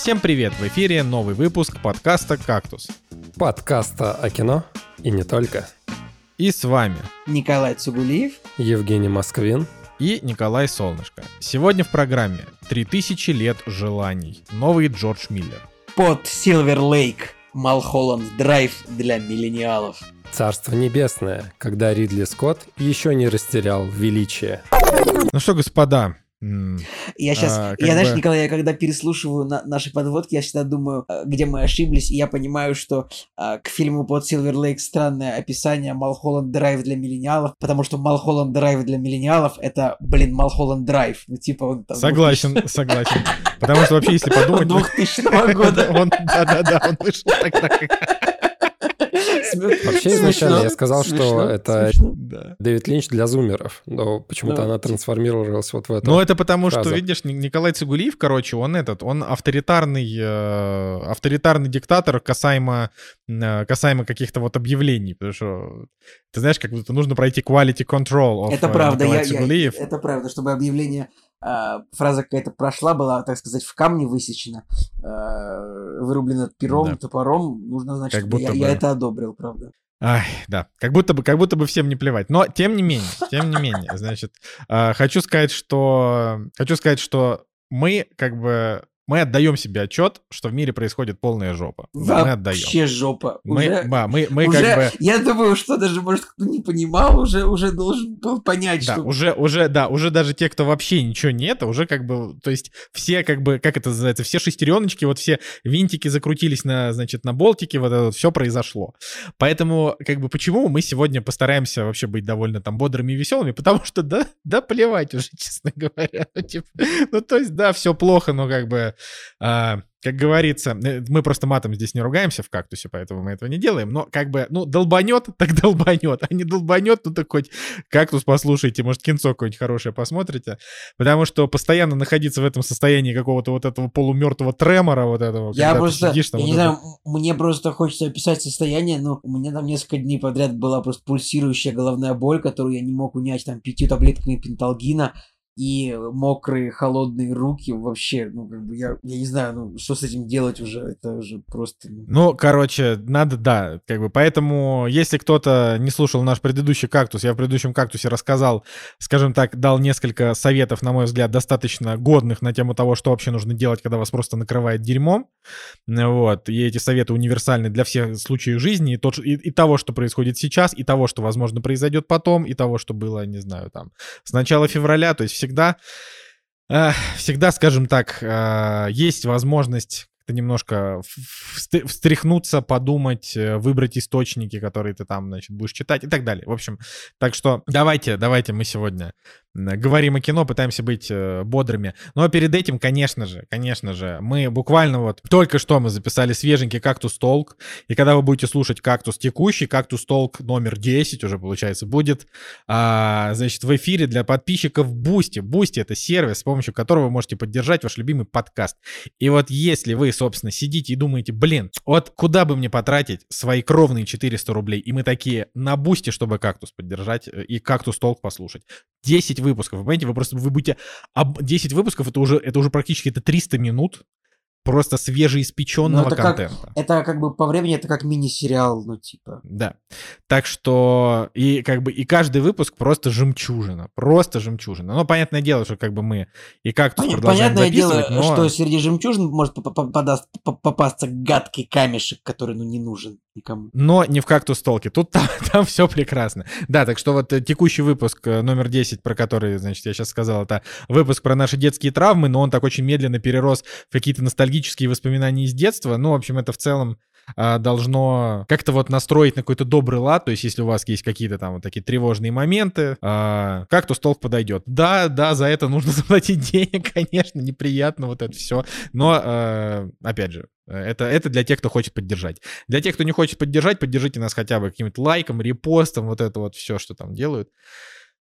Всем 0.00 0.20
привет! 0.20 0.52
В 0.54 0.66
эфире 0.68 1.02
новый 1.02 1.34
выпуск 1.34 1.82
подкаста 1.82 2.36
«Кактус». 2.36 2.86
Подкаста 3.36 4.14
о 4.14 4.30
кино 4.30 4.64
и 5.02 5.10
не 5.10 5.24
только. 5.24 5.68
И 6.38 6.52
с 6.52 6.62
вами 6.62 6.96
Николай 7.26 7.74
Цугулиев, 7.74 8.34
Евгений 8.58 9.08
Москвин 9.08 9.66
и 9.98 10.20
Николай 10.22 10.68
Солнышко. 10.68 11.24
Сегодня 11.40 11.82
в 11.82 11.88
программе 11.88 12.46
«3000 12.70 13.32
лет 13.32 13.56
желаний». 13.66 14.44
Новый 14.52 14.86
Джордж 14.86 15.26
Миллер. 15.30 15.60
под 15.96 16.26
Silver 16.26 16.78
Lake, 16.78 17.30
Малхолланд 17.52 18.36
Драйв 18.38 18.84
для 18.86 19.18
миллениалов. 19.18 20.00
Царство 20.30 20.76
Небесное, 20.76 21.52
когда 21.58 21.92
Ридли 21.92 22.22
Скотт 22.22 22.60
еще 22.76 23.16
не 23.16 23.28
растерял 23.28 23.84
величие. 23.84 24.62
Ну 25.32 25.40
что, 25.40 25.54
господа, 25.54 26.16
Я 26.40 27.34
сейчас, 27.34 27.58
А, 27.58 27.74
я, 27.78 27.92
знаешь, 27.92 28.10
бы- 28.10 28.16
Николай, 28.16 28.42
я 28.42 28.48
когда 28.48 28.72
переслушиваю 28.72 29.44
на- 29.46 29.62
наши 29.64 29.92
подводки, 29.92 30.34
я 30.36 30.40
всегда 30.40 30.62
думаю, 30.62 31.04
э, 31.08 31.24
где 31.26 31.46
мы 31.46 31.62
ошиблись, 31.62 32.10
и 32.12 32.16
я 32.16 32.28
понимаю, 32.28 32.74
что 32.76 33.08
а, 33.36 33.58
к 33.58 33.68
фильму 33.68 34.04
под 34.06 34.30
Silver 34.30 34.52
Lake 34.52 34.78
странное 34.78 35.36
описание 35.36 35.94
Малхолланд 35.94 36.52
Драйв 36.52 36.82
для 36.84 36.96
миллениалов, 36.96 37.54
потому 37.58 37.82
что 37.82 37.98
Малхолланд 37.98 38.52
Драйв 38.52 38.84
для 38.84 38.98
миллениалов 38.98 39.58
это, 39.58 39.96
блин, 40.00 40.32
Малхолланд 40.34 40.84
Драйв. 40.84 41.24
Ну, 41.26 41.36
типа 41.36 41.64
он 41.64 41.84
там... 41.84 41.96
согласен, 41.96 42.56
согласен. 42.68 43.20
Потому 43.58 43.82
что 43.84 43.94
вообще, 43.94 44.12
если 44.12 44.30
подумать... 44.30 44.68
2000 44.96 45.52
года. 45.54 45.88
Он, 45.98 46.08
да-да-да, 46.10 46.80
он 46.88 46.96
вышел 47.00 47.24
тогда, 47.40 47.68
Вообще, 49.84 50.14
изначально 50.14 50.62
я 50.62 50.70
сказал, 50.70 51.04
что 51.04 51.48
это. 51.48 51.90
Дэвид 52.58 52.88
Линч 52.88 53.08
для 53.08 53.26
зумеров, 53.26 53.82
но 53.86 54.20
почему-то 54.20 54.64
она 54.64 54.78
трансформировалась 54.78 55.72
вот 55.72 55.88
в 55.88 55.92
это. 55.92 56.06
Ну, 56.06 56.20
это 56.20 56.34
потому, 56.34 56.70
что, 56.70 56.88
видишь, 56.90 57.24
Ни- 57.24 57.32
Николай 57.32 57.72
Цигулиев, 57.72 58.16
короче, 58.18 58.56
он 58.56 58.76
этот, 58.76 59.02
он 59.02 59.22
авторитарный, 59.22 60.06
э, 60.18 61.00
авторитарный 61.10 61.68
диктатор 61.68 62.20
касаемо, 62.20 62.90
э, 63.28 63.64
касаемо 63.66 64.04
каких-то 64.04 64.40
вот 64.40 64.56
объявлений, 64.56 65.14
потому 65.14 65.32
что, 65.32 65.86
ты 66.32 66.40
знаешь, 66.40 66.58
как 66.58 66.70
будто 66.70 66.92
нужно 66.92 67.14
пройти 67.14 67.40
quality 67.40 67.84
control 67.84 68.48
of 68.48 68.54
Это 68.54 68.66
э, 68.68 68.72
правда, 68.72 69.04
Николай 69.04 69.58
я, 69.58 69.70
это 69.78 69.98
правда, 69.98 70.28
чтобы 70.28 70.52
объявление, 70.52 71.08
фраза 71.40 72.22
какая-то 72.22 72.50
прошла, 72.50 72.94
была, 72.94 73.22
так 73.22 73.38
сказать, 73.38 73.62
в 73.64 73.74
камне 73.74 74.06
высечена, 74.06 74.64
а, 75.04 76.00
вырублена 76.00 76.50
пером, 76.58 76.86
Да. 76.90 76.96
топором, 76.96 77.68
нужно, 77.68 77.96
значит, 77.96 78.20
Как 78.22 78.28
будто 78.28 78.42
я, 78.44 78.50
бы- 78.50 78.56
я 78.56 78.70
это 78.70 78.90
одобрил, 78.90 79.34
правда. 79.34 79.70
Ай, 80.00 80.24
да, 80.46 80.68
как 80.78 80.92
будто 80.92 81.12
бы, 81.12 81.22
как 81.24 81.38
будто 81.38 81.56
бы 81.56 81.66
всем 81.66 81.88
не 81.88 81.96
плевать. 81.96 82.30
Но 82.30 82.46
тем 82.46 82.76
не 82.76 82.82
менее, 82.82 83.08
тем 83.30 83.50
не 83.50 83.60
менее, 83.60 83.96
значит, 83.98 84.32
э, 84.68 84.92
хочу 84.94 85.20
сказать, 85.20 85.50
что 85.50 86.38
хочу 86.56 86.76
сказать, 86.76 87.00
что 87.00 87.44
мы 87.70 88.06
как 88.16 88.38
бы 88.40 88.84
мы 89.08 89.22
отдаем 89.22 89.56
себе 89.56 89.80
отчет, 89.82 90.20
что 90.30 90.50
в 90.50 90.52
мире 90.52 90.74
происходит 90.74 91.18
полная 91.18 91.54
жопа. 91.54 91.88
Да, 91.94 92.24
мы 92.24 92.30
отдаем. 92.32 92.60
Вообще 92.60 92.86
жопа. 92.86 93.40
Мы, 93.42 93.66
уже, 93.66 93.84
да, 93.88 94.06
мы, 94.06 94.26
мы 94.30 94.46
уже- 94.46 94.62
как 94.62 94.76
бы 94.76 94.90
Я 95.00 95.18
думаю, 95.18 95.56
что 95.56 95.78
даже, 95.78 96.02
может, 96.02 96.26
кто 96.26 96.44
не 96.44 96.60
понимал, 96.60 97.18
уже, 97.18 97.46
уже 97.46 97.72
должен 97.72 98.16
был 98.16 98.42
понять, 98.42 98.86
Да, 98.86 98.92
что... 98.92 99.02
уже, 99.02 99.32
уже, 99.32 99.68
да, 99.68 99.88
уже 99.88 100.10
даже 100.10 100.34
те, 100.34 100.50
кто 100.50 100.66
вообще 100.66 101.02
ничего 101.02 101.32
нет, 101.32 101.62
уже 101.62 101.86
как 101.86 102.04
бы, 102.04 102.38
то 102.40 102.50
есть 102.50 102.70
все 102.92 103.24
как 103.24 103.42
бы, 103.42 103.58
как 103.58 103.78
это 103.78 103.88
называется, 103.88 104.24
все 104.24 104.38
шестереночки, 104.38 105.06
вот 105.06 105.18
все 105.18 105.38
винтики 105.64 106.08
закрутились 106.08 106.64
на, 106.64 106.92
значит, 106.92 107.24
на 107.24 107.32
болтике, 107.32 107.78
вот 107.78 107.86
это 107.86 108.02
вот 108.04 108.14
все 108.14 108.30
произошло. 108.30 108.92
Поэтому, 109.38 109.96
как 110.06 110.20
бы, 110.20 110.28
почему 110.28 110.68
мы 110.68 110.82
сегодня 110.82 111.22
постараемся 111.22 111.84
вообще 111.86 112.06
быть 112.06 112.26
довольно 112.26 112.60
там 112.60 112.76
бодрыми 112.76 113.12
и 113.14 113.16
веселыми, 113.16 113.52
потому 113.52 113.82
что, 113.84 114.02
да, 114.02 114.26
да, 114.44 114.60
плевать 114.60 115.14
уже, 115.14 115.28
честно 115.38 115.72
говоря. 115.74 116.26
Ну, 116.34 116.42
типа, 116.42 116.66
ну, 117.10 117.20
то 117.22 117.38
есть, 117.38 117.54
да, 117.54 117.72
все 117.72 117.94
плохо, 117.94 118.34
но 118.34 118.46
как 118.46 118.68
бы, 118.68 118.94
а, 119.40 119.82
как 120.00 120.14
говорится, 120.14 120.78
э, 120.84 121.02
мы 121.08 121.22
просто 121.22 121.46
матом 121.46 121.74
здесь 121.74 121.94
не 121.94 122.00
ругаемся 122.00 122.42
в 122.42 122.50
кактусе, 122.50 122.88
поэтому 122.88 123.22
мы 123.22 123.32
этого 123.32 123.48
не 123.48 123.58
делаем, 123.58 123.90
но 123.90 124.06
как 124.10 124.30
бы, 124.30 124.46
ну, 124.48 124.64
долбанет, 124.64 125.26
так 125.38 125.60
долбанет, 125.60 126.22
а 126.22 126.32
не 126.32 126.44
долбанет, 126.44 127.00
ну, 127.04 127.12
так 127.12 127.26
хоть 127.30 127.50
кактус 127.88 128.22
послушайте, 128.22 128.82
может, 128.82 129.02
кинцо 129.02 129.30
какое-нибудь 129.30 129.58
хорошее 129.58 129.92
посмотрите, 129.92 130.58
потому 130.96 131.24
что 131.24 131.48
постоянно 131.48 131.96
находиться 131.96 132.40
в 132.40 132.44
этом 132.44 132.62
состоянии 132.62 133.12
какого-то 133.12 133.50
вот 133.50 133.64
этого 133.64 133.88
полумертвого 133.88 134.52
тремора 134.52 135.06
вот 135.06 135.20
этого, 135.20 135.52
Я 135.54 135.74
просто, 135.74 136.10
сидишь 136.10 136.30
там 136.30 136.40
я 136.40 136.46
вот 136.46 136.52
не 136.52 136.52
это- 136.52 136.62
знаю, 136.62 136.78
мне 137.04 137.34
просто 137.34 137.72
хочется 137.72 138.06
описать 138.06 138.40
состояние, 138.40 139.00
но 139.00 139.18
у 139.22 139.36
меня 139.36 139.52
там 139.52 139.66
несколько 139.66 139.98
дней 139.98 140.20
подряд 140.20 140.56
была 140.56 140.80
просто 140.80 141.02
пульсирующая 141.04 141.72
головная 141.72 142.14
боль, 142.14 142.40
которую 142.40 142.76
я 142.76 142.82
не 142.82 142.92
мог 142.92 143.16
унять 143.16 143.44
там 143.44 143.60
пятью 143.60 143.88
таблетками 143.88 144.36
пенталгина, 144.36 145.14
и 145.58 145.92
мокрые 145.96 146.70
холодные 146.70 147.32
руки 147.32 147.72
вообще, 147.72 148.30
ну, 148.32 148.46
как 148.46 148.64
бы 148.64 148.76
я, 148.76 148.96
я 149.02 149.18
не 149.18 149.26
знаю, 149.26 149.54
ну, 149.54 149.78
что 149.78 149.96
с 149.96 150.04
этим 150.04 150.28
делать 150.28 150.60
уже, 150.60 150.80
это 150.80 151.14
уже 151.14 151.40
просто... 151.40 151.88
ну, 151.90 152.04
Ну, 152.06 152.34
короче, 152.34 152.96
надо, 152.96 153.36
да, 153.36 153.80
как 153.84 153.98
бы, 153.98 154.08
поэтому, 154.08 154.86
если 154.88 155.18
кто-то 155.18 155.76
не 155.80 155.90
слушал 155.90 156.22
наш 156.22 156.40
предыдущий 156.40 156.86
кактус, 156.86 157.24
я 157.24 157.32
в 157.32 157.36
предыдущем 157.36 157.74
кактусе 157.74 158.08
рассказал, 158.08 158.64
скажем 158.98 159.34
так, 159.34 159.58
дал 159.58 159.80
несколько 159.80 160.34
советов, 160.34 160.80
на 160.82 160.92
мой 160.92 161.06
взгляд, 161.06 161.32
достаточно 161.32 161.96
годных 161.96 162.40
на 162.40 162.52
тему 162.52 162.74
того, 162.74 162.94
что 162.94 163.10
вообще 163.10 163.32
нужно 163.32 163.52
делать, 163.52 163.82
когда 163.82 163.98
вас 163.98 164.12
просто 164.12 164.36
накрывает 164.36 164.82
дерьмом, 164.82 165.26
вот, 165.88 166.48
и 166.48 166.62
эти 166.62 166.78
советы 166.78 167.14
универсальны 167.14 167.68
для 167.68 167.82
всех 167.82 168.16
случаев 168.16 168.60
жизни, 168.60 168.94
и, 168.94 168.96
тот, 168.96 169.18
и, 169.18 169.34
и 169.34 169.50
того, 169.50 169.76
что 169.76 169.92
происходит 169.92 170.38
сейчас, 170.38 170.72
и 170.72 170.84
того, 170.84 171.08
что, 171.08 171.20
возможно, 171.20 171.60
произойдет 171.60 172.06
потом, 172.06 172.44
и 172.44 172.54
того, 172.54 172.78
что 172.78 172.94
было, 172.94 173.26
не 173.26 173.38
знаю, 173.38 173.72
там, 173.72 173.90
с 174.22 174.32
начала 174.32 174.68
февраля, 174.68 175.14
то 175.14 175.24
есть 175.24 175.47
всегда, 175.48 175.76
э, 176.70 176.90
всегда, 177.16 177.52
скажем 177.52 177.86
так, 177.86 178.18
э, 178.22 178.88
есть 178.90 179.24
возможность 179.24 180.08
немножко 180.28 181.00
встряхнуться, 181.86 182.60
подумать, 182.60 183.34
э, 183.34 183.56
выбрать 183.56 183.96
источники, 183.96 184.60
которые 184.60 184.94
ты 184.94 185.06
там, 185.06 185.28
значит, 185.28 185.56
будешь 185.56 185.72
читать 185.72 186.04
и 186.04 186.06
так 186.06 186.22
далее. 186.22 186.44
В 186.46 186.52
общем, 186.52 186.78
так 187.18 187.34
что 187.34 187.62
давайте, 187.66 188.18
давайте 188.18 188.52
мы 188.52 188.64
сегодня 188.64 189.14
говорим 189.54 190.16
о 190.16 190.20
кино, 190.20 190.44
пытаемся 190.44 190.82
быть 190.82 191.08
э, 191.10 191.42
бодрыми. 191.44 191.94
Но 192.14 192.28
перед 192.28 192.54
этим, 192.54 192.78
конечно 192.78 193.26
же, 193.26 193.46
конечно 193.50 193.92
же, 193.92 194.18
мы 194.20 194.50
буквально 194.50 195.00
вот 195.00 195.20
только 195.28 195.58
что 195.58 195.80
мы 195.80 195.90
записали 195.90 196.32
свеженький 196.32 196.80
«Кактус 196.80 197.18
Talk», 197.18 197.56
и 197.88 197.94
когда 197.94 198.14
вы 198.14 198.22
будете 198.22 198.46
слушать 198.46 198.80
«Кактус 198.80 199.18
текущий», 199.18 199.66
«Кактус 199.66 200.04
Talk» 200.04 200.40
номер 200.40 200.78
10 200.78 201.24
уже, 201.24 201.38
получается, 201.38 201.86
будет, 201.86 202.26
а, 202.66 203.34
значит, 203.34 203.64
в 203.64 203.74
эфире 203.76 204.06
для 204.06 204.24
подписчиков 204.24 204.94
Бусти. 204.94 205.40
Бусти— 205.40 205.80
это 205.80 205.94
сервис, 205.94 206.38
с 206.38 206.42
помощью 206.42 206.74
которого 206.74 207.04
вы 207.04 207.10
можете 207.10 207.36
поддержать 207.36 207.82
ваш 207.82 207.96
любимый 207.96 208.26
подкаст. 208.26 208.76
И 209.18 209.28
вот 209.28 209.50
если 209.50 209.94
вы, 209.94 210.12
собственно, 210.12 210.52
сидите 210.52 210.92
и 210.92 210.96
думаете, 210.96 211.32
блин, 211.32 211.70
вот 211.84 212.10
куда 212.10 212.44
бы 212.44 212.56
мне 212.56 212.70
потратить 212.70 213.22
свои 213.28 213.62
кровные 213.62 214.06
400 214.06 214.52
рублей, 214.52 214.80
и 214.80 214.92
мы 214.92 215.02
такие 215.02 215.48
на 215.54 215.76
Бусти, 215.76 216.10
чтобы 216.10 216.38
«Кактус» 216.38 216.72
поддержать 216.72 217.28
э, 217.28 217.42
и 217.42 217.58
«Кактус 217.58 217.98
Talk» 217.98 218.20
послушать. 218.20 218.62
10 219.04 219.40
выпусков, 219.40 219.78
вы 219.78 219.84
понимаете, 219.84 220.06
вы 220.06 220.14
просто, 220.14 220.36
вы 220.36 220.50
будете... 220.50 220.76
об- 221.14 221.42
10 221.42 221.72
выпусков— 221.72 222.08
это 222.08 222.20
уже, 222.20 222.36
это 222.38 222.58
уже 222.58 222.70
практически 222.70 223.08
это 223.08 223.20
300 223.20 223.58
минут 223.58 224.02
просто 224.64 224.98
свежеиспеченного 224.98 226.02
Ну, 226.02 226.06
это 226.08 226.16
как- 226.16 226.36
контента. 226.36 226.72
Это 226.74 227.02
как 227.02 227.20
бы 227.20 227.32
по 227.34 227.46
времени, 227.46 227.74
это 227.76 227.88
как 227.88 228.04
мини-сериал, 228.04 228.84
ну, 228.84 228.98
типа... 228.98 229.40
Да. 229.42 229.76
Так 230.26 230.44
что 230.44 231.30
и 231.32 231.62
как 231.62 231.82
бы 231.82 231.90
и 231.90 232.04
каждый 232.04 232.42
выпуск 232.42 232.74
просто 232.76 233.08
жемчужина, 233.10 233.88
просто 233.94 234.40
жемчужина. 234.40 234.94
Ну, 234.94 235.04
понятное 235.06 235.40
дело, 235.40 235.64
что 235.64 235.76
как 235.78 235.94
бы 235.94 236.02
мы 236.02 236.26
и 236.64 236.72
как-то 236.72 237.02
Поня- 237.02 237.12
продолжаем 237.12 237.54
Понятное 237.54 237.70
дело, 237.70 238.06
но... 238.10 238.22
что 238.22 238.48
среди 238.50 238.78
жемчужин 238.78 239.26
может 239.26 239.56
подаст- 239.56 240.26
поп- 240.44 240.60
попасться 240.60 241.06
гадкий 241.08 241.64
камешек, 241.64 242.22
который, 242.22 242.54
ну, 242.54 242.64
не 242.64 242.78
нужен 242.80 243.20
никому. 243.38 243.70
Но 243.72 244.04
не 244.04 244.20
в 244.20 244.26
кактус 244.26 244.62
толке. 244.62 244.90
Тут 244.90 245.10
там, 245.10 245.26
там 245.52 245.64
все 245.64 245.88
прекрасно. 245.88 246.46
Да, 246.68 246.84
так 246.84 246.98
что 246.98 247.12
вот 247.12 247.32
э, 247.32 247.40
текущий 247.40 247.82
выпуск 247.82 248.26
э, 248.26 248.42
номер 248.42 248.68
10, 248.68 249.02
про 249.02 249.14
который, 249.14 249.58
значит, 249.58 249.86
я 249.86 249.94
сейчас 249.94 250.08
сказал, 250.08 250.44
это 250.44 250.62
выпуск 250.88 251.22
про 251.22 251.34
наши 251.34 251.56
детские 251.56 251.92
травмы, 251.92 252.28
но 252.28 252.40
он 252.40 252.50
так 252.50 252.62
очень 252.62 252.84
медленно 252.84 253.18
перерос 253.18 253.64
в 253.88 253.92
какие-то 253.92 254.22
ностальгические 254.22 254.88
воспоминания 254.88 255.44
из 255.44 255.54
детства. 255.54 255.96
Ну, 255.96 256.10
в 256.10 256.14
общем, 256.14 256.38
это 256.38 256.52
в 256.52 256.58
целом 256.58 256.98
должно 257.36 258.44
как-то 258.48 258.72
вот 258.72 258.88
настроить 258.88 259.36
на 259.36 259.42
какой-то 259.42 259.64
добрый 259.64 260.00
лад, 260.00 260.24
то 260.24 260.30
есть 260.30 260.44
если 260.44 260.62
у 260.62 260.66
вас 260.66 260.86
есть 260.88 261.02
какие-то 261.02 261.38
там 261.38 261.54
вот 261.54 261.62
такие 261.62 261.82
тревожные 261.82 262.32
моменты, 262.32 262.96
а, 263.00 263.66
кактус 263.70 263.98
толк 263.98 264.20
подойдет. 264.20 264.62
Да, 264.66 265.08
да, 265.08 265.34
за 265.34 265.46
это 265.46 265.68
нужно 265.68 265.92
заплатить 265.92 266.40
денег, 266.40 266.92
конечно, 266.92 267.40
неприятно 267.40 268.06
вот 268.06 268.22
это 268.22 268.32
все, 268.32 268.64
но 268.92 269.20
а, 269.22 269.88
опять 270.02 270.32
же, 270.32 270.48
это, 270.66 271.04
это 271.04 271.28
для 271.30 271.44
тех, 271.44 271.58
кто 271.58 271.68
хочет 271.70 271.94
поддержать. 271.94 272.40
Для 272.68 272.80
тех, 272.80 272.94
кто 272.94 273.04
не 273.04 273.12
хочет 273.12 273.38
поддержать, 273.38 273.78
поддержите 273.78 274.20
нас 274.20 274.34
хотя 274.34 274.60
бы 274.60 274.70
каким-то 274.70 275.00
лайком, 275.02 275.40
репостом, 275.40 276.06
вот 276.06 276.20
это 276.20 276.40
вот 276.40 276.54
все, 276.54 276.78
что 276.78 276.94
там 276.94 277.14
делают. 277.14 277.48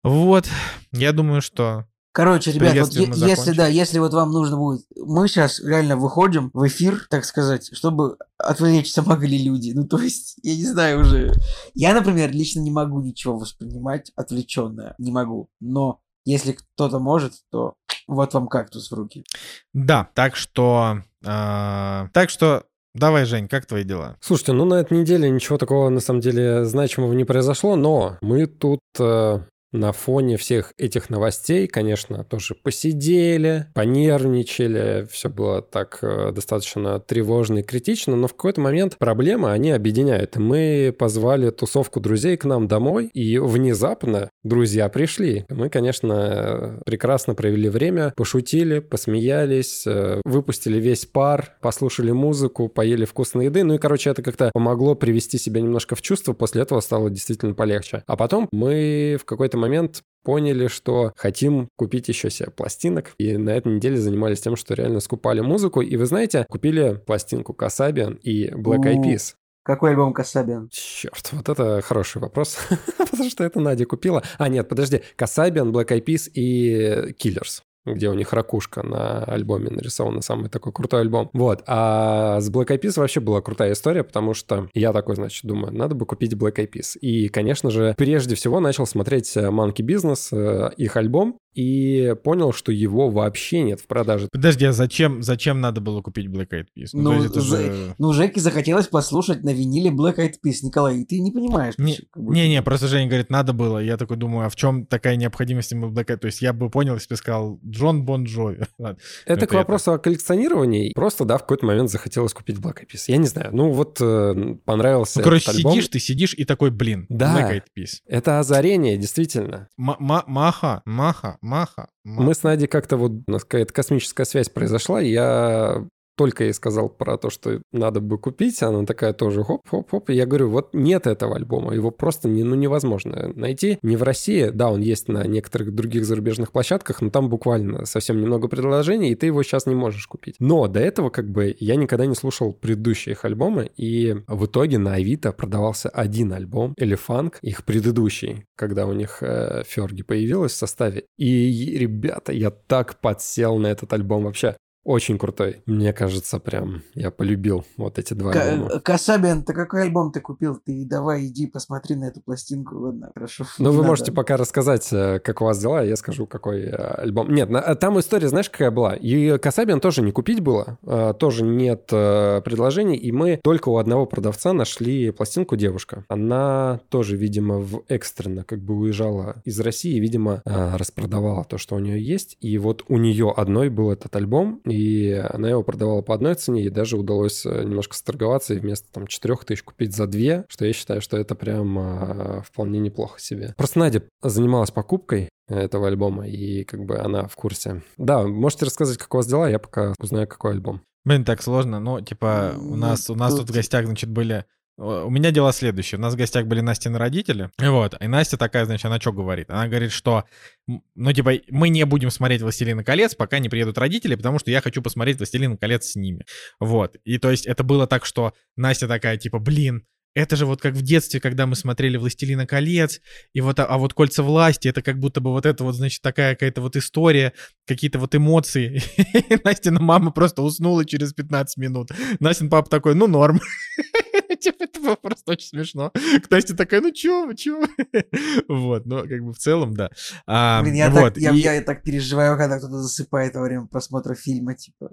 Вот, 0.03 0.49
я 0.93 1.13
думаю, 1.13 1.41
что 1.43 1.87
Короче, 2.17 2.51
ребят, 2.51 2.75
вот 2.79 2.95
е- 2.95 3.13
если 3.15 3.53
да, 3.53 3.67
если 3.67 3.99
вот 3.99 4.15
вам 4.15 4.33
нужно 4.33 4.57
будет, 4.57 4.87
мы 4.97 5.29
сейчас 5.29 5.61
реально 5.61 5.99
выходим 5.99 6.51
в 6.55 6.67
эфир, 6.67 7.07
так 7.11 7.27
сказать, 7.27 7.69
чтобы 7.77 8.17
отвлечься 8.39 9.03
могли 9.03 9.37
люди. 9.37 9.73
Ну 9.75 9.87
то 9.87 9.99
есть, 9.99 10.39
я 10.43 10.57
не 10.57 10.65
знаю 10.65 11.01
уже. 11.01 11.35
Я, 11.75 11.93
например, 11.93 12.33
лично 12.33 12.61
не 12.61 12.71
могу 12.71 13.03
ничего 13.03 13.37
воспринимать 13.37 14.13
отвлеченное, 14.17 14.95
не 14.97 15.13
могу. 15.13 15.51
Но 15.61 16.01
если 16.25 16.53
кто-то 16.53 17.01
может, 17.01 17.35
то 17.53 17.75
вот 18.09 18.33
вам 18.33 18.49
кактус 18.49 18.91
в 18.91 18.95
руки. 18.95 19.27
Да, 19.75 20.09
так 20.15 20.37
что 20.37 21.03
А, 21.23 22.09
так 22.15 22.31
что 22.31 22.65
Давай, 22.95 23.27
Жень, 23.27 23.47
как 23.47 23.67
твои 23.67 23.85
дела? 23.85 24.17
Слушайте, 24.23 24.53
ну 24.53 24.65
на 24.65 24.77
этой 24.81 24.99
неделе 24.99 25.29
ничего 25.29 25.59
такого 25.59 25.91
на 25.91 26.01
самом 26.01 26.21
деле 26.21 26.65
значимого 26.65 27.13
не 27.13 27.25
произошло, 27.25 27.77
но 27.77 28.17
мы 28.23 28.47
тут 28.47 28.81
э, 28.99 29.41
на 29.73 29.93
фоне 29.93 30.37
всех 30.37 30.73
этих 30.79 31.11
новостей, 31.11 31.67
конечно, 31.67 32.25
тоже 32.25 32.55
посидели, 32.55 33.67
понервничали, 33.75 35.07
все 35.11 35.29
было 35.29 35.61
так 35.63 35.99
э, 36.03 36.33
достаточно 36.33 37.01
тревожно 37.01 37.59
и 37.59 37.63
критично, 37.63 38.17
но 38.17 38.29
в 38.29 38.35
какой-то 38.35 38.61
момент 38.61 38.97
проблемы, 38.99 39.51
они 39.51 39.73
объединяют. 39.73 40.37
Мы 40.37 40.95
позвали 40.97 41.51
тусовку 41.51 42.01
друзей 42.01 42.37
к 42.37 42.45
нам 42.45 42.69
домой, 42.69 43.11
и 43.13 43.39
внезапно 43.39 44.31
друзья 44.45 44.89
пришли. 44.89 45.45
Мы, 45.51 45.69
конечно, 45.69 46.81
прекрасно 46.87 47.35
провели 47.35 47.69
время, 47.69 48.13
пошутили, 48.17 48.79
посмеялись, 48.79 49.87
э, 49.87 50.21
выпустили 50.25 50.79
весь 50.79 51.07
пар, 51.07 51.57
послушали 51.61 52.13
музыку, 52.13 52.69
поели 52.69 53.05
вкусной 53.05 53.47
еды, 53.47 53.65
ну 53.65 53.75
и, 53.75 53.79
короче, 53.79 54.11
это 54.11 54.23
как-то 54.23 54.51
помогло 54.55 54.95
привести 54.95 55.39
себя 55.39 55.61
немножко 55.61 55.97
в 55.97 56.03
чувство, 56.03 56.33
после 56.33 56.63
этого 56.63 56.81
стало 56.81 57.11
действительно 57.11 57.55
полегче. 57.55 58.03
А 58.07 58.17
потом 58.17 58.49
мы 58.53 59.19
в 59.21 59.25
какой-то 59.25 59.56
момент 59.57 59.87
момент 59.87 60.03
поняли, 60.25 60.67
что 60.67 61.13
хотим 61.17 61.69
купить 61.77 62.09
еще 62.09 62.31
себе 62.31 62.51
пластинок. 62.51 63.15
И 63.19 63.37
на 63.37 63.51
этой 63.51 63.73
неделе 63.73 63.97
занимались 63.97 64.41
тем, 64.41 64.57
что 64.57 64.75
реально 64.75 65.01
скупали 65.01 65.41
музыку. 65.41 65.81
И 65.81 65.97
вы 65.97 66.07
знаете, 66.07 66.47
купили 66.49 67.01
пластинку 67.07 67.55
Касабиан 67.55 68.15
и 68.15 68.49
Black 68.51 68.83
Eyed 68.83 69.05
Peas. 69.05 69.35
Какой 69.63 69.91
альбом 69.91 70.13
Касабиан? 70.13 70.69
Черт, 70.71 71.31
вот 71.33 71.49
это 71.49 71.81
хороший 71.81 72.21
вопрос, 72.23 72.59
потому 72.99 73.29
что 73.29 73.45
это 73.45 73.61
Надя 73.61 73.85
купила. 73.85 74.23
А, 74.39 74.49
нет, 74.49 74.69
подожди, 74.69 75.03
Касабиан, 75.17 75.73
Black 75.73 75.89
Eyed 75.89 76.05
Peas 76.05 76.31
и 76.33 77.13
Killers 77.21 77.63
где 77.87 78.09
у 78.09 78.15
них 78.15 78.33
ракушка 78.33 78.83
на 78.83 79.25
альбоме 79.25 79.71
нарисована, 79.71 80.21
самый 80.21 80.49
такой 80.49 80.73
крутой 80.73 81.03
альбом. 81.03 81.31
Вот. 81.33 81.63
А 81.67 82.41
с 82.41 82.51
Black 82.51 82.69
Eyed 82.69 82.81
Peas 82.81 82.99
вообще 82.99 83.21
была 83.21 83.41
крутая 83.41 83.73
история, 83.73 84.05
потому 84.05 84.35
что 84.35 84.69
я 84.75 84.93
такой, 84.93 85.17
значит, 85.17 85.45
думаю, 85.45 85.73
надо 85.73 85.95
бы 85.95 86.07
купить 86.07 86.35
Black 86.35 86.57
Eyed 86.57 86.71
Peas. 86.71 86.99
И, 86.99 87.29
конечно 87.29 87.71
же, 87.71 87.95
прежде 87.97 88.35
всего 88.35 88.61
начал 88.61 88.87
смотреть 88.87 89.37
э, 89.37 89.49
Monkey 89.49 89.83
Business, 89.83 90.29
э, 90.33 90.71
их 90.77 90.97
альбом, 90.97 91.39
и 91.57 92.15
понял, 92.23 92.53
что 92.53 92.71
его 92.71 93.09
вообще 93.09 93.63
нет 93.63 93.81
в 93.81 93.87
продаже. 93.87 94.29
Подожди, 94.31 94.67
а 94.67 94.73
зачем, 94.73 95.23
зачем 95.23 95.63
надо 95.63 95.81
было 95.81 96.03
купить 96.03 96.27
Black 96.27 96.51
Eyed 96.51 96.67
Peas? 96.77 96.91
Ну, 96.93 97.15
ну, 97.15 97.25
это 97.25 97.41
же... 97.41 97.95
ну 97.99 98.13
Жеке 98.13 98.41
захотелось 98.41 98.89
послушать 98.89 99.43
на 99.43 99.55
виниле 99.55 99.91
Black 99.91 100.17
Eyed 100.19 100.35
Peas, 100.45 100.57
Николай, 100.63 100.99
и 100.99 101.05
ты 101.07 101.19
не 101.19 101.33
понимаешь. 101.33 101.75
Не-не, 101.79 102.63
просто 102.63 102.89
Женя 102.89 103.07
говорит, 103.07 103.31
надо 103.31 103.55
было. 103.55 103.79
Я 103.79 103.97
такой 103.97 104.19
думаю, 104.19 104.47
а 104.47 104.51
в 104.51 104.57
чем 104.57 104.85
такая 104.85 105.17
необходимость 105.17 105.73
ему 105.73 105.89
Black 105.89 106.09
Eyed? 106.09 106.19
То 106.19 106.27
есть 106.27 106.43
я 106.43 106.53
бы 106.53 106.69
понял, 106.69 106.95
если 106.95 107.09
бы 107.09 107.17
сказал 107.17 107.59
Джон 107.65 108.05
Бон 108.05 108.25
Джови. 108.25 108.61
Это 109.25 109.47
к 109.47 109.55
вопросу 109.55 109.93
о 109.93 109.99
коллекционировании. 109.99 110.93
Просто, 110.95 111.25
да, 111.25 111.39
в 111.39 111.43
какой-то 111.43 111.65
момент 111.65 111.91
захотелось 111.91 112.35
купить 112.35 112.59
Black 112.59 112.83
Eyed 112.83 112.93
Peas. 112.93 113.05
Я 113.07 113.17
не 113.17 113.29
знаю, 113.29 113.49
ну 113.55 113.71
вот 113.71 113.99
э, 114.03 114.57
понравился 114.67 115.21
Ну, 115.21 115.25
короче, 115.25 115.53
сидишь, 115.53 115.89
ты 115.89 116.01
сидишь 116.01 116.35
и 116.35 116.45
такой, 116.45 116.71
блин, 116.71 117.07
да, 117.09 117.35
Black 117.35 117.55
Eyed 117.55 117.65
Peas. 117.75 118.01
Это 118.07 118.41
озарение, 118.41 118.99
действительно. 118.99 119.69
Маха, 119.79 120.83
маха, 120.85 121.39
маха. 121.47 121.89
Мы 122.05 122.35
с 122.35 122.43
Надей 122.43 122.67
как-то 122.67 122.97
вот, 122.97 123.13
у 123.27 123.31
нас 123.31 123.45
какая-то 123.45 123.73
космическая 123.73 124.25
связь 124.25 124.49
произошла, 124.49 125.01
я 125.01 125.87
только 126.17 126.45
ей 126.45 126.53
сказал 126.53 126.89
про 126.89 127.19
то, 127.19 127.31
что 127.31 127.61
надо 127.73 128.01
бы 128.01 128.19
купить, 128.19 128.63
она 128.63 128.85
такая 128.85 129.13
тоже 129.13 129.45
хоп-хоп-хоп. 129.45 130.11
И 130.11 130.15
я 130.15 130.27
говорю, 130.27 130.49
вот 130.49 130.71
нет 130.73 131.07
этого 131.07 131.37
альбома, 131.37 131.75
его 131.75 131.91
просто 131.91 132.29
не, 132.29 132.43
ну, 132.43 132.55
невозможно 132.55 133.33
найти. 133.35 133.79
Не 133.83 133.97
в 133.97 134.03
России, 134.03 134.51
да, 134.53 134.71
он 134.71 134.81
есть 134.81 135.09
на 135.09 135.27
некоторых 135.27 135.75
других 135.75 136.05
зарубежных 136.05 136.53
площадках, 136.53 137.01
но 137.01 137.11
там 137.11 137.29
буквально 137.29 137.85
совсем 137.85 138.21
немного 138.21 138.49
предложений, 138.49 139.11
и 139.11 139.15
ты 139.15 139.27
его 139.27 139.43
сейчас 139.43 139.67
не 139.67 139.75
можешь 139.75 140.07
купить. 140.07 140.37
Но 140.39 140.67
до 140.69 140.81
этого 140.81 141.11
как 141.11 141.31
бы 141.31 141.55
я 141.61 141.77
никогда 141.77 142.07
не 142.07 142.15
слушал 142.15 142.53
предыдущие 142.53 143.13
их 143.13 143.25
альбомы, 143.25 143.71
и 143.77 144.17
в 144.27 144.47
итоге 144.47 144.79
на 144.79 144.95
Авито 144.95 145.33
продавался 145.33 145.89
один 145.89 146.33
альбом, 146.33 146.75
Элефанк, 146.79 147.39
их 147.43 147.65
предыдущий, 147.65 148.45
когда 148.57 148.87
у 148.87 148.93
них 148.93 149.19
э, 149.21 149.63
Ферги 149.67 150.03
появилась 150.03 150.53
в 150.53 150.57
составе. 150.57 151.05
И, 151.19 151.77
ребята, 151.79 152.33
я 152.33 152.51
так 152.51 153.01
подсел 153.01 153.59
на 153.59 153.69
этот 153.69 153.93
альбом 153.93 154.25
вообще. 154.25 154.57
Очень 154.87 155.19
крутой. 155.19 155.63
Мне 155.67 155.93
кажется, 155.93 156.39
прям 156.39 156.83
я 156.95 157.11
полюбил 157.11 157.65
вот 157.77 157.99
эти 157.99 158.15
два 158.15 158.31
К- 158.31 158.37
альбома. 158.37 158.79
Касабиан, 158.79 159.43
ты 159.43 159.53
какой 159.53 159.83
альбом 159.83 160.13
ты 160.13 160.21
купил? 160.21 160.61
Ты 160.65 160.87
давай 160.87 161.27
иди 161.27 161.49
посмотри 161.49 161.97
на 161.97 162.05
эту 162.05 162.21
пластинку. 162.21 162.79
Ладно, 162.79 163.11
хорошо. 163.13 163.45
Ну, 163.59 163.73
вы 163.73 163.83
можете 163.83 164.13
пока 164.13 164.37
рассказать, 164.37 164.89
э, 164.93 165.19
как 165.19 165.43
у 165.43 165.45
вас 165.47 165.59
дела, 165.61 165.83
я 165.83 165.97
скажу, 165.97 166.27
какой 166.27 166.67
э, 166.67 166.71
альбом. 166.71 167.35
Нет, 167.35 167.51
там 167.81 167.99
история, 167.99 168.29
знаешь, 168.29 168.49
какая 168.49 168.71
была? 168.71 168.95
И 168.95 169.39
Касабиан 169.39 169.81
тоже 169.81 170.03
не 170.03 170.13
купить 170.13 170.39
было, 170.39 170.79
э, 170.87 171.15
тоже 171.19 171.43
нет 171.43 171.87
предложений, 171.87 172.99
и 172.99 173.11
мы 173.11 173.41
только 173.43 173.71
у 173.71 173.79
одного 173.79 174.07
продавца 174.07 174.53
нашли 174.53 175.11
пластинку 175.11 175.57
«Девушка». 175.57 176.05
Она 176.09 176.79
тоже, 176.91 177.17
видимо, 177.17 177.59
в 177.59 177.83
экстренно 177.89 178.45
как 178.45 178.61
бы 178.61 178.77
уезжала 178.77 179.43
из 179.45 179.59
России, 179.59 179.99
видимо, 179.99 180.43
распродавала 180.45 181.45
то, 181.45 181.59
что 181.59 181.75
у 181.75 181.81
нее 181.81 182.01
есть, 182.01 182.37
и 182.41 182.57
вот 182.59 182.85
у 182.87 182.99
нее 182.99 183.35
одной 183.37 183.69
был 183.69 183.91
этот 183.91 184.15
альбом, 184.15 184.61
и 184.65 184.76
она 185.13 185.51
его 185.51 185.63
продавала 185.63 186.03
по 186.03 186.15
одной 186.15 186.35
цене, 186.35 186.65
и 186.65 186.71
даже 186.71 186.97
удалось 186.97 187.45
э, 187.47 187.65
немножко 187.65 187.95
сторговаться 187.95 188.55
и 188.55 188.59
вместо 188.59 188.91
там 188.93 189.07
4 189.07 189.37
тысяч 189.47 189.63
купить 189.63 189.95
за 189.95 190.07
2, 190.07 190.45
что 190.49 190.67
я 190.67 190.73
считаю, 190.73 191.01
что 191.01 191.17
это 191.17 191.35
прям 191.35 191.79
а, 191.79 192.43
вполне 192.43 192.79
неплохо 192.79 193.21
себе. 193.21 193.55
Просто 193.57 193.79
Надя 193.79 194.03
занималась 194.23 194.71
покупкой 194.71 195.29
этого 195.49 195.89
альбома, 195.89 196.27
и 196.27 196.65
как 196.65 196.85
бы 196.85 196.99
она 196.99 197.27
в 197.29 197.37
курсе. 197.37 197.83
Да, 197.97 198.23
можете 198.23 198.67
рассказать, 198.67 198.99
как 198.99 199.13
у 199.15 199.19
вас 199.19 199.27
дела, 199.27 199.49
я 199.49 199.59
пока 199.59 199.95
узнаю, 199.99 200.27
какой 200.27 200.53
альбом. 200.53 200.83
Блин, 201.05 201.25
так 201.25 201.41
сложно. 201.43 201.79
Ну, 201.79 202.01
типа, 202.01 202.55
у 202.59 202.75
нас, 202.75 203.09
у 203.11 203.15
нас 203.15 203.35
тут 203.35 203.49
в 203.49 203.55
гостях, 203.55 203.87
значит, 203.87 204.11
были 204.11 204.45
у 204.79 205.11
меня 205.11 205.31
дело 205.31 205.53
следующее. 205.53 205.99
У 205.99 206.03
нас 206.03 206.15
в 206.15 206.17
гостях 206.17 206.47
были 206.47 206.61
Настины 206.61 206.99
родители. 206.99 207.51
Вот. 207.59 207.95
И 208.01 208.07
Настя 208.07 208.37
такая, 208.37 208.67
значит, 208.67 208.85
она 208.85 209.01
что 209.01 209.13
говорит? 209.13 209.51
Она 209.51 209.69
говорит, 209.69 209.91
что, 209.91 210.25
ну, 210.67 211.13
типа, 211.13 211.33
мы 211.49 211.71
не 211.71 211.85
будем 211.87 212.11
смотреть 212.11 212.43
«Властелина 212.43 212.85
колец», 212.85 213.15
пока 213.15 213.39
не 213.39 213.49
приедут 213.49 213.79
родители, 213.79 214.15
потому 214.17 214.39
что 214.39 214.51
я 214.51 214.61
хочу 214.61 214.83
посмотреть 214.83 215.17
«Властелина 215.17 215.57
колец» 215.57 215.87
с 215.87 215.97
ними. 215.97 216.27
Вот. 216.61 216.97
И 217.05 217.19
то 217.19 217.31
есть 217.31 217.47
это 217.47 217.65
было 217.65 217.87
так, 217.87 218.05
что 218.05 218.35
Настя 218.57 218.87
такая, 218.87 219.17
типа, 219.17 219.39
блин, 219.39 219.87
это 220.15 220.35
же 220.35 220.47
вот 220.47 220.63
как 220.63 220.73
в 220.73 220.83
детстве, 220.83 221.21
когда 221.21 221.47
мы 221.47 221.57
смотрели 221.57 221.97
«Властелина 221.97 222.47
колец», 222.47 223.01
и 223.35 223.41
вот, 223.41 223.61
а, 223.61 223.67
а 223.67 223.79
вот 223.79 223.93
«Кольца 223.93 224.23
власти», 224.23 224.69
это 224.69 224.81
как 224.83 224.99
будто 224.99 225.21
бы 225.21 225.31
вот 225.31 225.45
это 225.45 225.63
вот, 225.63 225.75
значит, 225.75 226.01
такая 226.01 226.35
какая-то 226.35 226.63
вот 226.63 226.75
история, 226.77 227.35
какие-то 227.67 227.99
вот 227.99 228.15
эмоции. 228.15 228.83
Настина 229.45 229.81
мама 229.81 230.11
просто 230.11 230.41
уснула 230.43 230.87
через 230.87 231.13
15 231.13 231.59
минут. 231.59 231.91
Настин 232.19 232.49
папа 232.49 232.69
такой, 232.69 232.95
ну, 232.95 233.07
норм. 233.07 233.41
Типа, 234.53 234.65
это 234.65 234.81
было 234.81 234.95
просто 234.95 235.33
очень 235.33 235.49
смешно. 235.49 235.93
Настя 236.31 236.57
такая, 236.57 236.81
ну 236.81 236.93
чё, 236.93 237.33
чё? 237.33 237.65
Вот, 238.49 238.87
ну, 238.87 239.01
как 239.01 239.25
бы 239.25 239.33
в 239.33 239.39
целом, 239.39 239.75
да. 239.75 239.91
А, 240.27 240.63
Блин, 240.63 240.75
я, 240.75 240.91
вот, 240.91 241.15
так, 241.15 241.23
я, 241.23 241.33
и... 241.33 241.39
я 241.39 241.63
так 241.63 241.83
переживаю, 241.83 242.37
когда 242.37 242.59
кто-то 242.59 242.81
засыпает 242.81 243.35
во 243.35 243.43
время 243.43 243.67
просмотра 243.67 244.15
фильма, 244.15 244.55
типа. 244.55 244.91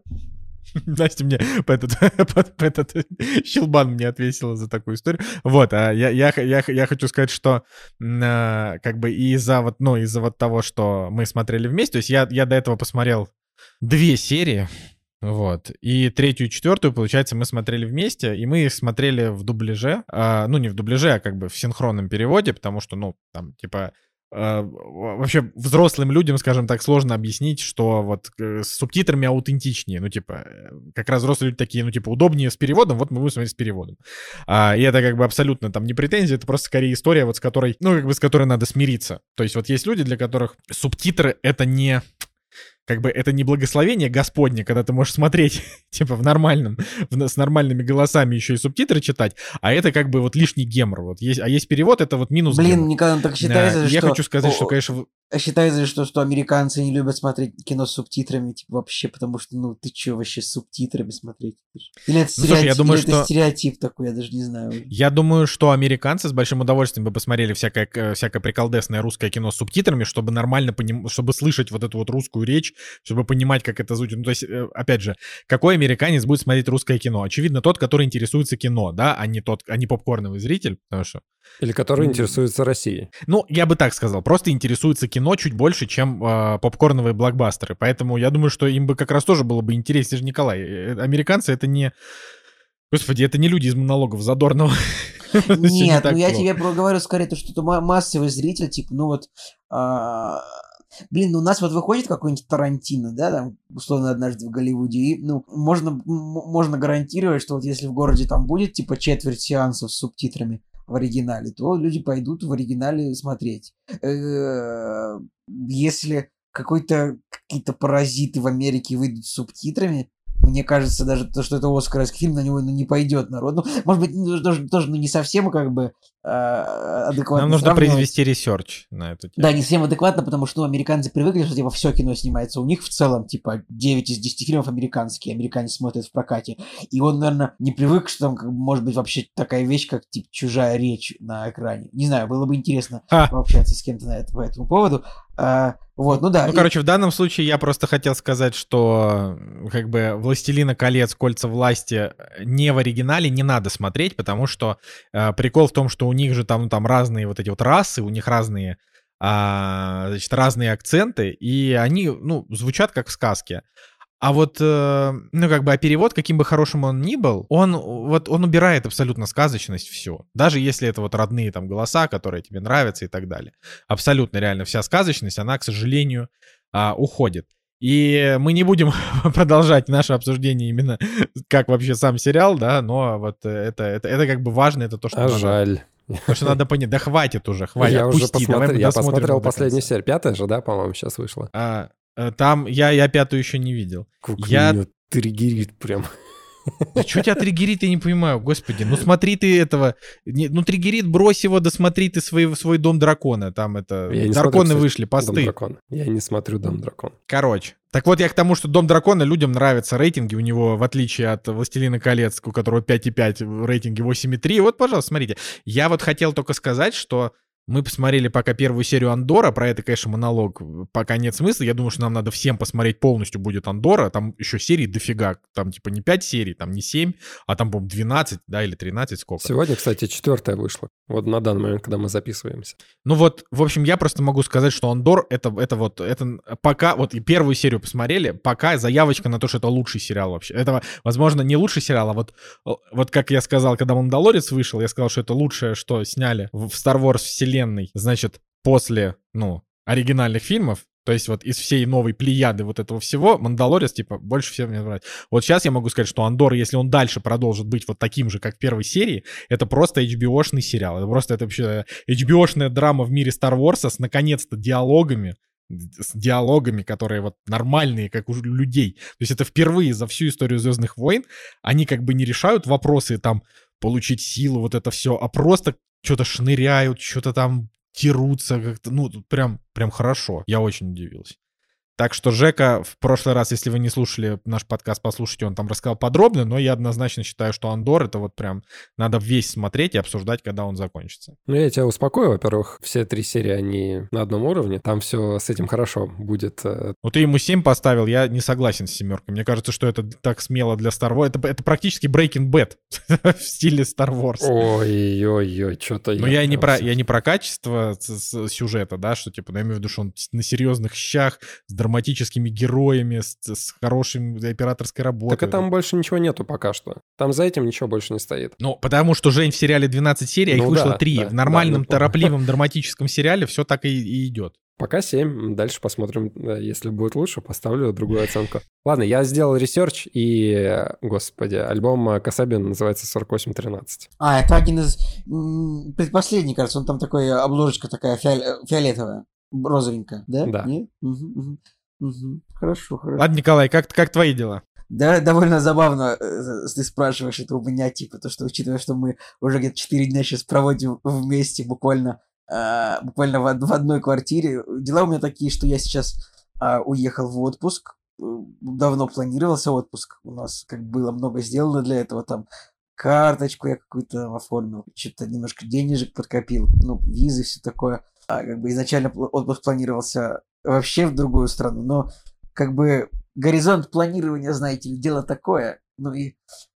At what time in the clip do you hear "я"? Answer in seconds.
5.92-6.10, 6.10-6.34, 6.36-6.64, 6.66-6.88, 12.10-12.28, 12.32-12.48, 53.96-54.02, 62.52-62.58, 64.08-64.14, 64.88-65.10, 83.48-83.66, 88.18-88.30, 96.18-96.32, 147.48-147.58, 187.96-188.08, 188.78-188.92, 192.68-192.92, 192.92-193.08, 194.48-194.72, 197.84-197.90, 204.14-204.24, 205.90-206.06, 208.20-208.28, 215.64-215.90, 221.64-221.74, 233.84-233.98, 243.32-243.42, 244.82-244.88, 255.66-255.72, 280.48-280.60, 286.58-286.74, 291.56-291.70, 298.08-298.28, 306.28-306.46, 306.78-306.96, 309.60-309.64, 329.04-329.24, 355.66-355.80, 363.68-363.78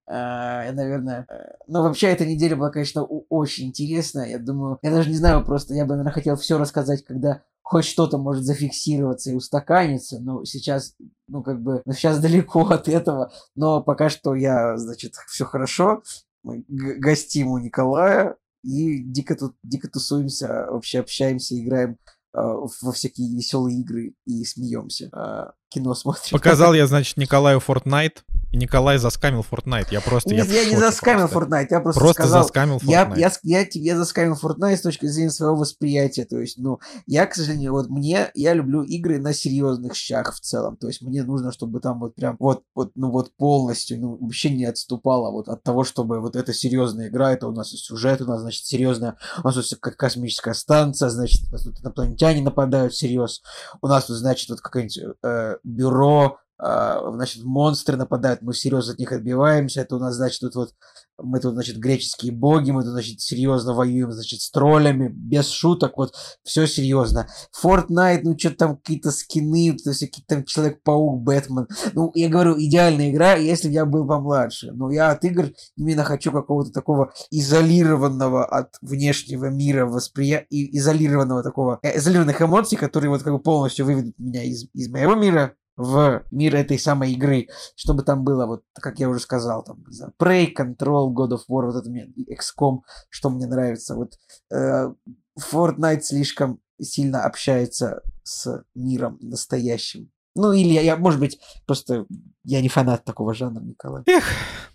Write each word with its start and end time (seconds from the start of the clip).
Uh, 0.10 0.72
наверное... 0.72 1.28
Uh, 1.30 1.58
ну, 1.68 1.84
вообще, 1.84 2.08
эта 2.08 2.26
неделя 2.26 2.56
была, 2.56 2.70
конечно, 2.70 3.04
очень 3.04 3.68
интересная. 3.68 4.30
Я 4.30 4.40
думаю, 4.40 4.80
я 4.82 4.90
даже 4.90 5.10
не 5.10 5.18
знаю, 5.18 5.44
просто 5.44 5.74
я 5.74 5.84
бы, 5.84 5.96
наверное, 5.98 6.14
хотел 6.14 6.38
все 6.38 6.58
рассказать, 6.58 7.04
когда 7.04 7.42
хоть 7.62 7.84
что-то 7.84 8.18
может 8.18 8.46
зафиксироваться 8.46 9.32
и 9.32 9.36
устаканиться, 9.36 10.20
но 10.22 10.46
сейчас, 10.46 10.96
ну, 11.28 11.44
как 11.44 11.62
бы, 11.62 11.82
ну, 11.84 11.92
сейчас 11.92 12.20
далеко 12.20 12.62
от 12.62 12.88
этого, 12.88 13.34
но 13.56 13.84
пока 13.84 14.08
что 14.08 14.34
я, 14.36 14.78
значит, 14.78 15.16
все 15.28 15.44
хорошо, 15.44 16.02
мы 16.44 16.64
гостим 16.70 17.50
у 17.50 17.58
Николая 17.58 18.38
и 18.64 19.04
дико 19.04 19.36
тут, 19.36 19.56
дико 19.64 19.90
тусуемся, 19.90 20.68
вообще 20.70 21.00
общаемся, 21.00 21.60
играем 21.60 21.98
э, 22.34 22.40
во 22.82 22.92
всякие 22.92 23.36
веселые 23.36 23.80
игры 23.82 24.14
и 24.26 24.44
смеемся. 24.44 25.10
Э, 25.14 25.52
кино 25.70 25.94
смотрим. 25.94 26.32
Показал 26.32 26.74
я, 26.76 26.88
значит, 26.88 27.18
Николаю 27.18 27.60
Fortnite. 27.60 28.18
Николай 28.54 28.98
заскамил 28.98 29.46
Fortnite. 29.50 29.88
Я 29.92 30.02
просто... 30.02 30.34
Нет, 30.34 30.48
я, 30.48 30.62
я 30.62 30.70
не 30.70 30.78
заскамил 30.78 31.28
просто. 31.28 31.56
Fortnite, 31.56 31.68
я 31.70 31.80
просто, 31.82 32.00
просто 32.00 32.24
сказал... 32.24 32.44
заскамил 32.44 32.78
Fortnite. 32.78 33.18
Я, 33.18 33.32
я, 33.44 33.60
я, 33.62 33.68
я 33.72 33.98
заскамил 33.98 34.36
Fortnite 34.42 34.78
с 34.78 34.82
точки 34.82 35.06
зрения 35.06 35.32
своего 35.32 35.58
восприятия. 35.58 36.26
То 36.26 36.40
есть, 36.40 36.58
ну, 36.58 36.80
я, 37.06 37.26
к 37.26 37.36
сожалению, 37.36 37.74
вот 37.74 37.90
мне... 37.90 38.32
Я 38.34 38.54
люблю 38.54 38.84
игры 38.84 39.20
на 39.20 39.34
серьезных 39.34 39.96
щах 39.96 40.34
в 40.34 40.40
целом. 40.40 40.78
То 40.78 40.88
есть, 40.88 41.02
мне 41.02 41.24
нужно, 41.24 41.52
чтобы 41.52 41.82
там 41.82 42.00
вот 42.00 42.16
прям 42.16 42.38
вот, 42.40 42.64
вот, 42.74 42.92
ну, 42.96 43.12
вот 43.12 43.36
полностью, 43.36 44.00
ну, 44.00 44.18
вообще 44.20 44.50
не 44.50 44.66
отступало 44.66 45.32
вот 45.32 45.50
от 45.50 45.64
того, 45.64 45.84
чтобы 45.84 46.22
вот 46.22 46.36
эта 46.36 46.54
серьезная 46.54 47.10
игра, 47.10 47.34
это 47.34 47.48
у 47.48 47.52
нас 47.52 47.70
сюжет, 47.70 48.22
у 48.22 48.26
нас, 48.26 48.42
значит, 48.42 48.66
серьезная... 48.66 49.18
У 49.44 49.48
нас 49.48 49.56
тут 49.56 49.80
как 49.80 49.98
космическая 49.98 50.54
станция, 50.54 51.10
значит, 51.10 51.48
у 51.50 51.52
нас 51.52 51.64
тут 51.64 51.82
инопланетяне 51.82 52.42
нападают 52.42 52.94
всерьез. 52.94 53.42
У 53.82 53.88
нас 53.88 54.06
тут, 54.06 54.16
значит, 54.16 54.50
вот 54.50 54.62
какое-нибудь 54.62 55.00
э, 55.24 55.58
бюро 55.64 56.40
значит, 56.60 57.44
монстры 57.44 57.98
нападают, 57.98 58.42
мы 58.42 58.54
серьезно 58.54 58.94
от 58.94 59.00
них 59.00 59.12
отбиваемся, 59.12 59.82
это 59.82 59.96
у 59.96 60.00
нас, 60.00 60.16
значит, 60.16 60.42
тут 60.42 60.56
вот, 60.56 60.74
мы 61.20 61.40
тут, 61.40 61.54
значит, 61.54 61.78
греческие 61.78 62.32
боги, 62.32 62.72
мы 62.72 62.82
тут, 62.82 62.92
значит, 62.92 63.22
серьезно 63.22 63.74
воюем, 63.74 64.12
значит, 64.12 64.42
с 64.42 64.50
троллями, 64.50 65.08
без 65.08 65.50
шуток, 65.50 65.98
вот, 65.98 66.14
все 66.44 66.66
серьезно. 66.66 67.28
Fortnite, 67.64 68.22
ну, 68.24 68.38
что 68.38 68.52
там, 68.52 68.78
какие-то 68.78 69.12
скины, 69.12 69.78
то 69.78 69.92
есть, 69.92 70.02
какие-то 70.02 70.36
там 70.36 70.46
Человек-паук, 70.46 71.22
Бэтмен, 71.22 71.68
ну, 71.94 72.12
я 72.16 72.30
говорю, 72.30 72.56
идеальная 72.58 73.12
игра, 73.12 73.36
если 73.36 73.68
бы 73.68 73.74
я 73.76 73.86
был 73.86 74.08
помладше, 74.08 74.72
но 74.72 74.92
я 74.92 75.12
от 75.12 75.24
игр 75.26 75.52
именно 75.76 76.04
хочу 76.04 76.32
какого-то 76.32 76.72
такого 76.72 77.14
изолированного 77.30 78.46
от 78.46 78.76
внешнего 78.82 79.46
мира 79.46 79.86
восприятия, 79.86 80.48
изолированного 80.78 81.44
такого, 81.44 81.80
э, 81.84 81.98
изолированных 81.98 82.42
эмоций, 82.42 82.78
которые 82.78 83.10
вот 83.10 83.22
как 83.22 83.34
бы 83.34 83.40
полностью 83.40 83.86
выведут 83.86 84.18
меня 84.18 84.44
из, 84.44 84.66
из 84.74 84.90
моего 84.90 85.16
мира, 85.16 85.54
в 85.78 86.24
мир 86.32 86.56
этой 86.56 86.80
самой 86.80 87.14
игры, 87.14 87.48
чтобы 87.76 88.04
там 88.04 88.24
было, 88.24 88.48
вот, 88.48 88.64
как 88.74 89.00
я 89.00 89.08
уже 89.08 89.20
сказал, 89.20 89.64
там, 89.64 89.84
не 89.88 89.96
знаю, 89.96 90.14
Prey, 90.20 90.54
Control, 90.54 91.14
God 91.14 91.34
of 91.34 91.42
War, 91.50 91.68
вот 91.68 91.76
это 91.76 91.90
мне, 91.90 92.12
XCOM, 92.30 92.80
что 93.10 93.30
мне 93.30 93.46
нравится. 93.46 93.96
Вот 93.96 94.14
э, 94.52 94.92
Fortnite 95.40 96.02
слишком 96.02 96.60
сильно 96.82 97.24
общается 97.24 98.02
с 98.24 98.64
миром 98.76 99.18
настоящим. 99.22 100.12
Ну, 100.36 100.52
или 100.52 100.70
я, 100.70 100.82
я, 100.82 100.98
может 100.98 101.20
быть, 101.20 101.40
просто 101.66 102.06
я 102.44 102.62
не 102.62 102.70
фанат 102.70 103.04
такого 103.06 103.34
жанра, 103.34 103.62
Николай. 103.62 104.04
Эх, 104.06 104.24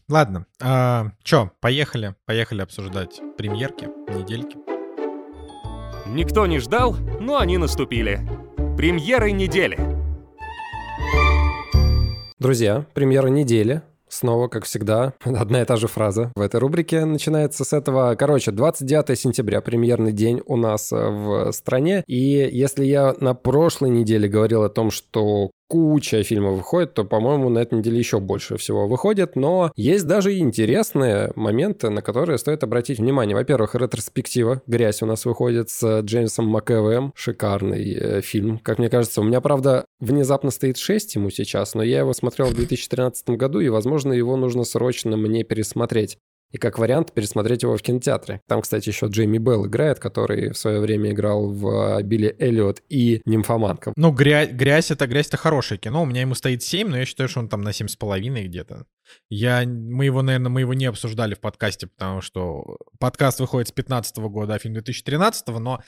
ладно. 0.08 0.46
А, 0.60 1.12
чё, 1.22 1.52
поехали, 1.60 2.16
поехали 2.24 2.62
обсуждать 2.62 3.20
премьерки, 3.36 3.88
недельки. 4.08 4.56
Никто 6.08 6.46
не 6.46 6.58
ждал, 6.58 6.96
но 7.20 7.38
они 7.38 7.58
наступили. 7.58 8.28
Премьеры 8.76 9.30
недели. 9.30 10.01
Друзья, 12.42 12.86
премьера 12.92 13.28
недели. 13.28 13.82
Снова, 14.08 14.48
как 14.48 14.64
всегда, 14.64 15.14
одна 15.24 15.62
и 15.62 15.64
та 15.64 15.76
же 15.76 15.86
фраза 15.86 16.32
в 16.34 16.40
этой 16.40 16.58
рубрике 16.58 17.04
начинается 17.04 17.64
с 17.64 17.72
этого. 17.72 18.16
Короче, 18.16 18.50
29 18.50 19.16
сентября, 19.16 19.60
премьерный 19.60 20.12
день 20.12 20.42
у 20.46 20.56
нас 20.56 20.92
э, 20.92 20.96
в 20.96 21.52
стране. 21.52 22.02
И 22.08 22.50
если 22.52 22.84
я 22.84 23.14
на 23.20 23.34
прошлой 23.34 23.90
неделе 23.90 24.28
говорил 24.28 24.64
о 24.64 24.68
том, 24.68 24.90
что 24.90 25.52
куча 25.72 26.22
фильмов 26.22 26.58
выходит, 26.58 26.92
то, 26.92 27.02
по-моему, 27.02 27.48
на 27.48 27.60
этой 27.60 27.78
неделе 27.78 27.96
еще 27.96 28.20
больше 28.20 28.58
всего 28.58 28.86
выходит. 28.86 29.36
Но 29.36 29.72
есть 29.74 30.06
даже 30.06 30.36
интересные 30.36 31.32
моменты, 31.34 31.88
на 31.88 32.02
которые 32.02 32.36
стоит 32.36 32.62
обратить 32.62 32.98
внимание. 32.98 33.34
Во-первых, 33.34 33.74
ретроспектива 33.74 34.60
«Грязь» 34.66 35.00
у 35.00 35.06
нас 35.06 35.24
выходит 35.24 35.70
с 35.70 36.02
Джеймсом 36.02 36.46
МакЭвэем. 36.48 37.14
Шикарный 37.16 37.94
э, 37.94 38.20
фильм, 38.20 38.58
как 38.58 38.80
мне 38.80 38.90
кажется. 38.90 39.22
У 39.22 39.24
меня, 39.24 39.40
правда, 39.40 39.86
внезапно 39.98 40.50
стоит 40.50 40.76
6 40.76 41.14
ему 41.14 41.30
сейчас, 41.30 41.72
но 41.72 41.82
я 41.82 42.00
его 42.00 42.12
смотрел 42.12 42.48
в 42.48 42.54
2013 42.54 43.30
году, 43.30 43.60
и, 43.60 43.70
возможно, 43.70 44.12
его 44.12 44.36
нужно 44.36 44.64
срочно 44.64 45.16
мне 45.16 45.42
пересмотреть. 45.42 46.18
И 46.52 46.58
как 46.58 46.78
вариант 46.78 47.12
пересмотреть 47.12 47.62
его 47.62 47.76
в 47.76 47.82
кинотеатре. 47.82 48.40
Там, 48.46 48.62
кстати, 48.62 48.88
еще 48.88 49.06
Джейми 49.06 49.38
Белл 49.38 49.66
играет, 49.66 49.98
который 49.98 50.50
в 50.50 50.58
свое 50.58 50.80
время 50.80 51.10
играл 51.10 51.50
в 51.50 51.96
а, 51.96 52.02
Билли 52.02 52.36
Эллиот 52.38 52.82
и 52.88 53.22
Нимфоманка. 53.24 53.92
Ну, 53.96 54.12
грязь, 54.12 54.50
грязь 54.50 54.90
это 54.90 55.06
грязь 55.06 55.28
это 55.28 55.38
хорошее 55.38 55.80
кино. 55.80 56.02
У 56.02 56.06
меня 56.06 56.20
ему 56.20 56.34
стоит 56.34 56.62
7, 56.62 56.88
но 56.88 56.98
я 56.98 57.06
считаю, 57.06 57.28
что 57.28 57.40
он 57.40 57.48
там 57.48 57.62
на 57.62 57.70
7,5 57.70 58.44
где-то. 58.44 58.84
Я, 59.30 59.64
мы 59.66 60.04
его, 60.04 60.22
наверное, 60.22 60.50
мы 60.50 60.60
его 60.60 60.74
не 60.74 60.86
обсуждали 60.86 61.34
в 61.34 61.40
подкасте, 61.40 61.86
потому 61.86 62.20
что 62.20 62.76
подкаст 62.98 63.40
выходит 63.40 63.68
с 63.68 63.72
15 63.72 64.18
года, 64.18 64.54
а 64.54 64.58
фильм 64.58 64.74
2013, 64.74 65.48
но 65.48 65.80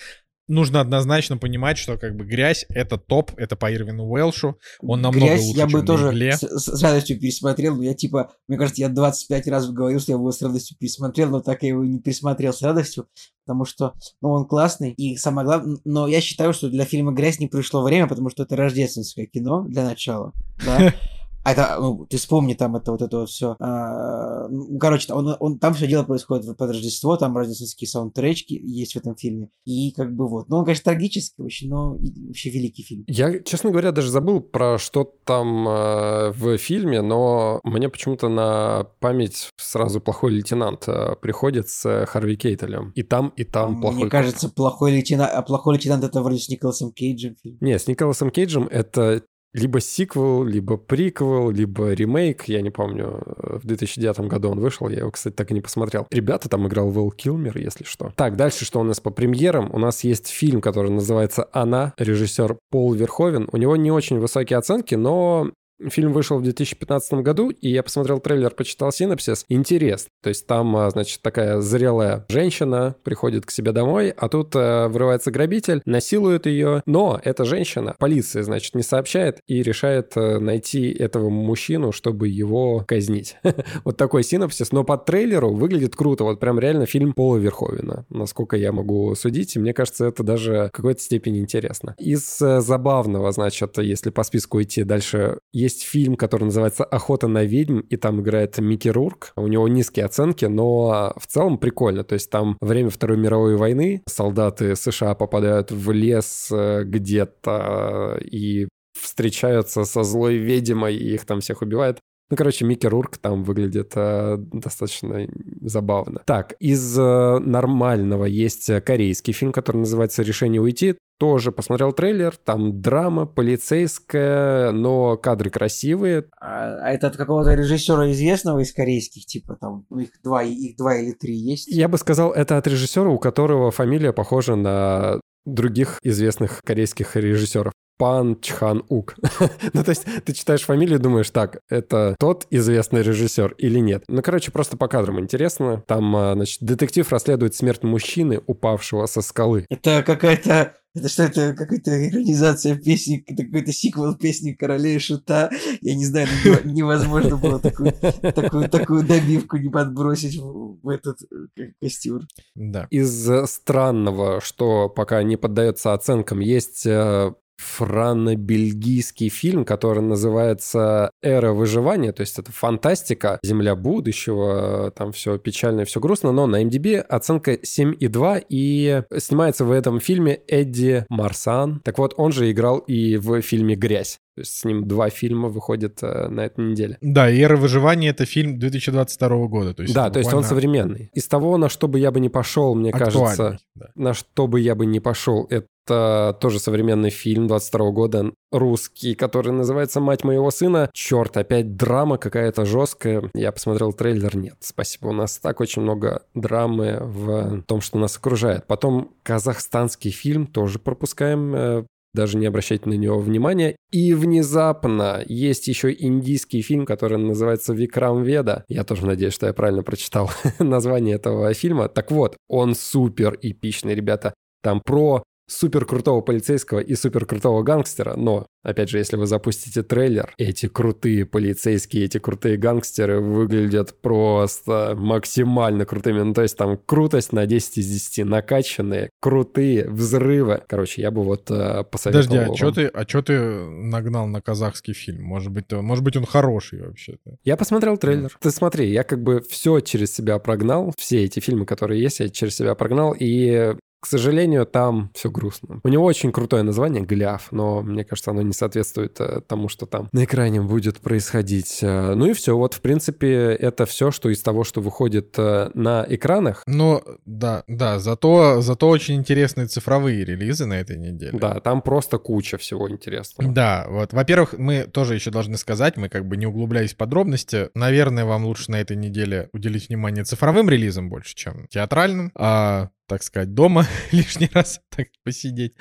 нужно 0.48 0.80
однозначно 0.80 1.36
понимать, 1.36 1.78
что 1.78 1.96
как 1.96 2.16
бы 2.16 2.24
грязь 2.24 2.66
это 2.68 2.98
топ, 2.98 3.32
это 3.36 3.56
по 3.56 3.72
Ирвину 3.72 4.04
Уэлшу, 4.04 4.58
он 4.80 5.00
намного 5.00 5.26
грязь 5.26 5.44
лучше, 5.44 5.58
я 5.58 5.66
бы 5.66 5.82
тоже 5.82 6.12
с, 6.32 6.42
с 6.42 6.82
радостью 6.82 7.18
пересмотрел, 7.18 7.76
но 7.76 7.82
я 7.82 7.94
типа, 7.94 8.32
мне 8.48 8.58
кажется, 8.58 8.82
я 8.82 8.88
25 8.88 9.46
раз 9.48 9.70
говорил, 9.70 10.00
что 10.00 10.12
я 10.12 10.18
его 10.18 10.30
с 10.30 10.42
радостью 10.42 10.76
пересмотрел, 10.78 11.30
но 11.30 11.40
так 11.40 11.62
я 11.62 11.70
его 11.70 11.84
не 11.84 11.98
пересмотрел 11.98 12.52
с 12.52 12.62
радостью, 12.62 13.06
потому 13.46 13.64
что, 13.64 13.94
ну, 14.20 14.30
он 14.30 14.46
классный, 14.46 14.92
и 14.92 15.16
самое 15.16 15.46
главное, 15.46 15.78
но 15.84 16.06
я 16.06 16.20
считаю, 16.20 16.52
что 16.52 16.68
для 16.68 16.84
фильма 16.84 17.12
«Грязь» 17.12 17.38
не 17.38 17.46
пришло 17.46 17.82
время, 17.82 18.06
потому 18.06 18.30
что 18.30 18.42
это 18.42 18.56
рождественское 18.56 19.26
кино 19.26 19.64
для 19.66 19.84
начала, 19.84 20.32
да, 20.64 20.94
А 21.44 21.52
это, 21.52 21.76
ну, 21.78 22.06
ты 22.06 22.16
вспомни 22.16 22.54
там 22.54 22.74
это 22.74 22.90
вот 22.90 23.02
это 23.02 23.18
вот 23.18 23.28
все. 23.28 23.54
А, 23.60 24.48
ну, 24.48 24.78
короче, 24.78 25.12
он, 25.12 25.36
он, 25.38 25.58
там 25.58 25.74
все 25.74 25.86
дело 25.86 26.02
происходит 26.04 26.56
под 26.56 26.70
Рождество, 26.70 27.16
там 27.18 27.36
рождественские 27.36 27.86
саундтречки 27.86 28.54
есть 28.54 28.94
в 28.94 28.96
этом 28.96 29.14
фильме. 29.14 29.50
И 29.66 29.92
как 29.92 30.14
бы 30.14 30.26
вот. 30.26 30.48
Ну, 30.48 30.56
он, 30.56 30.64
конечно, 30.64 30.84
трагический 30.84 31.44
очень, 31.44 31.68
но 31.68 31.98
вообще 32.26 32.48
великий 32.48 32.82
фильм. 32.82 33.04
Я, 33.08 33.40
честно 33.40 33.70
говоря, 33.70 33.92
даже 33.92 34.10
забыл 34.10 34.40
про 34.40 34.78
что 34.78 35.04
там 35.24 35.68
э, 35.68 36.30
в 36.30 36.56
фильме, 36.56 37.02
но 37.02 37.60
мне 37.62 37.90
почему-то 37.90 38.28
на 38.28 38.84
память 39.00 39.50
сразу 39.56 40.00
плохой 40.00 40.32
лейтенант 40.32 40.88
э, 40.88 41.14
приходит 41.20 41.68
с 41.68 42.06
Харви 42.06 42.36
Кейтелем. 42.36 42.92
И 42.94 43.02
там, 43.02 43.34
и 43.36 43.44
там 43.44 43.72
Мне 43.72 43.80
плохой. 43.82 44.00
Мне 44.00 44.10
кажется, 44.10 44.48
плохой 44.48 44.92
лейтенант, 44.92 45.30
а 45.34 45.42
плохой 45.42 45.74
лейтенант 45.74 46.04
это 46.04 46.22
вроде 46.22 46.38
с 46.38 46.48
Николасом 46.48 46.90
Кейджем 46.90 47.36
фильм. 47.42 47.58
Не, 47.60 47.78
с 47.78 47.86
Николасом 47.86 48.30
Кейджем 48.30 48.66
это 48.66 49.22
либо 49.54 49.80
сиквел, 49.80 50.44
либо 50.44 50.76
приквел, 50.76 51.50
либо 51.50 51.92
ремейк, 51.92 52.44
я 52.48 52.60
не 52.60 52.70
помню, 52.70 53.22
в 53.36 53.64
2009 53.64 54.20
году 54.28 54.50
он 54.50 54.60
вышел, 54.60 54.88
я 54.88 54.98
его, 54.98 55.10
кстати, 55.10 55.34
так 55.34 55.50
и 55.50 55.54
не 55.54 55.60
посмотрел. 55.60 56.06
Ребята, 56.10 56.48
там 56.48 56.66
играл 56.66 56.90
Вэл 56.90 57.10
Килмер, 57.10 57.56
если 57.56 57.84
что. 57.84 58.12
Так, 58.16 58.36
дальше 58.36 58.64
что 58.64 58.80
у 58.80 58.82
нас 58.82 59.00
по 59.00 59.10
премьерам? 59.10 59.70
У 59.72 59.78
нас 59.78 60.04
есть 60.04 60.28
фильм, 60.28 60.60
который 60.60 60.90
называется 60.90 61.48
«Она», 61.52 61.94
режиссер 61.96 62.58
Пол 62.70 62.92
Верховен. 62.94 63.48
У 63.52 63.56
него 63.56 63.76
не 63.76 63.92
очень 63.92 64.18
высокие 64.18 64.58
оценки, 64.58 64.96
но 64.96 65.50
Фильм 65.88 66.12
вышел 66.12 66.38
в 66.38 66.42
2015 66.42 67.14
году, 67.14 67.50
и 67.50 67.68
я 67.68 67.82
посмотрел 67.82 68.20
трейлер, 68.20 68.50
почитал 68.50 68.92
синопсис. 68.92 69.44
Интерес. 69.48 70.06
То 70.22 70.28
есть 70.28 70.46
там, 70.46 70.76
а, 70.76 70.90
значит, 70.90 71.20
такая 71.20 71.60
зрелая 71.60 72.24
женщина 72.28 72.94
приходит 73.02 73.44
к 73.44 73.50
себе 73.50 73.72
домой, 73.72 74.10
а 74.10 74.28
тут 74.28 74.54
э, 74.54 74.88
врывается 74.88 75.30
грабитель, 75.30 75.82
насилует 75.84 76.46
ее, 76.46 76.82
но 76.86 77.20
эта 77.22 77.44
женщина 77.44 77.94
полиции, 77.98 78.42
значит, 78.42 78.74
не 78.74 78.82
сообщает 78.82 79.40
и 79.46 79.62
решает 79.62 80.12
э, 80.16 80.38
найти 80.38 80.92
этого 80.92 81.28
мужчину, 81.28 81.90
чтобы 81.92 82.28
его 82.28 82.84
казнить. 82.86 83.36
вот 83.84 83.96
такой 83.96 84.22
синопсис, 84.22 84.70
но 84.70 84.84
по 84.84 84.96
трейлеру 84.96 85.52
выглядит 85.52 85.96
круто. 85.96 86.24
Вот 86.24 86.38
прям 86.38 86.58
реально 86.60 86.86
фильм 86.86 87.12
Пола 87.12 87.36
Верховина, 87.36 88.06
насколько 88.10 88.56
я 88.56 88.70
могу 88.72 89.14
судить, 89.16 89.56
и 89.56 89.58
мне 89.58 89.74
кажется, 89.74 90.06
это 90.06 90.22
даже 90.22 90.68
в 90.72 90.76
какой-то 90.76 91.00
степени 91.00 91.40
интересно. 91.40 91.96
Из 91.98 92.40
э, 92.40 92.60
забавного, 92.60 93.32
значит, 93.32 93.76
если 93.78 94.10
по 94.10 94.22
списку 94.22 94.62
идти 94.62 94.84
дальше, 94.84 95.38
есть 95.64 95.82
фильм, 95.82 96.16
который 96.16 96.44
называется 96.44 96.84
«Охота 96.84 97.28
на 97.28 97.44
ведьм», 97.44 97.80
и 97.80 97.96
там 97.96 98.20
играет 98.20 98.58
Микки 98.58 98.88
Рурк. 98.88 99.32
У 99.36 99.46
него 99.48 99.66
низкие 99.68 100.06
оценки, 100.06 100.44
но 100.44 101.12
в 101.16 101.26
целом 101.26 101.58
прикольно. 101.58 102.04
То 102.04 102.14
есть 102.14 102.30
там 102.30 102.56
время 102.60 102.90
Второй 102.90 103.18
мировой 103.18 103.56
войны, 103.56 104.02
солдаты 104.08 104.76
США 104.76 105.14
попадают 105.14 105.70
в 105.72 105.90
лес 105.90 106.48
э, 106.52 106.84
где-то 106.84 108.18
и 108.20 108.68
встречаются 108.98 109.84
со 109.84 110.02
злой 110.02 110.36
ведьмой, 110.36 110.96
и 110.96 111.14
их 111.14 111.24
там 111.24 111.40
всех 111.40 111.62
убивают. 111.62 111.98
Ну, 112.34 112.38
короче, 112.38 112.64
Микки 112.64 112.88
Рурк 112.88 113.16
там 113.18 113.44
выглядит 113.44 113.92
э, 113.94 114.36
достаточно 114.38 115.28
забавно. 115.60 116.20
Так, 116.26 116.56
из 116.58 116.98
э, 116.98 117.38
нормального 117.38 118.24
есть 118.24 118.72
корейский 118.82 119.32
фильм, 119.32 119.52
который 119.52 119.76
называется 119.76 120.22
«Решение 120.22 120.60
уйти». 120.60 120.96
Тоже 121.20 121.52
посмотрел 121.52 121.92
трейлер, 121.92 122.34
там 122.36 122.80
драма 122.80 123.24
полицейская, 123.24 124.72
но 124.72 125.16
кадры 125.16 125.50
красивые. 125.50 126.24
А, 126.40 126.74
а 126.82 126.90
это 126.90 127.06
от 127.06 127.16
какого-то 127.16 127.54
режиссера 127.54 128.10
известного 128.10 128.58
из 128.58 128.72
корейских, 128.72 129.26
типа 129.26 129.54
там 129.54 129.86
их 129.96 130.08
два, 130.24 130.42
их 130.42 130.76
два 130.76 130.96
или 130.96 131.12
три 131.12 131.36
есть? 131.36 131.68
Я 131.68 131.86
бы 131.86 131.98
сказал, 131.98 132.32
это 132.32 132.58
от 132.58 132.66
режиссера, 132.66 133.10
у 133.10 133.20
которого 133.20 133.70
фамилия 133.70 134.12
похожа 134.12 134.56
на 134.56 135.20
других 135.44 136.00
известных 136.02 136.62
корейских 136.64 137.14
режиссеров. 137.14 137.72
Пан 137.96 138.40
Чхан 138.40 138.84
Ук. 138.88 139.16
ну, 139.72 139.84
то 139.84 139.90
есть 139.90 140.04
ты 140.24 140.32
читаешь 140.32 140.62
фамилию 140.62 140.98
и 140.98 141.02
думаешь, 141.02 141.30
так, 141.30 141.60
это 141.68 142.16
тот 142.18 142.46
известный 142.50 143.02
режиссер 143.02 143.54
или 143.58 143.78
нет? 143.78 144.04
Ну, 144.08 144.22
короче, 144.22 144.50
просто 144.50 144.76
по 144.76 144.88
кадрам 144.88 145.20
интересно. 145.20 145.82
Там, 145.86 146.14
а, 146.16 146.34
значит, 146.34 146.58
детектив 146.62 147.10
расследует 147.10 147.54
смерть 147.54 147.82
мужчины, 147.82 148.40
упавшего 148.46 149.06
со 149.06 149.22
скалы. 149.22 149.66
Это 149.70 150.02
какая-то 150.02 150.74
это 150.94 151.08
что, 151.08 151.24
это 151.24 151.54
какая-то 151.54 152.08
экранизация 152.08 152.76
песни, 152.76 153.24
это 153.26 153.42
какой-то 153.42 153.72
сиквел 153.72 154.14
песни 154.14 154.52
Короля 154.52 154.90
и 154.90 154.98
Шута. 155.00 155.50
Я 155.80 155.96
не 155.96 156.04
знаю, 156.04 156.28
ну, 156.44 156.70
невозможно 156.70 157.36
было 157.36 157.58
такую, 157.58 157.92
такую, 157.92 158.68
такую 158.68 159.04
добивку 159.04 159.56
не 159.56 159.70
подбросить 159.70 160.36
в, 160.36 160.78
в 160.80 160.88
этот 160.88 161.18
э, 161.58 161.72
костюр. 161.80 162.22
Да. 162.54 162.86
Из 162.90 163.28
странного, 163.50 164.40
что 164.40 164.88
пока 164.88 165.20
не 165.24 165.36
поддается 165.36 165.94
оценкам, 165.94 166.38
есть 166.38 166.86
э, 166.86 167.34
франно-бельгийский 167.64 169.28
фильм, 169.28 169.64
который 169.64 170.02
называется 170.02 171.10
«Эра 171.22 171.52
выживания», 171.52 172.12
то 172.12 172.20
есть 172.20 172.38
это 172.38 172.52
фантастика, 172.52 173.38
земля 173.42 173.74
будущего, 173.74 174.92
там 174.96 175.12
все 175.12 175.38
печально, 175.38 175.84
все 175.84 176.00
грустно, 176.00 176.32
но 176.32 176.46
на 176.46 176.62
MDB 176.62 176.98
оценка 176.98 177.54
7,2, 177.54 178.44
и 178.48 179.02
снимается 179.18 179.64
в 179.64 179.72
этом 179.72 180.00
фильме 180.00 180.40
Эдди 180.48 181.06
Марсан. 181.08 181.80
Так 181.84 181.98
вот, 181.98 182.14
он 182.16 182.32
же 182.32 182.50
играл 182.50 182.78
и 182.78 183.16
в 183.16 183.40
фильме 183.40 183.74
«Грязь». 183.74 184.18
То 184.34 184.40
есть 184.40 184.58
с 184.58 184.64
ним 184.64 184.88
два 184.88 185.10
фильма 185.10 185.48
выходят 185.48 186.02
э, 186.02 186.28
на 186.28 186.40
этой 186.40 186.64
неделе. 186.64 186.98
Да, 187.00 187.30
и 187.30 187.38
«Эра 187.38 187.56
выживания»— 187.56 188.10
это 188.10 188.26
фильм 188.26 188.58
2022 188.58 189.46
года. 189.46 189.74
То 189.74 189.82
есть 189.82 189.94
да, 189.94 190.10
то 190.10 190.18
есть 190.18 190.32
он 190.32 190.42
современный. 190.42 191.10
Из 191.14 191.28
того, 191.28 191.56
на 191.56 191.68
что 191.68 191.86
бы 191.86 192.00
я 192.00 192.10
бы 192.10 192.18
не 192.18 192.28
пошел, 192.28 192.74
мне 192.74 192.90
кажется, 192.90 193.58
да. 193.76 193.90
на 193.94 194.12
что 194.12 194.48
бы 194.48 194.60
я 194.60 194.74
бы 194.74 194.86
не 194.86 194.98
пошел, 194.98 195.46
это 195.50 195.66
это 195.86 196.36
тоже 196.40 196.58
современный 196.58 197.10
фильм 197.10 197.46
22 197.46 197.90
года, 197.90 198.32
русский, 198.50 199.14
который 199.14 199.52
называется 199.52 200.00
«Мать 200.00 200.24
моего 200.24 200.50
сына». 200.50 200.90
Черт, 200.92 201.36
опять 201.36 201.76
драма 201.76 202.18
какая-то 202.18 202.64
жесткая. 202.64 203.30
Я 203.34 203.52
посмотрел 203.52 203.92
трейлер, 203.92 204.36
нет, 204.36 204.56
спасибо. 204.60 205.08
У 205.08 205.12
нас 205.12 205.38
так 205.38 205.60
очень 205.60 205.82
много 205.82 206.22
драмы 206.34 206.98
в 207.00 207.62
том, 207.62 207.80
что 207.80 207.98
нас 207.98 208.16
окружает. 208.16 208.66
Потом 208.66 209.14
казахстанский 209.22 210.10
фильм 210.10 210.46
тоже 210.46 210.78
пропускаем 210.78 211.54
э, 211.54 211.84
даже 212.14 212.38
не 212.38 212.46
обращайте 212.46 212.88
на 212.88 212.94
него 212.94 213.18
внимания. 213.18 213.76
И 213.90 214.14
внезапно 214.14 215.22
есть 215.26 215.66
еще 215.66 215.92
индийский 215.92 216.62
фильм, 216.62 216.86
который 216.86 217.18
называется 217.18 217.74
«Викрам 217.74 218.22
Веда». 218.22 218.64
Я 218.68 218.84
тоже 218.84 219.04
надеюсь, 219.04 219.34
что 219.34 219.48
я 219.48 219.52
правильно 219.52 219.82
прочитал 219.82 220.30
название 220.60 221.16
этого 221.16 221.52
фильма. 221.54 221.88
Так 221.88 222.12
вот, 222.12 222.36
он 222.48 222.76
супер 222.76 223.36
эпичный, 223.42 223.96
ребята. 223.96 224.32
Там 224.62 224.80
про 224.80 225.24
супер 225.46 225.84
крутого 225.84 226.20
полицейского 226.20 226.80
и 226.80 226.94
супер 226.94 227.26
крутого 227.26 227.62
гангстера, 227.62 228.14
но, 228.16 228.46
опять 228.62 228.88
же, 228.88 228.98
если 228.98 229.16
вы 229.16 229.26
запустите 229.26 229.82
трейлер, 229.82 230.32
эти 230.38 230.68
крутые 230.68 231.26
полицейские, 231.26 232.04
эти 232.04 232.18
крутые 232.18 232.56
гангстеры 232.56 233.20
выглядят 233.20 234.00
просто 234.00 234.94
максимально 234.96 235.84
крутыми. 235.84 236.20
Ну, 236.20 236.34
то 236.34 236.42
есть 236.42 236.56
там 236.56 236.78
крутость 236.78 237.32
на 237.32 237.46
10 237.46 237.78
из 237.78 237.86
10, 237.88 238.26
накачанные, 238.26 239.10
крутые, 239.20 239.88
взрывы. 239.88 240.62
Короче, 240.66 241.02
я 241.02 241.10
бы 241.10 241.22
вот 241.22 241.50
э, 241.50 241.84
посоветовал 241.84 242.28
Подожди, 242.28 242.52
а 242.52 242.56
что 242.56 242.72
ты, 242.72 242.86
а 242.86 243.04
чё 243.04 243.22
ты 243.22 243.40
нагнал 243.40 244.26
на 244.26 244.40
казахский 244.40 244.94
фильм? 244.94 245.24
Может 245.24 245.52
быть, 245.52 245.70
может 245.72 246.04
быть 246.04 246.16
он 246.16 246.24
хороший 246.24 246.82
вообще-то? 246.82 247.36
Я 247.44 247.56
посмотрел 247.56 247.96
трейлер. 247.96 248.26
Mm. 248.26 248.36
Ты 248.40 248.50
смотри, 248.50 248.90
я 248.90 249.04
как 249.04 249.22
бы 249.22 249.42
все 249.48 249.80
через 249.80 250.14
себя 250.14 250.38
прогнал, 250.38 250.92
все 250.96 251.24
эти 251.24 251.40
фильмы, 251.40 251.66
которые 251.66 252.00
есть, 252.00 252.20
я 252.20 252.28
через 252.28 252.56
себя 252.56 252.74
прогнал, 252.74 253.14
и 253.18 253.74
к 254.04 254.06
сожалению, 254.06 254.66
там 254.66 255.10
все 255.14 255.30
грустно. 255.30 255.80
У 255.82 255.88
него 255.88 256.04
очень 256.04 256.30
крутое 256.30 256.62
название 256.62 257.02
«Гляв», 257.02 257.48
но 257.52 257.80
мне 257.80 258.04
кажется, 258.04 258.32
оно 258.32 258.42
не 258.42 258.52
соответствует 258.52 259.18
э, 259.18 259.40
тому, 259.40 259.70
что 259.70 259.86
там 259.86 260.10
на 260.12 260.24
экране 260.24 260.60
будет 260.60 260.98
происходить. 260.98 261.78
Э, 261.80 262.12
ну 262.14 262.26
и 262.26 262.34
все. 262.34 262.54
Вот, 262.54 262.74
в 262.74 262.82
принципе, 262.82 263.54
это 263.54 263.86
все, 263.86 264.10
что 264.10 264.28
из 264.28 264.42
того, 264.42 264.62
что 264.62 264.82
выходит 264.82 265.34
э, 265.38 265.70
на 265.72 266.04
экранах. 266.06 266.64
Ну, 266.66 267.02
да, 267.24 267.64
да. 267.66 267.98
Зато, 267.98 268.60
зато 268.60 268.90
очень 268.90 269.14
интересные 269.14 269.68
цифровые 269.68 270.22
релизы 270.22 270.66
на 270.66 270.74
этой 270.74 270.98
неделе. 270.98 271.38
Да, 271.38 271.60
там 271.60 271.80
просто 271.80 272.18
куча 272.18 272.58
всего 272.58 272.90
интересного. 272.90 273.50
Да, 273.50 273.86
вот. 273.88 274.12
Во-первых, 274.12 274.52
мы 274.58 274.82
тоже 274.82 275.14
еще 275.14 275.30
должны 275.30 275.56
сказать, 275.56 275.96
мы 275.96 276.10
как 276.10 276.28
бы 276.28 276.36
не 276.36 276.44
углубляясь 276.44 276.92
в 276.92 276.98
подробности, 276.98 277.70
наверное, 277.74 278.26
вам 278.26 278.44
лучше 278.44 278.70
на 278.70 278.82
этой 278.82 278.98
неделе 278.98 279.48
уделить 279.54 279.88
внимание 279.88 280.24
цифровым 280.24 280.68
релизам 280.68 281.08
больше, 281.08 281.34
чем 281.34 281.66
театральным. 281.68 282.32
А 282.34 282.90
так 283.06 283.22
сказать, 283.22 283.54
дома 283.54 283.86
лишний 284.12 284.50
раз 284.52 284.80
так 284.88 285.08
посидеть. 285.22 285.74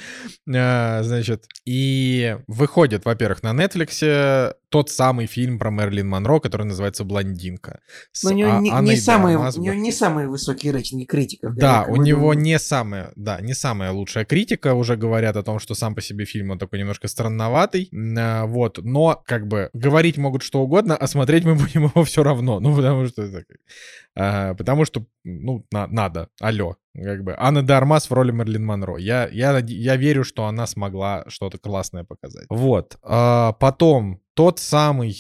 А, 0.53 1.01
значит, 1.03 1.45
и 1.65 2.37
выходит, 2.47 3.05
во-первых, 3.05 3.43
на 3.43 3.53
Netflix 3.53 4.53
тот 4.73 4.89
самый 4.89 5.27
фильм 5.27 5.59
про 5.59 5.69
Мерлин 5.69 6.09
Монро, 6.09 6.39
который 6.39 6.65
называется 6.65 7.03
«Блондинка». 7.03 7.81
Но 8.23 8.31
у 8.31 8.33
него 8.33 8.55
а- 8.55 8.59
не, 8.59 8.71
не, 8.71 8.95
самые, 8.95 9.37
у 9.37 9.61
него 9.61 9.75
не 9.75 9.91
самые 9.91 10.27
высокие 10.27 10.73
рейтинги 10.73 11.05
критиков. 11.05 11.55
Да, 11.55 11.85
у 11.87 11.97
него 11.97 12.33
не 12.33 12.57
самая, 12.57 13.11
да, 13.15 13.39
не 13.39 13.53
самая 13.53 13.91
лучшая 13.91 14.25
критика. 14.25 14.73
Уже 14.73 14.95
говорят 14.95 15.37
о 15.37 15.43
том, 15.43 15.59
что 15.59 15.75
сам 15.75 15.93
по 15.93 16.01
себе 16.01 16.25
фильм 16.25 16.49
он 16.49 16.57
такой 16.57 16.79
немножко 16.79 17.07
странноватый. 17.07 17.87
А, 18.17 18.47
вот, 18.47 18.79
но 18.81 19.21
как 19.27 19.47
бы 19.47 19.69
говорить 19.73 20.17
могут 20.17 20.41
что 20.41 20.61
угодно, 20.61 20.97
а 20.97 21.05
смотреть 21.05 21.45
мы 21.45 21.53
будем 21.55 21.83
его 21.83 22.03
все 22.03 22.23
равно. 22.23 22.59
Ну, 22.59 22.75
потому 22.75 23.05
что. 23.05 23.29
А, 24.15 24.55
потому 24.55 24.85
что, 24.85 25.05
ну, 25.23 25.67
на, 25.71 25.85
надо. 25.85 26.29
Алло. 26.39 26.77
Как 26.95 27.23
бы 27.23 27.35
Анна 27.37 27.63
Дармас 27.63 28.09
в 28.09 28.13
роли 28.13 28.31
Мерлин 28.31 28.65
Монро. 28.65 28.97
Я, 28.97 29.27
я, 29.31 29.57
я 29.59 29.95
верю, 29.95 30.23
что 30.23 30.45
она 30.45 30.67
смогла 30.67 31.23
что-то 31.27 31.57
классное 31.57 32.03
показать. 32.03 32.45
Вот. 32.49 32.97
А, 33.01 33.53
потом 33.53 34.21
тот 34.35 34.59
самый 34.59 35.15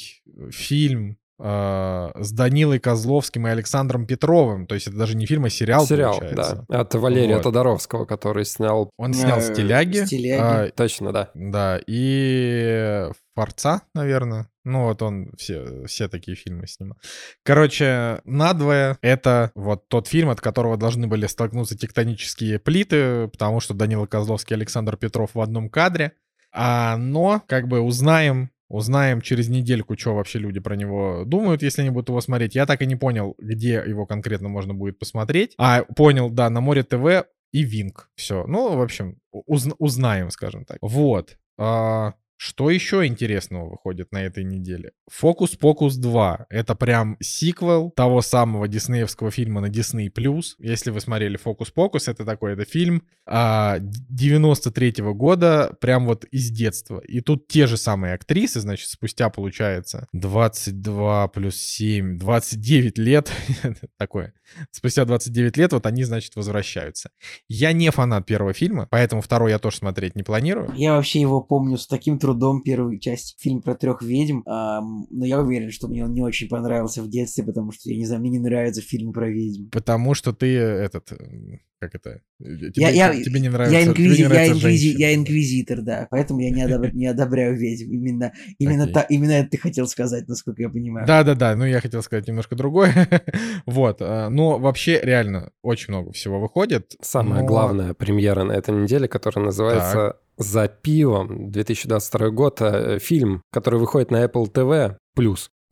фильм 0.51 1.17
э, 1.39 2.11
с 2.15 2.31
Данилой 2.31 2.79
Козловским 2.79 3.47
и 3.47 3.49
Александром 3.49 4.05
Петровым. 4.05 4.67
То 4.67 4.75
есть 4.75 4.87
это 4.87 4.97
даже 4.97 5.15
не 5.15 5.25
фильм, 5.25 5.45
а 5.45 5.49
сериал, 5.49 5.85
Сериал, 5.85 6.19
получается. 6.19 6.65
да. 6.67 6.79
От 6.81 6.93
Валерия 6.95 7.35
вот. 7.35 7.43
Тодоровского, 7.43 8.05
который 8.05 8.45
снял... 8.45 8.91
Он 8.97 9.13
снял 9.13 9.41
«Стиляги». 9.41 10.05
«Стиляги». 10.05 10.41
А, 10.41 10.71
Точно, 10.75 11.11
да. 11.11 11.31
Да, 11.33 11.79
и 11.87 13.09
«Форца», 13.35 13.81
наверное. 13.95 14.47
Ну, 14.63 14.83
вот 14.83 15.01
он 15.01 15.31
все, 15.37 15.85
все 15.85 16.07
такие 16.07 16.35
фильмы 16.35 16.67
снимал. 16.67 16.97
Короче, 17.43 18.21
надвое— 18.23 18.97
это 19.01 19.51
вот 19.55 19.89
тот 19.89 20.07
фильм, 20.07 20.29
от 20.29 20.41
которого 20.41 20.77
должны 20.77 21.07
были 21.07 21.27
столкнуться 21.27 21.77
тектонические 21.77 22.59
плиты, 22.59 23.27
потому 23.27 23.59
что 23.59 23.73
Данила 23.73 24.05
Козловский 24.05 24.53
и 24.53 24.57
Александр 24.57 24.97
Петров 24.97 25.31
в 25.33 25.41
одном 25.41 25.69
кадре. 25.69 26.13
А, 26.51 26.97
но, 26.97 27.41
как 27.47 27.67
бы, 27.67 27.81
узнаем 27.81 28.51
Узнаем 28.73 29.21
через 29.21 29.49
недельку, 29.49 29.95
что 29.95 30.15
вообще 30.15 30.39
люди 30.39 30.59
про 30.59 30.75
него 30.75 31.25
думают, 31.27 31.61
если 31.61 31.81
они 31.81 31.91
будут 31.91 32.09
его 32.09 32.21
смотреть. 32.21 32.55
Я 32.55 32.65
так 32.65 32.81
и 32.81 32.87
не 32.87 32.95
понял, 32.95 33.35
где 33.37 33.83
его 33.85 34.07
конкретно 34.07 34.49
можно 34.49 34.73
будет 34.73 34.97
посмотреть. 34.97 35.53
А, 35.59 35.83
понял, 35.83 36.31
да, 36.31 36.49
на 36.49 36.59
Море 36.59 36.81
ТВ 36.81 37.27
и 37.51 37.63
Винк. 37.63 38.09
Все. 38.15 38.45
Ну, 38.47 38.75
в 38.75 38.81
общем, 38.81 39.19
уз- 39.31 39.75
узнаем, 39.77 40.31
скажем 40.31 40.65
так. 40.65 40.79
Вот. 40.81 41.37
А, 41.55 42.13
что 42.45 42.69
еще 42.69 43.05
интересного 43.05 43.69
выходит 43.69 44.11
на 44.11 44.21
этой 44.21 44.43
неделе? 44.43 44.91
«Фокус-покус 45.09 45.97
2». 45.97 46.47
Это 46.49 46.75
прям 46.75 47.15
сиквел 47.21 47.89
того 47.91 48.21
самого 48.21 48.67
диснеевского 48.67 49.31
фильма 49.31 49.61
на 49.61 49.67
Disney+. 49.67 50.11
Если 50.59 50.91
вы 50.91 50.99
смотрели 50.99 51.37
«Фокус-покус», 51.37 52.09
это 52.09 52.25
такой 52.25 52.51
это 52.51 52.65
фильм 52.65 53.03
а, 53.25 53.77
93 53.79 54.91
-го 54.91 55.13
года, 55.13 55.73
прям 55.79 56.05
вот 56.05 56.25
из 56.25 56.49
детства. 56.49 56.99
И 56.99 57.21
тут 57.21 57.47
те 57.47 57.65
же 57.65 57.77
самые 57.77 58.13
актрисы, 58.13 58.59
значит, 58.59 58.89
спустя, 58.89 59.29
получается, 59.29 60.07
22 60.11 61.29
плюс 61.29 61.55
7, 61.55 62.17
29 62.17 62.97
лет. 62.97 63.31
такое. 63.97 64.33
Спустя 64.71 65.05
29 65.05 65.55
лет 65.55 65.71
вот 65.71 65.85
они, 65.85 66.03
значит, 66.03 66.35
возвращаются. 66.35 67.09
Я 67.47 67.71
не 67.71 67.89
фанат 67.89 68.25
первого 68.25 68.51
фильма, 68.51 68.85
поэтому 68.91 69.21
второй 69.21 69.51
я 69.51 69.59
тоже 69.59 69.77
смотреть 69.77 70.17
не 70.17 70.23
планирую. 70.23 70.73
Я 70.75 70.95
вообще 70.95 71.21
его 71.21 71.39
помню 71.39 71.77
с 71.77 71.87
таким 71.87 72.19
трудом 72.19 72.32
трудом 72.33 72.61
первую 72.63 72.99
часть, 72.99 73.35
фильм 73.39 73.61
про 73.61 73.75
трех 73.75 74.01
ведьм, 74.01 74.41
ам, 74.45 75.07
но 75.09 75.25
я 75.25 75.39
уверен, 75.39 75.71
что 75.71 75.87
мне 75.87 76.03
он 76.03 76.13
не 76.13 76.21
очень 76.21 76.47
понравился 76.49 77.01
в 77.03 77.09
детстве, 77.09 77.43
потому 77.43 77.71
что, 77.71 77.89
я 77.89 77.97
не 77.97 78.05
знаю, 78.05 78.21
мне 78.21 78.31
не 78.31 78.39
нравятся 78.39 78.81
фильмы 78.81 79.13
про 79.13 79.29
ведьм. 79.29 79.69
Потому 79.71 80.13
что 80.13 80.33
ты 80.33 80.55
этот... 80.57 81.11
м, 81.11 81.59
Как 81.79 81.95
это? 81.95 82.21
Тебе, 82.39 82.71
Я- 82.75 82.89
я- 82.89 83.23
тебе 83.23 83.39
не 83.41 83.49
нравится, 83.49 83.77
Я, 83.77 83.83
тебе 83.83 84.05
инквизи- 84.05 84.15
не 84.15 84.21
я, 84.23 84.29
нравятся 84.29 84.67
инквизи- 84.69 84.95
я 84.97 85.15
инквизитор, 85.15 85.81
да, 85.81 86.07
поэтому 86.09 86.39
я 86.39 86.49
не, 86.49 86.61
одобр- 86.65 86.91
не 86.93 87.07
одобряю 87.07 87.57
ведьм. 87.57 87.91
Именно, 87.91 88.31
именно, 88.57 88.83
Окей. 88.83 88.93
та- 88.93 89.01
именно 89.09 89.31
это 89.31 89.49
ты 89.51 89.57
хотел 89.57 89.85
сказать, 89.87 90.27
насколько 90.29 90.61
я 90.61 90.69
понимаю. 90.69 91.05
Да-да-да, 91.05 91.55
ну 91.55 91.65
я 91.65 91.81
хотел 91.81 92.01
сказать 92.01 92.27
немножко 92.27 92.55
другое. 92.55 92.93
вот, 93.65 93.97
а, 94.01 94.29
но 94.29 94.57
вообще 94.59 94.99
реально 95.03 95.51
очень 95.61 95.93
много 95.93 96.11
всего 96.13 96.39
выходит. 96.39 96.95
Самая 97.01 97.41
но- 97.41 97.47
главная 97.47 97.93
премьера 97.93 98.43
на 98.43 98.53
этой 98.53 98.73
неделе, 98.73 99.07
которая 99.07 99.45
называется 99.45 100.17
«За 100.37 100.67
пивом» 100.67 101.51
2022 101.51 102.29
год. 102.29 102.61
э, 102.61 102.99
Фильм, 102.99 103.41
который 103.51 103.79
выходит 103.79 104.11
на 104.11 104.23
Apple 104.23 104.51
TV+. 104.51 104.95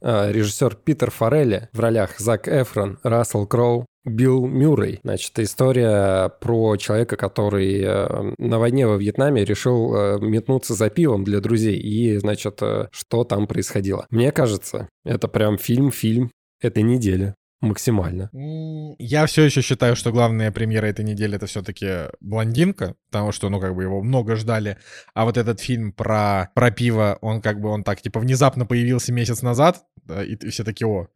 Э, 0.03 0.31
Режиссер 0.31 0.75
Питер 0.75 1.11
Форелли 1.11 1.69
в 1.73 1.79
ролях 1.79 2.19
Зак 2.19 2.47
Эфрон, 2.47 2.99
Рассел 3.03 3.45
Кроу, 3.45 3.85
Билл 4.03 4.47
Мюррей. 4.47 4.99
Значит, 5.03 5.37
история 5.39 6.29
про 6.41 6.75
человека, 6.77 7.17
который 7.17 7.81
э, 7.83 8.33
на 8.37 8.59
войне 8.59 8.87
во 8.87 8.97
Вьетнаме 8.97 9.45
решил 9.45 10.19
метнуться 10.19 10.73
за 10.73 10.89
пивом 10.89 11.23
для 11.23 11.39
друзей. 11.39 11.77
И, 11.79 12.17
значит, 12.17 12.61
что 12.91 13.23
там 13.23 13.47
происходило. 13.47 14.07
Мне 14.09 14.31
кажется, 14.31 14.89
это 15.05 15.27
прям 15.27 15.57
фильм-фильм 15.57 16.31
этой 16.61 16.83
недели. 16.83 17.35
Максимально. 17.61 18.29
Я 18.97 19.27
все 19.27 19.43
еще 19.43 19.61
считаю, 19.61 19.95
что 19.95 20.11
главная 20.11 20.51
премьера 20.51 20.87
этой 20.87 21.05
недели 21.05 21.35
это 21.35 21.45
все-таки 21.45 22.09
блондинка, 22.19 22.95
потому 23.11 23.31
что, 23.31 23.49
ну, 23.49 23.59
как 23.59 23.75
бы 23.75 23.83
его 23.83 24.01
много 24.01 24.35
ждали. 24.35 24.77
А 25.13 25.25
вот 25.25 25.37
этот 25.37 25.59
фильм 25.59 25.93
про, 25.93 26.49
про 26.55 26.71
пиво, 26.71 27.19
он 27.21 27.39
как 27.39 27.61
бы 27.61 27.69
он 27.69 27.83
так, 27.83 28.01
типа, 28.01 28.19
внезапно 28.19 28.65
появился 28.65 29.13
месяц 29.13 29.43
назад, 29.43 29.83
да, 30.03 30.23
и, 30.23 30.33
и 30.33 30.49
все 30.49 30.63
таки 30.63 30.83
о. 30.83 31.07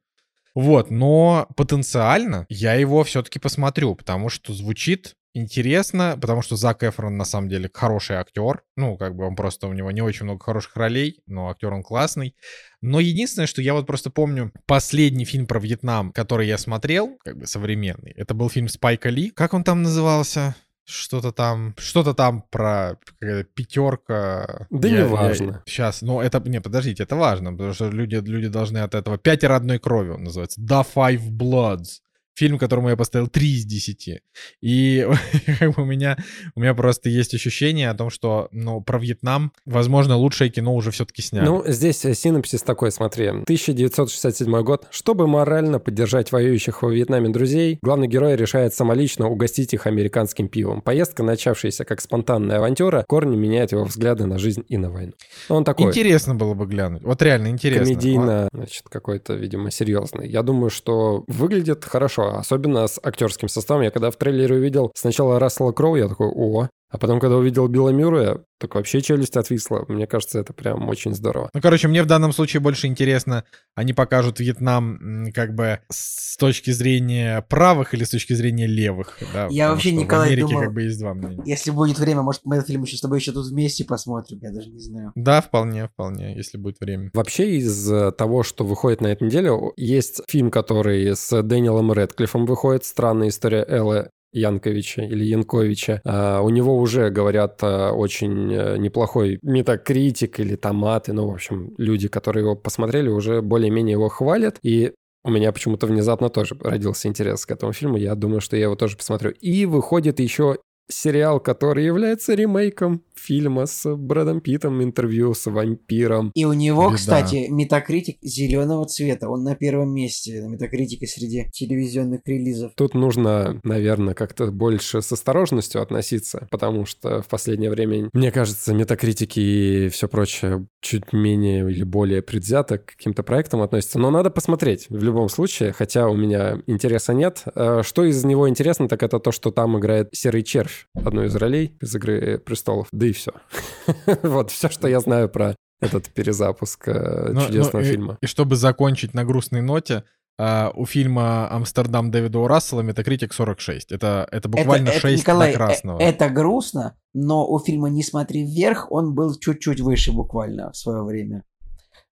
Вот, 0.53 0.91
но 0.91 1.47
потенциально 1.57 2.45
я 2.47 2.75
его 2.75 3.03
все-таки 3.03 3.39
посмотрю, 3.39 3.95
потому 3.95 4.29
что 4.29 4.53
звучит 4.53 5.15
интересно, 5.35 6.17
потому 6.19 6.41
что 6.41 6.55
Зак 6.55 6.83
Эфрон 6.83 7.17
на 7.17 7.25
самом 7.25 7.49
деле 7.49 7.69
хороший 7.71 8.15
актер. 8.15 8.63
Ну, 8.75 8.97
как 8.97 9.15
бы 9.15 9.25
он 9.25 9.35
просто, 9.35 9.67
у 9.67 9.73
него 9.73 9.91
не 9.91 10.01
очень 10.01 10.23
много 10.23 10.43
хороших 10.43 10.75
ролей, 10.75 11.21
но 11.27 11.49
актер 11.49 11.73
он 11.73 11.83
классный. 11.83 12.35
Но 12.81 12.99
единственное, 12.99 13.47
что 13.47 13.61
я 13.61 13.73
вот 13.73 13.85
просто 13.85 14.09
помню 14.09 14.51
последний 14.65 15.25
фильм 15.25 15.45
про 15.45 15.59
Вьетнам, 15.59 16.11
который 16.11 16.47
я 16.47 16.57
смотрел, 16.57 17.17
как 17.23 17.37
бы 17.37 17.45
современный, 17.47 18.11
это 18.11 18.33
был 18.33 18.49
фильм 18.49 18.67
Спайка 18.67 19.09
Ли. 19.09 19.29
Как 19.29 19.53
он 19.53 19.63
там 19.63 19.83
назывался? 19.83 20.55
Что-то 20.87 21.31
там, 21.31 21.73
что-то 21.79 22.13
там 22.13 22.43
про 22.51 22.99
какая-то 23.03 23.49
пятерка. 23.55 24.67
Да 24.69 24.87
неважно. 24.87 25.63
Сейчас, 25.65 26.03
ну 26.03 26.21
это, 26.21 26.39
не, 26.47 26.61
подождите, 26.61 27.01
это 27.01 27.15
важно, 27.15 27.51
потому 27.51 27.73
что 27.73 27.89
люди, 27.89 28.17
люди 28.17 28.47
должны 28.49 28.77
от 28.77 28.93
этого. 28.93 29.17
Пятеро 29.17 29.55
одной 29.55 29.79
крови 29.79 30.11
он 30.11 30.23
называется. 30.23 30.61
The 30.61 30.85
Five 30.95 31.27
Bloods. 31.31 32.01
Фильм, 32.35 32.57
которому 32.57 32.89
я 32.89 32.97
поставил 32.97 33.27
3 33.27 33.47
из 33.47 33.65
10. 33.65 34.21
И 34.61 35.07
как 35.59 35.75
бы 35.75 35.83
у 35.83 35.85
меня, 35.85 36.17
у 36.55 36.59
меня 36.59 36.73
просто 36.73 37.09
есть 37.09 37.33
ощущение 37.33 37.89
о 37.89 37.93
том, 37.93 38.09
что 38.09 38.49
ну, 38.51 38.81
про 38.81 38.99
Вьетнам, 38.99 39.53
возможно, 39.65 40.17
лучшее 40.17 40.49
кино 40.49 40.75
уже 40.75 40.91
все-таки 40.91 41.21
сняли. 41.21 41.45
Ну, 41.45 41.63
здесь 41.65 42.03
э, 42.05 42.13
синопсис 42.13 42.61
такой, 42.61 42.91
смотри. 42.91 43.27
1967 43.27 44.61
год. 44.63 44.87
Чтобы 44.91 45.27
морально 45.27 45.79
поддержать 45.79 46.31
воюющих 46.31 46.81
во 46.81 46.91
Вьетнаме 46.91 47.29
друзей, 47.29 47.79
главный 47.81 48.07
герой 48.07 48.35
решает 48.35 48.73
самолично 48.73 49.27
угостить 49.27 49.73
их 49.73 49.87
американским 49.87 50.47
пивом. 50.47 50.81
Поездка, 50.81 51.23
начавшаяся 51.23 51.85
как 51.85 52.01
спонтанная 52.01 52.57
авантюра, 52.57 53.05
корни 53.07 53.35
меняет 53.35 53.71
его 53.71 53.85
взгляды 53.85 54.25
на 54.25 54.37
жизнь 54.37 54.65
и 54.67 54.77
на 54.77 54.91
войну. 54.91 55.13
Он 55.49 55.63
такой 55.63 55.87
Интересно 55.87 56.35
было 56.35 56.53
бы 56.53 56.65
глянуть. 56.65 57.03
Вот 57.03 57.21
реально 57.21 57.47
интересно. 57.47 57.85
комедийно, 57.85 58.49
значит, 58.51 58.83
какой-то, 58.89 59.33
видимо, 59.33 59.71
серьезный. 59.71 60.27
Я 60.27 60.43
думаю, 60.43 60.69
что 60.69 61.23
выглядит 61.27 61.85
хорошо, 61.85 62.24
особенно 62.27 62.87
с 62.87 62.99
актерским 63.01 63.47
составом. 63.47 63.83
Я 63.83 63.91
когда 63.91 64.11
в 64.11 64.15
трейлере 64.15 64.55
увидел 64.55 64.91
сначала 64.95 65.39
Рассела 65.39 65.71
Кроу, 65.71 65.95
я 65.95 66.07
такой, 66.07 66.27
о, 66.27 66.69
а 66.89 66.97
потом, 66.97 67.19
когда 67.19 67.35
увидел 67.37 67.67
Билла 67.67 67.89
Мюррея, 67.89 68.39
так 68.59 68.75
вообще 68.75 69.01
челюсть 69.01 69.35
отвисла. 69.35 69.85
Мне 69.89 70.07
кажется, 70.07 70.39
это 70.39 70.53
прям 70.53 70.87
очень 70.87 71.13
здорово. 71.13 71.49
Ну, 71.53 71.61
короче, 71.61 71.87
мне 71.87 72.01
в 72.03 72.05
данном 72.05 72.31
случае 72.31 72.61
больше 72.61 72.87
интересно, 72.87 73.43
они 73.75 73.91
покажут 73.93 74.39
Вьетнам 74.39 75.27
как 75.33 75.55
бы 75.55 75.79
с 75.91 76.37
точки 76.37 76.71
зрения 76.71 77.41
правых 77.49 77.93
или 77.93 78.03
с 78.03 78.11
точки 78.11 78.33
зрения 78.33 78.67
левых. 78.67 79.17
Да, 79.33 79.47
Я 79.49 79.65
потому 79.65 79.69
вообще, 79.71 79.91
Николай, 79.91 80.27
в 80.29 80.31
Америке 80.31 80.47
думал- 80.47 80.61
как 80.63 80.73
бы 80.73 80.81
есть 80.83 80.99
два 80.99 81.13
мнения. 81.13 81.43
Если 81.45 81.71
будет 81.71 81.99
время, 81.99 82.21
может, 82.21 82.41
мы 82.45 82.55
этот 82.57 82.67
фильм 82.67 82.83
еще 82.83 82.97
с 82.97 83.01
тобой 83.01 83.19
еще 83.19 83.31
тут 83.33 83.47
вместе 83.47 83.83
посмотрим, 83.83 84.39
я 84.41 84.51
даже 84.51 84.69
не 84.69 84.79
знаю. 84.79 85.11
Да, 85.15 85.41
вполне, 85.41 85.87
вполне, 85.87 86.35
если 86.35 86.57
будет 86.57 86.79
время. 86.79 87.09
Вообще 87.13 87.57
из 87.57 87.91
э, 87.91 88.11
того, 88.11 88.43
что 88.43 88.63
выходит 88.63 89.01
на 89.01 89.07
этой 89.07 89.23
неделе, 89.27 89.51
есть 89.75 90.21
фильм, 90.29 90.49
который 90.51 91.15
с 91.15 91.41
Дэниелом 91.41 91.91
Рэдклиффом 91.91 92.45
выходит, 92.45 92.85
«Странная 92.85 93.27
история 93.29 93.65
Эллы 93.67 94.09
Янковича 94.35 95.03
или 95.03 95.23
Янковича. 95.23 96.01
А, 96.03 96.41
у 96.41 96.49
него 96.49 96.77
уже, 96.77 97.09
говорят, 97.09 97.59
а, 97.61 97.91
очень 97.93 98.53
э, 98.53 98.77
неплохой 98.77 99.39
метакритик 99.41 100.39
или 100.39 100.55
томаты. 100.55 101.13
Ну, 101.13 101.27
в 101.27 101.33
общем, 101.33 101.73
люди, 101.77 102.07
которые 102.07 102.43
его 102.43 102.55
посмотрели, 102.55 103.09
уже 103.09 103.41
более-менее 103.41 103.93
его 103.93 104.09
хвалят. 104.09 104.57
И 104.61 104.93
у 105.23 105.31
меня 105.31 105.51
почему-то 105.51 105.87
внезапно 105.87 106.29
тоже 106.29 106.55
родился 106.59 107.07
интерес 107.07 107.45
к 107.45 107.51
этому 107.51 107.73
фильму. 107.73 107.97
Я 107.97 108.13
думаю, 108.13 108.41
что 108.41 108.55
я 108.55 108.63
его 108.63 108.75
тоже 108.75 108.95
посмотрю. 108.95 109.31
И 109.31 109.65
выходит 109.65 110.19
еще 110.19 110.57
сериал, 110.87 111.39
который 111.39 111.85
является 111.85 112.33
ремейком 112.33 113.03
фильма 113.15 113.65
с 113.65 113.95
Брэдом 113.95 114.41
Питтом, 114.41 114.83
интервью 114.83 115.33
с 115.33 115.49
вампиром. 115.49 116.31
И 116.35 116.45
у 116.45 116.53
него, 116.53 116.87
Беда. 116.87 116.95
кстати, 116.97 117.47
метакритик 117.49 118.17
зеленого 118.21 118.85
цвета. 118.85 119.29
Он 119.29 119.43
на 119.43 119.55
первом 119.55 119.93
месте 119.93 120.41
на 120.41 120.47
метакритике 120.47 121.07
среди 121.07 121.49
телевизионных 121.51 122.21
релизов. 122.25 122.73
Тут 122.75 122.93
нужно, 122.93 123.59
наверное, 123.63 124.13
как-то 124.13 124.51
больше 124.51 125.01
с 125.01 125.11
осторожностью 125.11 125.81
относиться, 125.81 126.47
потому 126.51 126.85
что 126.85 127.21
в 127.21 127.27
последнее 127.27 127.69
время, 127.69 128.09
мне 128.13 128.31
кажется, 128.31 128.73
метакритики 128.73 129.39
и 129.39 129.89
все 129.89 130.07
прочее 130.07 130.67
чуть 130.81 131.13
менее 131.13 131.69
или 131.69 131.83
более 131.83 132.21
предвзято 132.21 132.77
к 132.77 132.85
каким-то 132.85 133.23
проектам 133.23 133.61
относятся. 133.61 133.97
Но 133.97 134.11
надо 134.11 134.29
посмотреть 134.29 134.87
в 134.89 135.01
любом 135.01 135.29
случае, 135.29 135.71
хотя 135.73 136.07
у 136.07 136.15
меня 136.15 136.61
интереса 136.67 137.13
нет. 137.13 137.43
Э, 137.55 137.81
Что 137.83 138.03
из 138.03 138.23
него 138.23 138.47
интересно, 138.47 138.87
так 138.87 139.01
это 139.01 139.19
то, 139.19 139.31
что 139.31 139.51
там 139.51 139.79
играет 139.79 140.09
Серый 140.11 140.43
Червь, 140.43 140.74
одну 140.93 141.23
из 141.23 141.35
ролей 141.35 141.77
из 141.81 141.95
«Игры 141.95 142.37
престолов». 142.37 142.87
Да 142.91 143.05
и 143.05 143.11
все. 143.11 143.31
Вот 144.23 144.51
все, 144.51 144.69
что 144.69 144.87
я 144.87 144.99
знаю 144.99 145.29
про 145.29 145.55
этот 145.81 146.09
перезапуск 146.09 146.87
э, 146.87 147.31
Ну, 147.33 147.41
чудесного 147.41 147.83
ну, 147.83 147.89
фильма. 147.89 148.17
И, 148.21 148.25
чтобы 148.25 148.55
закончить 148.55 149.13
на 149.13 149.23
грустной 149.25 149.61
ноте, 149.61 150.03
а, 150.37 150.71
у 150.75 150.85
фильма 150.85 151.49
«Амстердам» 151.49 152.11
Дэвида 152.11 152.39
У. 152.39 152.47
Рассела 152.47 152.81
метакритик 152.81 153.33
46. 153.33 153.91
Это, 153.91 154.27
это 154.31 154.49
буквально 154.49 154.89
это, 154.89 154.99
6 154.99 155.23
Николай, 155.23 155.49
до 155.49 155.53
э- 155.53 155.57
красного. 155.57 155.99
это 155.99 156.29
грустно, 156.29 156.97
но 157.13 157.47
у 157.47 157.57
фильма 157.59 157.89
«Не 157.89 158.03
смотри 158.03 158.43
вверх» 158.43 158.91
он 158.91 159.13
был 159.15 159.33
чуть-чуть 159.35 159.79
выше 159.79 160.11
буквально 160.11 160.71
в 160.71 160.77
свое 160.77 161.03
время. 161.03 161.43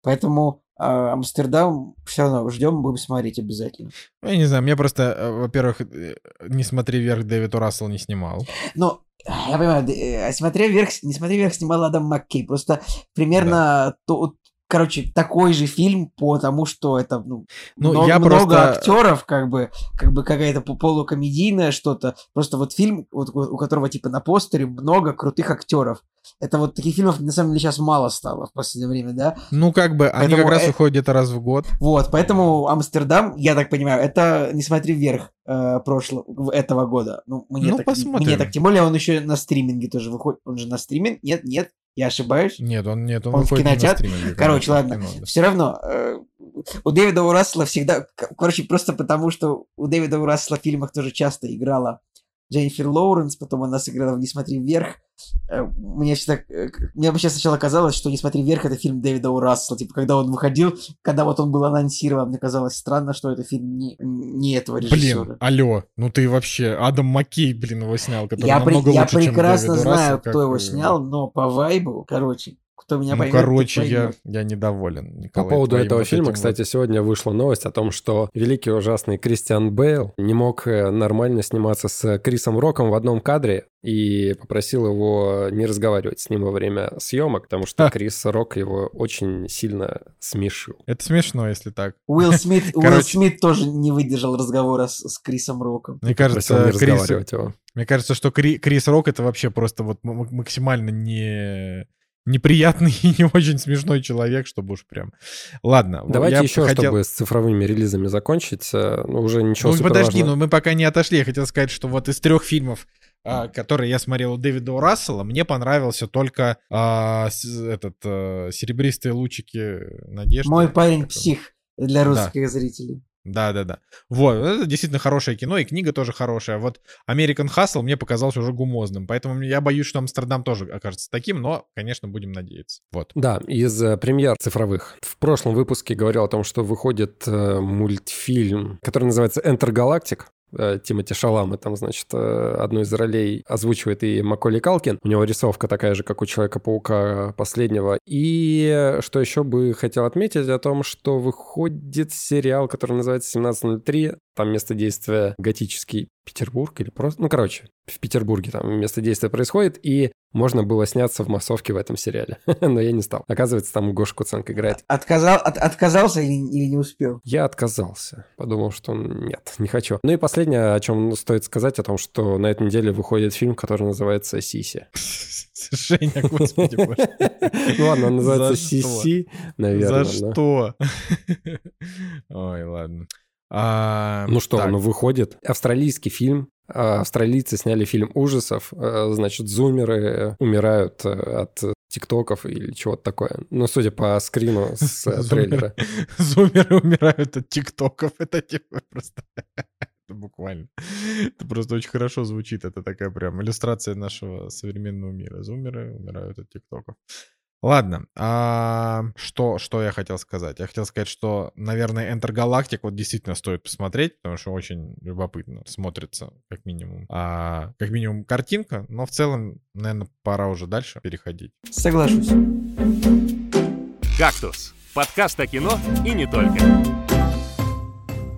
Поэтому 0.03 0.62
э, 0.79 0.85
Амстердам 0.85 1.95
все 2.07 2.23
равно 2.23 2.49
ждем, 2.51 2.83
будем 2.83 2.97
смотреть 2.97 3.39
обязательно. 3.39 3.91
Ну, 4.23 4.31
Я 4.31 4.37
не 4.37 4.47
знаю, 4.47 4.63
мне 4.63 4.77
просто, 4.77 5.03
э, 5.03 5.31
во-первых, 5.31 5.81
э, 5.81 6.17
«Не 6.49 6.65
смотри 6.65 7.01
вверх» 7.01 7.25
Дэвид. 7.25 7.55
Рассел 7.55 7.89
не 7.89 7.99
снимал. 7.99 8.47
Но 8.75 9.03
я 9.27 9.57
понимаю, 9.57 9.89
э, 9.89 10.33
смотря 10.33 10.67
вверх, 10.67 10.91
не 11.03 11.13
смотри 11.13 11.37
вверх, 11.37 11.55
снимал 11.55 11.85
Адам 11.85 12.05
Маккей. 12.05 12.45
Просто 12.45 12.81
примерно 13.15 13.95
то, 14.07 14.35
короче, 14.73 15.13
такой 15.15 15.53
же 15.53 15.67
фильм, 15.67 16.11
потому 16.17 16.65
что 16.65 16.99
это 16.99 17.19
ну, 17.21 17.45
Ну, 17.77 17.91
много, 17.91 18.07
я 18.09 18.19
много 18.19 18.31
просто- 18.57 18.71
актеров, 18.71 19.25
как 19.27 19.51
бы, 19.51 19.71
как 19.99 20.13
бы 20.15 20.25
какая-то 20.25 20.63
по- 20.63 20.77
полукомедийная 20.77 21.73
что-то. 21.73 22.15
Просто 22.33 22.57
вот 22.57 22.73
фильм, 22.73 23.07
вот, 23.13 23.29
у 23.37 23.59
которого 23.59 23.91
типа 23.91 24.09
на 24.09 24.21
постере 24.21 24.65
много 24.65 25.13
крутых 25.13 25.51
актеров. 25.51 26.03
Это 26.41 26.57
вот 26.57 26.75
таких 26.75 26.95
фильмов 26.95 27.21
на 27.21 27.33
самом 27.33 27.51
деле 27.51 27.61
сейчас 27.61 27.79
мало 27.79 28.09
стало 28.09 28.47
в 28.47 28.53
последнее 28.55 28.89
время, 28.89 29.13
да? 29.13 29.37
Ну, 29.51 29.73
как 29.73 29.97
бы, 29.97 30.09
они 30.09 30.29
Поэтому 30.29 30.43
как 30.45 30.53
раз 30.53 30.63
э- 30.63 30.67
выходят 30.69 30.93
где-то 30.93 31.13
раз 31.13 31.29
в 31.31 31.41
год. 31.43 31.67
Вот, 31.79 32.09
поэтому 32.11 32.69
Амстердам, 32.69 33.37
я 33.37 33.55
так 33.55 33.69
понимаю, 33.69 34.01
это 34.03 34.51
не 34.55 34.63
смотри 34.63 34.95
вверх 34.95 35.33
э, 35.47 35.81
прошлого 35.85 36.51
этого 36.53 36.87
года. 36.87 37.23
Ну, 37.27 37.45
мне, 37.51 37.73
Ну, 37.73 37.77
так, 37.77 37.87
посмотрим. 37.87 38.27
мне 38.29 38.37
так, 38.39 38.51
тем 38.53 38.63
более 38.63 38.83
он 38.83 38.95
еще 38.95 39.21
на 39.21 39.37
стриминге 39.37 39.89
тоже 39.89 40.11
выходит. 40.11 40.41
Он 40.47 40.57
же 40.57 40.67
на 40.69 40.79
стриминг? 40.79 41.19
Нет, 41.23 41.43
нет, 41.45 41.69
я 41.95 42.07
ошибаюсь. 42.07 42.59
Нет, 42.59 42.87
он 42.87 43.05
нет, 43.05 43.27
он, 43.27 43.35
Он 43.35 43.45
в 43.45 43.51
кинотеатр? 43.51 43.99
стриминге, 44.07 44.35
Короче, 44.35 44.71
ладно. 44.71 44.97
кино. 44.97 45.25
Все 45.25 45.41
равно, 45.43 45.79
э, 45.83 46.19
у 46.85 46.91
Дэвида 46.91 47.23
У. 47.23 47.33
Рассела 47.33 47.65
всегда... 47.67 48.07
Короче, 48.39 48.65
просто 48.65 48.93
потому, 48.93 49.31
что 49.31 49.65
у 49.77 49.87
Дэвида 49.87 50.19
У. 50.19 50.25
Рассела 50.25 50.59
в 50.59 50.63
фильмах 50.63 50.93
тоже 50.93 51.11
часто 51.11 51.55
играла 51.55 52.01
Дженнифер 52.51 52.89
Лоуренс, 52.89 53.37
потом 53.37 53.63
она 53.65 53.79
сыграла 53.79 54.17
в 54.17 54.19
«Не 54.19 54.27
смотри 54.27 54.59
вверх». 54.59 54.97
Э, 55.51 55.63
Мне 55.63 56.15
всегда... 56.15 56.41
э, 56.49 56.69
Мне 56.95 57.11
вообще 57.11 57.31
сначала 57.31 57.57
казалось, 57.57 57.95
что 57.95 58.11
«Не 58.11 58.17
смотри 58.17 58.43
вверх»— 58.43 58.65
это 58.67 58.77
фильм 58.77 59.01
Дэвида. 59.01 59.29
Рассела. 59.41 59.79
Типа, 59.79 59.95
когда 59.95 60.17
он 60.17 60.31
выходил, 60.31 60.75
когда 61.03 61.25
вот 61.25 61.39
он 61.41 61.51
был 61.53 61.65
анонсирован, 61.65 62.29
мне 62.29 62.39
казалось 62.39 62.77
странно, 62.77 63.13
что 63.13 63.31
это 63.31 63.43
фильм 63.45 63.77
не, 63.77 63.97
не 64.01 64.55
этого 64.55 64.79
режиссера. 64.79 65.25
Блин, 65.25 65.37
алло, 65.41 65.85
ну 65.97 66.11
ты 66.11 66.29
вообще, 66.29 66.73
Адам 66.75 67.07
Маккей, 67.07 67.55
блин, 67.55 67.83
его 67.83 67.97
снял, 67.97 68.29
который 68.29 68.47
Я, 68.47 68.61
при- 68.61 68.75
намного 68.75 68.91
я 68.91 69.01
лучше, 69.03 69.13
чем 69.23 69.35
прекрасно 69.35 69.69
Дэвид 69.75 69.83
знаю, 69.83 69.99
Рассел, 69.99 70.19
кто 70.19 70.31
как, 70.33 70.43
его 70.43 70.57
э, 70.57 70.59
снял, 70.61 71.01
но 71.05 71.29
по 71.29 71.49
вайбу, 71.49 72.05
короче, 72.07 72.57
кто 72.83 72.99
меня 72.99 73.13
Ну, 73.15 73.19
поймет, 73.19 73.35
короче, 73.35 73.85
я, 73.85 74.13
я 74.25 74.43
недоволен. 74.43 75.13
По 75.13 75.19
Николай, 75.21 75.51
поводу 75.51 75.71
твоим 75.71 75.87
этого 75.87 75.99
вот 76.01 76.09
фильма, 76.09 76.25
этим 76.27 76.35
кстати, 76.35 76.63
сегодня 76.65 77.03
вышла 77.03 77.33
новость 77.33 77.65
о 77.67 77.71
том, 77.71 77.91
что 77.91 78.29
великий 78.35 78.71
ужасный 78.71 79.19
Кристиан 79.19 79.71
Бейл 79.73 80.13
не 80.19 80.35
мог 80.35 80.67
э, 80.67 80.91
нормально 80.91 81.43
сниматься 81.43 81.89
с 81.89 82.19
Крисом 82.19 82.59
Роком 82.59 82.91
в 82.91 82.95
одном 82.95 83.21
кадре 83.21 83.67
и 83.83 84.35
попросил 84.35 84.87
его 84.87 85.49
не 85.51 85.67
разговаривать 85.67 86.21
с 86.21 86.31
ним 86.31 86.43
во 86.43 86.53
время 86.53 86.93
съемок, 86.99 87.45
потому 87.45 87.67
что 87.67 87.85
Ха. 87.85 87.91
Крис 87.91 88.25
Рок 88.25 88.57
его 88.57 88.87
очень 88.93 89.49
сильно 89.49 90.01
смешил. 90.21 90.77
Это 90.87 91.05
смешно, 91.05 91.49
если 91.49 91.71
так. 91.71 91.97
Уилл 92.07 92.33
Смит, 92.39 92.65
Уилл. 92.75 93.03
Смит 93.03 93.41
тоже 93.41 93.67
не 93.67 93.91
выдержал 93.91 94.37
разговора 94.37 94.87
с, 94.87 94.99
с 94.99 95.19
Крисом 95.19 95.63
Роком. 95.63 95.99
Мне 96.01 96.15
кажется, 96.15 96.63
Крис, 96.71 96.75
разговаривать 96.81 97.33
его. 97.33 97.55
мне 97.75 97.85
кажется, 97.87 98.15
что 98.15 98.31
Кри- 98.31 98.59
Крис 98.59 98.87
Рок 98.87 99.09
это 99.09 99.23
вообще 99.25 99.51
просто 99.51 99.83
вот 99.83 99.99
максимально 100.03 100.91
не 100.91 101.87
неприятный 102.25 102.93
и 103.03 103.15
не 103.19 103.25
очень 103.33 103.59
смешной 103.59 104.03
человек, 104.03 104.47
чтобы 104.47 104.75
уж 104.75 104.87
прям. 104.87 105.13
Ладно. 105.63 106.05
Давайте 106.09 106.37
я 106.37 106.43
еще, 106.43 106.63
хотел- 106.67 106.85
чтобы 106.85 107.05
с 107.05 107.09
цифровыми 107.09 107.65
релизами 107.65 108.07
закончить, 108.07 108.69
э, 108.73 109.03
ну, 109.07 109.21
уже 109.21 109.43
ничего 109.43 109.75
Ну 109.75 109.83
подожди, 109.83 110.19
важного. 110.19 110.37
ну 110.37 110.45
мы 110.45 110.49
пока 110.49 110.75
не 110.75 110.85
отошли. 110.85 111.19
Я 111.19 111.25
хотел 111.25 111.47
сказать, 111.47 111.71
что 111.71 111.89
вот 111.89 112.09
из 112.09 112.21
трех 112.21 112.45
фильмов, 112.45 112.87
а, 113.25 113.49
которые 113.49 113.91
я 113.91 113.99
смотрел 113.99 114.35
у 114.35 114.37
Дэвида. 114.37 114.81
Рассела, 114.81 115.23
мне 115.25 115.45
понравился 115.45 116.07
только 116.07 116.59
а, 116.71 117.29
с- 117.31 117.45
этот 117.45 117.97
а, 118.05 118.51
«Серебристые 118.53 119.13
лучики 119.13 119.79
надежды». 120.09 120.51
Мой 120.51 120.69
парень 120.69 121.07
псих 121.07 121.53
для 121.79 122.05
русских 122.05 122.49
зрителей. 122.51 123.03
Да, 123.25 123.53
да, 123.53 123.65
да. 123.65 123.79
Вот, 124.09 124.35
это 124.35 124.67
действительно 124.67 124.99
хорошее 124.99 125.37
кино, 125.37 125.59
и 125.59 125.65
книга 125.65 125.93
тоже 125.93 126.13
хорошая. 126.13 126.59
Вот 126.59 126.81
American 127.09 127.49
Hustle 127.55 127.83
мне 127.83 127.97
показался 127.97 128.41
уже 128.41 128.53
гумозным, 128.53 129.07
поэтому 129.07 129.43
я 129.43 129.61
боюсь, 129.61 129.87
что 129.87 130.01
Амстердам 130.01 130.43
тоже 130.43 130.69
окажется 130.71 131.09
таким, 131.11 131.41
но, 131.41 131.67
конечно, 131.77 132.09
будем 132.09 132.33
надеяться. 132.33 132.83
Вот. 132.91 133.13
Да, 133.15 133.41
из 133.47 133.81
э, 133.83 133.97
премьер 133.97 134.37
цифровых. 134.39 134.97
В 135.03 135.17
прошлом 135.19 135.55
выпуске 135.55 135.95
говорил 135.95 136.25
о 136.25 136.29
том, 136.29 136.43
что 136.43 136.65
выходит 136.65 137.23
э, 137.27 137.61
мультфильм, 137.61 138.79
который 138.83 139.05
называется 139.05 139.41
Enter 139.41 139.71
Galactic. 139.71 140.23
Э, 140.57 140.79
Тимоти 140.83 141.15
Шалама 141.15 141.57
там, 141.57 141.77
значит, 141.77 142.07
э, 142.13 142.57
одну 142.59 142.81
из 142.81 142.93
ролей 142.93 143.43
озвучивает 143.47 144.03
и 144.03 144.23
Маколи 144.23 144.59
Калкин. 144.59 144.99
У 145.03 145.09
него 145.09 145.25
рисовка 145.25 145.69
такая 145.69 145.95
же, 145.95 146.03
как 146.03 146.23
у 146.23 146.27
Человека-паука 146.27 147.35
последнего. 147.37 147.99
И 148.07 148.99
что 149.01 149.21
еще 149.21 149.45
бы 149.45 149.75
хотел 149.75 150.05
отметить 150.05 150.49
о 150.49 150.59
том, 150.59 150.83
что 150.83 151.19
выходит 151.19 152.13
сериал, 152.13 152.69
который 152.69 152.97
называется 152.97 153.39
«1703». 153.39 154.17
Там 154.35 154.51
место 154.51 154.75
действия 154.75 155.35
готический 155.39 156.09
Петербург 156.25 156.81
или 156.81 156.91
просто... 156.91 157.21
Ну, 157.21 157.29
короче, 157.29 157.69
в 157.87 157.99
Петербурге 157.99 158.51
там 158.51 158.73
место 158.79 159.01
действия 159.01 159.29
происходит, 159.29 159.79
и 159.85 160.13
можно 160.33 160.63
было 160.63 160.87
сняться 160.87 161.25
в 161.25 161.29
массовке 161.29 161.73
в 161.73 161.77
этом 161.77 161.97
сериале. 161.97 162.39
Но 162.61 162.81
я 162.81 162.93
не 162.93 163.03
стал. 163.03 163.25
Оказывается, 163.29 163.73
там 163.73 163.93
Гоша 163.93 164.15
Куценко 164.15 164.53
играет. 164.53 164.85
Отказал, 164.87 165.37
от- 165.39 165.59
отказался 165.59 166.21
или, 166.21 166.33
или 166.33 166.71
не 166.71 166.79
успел? 166.79 167.21
Я 167.25 167.45
отказался. 167.45 168.27
Подумал, 168.37 168.71
что 168.71 168.95
нет, 168.95 169.55
не 169.59 169.69
хочу. 169.69 169.99
Ну 170.03 170.13
и 170.13 170.17
последнее, 170.17 170.75
о 170.75 170.81
чем 170.81 171.15
стоит 171.17 171.45
сказать, 171.45 171.79
о 171.79 171.83
том, 171.83 171.99
что 171.99 172.39
на 172.39 172.47
этой 172.47 172.67
неделе 172.67 172.93
выходит 172.93 173.35
фильм, 173.35 173.55
который 173.55 173.87
называется 173.87 174.41
«Сиси». 174.41 174.87
Женя, 175.73 176.23
господи 176.31 176.77
боже. 176.77 176.97
Ну 177.79 177.87
ладно, 177.87 178.07
он 178.07 178.17
называется? 178.17 178.57
«Сиси», 178.57 179.29
наверное. 179.59 180.05
За 180.05 180.13
что? 180.13 180.75
Ой, 182.31 182.65
ладно. 182.65 183.07
А, 183.55 184.27
Ну 184.29 184.41
что, 184.41 184.57
так, 184.57 184.69
он 184.69 184.79
выходит. 184.79 185.37
Австралийский 185.47 186.09
фильм. 186.09 186.49
А, 186.69 187.01
Австралийцы 187.01 187.59
сняли 187.59 187.85
фильм 187.85 188.11
ужасов. 188.15 188.73
А, 188.75 189.13
Значит, 189.13 189.49
зумеры 189.49 190.37
умирают 190.39 191.05
э, 191.05 191.11
от 191.11 191.61
тиктоков 191.89 192.47
или 192.47 192.73
чего-то 192.73 193.03
такое. 193.03 193.45
Ну, 193.51 193.67
судя 193.67 193.91
по 193.91 194.19
скрину 194.21 194.71
с 194.77 195.07
э, 195.07 195.23
трейлера. 195.29 195.75
Зумеры 196.17 196.81
умирают 196.81 197.37
от 197.37 197.49
тиктоков. 197.51 198.13
Это 198.19 198.41
типа 198.41 198.81
просто... 198.89 199.23
Это 200.09 200.15
буквально. 200.15 200.69
Это 201.27 201.47
просто 201.47 201.75
очень 201.75 201.91
хорошо 201.91 202.25
звучит. 202.25 202.65
Это 202.65 202.83
такая 202.83 203.11
прям 203.11 203.43
иллюстрация 203.43 203.95
нашего 203.95 204.49
современного 204.49 205.13
мира. 205.13 205.43
Зумеры 205.43 205.95
умирают 205.95 206.39
от 206.39 206.49
тиктоков. 206.49 206.95
Ладно, 207.63 208.07
а 208.17 209.05
что, 209.15 209.59
что 209.59 209.85
я 209.85 209.93
хотел 209.93 210.19
сказать? 210.19 210.59
Я 210.59 210.67
хотел 210.67 210.85
сказать, 210.85 211.07
что, 211.07 211.53
наверное, 211.55 212.13
Enter 212.13 212.33
Galactic 212.33 212.81
вот 212.83 212.97
действительно 212.97 213.37
стоит 213.37 213.63
посмотреть, 213.63 214.17
потому 214.21 214.37
что 214.37 214.51
очень 214.51 214.97
любопытно 215.01 215.63
смотрится, 215.67 216.33
как 216.51 216.65
минимум. 216.65 217.07
А, 217.09 217.73
как 217.79 217.91
минимум 217.91 218.25
картинка, 218.25 218.85
но 218.89 219.07
в 219.07 219.11
целом, 219.11 219.61
наверное, 219.75 220.09
пора 220.25 220.49
уже 220.49 220.67
дальше 220.67 220.99
переходить. 221.01 221.53
Соглашусь. 221.71 222.31
«Кактус»— 224.19 224.75
подкаст 224.95 225.39
о 225.39 225.47
кино 225.47 225.79
и 226.05 226.11
не 226.11 226.27
только. 226.27 226.59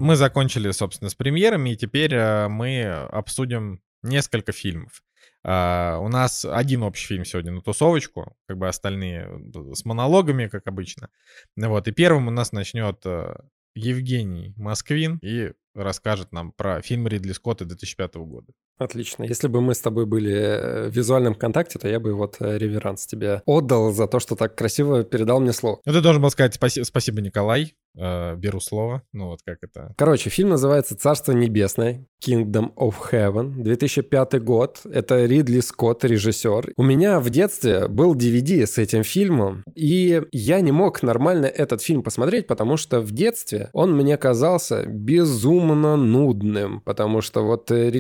Мы 0.01 0.17
закончили, 0.17 0.71
собственно, 0.73 1.09
с 1.09 1.15
премьерами, 1.15 1.71
и 1.71 1.77
теперь 1.77 2.15
э, 2.15 2.49
мы 2.49 2.85
обсудим 2.85 3.81
несколько 4.03 4.53
фильмов. 4.53 5.03
А, 5.47 5.99
у 5.99 6.09
нас 6.09 6.45
один 6.45 6.83
общий 6.83 7.07
фильм 7.07 7.25
сегодня 7.27 7.53
на 7.53 7.61
тусовочку, 7.61 8.35
как 8.49 8.57
бы 8.57 8.67
остальные 8.67 9.29
э, 9.55 9.75
с 9.75 9.85
монологами, 9.85 10.49
как 10.49 10.67
обычно. 10.67 11.11
Вот, 11.55 11.87
и 11.87 11.93
первым 11.93 12.29
у 12.29 12.31
нас 12.31 12.53
начнет 12.53 13.05
э, 13.05 13.35
Евгений 13.75 14.55
Москвин 14.57 15.19
и 15.23 15.53
расскажет 15.75 16.33
нам 16.33 16.53
про 16.53 16.81
фильм 16.81 17.07
Ридли 17.07 17.33
Скотта 17.33 17.67
2005 17.67 18.15
года. 18.15 18.53
Отлично. 18.79 19.25
Если 19.25 19.49
бы 19.49 19.61
мы 19.61 19.75
с 19.75 19.81
тобой 19.81 20.07
были 20.07 20.33
э, 20.35 20.89
в 20.89 20.97
визуальном 20.97 21.35
контакте, 21.35 21.79
то 21.79 21.89
я 21.89 22.01
бы 22.01 22.15
вот 22.15 22.37
э, 22.41 22.59
реверанс 22.59 23.07
тебе 23.07 23.43
отдал 23.47 23.93
за 23.93 24.07
то, 24.07 24.19
что 24.19 24.35
так 24.35 24.57
красиво 24.57 25.05
передал 25.05 25.41
мне 25.41 25.53
слово. 25.53 25.81
Ну, 25.85 25.93
ты 25.93 26.01
должен 26.01 26.21
был 26.21 26.31
сказать 26.31 26.57
спаси- 26.57 26.85
спасибо, 26.85 27.21
Николай. 27.21 27.75
Э, 27.97 28.35
беру 28.35 28.59
слово. 28.61 29.03
Ну, 29.13 29.29
вот 29.29 29.41
как 29.45 29.59
это. 29.63 29.95
Короче, 29.97 30.29
фильм 30.29 30.49
называется 30.49 30.97
«Царство 30.97 31.31
небесное», 31.33 32.07
Kingdom 32.27 32.75
of 32.75 32.95
Heaven, 33.13 33.63
2005 33.63 34.43
год. 34.43 34.81
Это 34.91 35.25
Ридли 35.27 35.61
Скотт, 35.61 36.05
режиссер. 36.05 36.73
У 36.77 36.83
меня 36.83 37.21
в 37.21 37.31
детстве 37.31 37.87
был 37.87 38.17
DVD 38.17 38.67
с 38.67 38.79
этим 38.79 39.05
фильмом, 39.05 39.63
и 39.75 40.23
я 40.33 40.61
не 40.61 40.73
мог 40.73 41.03
нормально 41.03 41.47
этот 41.47 41.83
фильм 41.83 42.03
посмотреть, 42.03 42.47
потому 42.47 42.77
что 42.77 43.01
в 43.01 43.13
детстве 43.13 43.71
он 43.73 43.95
мне 43.95 44.17
казался 44.17 44.87
безумно 44.87 45.97
нудным, 45.97 46.81
потому 46.81 47.21
что 47.21 47.45
вот 47.45 47.71
э, 47.71 47.91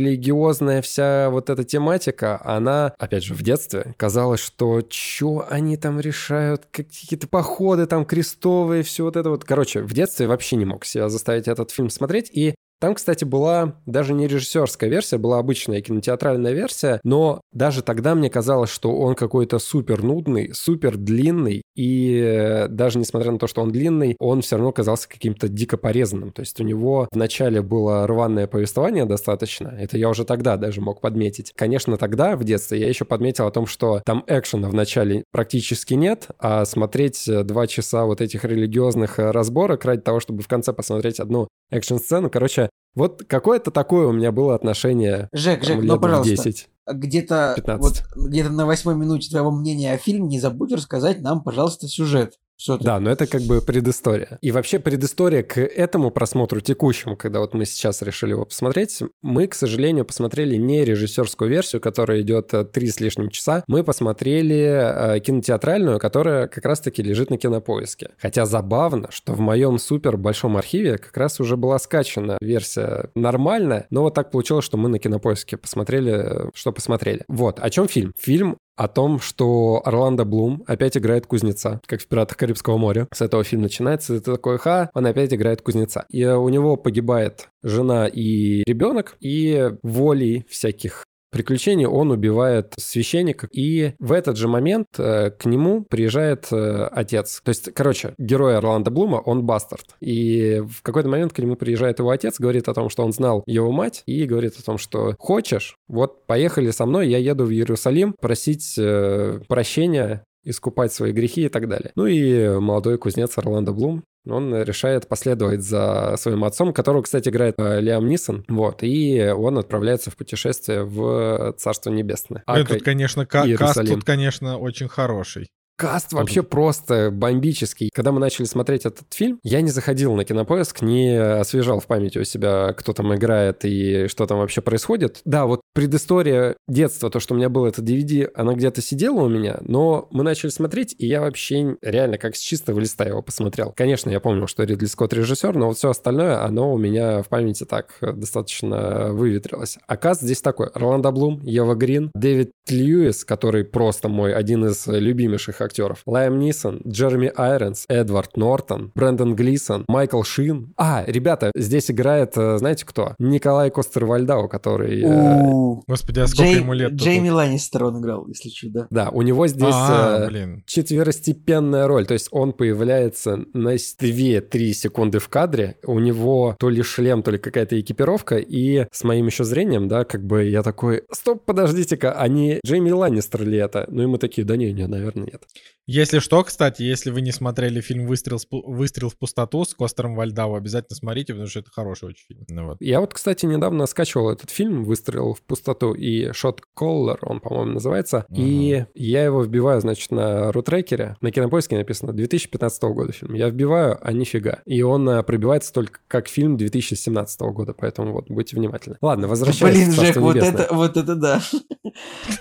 религиозная 0.64 0.83
вся 0.83 1.31
вот 1.31 1.50
эта 1.50 1.64
тематика, 1.64 2.40
она, 2.44 2.92
опять 2.98 3.24
же, 3.24 3.35
в 3.35 3.42
детстве 3.42 3.94
казалось, 3.96 4.40
что 4.40 4.83
чё 4.83 5.46
они 5.48 5.77
там 5.77 6.00
решают, 6.00 6.66
какие-то 6.70 7.29
походы 7.29 7.87
там 7.87 8.05
крестовые, 8.05 8.83
все 8.83 9.05
вот 9.05 9.16
это 9.16 9.31
вот. 9.31 9.44
Короче, 9.44 9.83
в 9.83 9.92
детстве 9.92 10.27
вообще 10.27 10.57
не 10.57 10.64
мог 10.64 10.85
себя 10.85 11.09
заставить 11.09 11.48
этот 11.48 11.70
фильм 11.70 11.90
смотреть, 11.90 12.31
и 12.33 12.55
там, 12.81 12.94
кстати, 12.94 13.24
была 13.24 13.81
даже 13.87 14.12
не 14.12 14.27
режиссерская 14.27 14.90
версия, 14.90 15.16
была 15.16 15.38
обычная 15.38 15.81
кинотеатральная 15.81 16.53
версия, 16.53 17.00
но 17.03 17.40
даже 17.53 17.83
тогда 17.83 18.14
мне 18.14 18.29
казалось, 18.29 18.70
что 18.70 18.94
он 18.98 19.14
какой-то 19.14 19.59
супер 19.59 20.03
нудный, 20.03 20.53
супер 20.53 20.96
длинный, 20.96 21.62
и 21.74 22.20
э, 22.24 22.68
даже 22.68 22.98
несмотря 22.98 23.32
на 23.32 23.38
то, 23.38 23.46
что 23.46 23.62
он 23.62 23.70
длинный, 23.70 24.16
он 24.18 24.42
все 24.42 24.56
равно 24.56 24.72
казался 24.72 25.08
каким-то 25.08 25.48
дико 25.48 25.76
порезанным. 25.76 26.32
То 26.32 26.40
есть 26.40 26.60
у 26.60 26.64
него 26.64 27.08
вначале 27.10 27.62
было 27.62 28.06
рваное 28.06 28.46
повествование 28.46 29.04
достаточно, 29.04 29.68
это 29.68 29.98
я 29.98 30.08
уже 30.08 30.24
тогда 30.24 30.56
даже 30.56 30.80
мог 30.80 31.00
подметить. 31.00 31.52
Конечно, 31.56 31.96
тогда, 31.96 32.37
в 32.37 32.44
детстве, 32.44 32.80
я 32.80 32.88
еще 32.88 33.04
подметил 33.04 33.46
о 33.46 33.50
том, 33.50 33.66
что 33.66 34.02
там 34.04 34.24
экшена 34.26 34.68
вначале 34.68 35.24
практически 35.32 35.94
нет, 35.94 36.28
а 36.38 36.64
смотреть 36.64 37.28
э, 37.28 37.42
два 37.42 37.66
часа 37.66 38.04
вот 38.04 38.20
этих 38.20 38.44
религиозных 38.44 39.18
э, 39.18 39.30
разборок 39.30 39.84
ради 39.84 40.02
того, 40.02 40.20
чтобы 40.20 40.42
в 40.42 40.48
конце 40.48 40.72
посмотреть 40.72 41.20
одну 41.20 41.48
экшн-сцену, 41.70 42.30
короче, 42.30 42.70
вот 42.94 43.24
какое-то 43.26 43.70
такое 43.70 44.06
у 44.06 44.12
меня 44.12 44.30
было 44.30 44.54
отношение 44.54 45.28
Жек, 45.32 45.60
там, 45.64 45.80
Жек, 45.80 45.84
ну 45.84 45.98
пожалуйста, 45.98 46.30
10. 46.30 46.68
Где-то 46.86 47.54
15. 47.56 47.82
вот 47.82 48.04
где-то 48.16 48.50
на 48.50 48.66
восьмой 48.66 48.94
минуте 48.94 49.30
твоего 49.30 49.50
мнения 49.50 49.92
о 49.92 49.98
фильме 49.98 50.26
не 50.28 50.40
забудь 50.40 50.72
рассказать 50.72 51.20
нам, 51.20 51.42
пожалуйста, 51.42 51.88
сюжет. 51.88 52.38
Все 52.56 52.78
Да, 52.78 53.00
но 53.00 53.10
это 53.10 53.26
как 53.26 53.42
бы 53.42 53.60
предыстория. 53.60 54.38
И 54.40 54.52
вообще 54.52 54.78
предыстория 54.78 55.42
к 55.42 55.58
этому 55.58 56.10
просмотру 56.10 56.60
текущему, 56.60 57.16
когда 57.16 57.40
вот 57.40 57.54
мы 57.54 57.64
сейчас 57.64 58.00
решили 58.02 58.30
его 58.30 58.44
посмотреть, 58.44 59.02
мы, 59.22 59.46
к 59.46 59.54
сожалению, 59.54 60.04
посмотрели 60.04 60.56
не 60.56 60.84
режиссерскую 60.84 61.50
версию, 61.50 61.80
которая 61.80 62.20
идет 62.20 62.54
э, 62.54 62.64
три 62.64 62.88
с 62.88 63.00
лишним 63.00 63.30
часа, 63.30 63.64
мы 63.66 63.82
посмотрели 63.82 65.16
э, 65.16 65.20
кинотеатральную, 65.20 65.98
которая 65.98 66.46
как 66.48 66.64
раз-таки 66.64 67.02
лежит 67.02 67.30
на 67.30 67.38
кинопоиске. 67.38 68.10
Хотя 68.18 68.46
забавно, 68.46 69.10
что 69.10 69.32
в 69.32 69.40
моем 69.40 69.78
супер 69.78 70.16
большом 70.16 70.56
архиве 70.56 70.98
как 70.98 71.16
раз 71.16 71.40
уже 71.40 71.56
была 71.56 71.78
скачана 71.78 72.38
версия 72.40 73.10
нормальная, 73.14 73.87
но 73.90 74.02
вот 74.02 74.14
так 74.14 74.31
получилось, 74.31 74.64
что 74.64 74.76
мы 74.76 74.88
на 74.88 74.98
кинопоиске 74.98 75.56
посмотрели, 75.56 76.12
э, 76.12 76.50
что 76.54 76.72
посмотрели. 76.72 77.24
Вот, 77.29 77.58
о 77.58 77.68
чем 77.70 77.88
фильм? 77.88 78.12
Фильм 78.18 78.58
о 78.77 78.88
том, 78.88 79.20
что 79.20 79.81
Орландо 79.85 80.25
Блум 80.25 80.64
опять 80.66 80.96
играет 80.96 81.27
кузнеца, 81.27 81.81
как 81.87 82.00
в 82.00 82.06
«Пиратах 82.06 82.37
Карибского 82.37 82.77
моря». 82.77 83.06
С 83.12 83.20
этого 83.20 83.44
фильм 83.44 83.62
начинается, 83.62 84.14
это 84.14 84.33
такой, 84.35 84.58
ха, 84.58 84.90
он 84.94 85.06
опять 85.06 85.33
играет 85.33 85.62
кузнеца. 85.62 86.04
И 86.08 86.25
у 86.25 86.48
него 86.48 86.77
погибает 86.77 87.48
жена 87.62 88.06
и 88.06 88.62
ребенок, 88.66 89.16
и 89.20 89.72
волей 89.83 90.46
всяких 90.48 91.04
приключений 91.35 91.87
он 91.87 92.12
убивает 92.12 92.74
священника, 92.78 93.48
и 93.50 93.94
в 93.98 94.12
этот 94.12 94.37
же 94.37 94.46
момент 94.46 94.87
э, 94.98 95.30
к 95.30 95.46
нему 95.46 95.82
приезжает 95.82 96.46
э, 96.52 96.88
отец. 96.92 97.42
То 97.44 97.48
есть, 97.48 97.74
короче, 97.74 98.14
герой 98.18 98.56
Орландо 98.56 98.92
Блума, 98.92 99.16
он 99.16 99.44
бастард. 99.44 99.96
И 100.00 100.62
в 100.64 100.82
какой-то 100.82 101.08
момент 101.08 101.32
к 101.32 101.38
нему 101.40 101.56
приезжает 101.56 101.98
его 101.98 102.10
отец, 102.10 102.38
говорит 102.38 102.68
о 102.68 102.74
том, 102.74 102.88
что 102.88 103.04
он 103.04 103.12
знал 103.12 103.42
его 103.46 103.72
мать, 103.72 104.04
и 104.06 104.26
говорит 104.26 104.54
о 104.60 104.62
том, 104.62 104.78
что 104.78 105.16
хочешь, 105.18 105.76
вот 105.88 106.24
поехали 106.26 106.70
со 106.70 106.87
мной, 106.87 107.08
я 107.08 107.18
еду 107.18 107.46
в 107.46 107.50
Иерусалим 107.50 108.14
просить 108.20 108.78
э, 108.78 109.40
прощения 109.48 110.24
искупать 110.44 110.92
свои 110.92 111.10
грехи 111.10 111.46
и 111.46 111.48
так 111.48 111.68
далее. 111.68 111.90
Ну 111.96 112.06
и 112.06 112.60
молодой 112.60 112.96
кузнец 112.98 113.37
Орландо 113.38 113.72
Блум 113.72 114.04
он 114.27 114.54
решает 114.62 115.08
последовать 115.08 115.62
за 115.62 116.14
своим 116.16 116.44
отцом, 116.44 116.72
которого, 116.72 117.02
кстати, 117.02 117.29
играет 117.29 117.54
э, 117.58 117.81
Лиам 117.81 118.06
Нисон, 118.08 118.44
вот, 118.48 118.83
и 118.83 119.20
он 119.37 119.58
отправляется 119.58 120.10
в 120.10 120.16
путешествие 120.16 120.85
в 120.85 121.54
Царство 121.58 121.90
Небесное. 121.90 122.42
А 122.46 122.64
тут, 122.64 122.83
конечно, 122.83 123.27
ка- 123.27 123.44
каст 123.56 123.75
тут, 123.94 124.04
конечно, 124.04 124.58
очень 124.58 124.88
хороший. 124.88 125.48
Каст 125.77 126.12
вообще 126.12 126.42
просто 126.42 127.10
бомбический. 127.10 127.90
Когда 127.92 128.12
мы 128.12 128.20
начали 128.20 128.46
смотреть 128.46 128.87
этот 128.87 129.12
фильм, 129.12 129.40
я 129.42 129.60
не 129.60 129.70
заходил 129.70 130.14
на 130.14 130.25
кинопоиск, 130.25 130.83
не 130.83 131.16
освежал 131.16 131.81
в 131.81 131.87
памяти 131.87 132.18
у 132.18 132.25
себя, 132.25 132.72
кто 132.75 132.92
там 132.92 133.14
играет 133.14 133.64
и 133.64 134.06
что 134.06 134.27
там 134.27 134.38
вообще 134.38 134.60
происходит. 134.60 135.20
Да, 135.25 135.46
вот 135.46 135.60
предыстория 135.75 136.56
детства, 136.68 137.10
то, 137.10 137.18
что 137.18 137.35
у 137.35 137.37
меня 137.37 137.48
был 137.48 137.66
этот 137.66 137.85
DVD, 137.88 138.31
она 138.35 138.54
где-то 138.54 138.81
сидела 138.83 139.22
у 139.22 139.29
меня, 139.29 139.58
но 139.62 140.06
мы 140.12 140.22
начали 140.22 140.50
смотреть, 140.50 140.94
и 140.98 141.06
я 141.06 141.20
вообще 141.20 141.77
реально 141.83 142.18
как 142.18 142.37
с 142.37 142.40
чистого 142.40 142.79
листа 142.79 143.04
его 143.04 143.22
посмотрел. 143.22 143.72
Конечно, 143.77 144.10
я 144.10 144.20
помню, 144.20 144.46
что 144.46 144.62
Ридли 144.62 144.87
Скотт 144.87 145.12
режиссер, 145.12 145.56
но 145.56 145.68
вот 145.68 145.79
все 145.79 145.90
остальное, 145.90 146.44
оно 146.44 146.72
у 146.72 146.79
меня 146.79 147.22
в 147.22 147.29
памяти 147.29 147.64
так 147.64 147.98
достаточно 148.00 149.12
выветрилось. 149.12 149.79
А 149.88 149.96
каст 149.96 150.20
здесь 150.20 150.40
такой. 150.40 150.70
Роланда 150.75 151.10
Блум, 151.10 151.40
Ева 151.42 151.75
Грин, 151.75 152.12
Дэвид 152.14 152.52
Льюис, 152.68 153.25
который 153.25 153.64
просто 153.64 154.08
мой 154.08 154.33
один 154.33 154.64
из 154.66 154.87
любимейших 154.87 155.60
актеров. 155.65 156.02
Лайм 156.06 156.38
Нисон, 156.38 156.81
Джереми 156.87 157.33
Айронс, 157.35 157.85
Эдвард 157.88 158.37
Нортон, 158.37 158.92
Брэндон 158.94 159.35
Глисон, 159.35 159.85
Майкл 159.88 160.23
Шин. 160.23 160.73
А, 160.77 161.04
ребята, 161.06 161.50
здесь 161.54 161.90
играет, 161.90 162.33
э, 162.37 162.58
знаете 162.58 162.85
кто? 162.87 163.15
Николай 163.19 163.71
Костер-Вальдау, 163.71 164.48
который... 164.48 165.02
Э, 165.02 165.83
Господи, 165.87 166.21
а 166.21 166.27
сколько 166.27 166.50
Джей- 166.50 166.56
ему 166.60 166.73
лет? 166.73 166.92
Джейми 166.92 167.29
Ланнистер 167.31 167.85
он 167.85 168.00
играл, 168.00 168.27
если 168.29 168.48
что, 168.48 168.69
да. 168.71 168.87
Да, 168.90 169.10
у 169.10 169.23
него 169.23 169.46
здесь 169.46 169.75
А, 169.75 170.29
э, 170.31 170.58
четверостепенная 170.67 171.87
роль. 171.87 172.06
То 172.06 172.15
есть 172.15 172.29
он 172.31 172.52
появляется 172.52 173.40
на 173.52 173.75
2-3 173.75 174.73
секунды 174.73 175.19
в 175.19 175.29
кадре. 175.29 175.77
У 175.85 175.98
него 175.98 176.56
то 176.58 176.69
ли 176.69 176.83
шлем, 176.83 177.23
то 177.23 177.31
ли 177.31 177.38
какая-то 177.38 177.79
экипировка. 177.81 178.37
И 178.38 178.87
с 178.92 179.04
моим 179.04 179.27
еще 179.27 179.44
зрением, 179.44 179.88
да, 179.88 180.04
как 180.04 180.25
бы 180.25 180.44
я 180.44 180.62
такой, 180.62 181.02
стоп, 181.12 181.44
подождите-ка, 181.44 182.12
а 182.12 182.29
не 182.29 182.60
Джейми 182.65 182.90
Ланнистер 182.90 183.42
ли 183.44 183.58
это? 183.58 183.87
Ну 183.88 184.02
и 184.02 184.06
мы 184.06 184.19
такие, 184.19 184.44
да 184.46 184.56
не, 184.56 184.73
не, 184.73 184.87
наверное, 184.87 185.25
нет. 185.27 185.42
Если 185.87 186.19
что, 186.19 186.42
кстати, 186.42 186.81
если 186.81 187.11
вы 187.11 187.21
не 187.21 187.31
смотрели 187.31 187.83
фильм 187.83 188.07
«Выстрел, 188.07 188.38
«Выстрел 188.50 189.11
в 189.11 189.19
пустоту» 189.19 189.65
с 189.65 189.75
Костером 189.75 190.15
Вальдау, 190.15 190.55
обязательно 190.55 190.96
смотрите, 190.96 191.35
потому 191.35 191.48
что 191.48 191.61
это 191.61 191.71
хороший 191.71 192.09
очень 192.09 192.25
фильм. 192.27 192.44
Ну 192.48 192.67
вот. 192.69 192.79
Я 192.81 193.00
вот, 193.00 193.13
кстати, 193.13 193.44
недавно 193.44 193.85
скачивал 193.85 194.31
этот 194.31 194.48
фильм 194.48 194.85
«Выстрел 194.85 195.35
в 195.35 195.42
пустоту» 195.42 195.92
и 195.92 196.33
«Шот 196.33 196.63
Коллер», 196.75 197.19
он, 197.21 197.40
по-моему, 197.40 197.73
называется. 197.73 198.25
И 198.35 198.87
я 198.94 199.25
его 199.25 199.42
вбиваю, 199.42 199.83
значит, 199.83 200.11
на 200.11 200.52
рутрекере. 200.52 201.17
На 201.21 201.31
кинопоиске 201.31 201.77
написано 201.77 202.15
2015 202.15 202.83
года 202.85 203.13
фильм. 203.13 203.35
Я 203.35 203.50
вбиваю, 203.50 203.98
а 204.00 204.13
нифига. 204.13 204.61
И 204.65 204.81
он 204.81 205.07
а, 205.11 205.23
пробивается 205.23 205.71
только 205.73 206.00
как 206.09 206.29
фильм 206.29 206.57
2017 206.57 207.40
года, 207.40 207.75
поэтому 207.75 208.13
вот 208.13 208.31
будьте 208.31 208.57
внимательны. 208.57 208.96
Ладно, 209.02 209.29
возвращаясь 209.29 209.77
Блин, 209.77 209.90
в 209.90 209.94
Жек, 209.94 210.05
«Царство 210.05 210.21
вот 210.21 210.37
небесное». 210.37 210.63
это, 210.63 210.75
вот 210.75 210.96
это 210.96 211.15
да. 211.15 211.42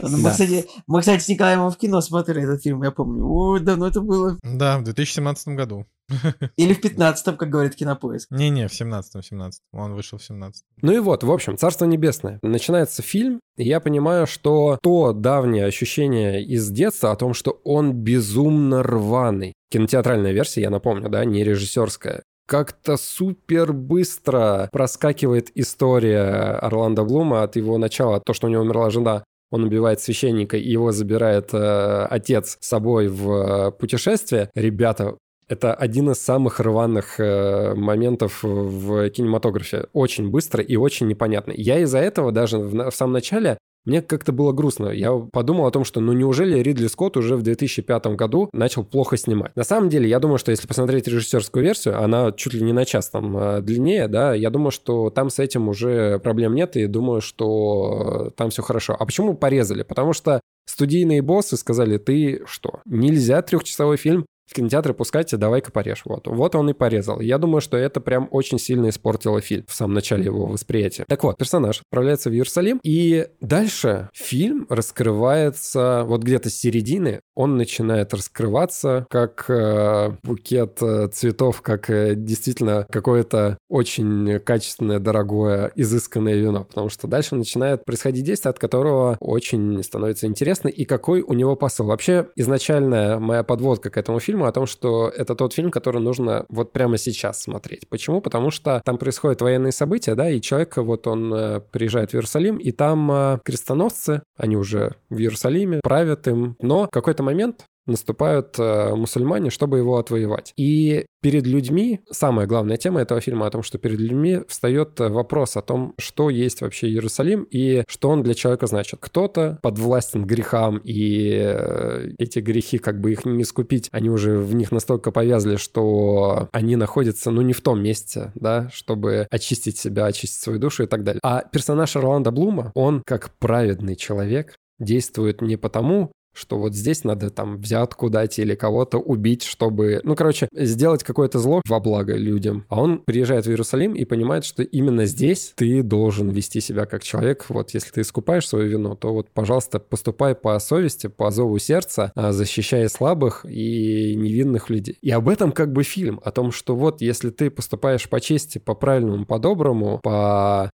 Ну, 0.01 0.18
Мы, 0.18 0.32
кстати, 0.32 0.66
мы, 0.88 0.99
кстати, 1.01 1.22
с 1.22 1.28
Николаем 1.28 1.70
в 1.70 1.78
кино 1.78 2.01
смотрели 2.01 2.43
этот 2.43 2.64
фильм, 2.64 2.82
я 2.84 2.91
помню. 2.91 3.02
Ой, 3.03 3.59
давно 3.59 3.87
это 3.87 4.01
было. 4.01 4.37
Да, 4.43 4.77
в 4.77 4.83
2017 4.83 5.49
году. 5.49 5.85
Или 6.57 6.73
в 6.73 6.83
15-м, 6.83 7.37
как 7.37 7.49
говорит 7.49 7.75
Кинопоиск. 7.75 8.29
Не-не, 8.31 8.67
в 8.67 8.71
17-м, 8.71 9.23
17 9.23 9.61
Он 9.71 9.93
вышел 9.93 10.17
в 10.17 10.21
17-м. 10.21 10.51
Ну 10.81 10.91
и 10.91 10.99
вот, 10.99 11.23
в 11.23 11.31
общем, 11.31 11.57
«Царство 11.57 11.85
небесное». 11.85 12.39
Начинается 12.41 13.01
фильм, 13.01 13.39
и 13.57 13.63
я 13.63 13.79
понимаю, 13.79 14.27
что 14.27 14.77
то 14.81 15.13
давнее 15.13 15.65
ощущение 15.65 16.43
из 16.43 16.69
детства 16.69 17.11
о 17.11 17.15
том, 17.15 17.33
что 17.33 17.61
он 17.63 17.93
безумно 17.93 18.83
рваный. 18.83 19.53
Кинотеатральная 19.71 20.33
версия, 20.33 20.61
я 20.61 20.69
напомню, 20.69 21.09
да, 21.09 21.25
не 21.25 21.43
режиссерская. 21.43 22.23
Как-то 22.45 22.97
супер 22.97 23.71
быстро 23.71 24.69
проскакивает 24.71 25.49
история 25.55 26.57
Орландо 26.57 27.03
Блума 27.05 27.43
от 27.43 27.55
его 27.55 27.77
начала, 27.77 28.19
то, 28.19 28.33
что 28.33 28.47
у 28.47 28.49
него 28.49 28.63
умерла 28.63 28.89
жена, 28.89 29.23
он 29.53 29.63
убивает 29.63 30.01
священника, 30.01 30.57
и 30.57 30.67
его 30.67 30.91
забирает 30.91 31.53
э, 31.53 32.07
отец 32.09 32.57
с 32.59 32.67
собой 32.67 33.07
в 33.07 33.31
э, 33.31 33.71
путешествие. 33.71 34.49
Ребята, 34.55 35.15
это 35.47 35.75
один 35.75 36.09
из 36.09 36.17
самых 36.17 36.59
рваных 36.59 37.19
э, 37.19 37.75
моментов 37.75 38.41
в 38.41 39.11
кинематографе. 39.11 39.85
Очень 39.93 40.31
быстро 40.31 40.63
и 40.63 40.75
очень 40.75 41.07
непонятно. 41.07 41.53
Я 41.55 41.77
из-за 41.81 41.99
этого 41.99 42.31
даже 42.31 42.57
в, 42.57 42.89
в 42.89 42.95
самом 42.95 43.13
начале 43.13 43.59
мне 43.86 44.01
как-то 44.01 44.31
было 44.31 44.51
грустно. 44.51 44.89
Я 44.89 45.11
подумал 45.11 45.65
о 45.65 45.71
том, 45.71 45.84
что 45.84 45.99
ну 45.99 46.13
неужели 46.13 46.59
Ридли 46.59 46.88
Скотт 46.88 47.17
уже 47.17 47.36
в 47.36 47.41
2005 47.41 48.07
году 48.07 48.49
начал 48.53 48.84
плохо 48.84 49.17
снимать? 49.17 49.55
На 49.55 49.63
самом 49.63 49.89
деле, 49.89 50.07
я 50.07 50.19
думаю, 50.19 50.38
что 50.38 50.51
если 50.51 50.67
посмотреть 50.67 51.07
режиссерскую 51.07 51.63
версию, 51.63 52.01
она 52.01 52.31
чуть 52.31 52.53
ли 52.53 52.61
не 52.61 52.73
на 52.73 52.86
час 52.86 53.09
там 53.09 53.38
э, 53.38 53.61
длиннее, 53.61 54.07
да, 54.07 54.34
я 54.34 54.49
думаю, 54.49 54.71
что 54.71 55.09
там 55.09 55.29
с 55.29 55.39
этим 55.39 55.67
уже 55.67 56.19
проблем 56.19 56.55
нет, 56.55 56.75
и 56.77 56.88
думаю, 56.88 57.21
что 57.21 58.27
э, 58.27 58.31
там 58.36 58.49
все 58.49 58.61
хорошо. 58.61 58.95
А 58.97 59.05
почему 59.05 59.36
порезали? 59.36 59.84
Потому 59.84 60.13
что 60.13 60.39
студийные 60.65 61.21
боссы 61.21 61.57
сказали, 61.57 61.97
ты 61.97 62.41
что, 62.45 62.81
нельзя 62.86 63.41
трехчасовой 63.41 63.97
фильм 63.97 64.25
кинотеатры 64.53 64.93
пускайте, 64.93 65.37
давай-ка 65.37 65.71
порежь. 65.71 66.03
Вот. 66.05 66.27
вот 66.27 66.55
он 66.55 66.69
и 66.69 66.73
порезал. 66.73 67.19
Я 67.19 67.37
думаю, 67.37 67.61
что 67.61 67.77
это 67.77 67.99
прям 67.99 68.27
очень 68.31 68.59
сильно 68.59 68.89
испортило 68.89 69.41
фильм 69.41 69.65
в 69.67 69.73
самом 69.73 69.95
начале 69.95 70.25
его 70.25 70.45
восприятия. 70.45 71.05
Так 71.07 71.23
вот, 71.23 71.37
персонаж 71.37 71.81
отправляется 71.81 72.29
в 72.29 72.33
Иерусалим, 72.33 72.79
и 72.83 73.27
дальше 73.41 74.09
фильм 74.13 74.65
раскрывается 74.69 76.03
вот 76.05 76.23
где-то 76.23 76.49
с 76.49 76.55
середины, 76.55 77.21
он 77.35 77.57
начинает 77.57 78.13
раскрываться 78.13 79.05
как 79.09 79.45
э, 79.49 80.15
букет 80.23 80.77
э, 80.81 81.07
цветов, 81.07 81.61
как 81.61 81.89
э, 81.89 82.13
действительно 82.15 82.85
какое-то 82.91 83.57
очень 83.69 84.39
качественное, 84.39 84.99
дорогое, 84.99 85.71
изысканное 85.75 86.35
вино, 86.35 86.63
потому 86.63 86.89
что 86.89 87.07
дальше 87.07 87.35
начинает 87.35 87.85
происходить 87.85 88.25
действие, 88.25 88.51
от 88.51 88.59
которого 88.59 89.17
очень 89.19 89.81
становится 89.83 90.27
интересно, 90.27 90.67
и 90.67 90.85
какой 90.85 91.21
у 91.21 91.33
него 91.33 91.55
посыл. 91.55 91.87
Вообще, 91.87 92.27
изначальная 92.35 93.19
моя 93.19 93.43
подводка 93.43 93.89
к 93.89 93.97
этому 93.97 94.19
фильму 94.19 94.42
о 94.45 94.51
том, 94.51 94.65
что 94.65 95.09
это 95.09 95.35
тот 95.35 95.53
фильм, 95.53 95.71
который 95.71 96.01
нужно 96.01 96.45
вот 96.49 96.71
прямо 96.71 96.97
сейчас 96.97 97.41
смотреть. 97.41 97.87
Почему? 97.89 98.21
Потому 98.21 98.51
что 98.51 98.81
там 98.85 98.97
происходят 98.97 99.41
военные 99.41 99.71
события, 99.71 100.15
да, 100.15 100.29
и 100.29 100.41
человек, 100.41 100.77
вот 100.77 101.07
он 101.07 101.33
э, 101.33 101.59
приезжает 101.71 102.11
в 102.11 102.13
Иерусалим, 102.15 102.57
и 102.57 102.71
там 102.71 103.11
э, 103.11 103.39
крестоносцы, 103.43 104.23
они 104.37 104.57
уже 104.57 104.95
в 105.09 105.17
Иерусалиме, 105.17 105.79
правят 105.83 106.27
им, 106.27 106.55
но 106.59 106.85
в 106.85 106.89
какой-то 106.89 107.23
момент 107.23 107.65
наступают 107.86 108.57
э, 108.59 108.95
мусульмане, 108.95 109.49
чтобы 109.49 109.77
его 109.77 109.97
отвоевать. 109.97 110.53
И 110.57 111.05
перед 111.21 111.45
людьми, 111.45 112.01
самая 112.11 112.47
главная 112.47 112.77
тема 112.77 113.01
этого 113.01 113.21
фильма 113.21 113.47
о 113.47 113.51
том, 113.51 113.63
что 113.63 113.77
перед 113.77 113.99
людьми 113.99 114.41
встает 114.47 114.99
э, 114.99 115.09
вопрос 115.09 115.57
о 115.57 115.61
том, 115.61 115.93
что 115.97 116.29
есть 116.29 116.61
вообще 116.61 116.88
Иерусалим 116.88 117.47
и 117.49 117.84
что 117.88 118.09
он 118.09 118.23
для 118.23 118.34
человека 118.34 118.67
значит. 118.67 118.99
Кто-то 119.01 119.59
подвластен 119.61 120.25
грехам, 120.25 120.79
и 120.84 121.31
э, 121.34 122.09
эти 122.17 122.39
грехи, 122.39 122.77
как 122.77 122.99
бы 122.99 123.11
их 123.11 123.25
не 123.25 123.43
искупить, 123.43 123.89
они 123.91 124.09
уже 124.09 124.38
в 124.38 124.53
них 124.55 124.71
настолько 124.71 125.11
повязли, 125.11 125.55
что 125.57 126.49
они 126.51 126.75
находятся, 126.75 127.31
ну, 127.31 127.41
не 127.41 127.53
в 127.53 127.61
том 127.61 127.81
месте, 127.81 128.31
да, 128.36 128.69
чтобы 128.73 129.27
очистить 129.29 129.77
себя, 129.77 130.05
очистить 130.05 130.41
свою 130.41 130.59
душу 130.59 130.84
и 130.84 130.88
так 130.88 131.03
далее. 131.03 131.19
А 131.23 131.43
персонаж 131.43 131.95
Орландо 131.95 132.31
Блума, 132.31 132.71
он 132.75 133.01
как 133.05 133.31
праведный 133.39 133.95
человек, 133.95 134.55
действует 134.79 135.41
не 135.41 135.55
потому, 135.55 136.11
что 136.34 136.57
вот 136.57 136.75
здесь 136.75 137.03
надо 137.03 137.29
там 137.29 137.57
взятку 137.57 138.09
дать 138.09 138.39
или 138.39 138.55
кого-то 138.55 138.97
убить, 138.97 139.43
чтобы, 139.43 140.01
ну, 140.03 140.15
короче, 140.15 140.47
сделать 140.51 141.03
какое-то 141.03 141.39
зло 141.39 141.61
во 141.67 141.79
благо 141.79 142.15
людям. 142.15 142.65
А 142.69 142.81
он 142.81 142.99
приезжает 142.99 143.45
в 143.45 143.49
Иерусалим 143.49 143.93
и 143.93 144.05
понимает, 144.05 144.45
что 144.45 144.63
именно 144.63 145.05
здесь 145.05 145.53
ты 145.55 145.84
должен 145.84 146.29
вести 146.29 146.59
себя 146.59 146.86
как 146.86 147.03
человек. 147.03 147.45
Вот 147.49 147.71
если 147.71 147.91
ты 147.91 148.01
искупаешь 148.01 148.47
свою 148.47 148.67
вину, 148.67 148.95
то 148.95 149.13
вот, 149.13 149.29
пожалуйста, 149.29 149.79
поступай 149.79 150.36
по 150.36 150.57
совести, 150.59 151.07
по 151.07 151.31
зову 151.31 151.57
сердца, 151.59 152.11
а, 152.15 152.31
защищая 152.31 152.89
слабых 152.89 153.45
и 153.47 154.15
невинных 154.15 154.69
людей. 154.69 154.97
И 155.01 155.11
об 155.11 155.29
этом 155.29 155.51
как 155.51 155.71
бы 155.71 155.84
фильм, 155.84 156.19
о 156.23 156.31
том, 156.31 156.51
что 156.51 156.75
вот 156.75 157.01
если 157.01 157.29
ты 157.29 157.49
поступаешь 157.49 158.09
по 158.09 158.19
чести, 158.19 158.57
по 158.57 158.73
правильному, 158.73 159.25
по 159.25 159.39
доброму, 159.39 159.99
по 160.01 160.71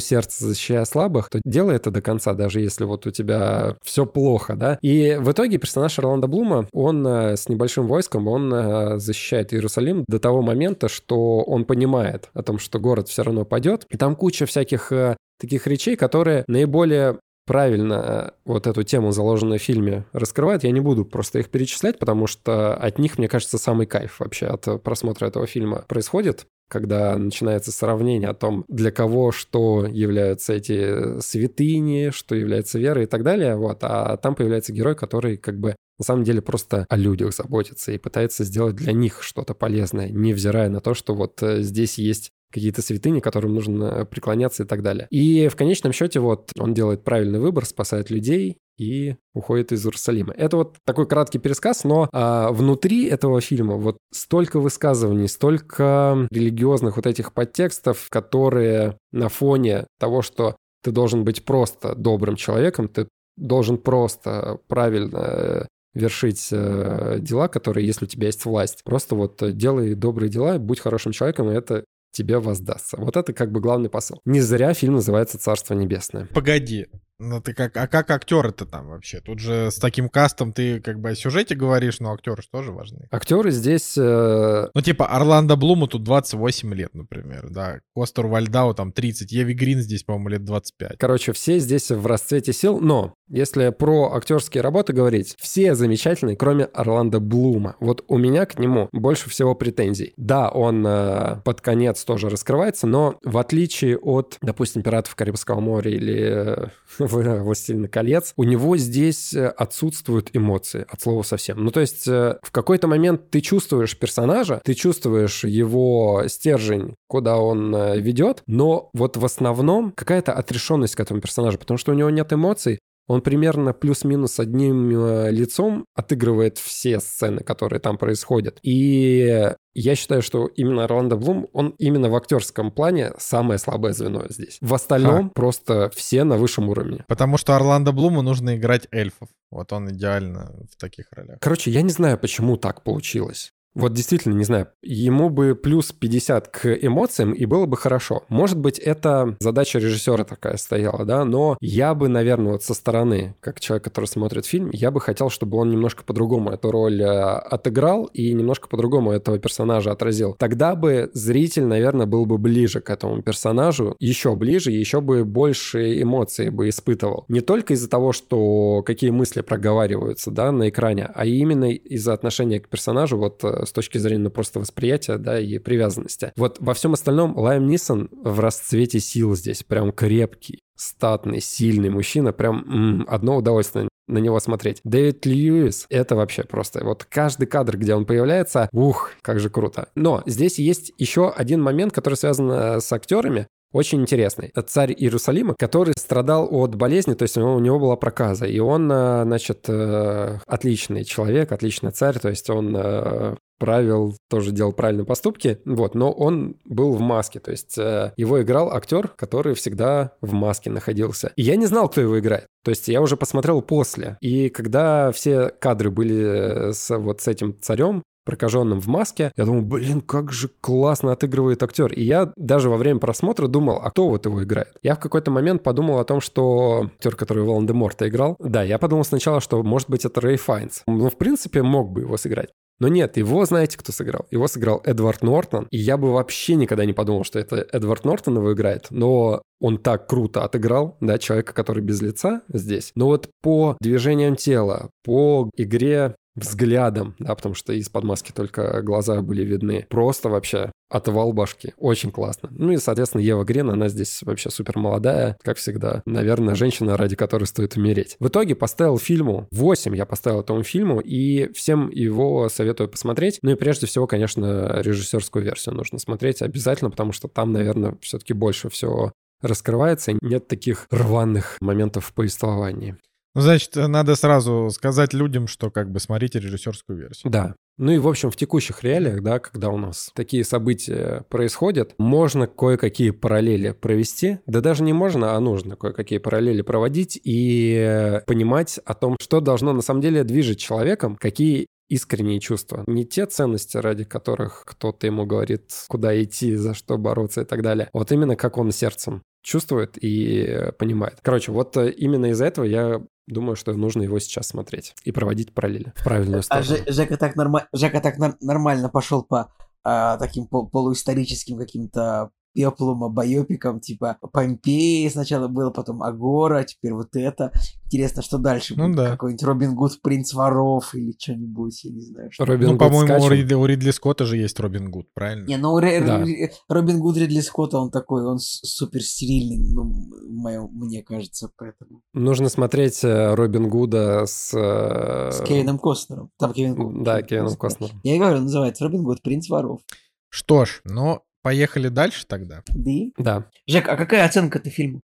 сердца, 0.00 0.44
защищая 0.44 0.84
слабых, 0.84 1.30
то 1.30 1.40
делай 1.44 1.76
это 1.76 1.90
до 1.90 2.00
конца, 2.00 2.34
даже 2.34 2.60
если 2.60 2.84
вот 2.84 3.06
у 3.06 3.10
тебя 3.10 3.76
все 3.82 4.06
плохо, 4.06 4.56
да. 4.56 4.78
И 4.82 5.16
в 5.20 5.30
итоге 5.30 5.58
персонаж 5.58 5.98
Орландо 5.98 6.26
Блума, 6.26 6.66
он 6.72 7.06
э, 7.06 7.36
с 7.36 7.48
небольшим 7.48 7.86
войском, 7.86 8.28
он 8.28 8.52
э, 8.52 8.98
защищает 8.98 9.52
Иерусалим 9.52 10.04
до 10.08 10.18
того 10.18 10.42
момента, 10.42 10.88
что 10.88 11.40
он 11.42 11.64
понимает 11.64 12.30
о 12.34 12.42
том, 12.42 12.58
что 12.58 12.78
город 12.78 13.08
все 13.08 13.22
равно 13.22 13.44
падет. 13.44 13.86
И 13.90 13.96
там 13.96 14.16
куча 14.16 14.46
всяких 14.46 14.92
э, 14.92 15.16
таких 15.38 15.66
речей, 15.66 15.96
которые 15.96 16.44
наиболее 16.48 17.18
правильно 17.46 18.34
вот 18.44 18.66
эту 18.66 18.82
тему, 18.82 19.12
заложенную 19.12 19.58
в 19.58 19.62
фильме, 19.62 20.04
раскрывают. 20.12 20.64
Я 20.64 20.72
не 20.72 20.80
буду 20.80 21.04
просто 21.04 21.38
их 21.38 21.48
перечислять, 21.48 21.98
потому 21.98 22.26
что 22.26 22.74
от 22.74 22.98
них, 22.98 23.18
мне 23.18 23.28
кажется, 23.28 23.56
самый 23.56 23.86
кайф 23.86 24.20
вообще 24.20 24.46
от 24.46 24.82
просмотра 24.82 25.26
этого 25.26 25.46
фильма 25.46 25.84
происходит 25.88 26.46
когда 26.68 27.16
начинается 27.16 27.70
сравнение 27.70 28.28
о 28.28 28.34
том, 28.34 28.64
для 28.68 28.90
кого 28.90 29.30
что 29.30 29.86
являются 29.86 30.54
эти 30.54 31.20
святыни, 31.20 32.10
что 32.10 32.34
является 32.34 32.78
верой 32.78 33.04
и 33.04 33.06
так 33.06 33.22
далее, 33.22 33.56
вот, 33.56 33.78
а 33.82 34.16
там 34.16 34.34
появляется 34.34 34.72
герой, 34.72 34.96
который 34.96 35.36
как 35.36 35.58
бы 35.58 35.76
на 35.98 36.04
самом 36.04 36.24
деле 36.24 36.42
просто 36.42 36.84
о 36.88 36.96
людях 36.96 37.34
заботится 37.34 37.92
и 37.92 37.98
пытается 37.98 38.44
сделать 38.44 38.74
для 38.74 38.92
них 38.92 39.22
что-то 39.22 39.54
полезное, 39.54 40.08
невзирая 40.08 40.68
на 40.68 40.80
то, 40.80 40.94
что 40.94 41.14
вот 41.14 41.42
э, 41.42 41.62
здесь 41.62 41.98
есть 41.98 42.32
какие-то 42.52 42.82
святыни, 42.82 43.20
которым 43.20 43.54
нужно 43.54 44.04
преклоняться 44.06 44.62
и 44.62 44.66
так 44.66 44.82
далее. 44.82 45.06
И 45.10 45.48
в 45.48 45.56
конечном 45.56 45.92
счете 45.92 46.20
вот 46.20 46.50
он 46.58 46.74
делает 46.74 47.04
правильный 47.04 47.38
выбор, 47.38 47.64
спасает 47.66 48.10
людей 48.10 48.58
и 48.78 49.16
уходит 49.34 49.72
из 49.72 49.84
Иерусалима. 49.84 50.34
Это 50.36 50.56
вот 50.58 50.76
такой 50.84 51.06
краткий 51.06 51.38
пересказ, 51.38 51.84
но 51.84 52.08
а, 52.12 52.52
внутри 52.52 53.06
этого 53.06 53.40
фильма 53.40 53.76
вот 53.76 53.96
столько 54.12 54.60
высказываний, 54.60 55.28
столько 55.28 56.28
религиозных 56.30 56.96
вот 56.96 57.06
этих 57.06 57.32
подтекстов, 57.32 58.08
которые 58.10 58.98
на 59.12 59.28
фоне 59.28 59.86
того, 59.98 60.22
что 60.22 60.56
ты 60.82 60.92
должен 60.92 61.24
быть 61.24 61.44
просто 61.44 61.94
добрым 61.94 62.36
человеком, 62.36 62.88
ты 62.88 63.08
должен 63.36 63.76
просто 63.78 64.60
правильно 64.68 65.18
э, 65.18 65.66
вершить 65.94 66.48
э, 66.52 67.16
дела, 67.20 67.48
которые, 67.48 67.86
если 67.86 68.04
у 68.04 68.08
тебя 68.08 68.26
есть 68.26 68.44
власть. 68.44 68.82
Просто 68.84 69.14
вот 69.14 69.42
делай 69.56 69.94
добрые 69.94 70.30
дела, 70.30 70.58
будь 70.58 70.80
хорошим 70.80 71.12
человеком, 71.12 71.50
и 71.50 71.54
это 71.54 71.84
тебе 72.10 72.38
воздастся. 72.38 72.96
Вот 72.98 73.16
это 73.16 73.32
как 73.32 73.52
бы 73.52 73.60
главный 73.60 73.88
посыл. 73.88 74.20
Не 74.24 74.40
зря 74.40 74.74
фильм 74.74 74.94
называется 74.94 75.38
«Царство 75.38 75.74
небесное». 75.74 76.26
Погоди, 76.34 76.86
ну 77.18 77.40
ты 77.40 77.54
как, 77.54 77.76
а 77.76 77.86
как 77.86 78.10
актеры-то 78.10 78.66
там 78.66 78.88
вообще? 78.88 79.20
Тут 79.20 79.38
же 79.38 79.70
с 79.70 79.76
таким 79.76 80.08
кастом 80.08 80.52
ты 80.52 80.80
как 80.80 81.00
бы 81.00 81.10
о 81.10 81.14
сюжете 81.14 81.54
говоришь, 81.54 82.00
но 82.00 82.12
актеры 82.12 82.42
же 82.42 82.48
тоже 82.50 82.72
важны. 82.72 83.08
Актеры 83.10 83.50
здесь... 83.50 83.96
Э... 83.96 84.68
Ну 84.74 84.80
типа 84.80 85.06
Орландо 85.06 85.56
Блуму 85.56 85.86
тут 85.86 86.02
28 86.04 86.74
лет, 86.74 86.94
например, 86.94 87.48
да. 87.50 87.80
Костер 87.94 88.26
Вальдау 88.26 88.74
там 88.74 88.92
30, 88.92 89.32
Еви 89.32 89.54
Грин 89.54 89.80
здесь, 89.80 90.02
по-моему, 90.02 90.28
лет 90.28 90.44
25. 90.44 90.98
Короче, 90.98 91.32
все 91.32 91.58
здесь 91.58 91.90
в 91.90 92.06
расцвете 92.06 92.52
сил, 92.52 92.80
но 92.80 93.14
если 93.28 93.70
про 93.70 94.12
актерские 94.14 94.62
работы 94.62 94.92
говорить, 94.92 95.34
все 95.38 95.74
замечательные, 95.74 96.36
кроме 96.36 96.64
Орландо 96.64 97.18
Блума. 97.18 97.76
Вот 97.80 98.04
у 98.08 98.18
меня 98.18 98.46
к 98.46 98.58
нему 98.58 98.88
больше 98.92 99.28
всего 99.30 99.54
претензий. 99.54 100.12
Да, 100.16 100.48
он 100.48 100.86
э, 100.86 101.40
под 101.44 101.60
конец 101.60 102.04
тоже 102.04 102.28
раскрывается, 102.28 102.86
но 102.86 103.18
в 103.24 103.38
отличие 103.38 103.98
от, 103.98 104.38
допустим, 104.42 104.82
«Пиратов 104.82 105.16
Карибского 105.16 105.60
моря» 105.60 105.90
или 105.90 106.68
э, 106.98 107.05
«Властелина 107.06 107.88
колец», 107.88 108.32
у 108.36 108.44
него 108.44 108.76
здесь 108.76 109.34
э, 109.34 109.48
отсутствуют 109.48 110.30
эмоции, 110.32 110.84
от 110.88 111.00
слова 111.00 111.22
совсем. 111.22 111.64
Ну, 111.64 111.70
то 111.70 111.80
есть 111.80 112.06
э, 112.08 112.38
в 112.42 112.50
какой-то 112.50 112.86
момент 112.88 113.30
ты 113.30 113.40
чувствуешь 113.40 113.98
персонажа, 113.98 114.60
ты 114.64 114.74
чувствуешь 114.74 115.44
его 115.44 116.24
стержень, 116.28 116.94
куда 117.08 117.38
он 117.38 117.74
э, 117.74 118.00
ведет, 118.00 118.42
но 118.46 118.90
вот 118.92 119.16
в 119.16 119.24
основном 119.24 119.92
какая-то 119.92 120.32
отрешенность 120.32 120.94
к 120.96 121.00
этому 121.00 121.20
персонажу, 121.20 121.58
потому 121.58 121.78
что 121.78 121.92
у 121.92 121.94
него 121.94 122.10
нет 122.10 122.32
эмоций, 122.32 122.78
он 123.06 123.20
примерно 123.20 123.72
плюс-минус 123.72 124.40
одним 124.40 124.90
э, 124.90 125.30
лицом 125.30 125.86
отыгрывает 125.94 126.58
все 126.58 127.00
сцены, 127.00 127.40
которые 127.40 127.80
там 127.80 127.98
происходят. 127.98 128.58
И 128.62 129.52
я 129.74 129.94
считаю, 129.94 130.22
что 130.22 130.46
именно 130.46 130.84
Орландо 130.84 131.16
Блум, 131.16 131.48
он 131.52 131.74
именно 131.78 132.08
в 132.08 132.16
актерском 132.16 132.70
плане 132.72 133.12
самое 133.18 133.58
слабое 133.58 133.92
звено 133.92 134.24
здесь. 134.28 134.58
В 134.60 134.74
остальном 134.74 135.24
Ха. 135.24 135.30
просто 135.34 135.90
все 135.94 136.24
на 136.24 136.36
высшем 136.36 136.68
уровне. 136.68 137.04
Потому 137.08 137.36
что 137.36 137.54
Орландо 137.54 137.92
Блуму 137.92 138.22
нужно 138.22 138.56
играть 138.56 138.88
эльфов. 138.90 139.28
Вот 139.50 139.72
он 139.72 139.90
идеально 139.90 140.52
в 140.72 140.76
таких 140.76 141.06
ролях. 141.12 141.38
Короче, 141.40 141.70
я 141.70 141.82
не 141.82 141.90
знаю, 141.90 142.18
почему 142.18 142.56
так 142.56 142.82
получилось. 142.82 143.52
Вот 143.76 143.92
действительно, 143.92 144.32
не 144.32 144.44
знаю, 144.44 144.68
ему 144.82 145.28
бы 145.28 145.54
плюс 145.54 145.92
50 145.92 146.48
к 146.48 146.66
эмоциям, 146.74 147.32
и 147.32 147.44
было 147.44 147.66
бы 147.66 147.76
хорошо. 147.76 148.24
Может 148.30 148.58
быть, 148.58 148.78
это 148.78 149.36
задача 149.38 149.78
режиссера 149.78 150.24
такая 150.24 150.56
стояла, 150.56 151.04
да, 151.04 151.26
но 151.26 151.58
я 151.60 151.94
бы, 151.94 152.08
наверное, 152.08 152.52
вот 152.52 152.62
со 152.62 152.72
стороны, 152.72 153.36
как 153.40 153.60
человек, 153.60 153.84
который 153.84 154.06
смотрит 154.06 154.46
фильм, 154.46 154.70
я 154.72 154.90
бы 154.90 155.00
хотел, 155.02 155.28
чтобы 155.28 155.58
он 155.58 155.70
немножко 155.70 156.04
по-другому 156.04 156.50
эту 156.50 156.70
роль 156.70 157.02
э, 157.02 157.06
отыграл 157.06 158.06
и 158.06 158.32
немножко 158.32 158.66
по-другому 158.66 159.12
этого 159.12 159.38
персонажа 159.38 159.92
отразил. 159.92 160.34
Тогда 160.38 160.74
бы 160.74 161.10
зритель, 161.12 161.64
наверное, 161.64 162.06
был 162.06 162.24
бы 162.24 162.38
ближе 162.38 162.80
к 162.80 162.88
этому 162.88 163.20
персонажу, 163.20 163.94
еще 164.00 164.36
ближе, 164.36 164.70
еще 164.70 165.02
бы 165.02 165.26
больше 165.26 166.00
эмоций 166.00 166.48
бы 166.48 166.70
испытывал. 166.70 167.26
Не 167.28 167.42
только 167.42 167.74
из-за 167.74 167.90
того, 167.90 168.12
что 168.12 168.82
какие 168.86 169.10
мысли 169.10 169.42
проговариваются, 169.42 170.30
да, 170.30 170.50
на 170.50 170.70
экране, 170.70 171.10
а 171.14 171.26
именно 171.26 171.70
из-за 171.70 172.14
отношения 172.14 172.58
к 172.58 172.68
персонажу, 172.68 173.18
вот 173.18 173.44
э, 173.44 173.65
с 173.66 173.72
точки 173.72 173.98
зрения 173.98 174.24
ну, 174.24 174.30
просто 174.30 174.60
восприятия, 174.60 175.18
да, 175.18 175.38
и 175.38 175.58
привязанности. 175.58 176.32
Вот 176.36 176.56
во 176.60 176.74
всем 176.74 176.94
остальном 176.94 177.36
Лайм 177.36 177.66
Нисон 177.66 178.08
в 178.12 178.40
расцвете 178.40 179.00
сил 179.00 179.34
здесь, 179.34 179.62
прям 179.62 179.92
крепкий, 179.92 180.60
статный, 180.76 181.40
сильный 181.40 181.90
мужчина, 181.90 182.32
прям 182.32 182.64
м-м, 182.66 183.06
одно 183.08 183.36
удовольствие 183.36 183.88
на 184.08 184.18
него 184.18 184.38
смотреть. 184.38 184.80
Дэвид 184.84 185.26
Льюис— 185.26 185.86
это 185.90 186.14
вообще 186.14 186.44
просто... 186.44 186.84
Вот 186.84 187.04
каждый 187.04 187.46
кадр, 187.46 187.76
где 187.76 187.94
он 187.94 188.06
появляется, 188.06 188.68
ух, 188.72 189.10
как 189.22 189.40
же 189.40 189.50
круто. 189.50 189.88
Но 189.94 190.22
здесь 190.26 190.58
есть 190.58 190.92
еще 190.98 191.30
один 191.30 191.60
момент, 191.62 191.92
который 191.92 192.14
связан 192.14 192.50
э, 192.50 192.80
с 192.80 192.92
актерами 192.92 193.48
очень 193.72 194.00
интересный. 194.00 194.50
Это 194.54 194.62
царь 194.62 194.94
Иерусалима, 194.96 195.54
который 195.58 195.94
страдал 195.96 196.48
от 196.50 196.74
болезни, 196.74 197.14
то 197.14 197.22
есть 197.22 197.36
у 197.36 197.58
него, 197.58 197.78
была 197.78 197.96
проказа. 197.96 198.46
И 198.46 198.58
он, 198.58 198.90
э, 198.90 199.24
значит, 199.24 199.66
э, 199.68 200.38
отличный 200.46 201.04
человек, 201.04 201.52
отличный 201.52 201.90
царь, 201.90 202.18
то 202.18 202.28
есть 202.28 202.48
он 202.48 202.74
э, 202.76 203.36
правил, 203.58 204.16
тоже 204.28 204.52
делал 204.52 204.72
правильные 204.72 205.04
поступки, 205.06 205.58
вот, 205.64 205.94
но 205.94 206.12
он 206.12 206.56
был 206.64 206.92
в 206.92 207.00
маске, 207.00 207.40
то 207.40 207.50
есть 207.50 207.76
его 207.78 208.42
играл 208.42 208.70
актер, 208.70 209.08
который 209.08 209.54
всегда 209.54 210.12
в 210.20 210.32
маске 210.32 210.70
находился. 210.70 211.32
И 211.36 211.42
я 211.42 211.56
не 211.56 211.66
знал, 211.66 211.88
кто 211.88 212.02
его 212.02 212.18
играет. 212.18 212.46
То 212.64 212.70
есть 212.70 212.88
я 212.88 213.00
уже 213.00 213.16
посмотрел 213.16 213.62
после. 213.62 214.18
И 214.20 214.50
когда 214.50 215.10
все 215.12 215.48
кадры 215.48 215.90
были 215.90 216.72
с 216.72 216.94
вот 216.96 217.22
с 217.22 217.28
этим 217.28 217.56
царем, 217.60 218.02
прокаженным 218.26 218.80
в 218.80 218.88
маске. 218.88 219.32
Я 219.36 219.46
думал, 219.46 219.62
блин, 219.62 220.02
как 220.02 220.32
же 220.32 220.50
классно 220.60 221.12
отыгрывает 221.12 221.62
актер. 221.62 221.92
И 221.92 222.02
я 222.02 222.32
даже 222.36 222.68
во 222.68 222.76
время 222.76 223.00
просмотра 223.00 223.46
думал, 223.46 223.80
а 223.82 223.90
кто 223.90 224.08
вот 224.08 224.26
его 224.26 224.42
играет? 224.42 224.74
Я 224.82 224.96
в 224.96 225.00
какой-то 225.00 225.30
момент 225.30 225.62
подумал 225.62 225.98
о 226.00 226.04
том, 226.04 226.20
что 226.20 226.90
актер, 226.96 227.16
который 227.16 227.44
Волан-де-Морта 227.44 228.08
играл, 228.08 228.36
да, 228.38 228.62
я 228.62 228.78
подумал 228.78 229.04
сначала, 229.04 229.40
что, 229.40 229.62
может 229.62 229.88
быть, 229.88 230.04
это 230.04 230.20
Рэй 230.20 230.36
Файнс. 230.36 230.82
Ну, 230.86 231.08
в 231.08 231.16
принципе, 231.16 231.62
мог 231.62 231.90
бы 231.92 232.02
его 232.02 232.16
сыграть. 232.16 232.50
Но 232.78 232.88
нет, 232.88 233.16
его 233.16 233.44
знаете, 233.46 233.78
кто 233.78 233.92
сыграл? 233.92 234.26
Его 234.30 234.48
сыграл 234.48 234.82
Эдвард 234.84 235.22
Нортон. 235.22 235.66
И 235.70 235.78
я 235.78 235.96
бы 235.96 236.12
вообще 236.12 236.56
никогда 236.56 236.84
не 236.84 236.92
подумал, 236.92 237.24
что 237.24 237.38
это 237.38 237.66
Эдвард 237.72 238.04
Нортон 238.04 238.36
его 238.36 238.52
играет. 238.52 238.88
Но 238.90 239.40
он 239.60 239.78
так 239.78 240.06
круто 240.06 240.44
отыграл, 240.44 240.96
да, 241.00 241.18
человека, 241.18 241.54
который 241.54 241.82
без 241.82 242.02
лица 242.02 242.42
здесь. 242.48 242.92
Но 242.94 243.06
вот 243.06 243.30
по 243.42 243.76
движениям 243.80 244.36
тела, 244.36 244.90
по 245.04 245.50
игре 245.56 246.16
взглядом, 246.36 247.14
да, 247.18 247.34
потому 247.34 247.54
что 247.54 247.72
из-под 247.72 248.04
маски 248.04 248.32
только 248.32 248.82
глаза 248.82 249.20
были 249.22 249.42
видны. 249.42 249.86
Просто 249.88 250.28
вообще 250.28 250.70
отвал 250.88 251.32
башки. 251.32 251.72
Очень 251.78 252.12
классно. 252.12 252.48
Ну 252.52 252.72
и, 252.72 252.76
соответственно, 252.76 253.22
Ева 253.22 253.44
Грин, 253.44 253.70
она 253.70 253.88
здесь 253.88 254.22
вообще 254.22 254.50
супер 254.50 254.78
молодая, 254.78 255.36
как 255.42 255.56
всегда. 255.56 256.02
Наверное, 256.06 256.54
женщина, 256.54 256.96
ради 256.96 257.16
которой 257.16 257.44
стоит 257.44 257.76
умереть. 257.76 258.16
В 258.20 258.28
итоге 258.28 258.54
поставил 258.54 258.98
фильму 258.98 259.48
8, 259.50 259.96
я 259.96 260.06
поставил 260.06 260.40
этому 260.40 260.62
фильму, 260.62 261.00
и 261.00 261.52
всем 261.54 261.90
его 261.90 262.48
советую 262.48 262.88
посмотреть. 262.88 263.38
Ну 263.42 263.52
и 263.52 263.56
прежде 263.56 263.86
всего, 263.86 264.06
конечно, 264.06 264.80
режиссерскую 264.80 265.44
версию 265.44 265.74
нужно 265.74 265.98
смотреть 265.98 266.42
обязательно, 266.42 266.90
потому 266.90 267.12
что 267.12 267.28
там, 267.28 267.52
наверное, 267.52 267.96
все-таки 268.00 268.32
больше 268.32 268.68
всего 268.68 269.12
раскрывается, 269.42 270.12
нет 270.22 270.48
таких 270.48 270.86
рваных 270.90 271.56
моментов 271.60 272.06
в 272.06 272.14
повествовании. 272.14 272.96
Ну, 273.36 273.42
значит, 273.42 273.76
надо 273.76 274.16
сразу 274.16 274.70
сказать 274.72 275.12
людям, 275.12 275.46
что 275.46 275.70
как 275.70 275.90
бы 275.90 276.00
смотрите 276.00 276.38
режиссерскую 276.38 276.98
версию. 276.98 277.30
Да. 277.30 277.54
Ну 277.76 277.92
и, 277.92 277.98
в 277.98 278.08
общем, 278.08 278.30
в 278.30 278.36
текущих 278.36 278.82
реалиях, 278.82 279.22
да, 279.22 279.38
когда 279.38 279.68
у 279.68 279.76
нас 279.76 280.08
такие 280.14 280.42
события 280.42 281.26
происходят, 281.28 281.92
можно 281.98 282.46
кое-какие 282.46 283.10
параллели 283.10 283.72
провести. 283.72 284.38
Да 284.46 284.62
даже 284.62 284.82
не 284.82 284.94
можно, 284.94 285.36
а 285.36 285.40
нужно 285.40 285.76
кое-какие 285.76 286.18
параллели 286.18 286.62
проводить 286.62 287.20
и 287.22 288.22
понимать 288.26 288.80
о 288.86 288.94
том, 288.94 289.18
что 289.20 289.42
должно 289.42 289.74
на 289.74 289.82
самом 289.82 290.00
деле 290.00 290.24
движет 290.24 290.56
человеком, 290.56 291.16
какие 291.16 291.66
искренние 291.90 292.40
чувства. 292.40 292.84
Не 292.86 293.04
те 293.04 293.26
ценности, 293.26 293.76
ради 293.76 294.04
которых 294.04 294.64
кто-то 294.64 295.06
ему 295.06 295.26
говорит, 295.26 295.72
куда 295.88 296.20
идти, 296.22 296.56
за 296.56 296.72
что 296.72 296.96
бороться 296.96 297.42
и 297.42 297.44
так 297.44 297.60
далее. 297.60 297.90
Вот 297.92 298.10
именно 298.12 298.34
как 298.34 298.56
он 298.56 298.72
сердцем 298.72 299.22
чувствует 299.46 299.96
и 300.02 300.72
понимает. 300.78 301.18
Короче, 301.22 301.52
вот 301.52 301.76
именно 301.76 302.26
из-за 302.26 302.46
этого 302.46 302.64
я 302.64 303.00
Думаю, 303.26 303.56
что 303.56 303.72
нужно 303.72 304.02
его 304.02 304.20
сейчас 304.20 304.46
смотреть 304.46 304.94
и 305.02 305.10
проводить 305.10 305.52
параллели 305.52 305.92
в 305.96 306.04
правильную 306.04 306.40
а 306.40 306.42
сторону. 306.42 306.76
А 306.86 306.92
Жека 306.92 307.16
так, 307.16 307.34
норма... 307.34 307.66
Жека 307.72 308.00
так 308.00 308.18
нормально 308.40 308.88
пошел 308.88 309.24
по 309.24 309.52
а, 309.82 310.16
таким 310.18 310.46
пол 310.46 310.68
полуисторическим 310.68 311.58
каким-то 311.58 312.30
пеплумам, 312.56 313.10
байопикам, 313.10 313.80
типа 313.80 314.16
Помпеи 314.32 315.06
сначала 315.08 315.46
было, 315.48 315.70
потом 315.70 316.02
Агора, 316.02 316.64
теперь 316.64 316.94
вот 316.94 317.14
это. 317.14 317.52
Интересно, 317.84 318.22
что 318.22 318.38
дальше 318.38 318.74
Ну 318.76 318.86
будет? 318.86 318.96
да. 318.96 319.10
Какой-нибудь 319.10 319.42
Робин 319.44 319.74
Гуд, 319.76 320.00
Принц 320.02 320.32
воров 320.34 320.94
или 320.94 321.14
что-нибудь, 321.18 321.84
я 321.84 321.92
не 321.92 322.00
знаю. 322.00 322.32
Что. 322.32 322.44
Робин 322.46 322.68
Ну, 322.68 322.72
Гуд 322.72 322.78
по-моему, 322.80 323.24
у. 323.24 323.28
Ридли, 323.28 323.54
у 323.54 323.66
Ридли 323.66 323.90
Скотта 323.92 324.24
же 324.24 324.36
есть 324.38 324.58
Робин 324.58 324.90
Гуд, 324.90 325.06
правильно? 325.14 325.46
Не, 325.46 325.56
ну 325.58 325.78
Ре- 325.78 326.00
Да. 326.00 326.24
Робин 326.68 326.98
Гуд 326.98 327.16
Ридли 327.16 327.40
Скотта, 327.40 327.78
он 327.78 327.90
такой, 327.90 328.24
он 328.24 328.38
супер 328.40 329.02
стерильный, 329.02 329.58
ну, 329.72 329.82
в 329.84 330.32
моем- 330.32 330.70
мне 330.72 331.02
кажется, 331.02 331.50
поэтому. 331.56 332.00
Нужно 332.14 332.48
смотреть 332.48 333.04
э, 333.04 333.34
Робин 333.34 333.68
Гуда 333.68 334.24
с... 334.26 334.52
э, 334.56 335.30
С 335.30 335.40
Кевином 335.46 335.78
Костнером. 335.78 336.30
Там 336.38 336.52
Кевин 336.54 336.74
Ко- 336.74 337.04
Да, 337.04 337.22
Кевином 337.22 337.54
Костнером. 337.56 338.00
Я 338.02 338.16
и 338.16 338.18
говорю, 338.18 338.40
называется 338.40 338.84
Робин 338.84 339.02
Гуд, 339.04 339.22
Принц 339.22 339.48
воров. 339.48 339.80
Что 340.28 340.64
ж, 340.64 340.80
ну, 340.84 341.20
поехали 341.46 341.86
дальше 341.86 342.26
тогда. 342.26 342.64
Да? 342.74 342.90
Да. 343.18 343.50
Жек, 343.68 343.88
а 343.88 343.96
какая 343.96 344.24
оценка 344.24 344.58
ты 344.58 344.68
фильму? 344.68 345.02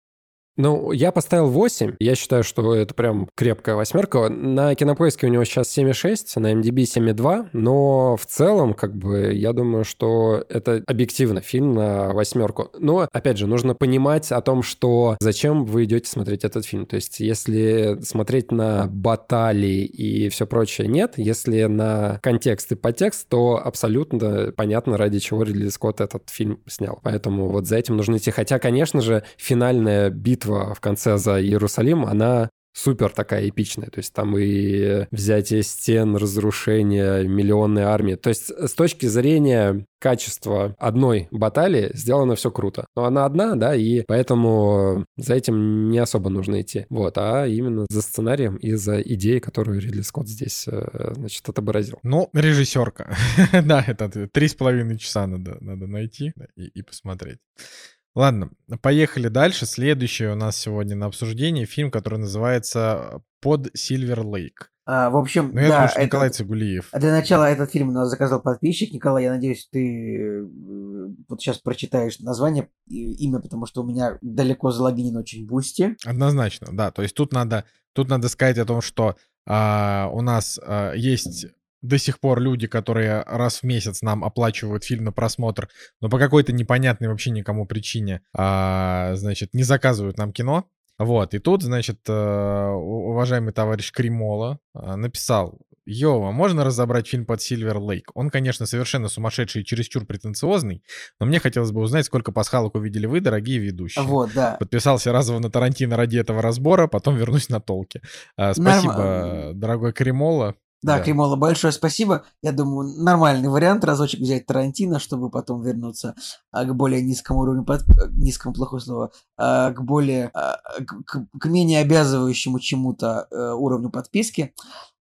Ну, 0.57 0.92
я 0.92 1.11
поставил 1.11 1.48
8. 1.48 1.96
Я 1.98 2.14
считаю, 2.14 2.44
что 2.44 2.74
это 2.74 2.94
прям 2.94 3.28
крепкая 3.34 3.74
восьмерка. 3.74 4.28
На 4.28 4.74
кинопоиске 4.76 5.26
у 5.26 5.30
него 5.30 5.44
сейчас 5.44 5.76
7,6, 5.76 6.38
на 6.38 6.52
MDB 6.52 6.84
7,2. 6.84 7.48
Но 7.52 8.16
в 8.16 8.24
целом, 8.26 8.72
как 8.72 8.94
бы, 8.94 9.32
я 9.32 9.52
думаю, 9.52 9.84
что 9.84 10.44
это 10.48 10.82
объективно 10.86 11.40
фильм 11.40 11.74
на 11.74 12.12
восьмерку. 12.12 12.70
Но, 12.78 13.09
опять 13.12 13.36
же, 13.36 13.48
нужно 13.48 13.74
понимать 13.74 14.30
о 14.30 14.40
том, 14.42 14.62
что 14.62 15.16
зачем 15.18 15.64
вы 15.64 15.84
идете 15.84 16.09
смотреть 16.09 16.44
этот 16.44 16.64
фильм. 16.64 16.86
То 16.86 16.96
есть, 16.96 17.18
если 17.18 17.98
смотреть 18.02 18.52
на 18.52 18.86
баталии 18.86 19.84
и 19.84 20.28
все 20.28 20.46
прочее, 20.46 20.86
нет. 20.86 21.14
Если 21.16 21.64
на 21.64 22.20
контекст 22.22 22.70
и 22.70 22.76
подтекст, 22.76 23.28
то 23.28 23.61
абсолютно 23.62 24.52
понятно, 24.57 24.96
ради 24.98 25.18
чего 25.18 25.42
Ридли 25.42 25.68
Скотт 25.68 26.00
этот 26.00 26.30
фильм 26.30 26.61
снял. 26.68 27.00
Поэтому 27.02 27.48
вот 27.48 27.66
за 27.66 27.76
этим 27.76 27.96
нужно 27.96 28.18
идти. 28.18 28.30
Хотя, 28.30 28.61
конечно 28.61 29.00
же, 29.00 29.24
финальная 29.36 30.11
битва 30.11 30.43
в 30.47 30.80
конце 30.80 31.18
за 31.18 31.40
Иерусалим, 31.42 32.05
она 32.05 32.51
супер 32.74 33.11
такая 33.11 33.49
эпичная. 33.49 33.88
То 33.88 33.99
есть 33.99 34.12
там 34.12 34.36
и 34.36 35.07
взятие 35.11 35.62
стен, 35.62 36.16
разрушение 36.16 37.26
миллионной 37.26 37.82
армии. 37.82 38.16
То 38.16 38.28
есть 38.28 38.51
с 38.51 38.72
точки 38.74 39.07
зрения 39.07 39.86
качества 40.01 40.74
одной 40.78 41.28
баталии 41.30 41.90
сделано 41.95 42.34
все 42.34 42.51
круто. 42.51 42.86
Но 42.95 43.05
она 43.05 43.24
одна, 43.24 43.55
да, 43.55 43.74
и 43.74 44.03
поэтому 44.07 45.07
за 45.16 45.34
этим 45.34 45.88
не 45.88 45.99
особо 45.99 46.28
нужно 46.28 46.61
идти. 46.61 46.84
Вот, 46.90 47.16
а 47.16 47.47
именно 47.47 47.86
за 47.88 48.03
сценарием 48.03 48.57
и 48.57 48.72
за 48.72 49.01
идеей, 49.01 49.40
которую 49.40 49.80
Ридли 49.80 50.03
Скотт 50.03 50.28
здесь, 50.28 50.66
э, 50.68 51.14
значит, 51.14 51.49
отобразил. 51.49 52.01
Ну, 52.03 52.28
режиссерка. 52.34 53.16
да, 53.64 53.82
это 53.86 54.28
три 54.28 54.49
с 54.49 54.55
половиной 54.55 54.99
часа 54.99 55.26
надо, 55.26 55.57
надо 55.61 55.86
найти 55.86 56.32
и 56.57 56.82
посмотреть. 56.82 57.38
Ладно, 58.14 58.50
поехали 58.80 59.28
дальше. 59.28 59.66
Следующий 59.66 60.26
у 60.26 60.36
нас 60.36 60.56
сегодня 60.56 60.94
на 60.94 61.06
обсуждении 61.06 61.64
фильм, 61.64 61.90
который 61.90 62.18
называется 62.20 63.22
«Под 63.40 63.70
Сильвер 63.74 64.20
Лейк». 64.24 64.70
А, 64.86 65.08
в 65.08 65.16
общем, 65.16 65.50
Ну, 65.54 65.60
я 65.60 65.68
да, 65.68 65.74
думаю, 65.74 65.88
что 65.88 65.98
это- 65.98 66.06
Николай 66.06 66.30
Цигулиев. 66.30 66.90
Для 66.92 67.10
начала 67.10 67.50
этот 67.50 67.70
фильм 67.72 67.88
у 67.88 67.92
нас 67.92 68.10
заказал 68.10 68.42
подписчик. 68.42 68.92
Николай, 68.92 69.24
я 69.24 69.30
надеюсь, 69.32 69.66
ты 69.72 70.18
э, 70.18 70.46
вот 71.26 71.40
сейчас 71.40 71.58
прочитаешь 71.58 72.18
название, 72.20 72.68
и 72.86 73.12
имя, 73.24 73.40
потому 73.40 73.64
что 73.64 73.82
у 73.82 73.86
меня 73.86 74.18
далеко 74.20 74.70
залогинен 74.70 75.16
очень 75.16 75.46
Бусти. 75.46 75.96
Однозначно, 76.04 76.68
да. 76.72 76.90
То 76.90 77.00
есть 77.00 77.14
тут 77.14 77.32
надо, 77.32 77.64
тут 77.94 78.08
надо 78.10 78.28
сказать 78.28 78.58
о 78.58 78.66
том, 78.66 78.82
что 78.82 79.16
а, 79.46 80.10
у 80.12 80.20
нас 80.20 80.60
а, 80.62 80.92
есть 80.92 81.46
до 81.85 81.99
сих 81.99 82.18
пор 82.18 82.41
люди, 82.41 82.66
которые 82.66 83.22
раз 83.26 83.59
в 83.59 83.62
месяц 83.64 84.03
нам 84.03 84.24
оплачивают 84.24 84.85
фильм 84.85 85.05
на 85.05 85.12
просмотр, 85.12 85.68
но 86.01 86.09
по 86.09 86.18
какой-то 86.18 86.53
непонятной 86.53 87.09
вообще 87.09 87.30
никому 87.30 87.66
причине, 87.66 88.22
а, 88.35 89.12
значит, 89.14 89.55
не 89.55 89.62
заказывают 89.62 90.16
нам 90.18 90.32
кино. 90.32 90.64
Вот, 90.99 91.35
и 91.35 91.41
тут, 91.41 91.62
значит, 91.62 91.99
э, 92.09 92.12
уважаемый 92.12 93.53
товарищ 93.53 93.91
Кремола 93.91 94.61
а, 94.74 94.97
написал, 94.97 95.59
Йова, 95.87 96.30
можно 96.30 96.64
разобрать 96.64 97.07
фильм 97.07 97.26
под 97.26 97.43
Сильвер 97.43 97.78
Лейк? 97.78 98.11
Он, 98.14 98.30
конечно, 98.30 98.64
совершенно 98.64 99.09
сумасшедший 99.09 99.62
и 99.62 99.64
чересчур 99.64 100.07
претенциозный, 100.07 100.82
но 101.20 101.26
мне 101.26 101.41
хотелось 101.41 101.72
бы 101.72 101.82
узнать, 101.82 102.07
сколько 102.07 102.32
пасхалок 102.32 102.74
увидели 102.76 103.07
вы, 103.07 103.20
дорогие 103.20 103.59
ведущие. 103.59 104.05
Вот, 104.05 104.30
да. 104.35 104.57
Подписался 104.59 105.12
разово 105.12 105.41
на 105.41 105.51
Тарантино 105.51 105.97
ради 105.97 106.16
этого 106.16 106.41
разбора, 106.41 106.87
потом 106.87 107.16
вернусь 107.16 107.49
на 107.51 107.61
толке. 107.61 108.01
А, 108.37 108.55
Спасибо, 108.55 108.95
Норма- 108.95 109.53
дорогой 109.55 109.93
Кремола. 109.93 110.55
Да, 110.85 110.99
Да. 110.99 111.03
Кремола, 111.03 111.37
большое 111.37 111.72
спасибо. 111.72 112.24
Я 112.43 112.53
думаю, 112.53 113.03
нормальный 113.03 113.49
вариант 113.49 113.85
разочек 113.85 114.20
взять 114.20 114.45
Тарантино, 114.45 114.99
чтобы 115.01 115.30
потом 115.30 115.62
вернуться 115.62 116.14
а, 116.53 116.64
к 116.64 116.74
более 116.74 117.01
низкому 117.03 117.41
уровню, 117.41 117.64
под... 117.64 117.82
э, 117.89 118.09
низкому 118.12 118.55
плохое 118.55 118.82
слово, 118.82 119.11
а, 119.39 119.70
к 119.72 119.82
более, 119.82 120.30
а, 120.35 120.59
к, 120.87 121.05
к- 121.07 121.26
к 121.41 121.47
менее 121.47 121.80
обязывающему 121.80 122.59
чему-то 122.61 123.26
э, 123.30 123.53
уровню 123.55 123.89
подписки. 123.91 124.53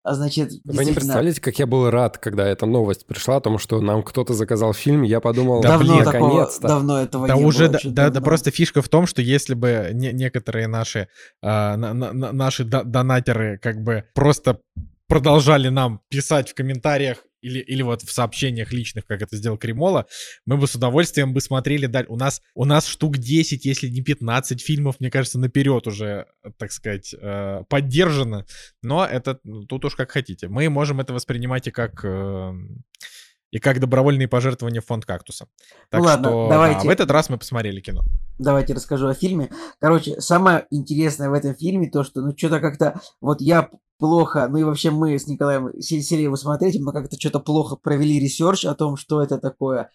А 0.04 0.14
значит, 0.14 0.50
Вы 0.50 0.54
не 0.54 0.60
действительно, 0.64 0.94
представляете, 0.96 1.40
как 1.40 1.58
я 1.58 1.66
был 1.66 1.88
рад, 1.90 2.18
когда 2.18 2.46
эта 2.46 2.66
новость 2.66 3.06
пришла 3.06 3.36
о 3.36 3.40
том, 3.40 3.58
что 3.58 3.80
нам 3.80 4.02
кто-то 4.02 4.34
заказал 4.34 4.74
фильм. 4.74 5.02
Я 5.02 5.20
подумал, 5.20 5.62
Да, 5.62 5.70
давно, 5.70 5.94
блин, 5.94 6.04
такого, 6.04 6.28
наконец-то. 6.28 6.68
давно 6.68 6.98
этого 7.00 7.26
Да 7.26 7.34
не 7.36 7.44
уже, 7.44 7.68
было. 7.68 7.80
да, 7.84 7.90
да, 7.90 8.10
да 8.10 8.20
просто 8.20 8.50
фишка 8.50 8.80
в 8.82 8.88
том, 8.90 9.06
что 9.06 9.22
если 9.22 9.54
бы 9.54 9.88
не- 9.94 10.12
некоторые 10.12 10.68
наши, 10.68 11.08
а, 11.42 11.76
на- 11.78 11.94
на- 11.94 12.12
на- 12.12 12.32
наши 12.32 12.64
до- 12.64 12.84
донатеры 12.84 13.58
как 13.62 13.82
бы 13.82 14.04
просто 14.14 14.60
продолжали 15.06 15.68
нам 15.68 16.00
писать 16.08 16.50
в 16.50 16.54
комментариях 16.54 17.24
или, 17.44 17.58
или 17.58 17.82
вот 17.82 18.02
в 18.02 18.10
сообщениях 18.10 18.72
личных, 18.72 19.04
как 19.04 19.20
это 19.20 19.36
сделал 19.36 19.58
Кремола, 19.58 20.06
мы 20.46 20.56
бы 20.56 20.66
с 20.66 20.74
удовольствием 20.74 21.34
бы 21.34 21.42
смотрели 21.42 21.86
дальше. 21.86 22.10
У 22.10 22.16
нас, 22.16 22.40
у 22.54 22.64
нас 22.64 22.86
штук 22.86 23.18
10, 23.18 23.66
если 23.66 23.88
не 23.88 24.00
15 24.00 24.62
фильмов, 24.62 24.96
мне 24.98 25.10
кажется, 25.10 25.38
наперед 25.38 25.86
уже, 25.86 26.26
так 26.56 26.72
сказать, 26.72 27.14
э, 27.14 27.64
поддержано. 27.68 28.46
Но 28.82 29.04
это 29.04 29.38
ну, 29.44 29.64
тут 29.66 29.84
уж 29.84 29.94
как 29.94 30.10
хотите. 30.12 30.48
Мы 30.48 30.70
можем 30.70 31.00
это 31.00 31.12
воспринимать 31.12 31.66
и 31.66 31.70
как... 31.70 32.02
э, 32.04 32.52
и 33.50 33.60
как 33.60 33.78
добровольные 33.78 34.26
пожертвования 34.26 34.80
в 34.80 34.84
фонд 34.84 35.04
кактуса. 35.04 35.46
Так 35.88 36.00
Ну 36.00 36.06
ладно, 36.06 36.28
что 36.28 36.48
давайте. 36.48 36.80
да, 36.80 36.86
в 36.86 36.88
этот 36.88 37.08
раз 37.12 37.28
мы 37.28 37.38
посмотрели 37.38 37.80
кино. 37.80 38.02
Давайте 38.38 38.74
расскажу 38.74 39.06
о 39.06 39.14
фильме. 39.14 39.50
Короче, 39.80 40.20
самое 40.20 40.66
интересное 40.70 41.30
в 41.30 41.34
этом 41.34 41.54
фильме 41.54 41.88
то, 41.88 42.02
что, 42.02 42.20
ну, 42.20 42.36
что-то 42.36 42.60
как-то, 42.60 43.00
вот 43.20 43.40
я 43.40 43.70
плохо, 43.98 44.48
ну 44.48 44.58
и 44.58 44.64
вообще 44.64 44.90
мы 44.90 45.16
с 45.18 45.28
Николаем 45.28 45.70
сели, 45.80 46.22
его 46.22 46.36
смотреть, 46.36 46.80
мы 46.80 46.92
как-то 46.92 47.18
что-то 47.18 47.38
плохо 47.38 47.76
провели 47.76 48.18
research 48.18 48.64
о 48.64 48.74
том, 48.74 48.96
что 48.96 49.22
это 49.22 49.38
такое. 49.38 49.90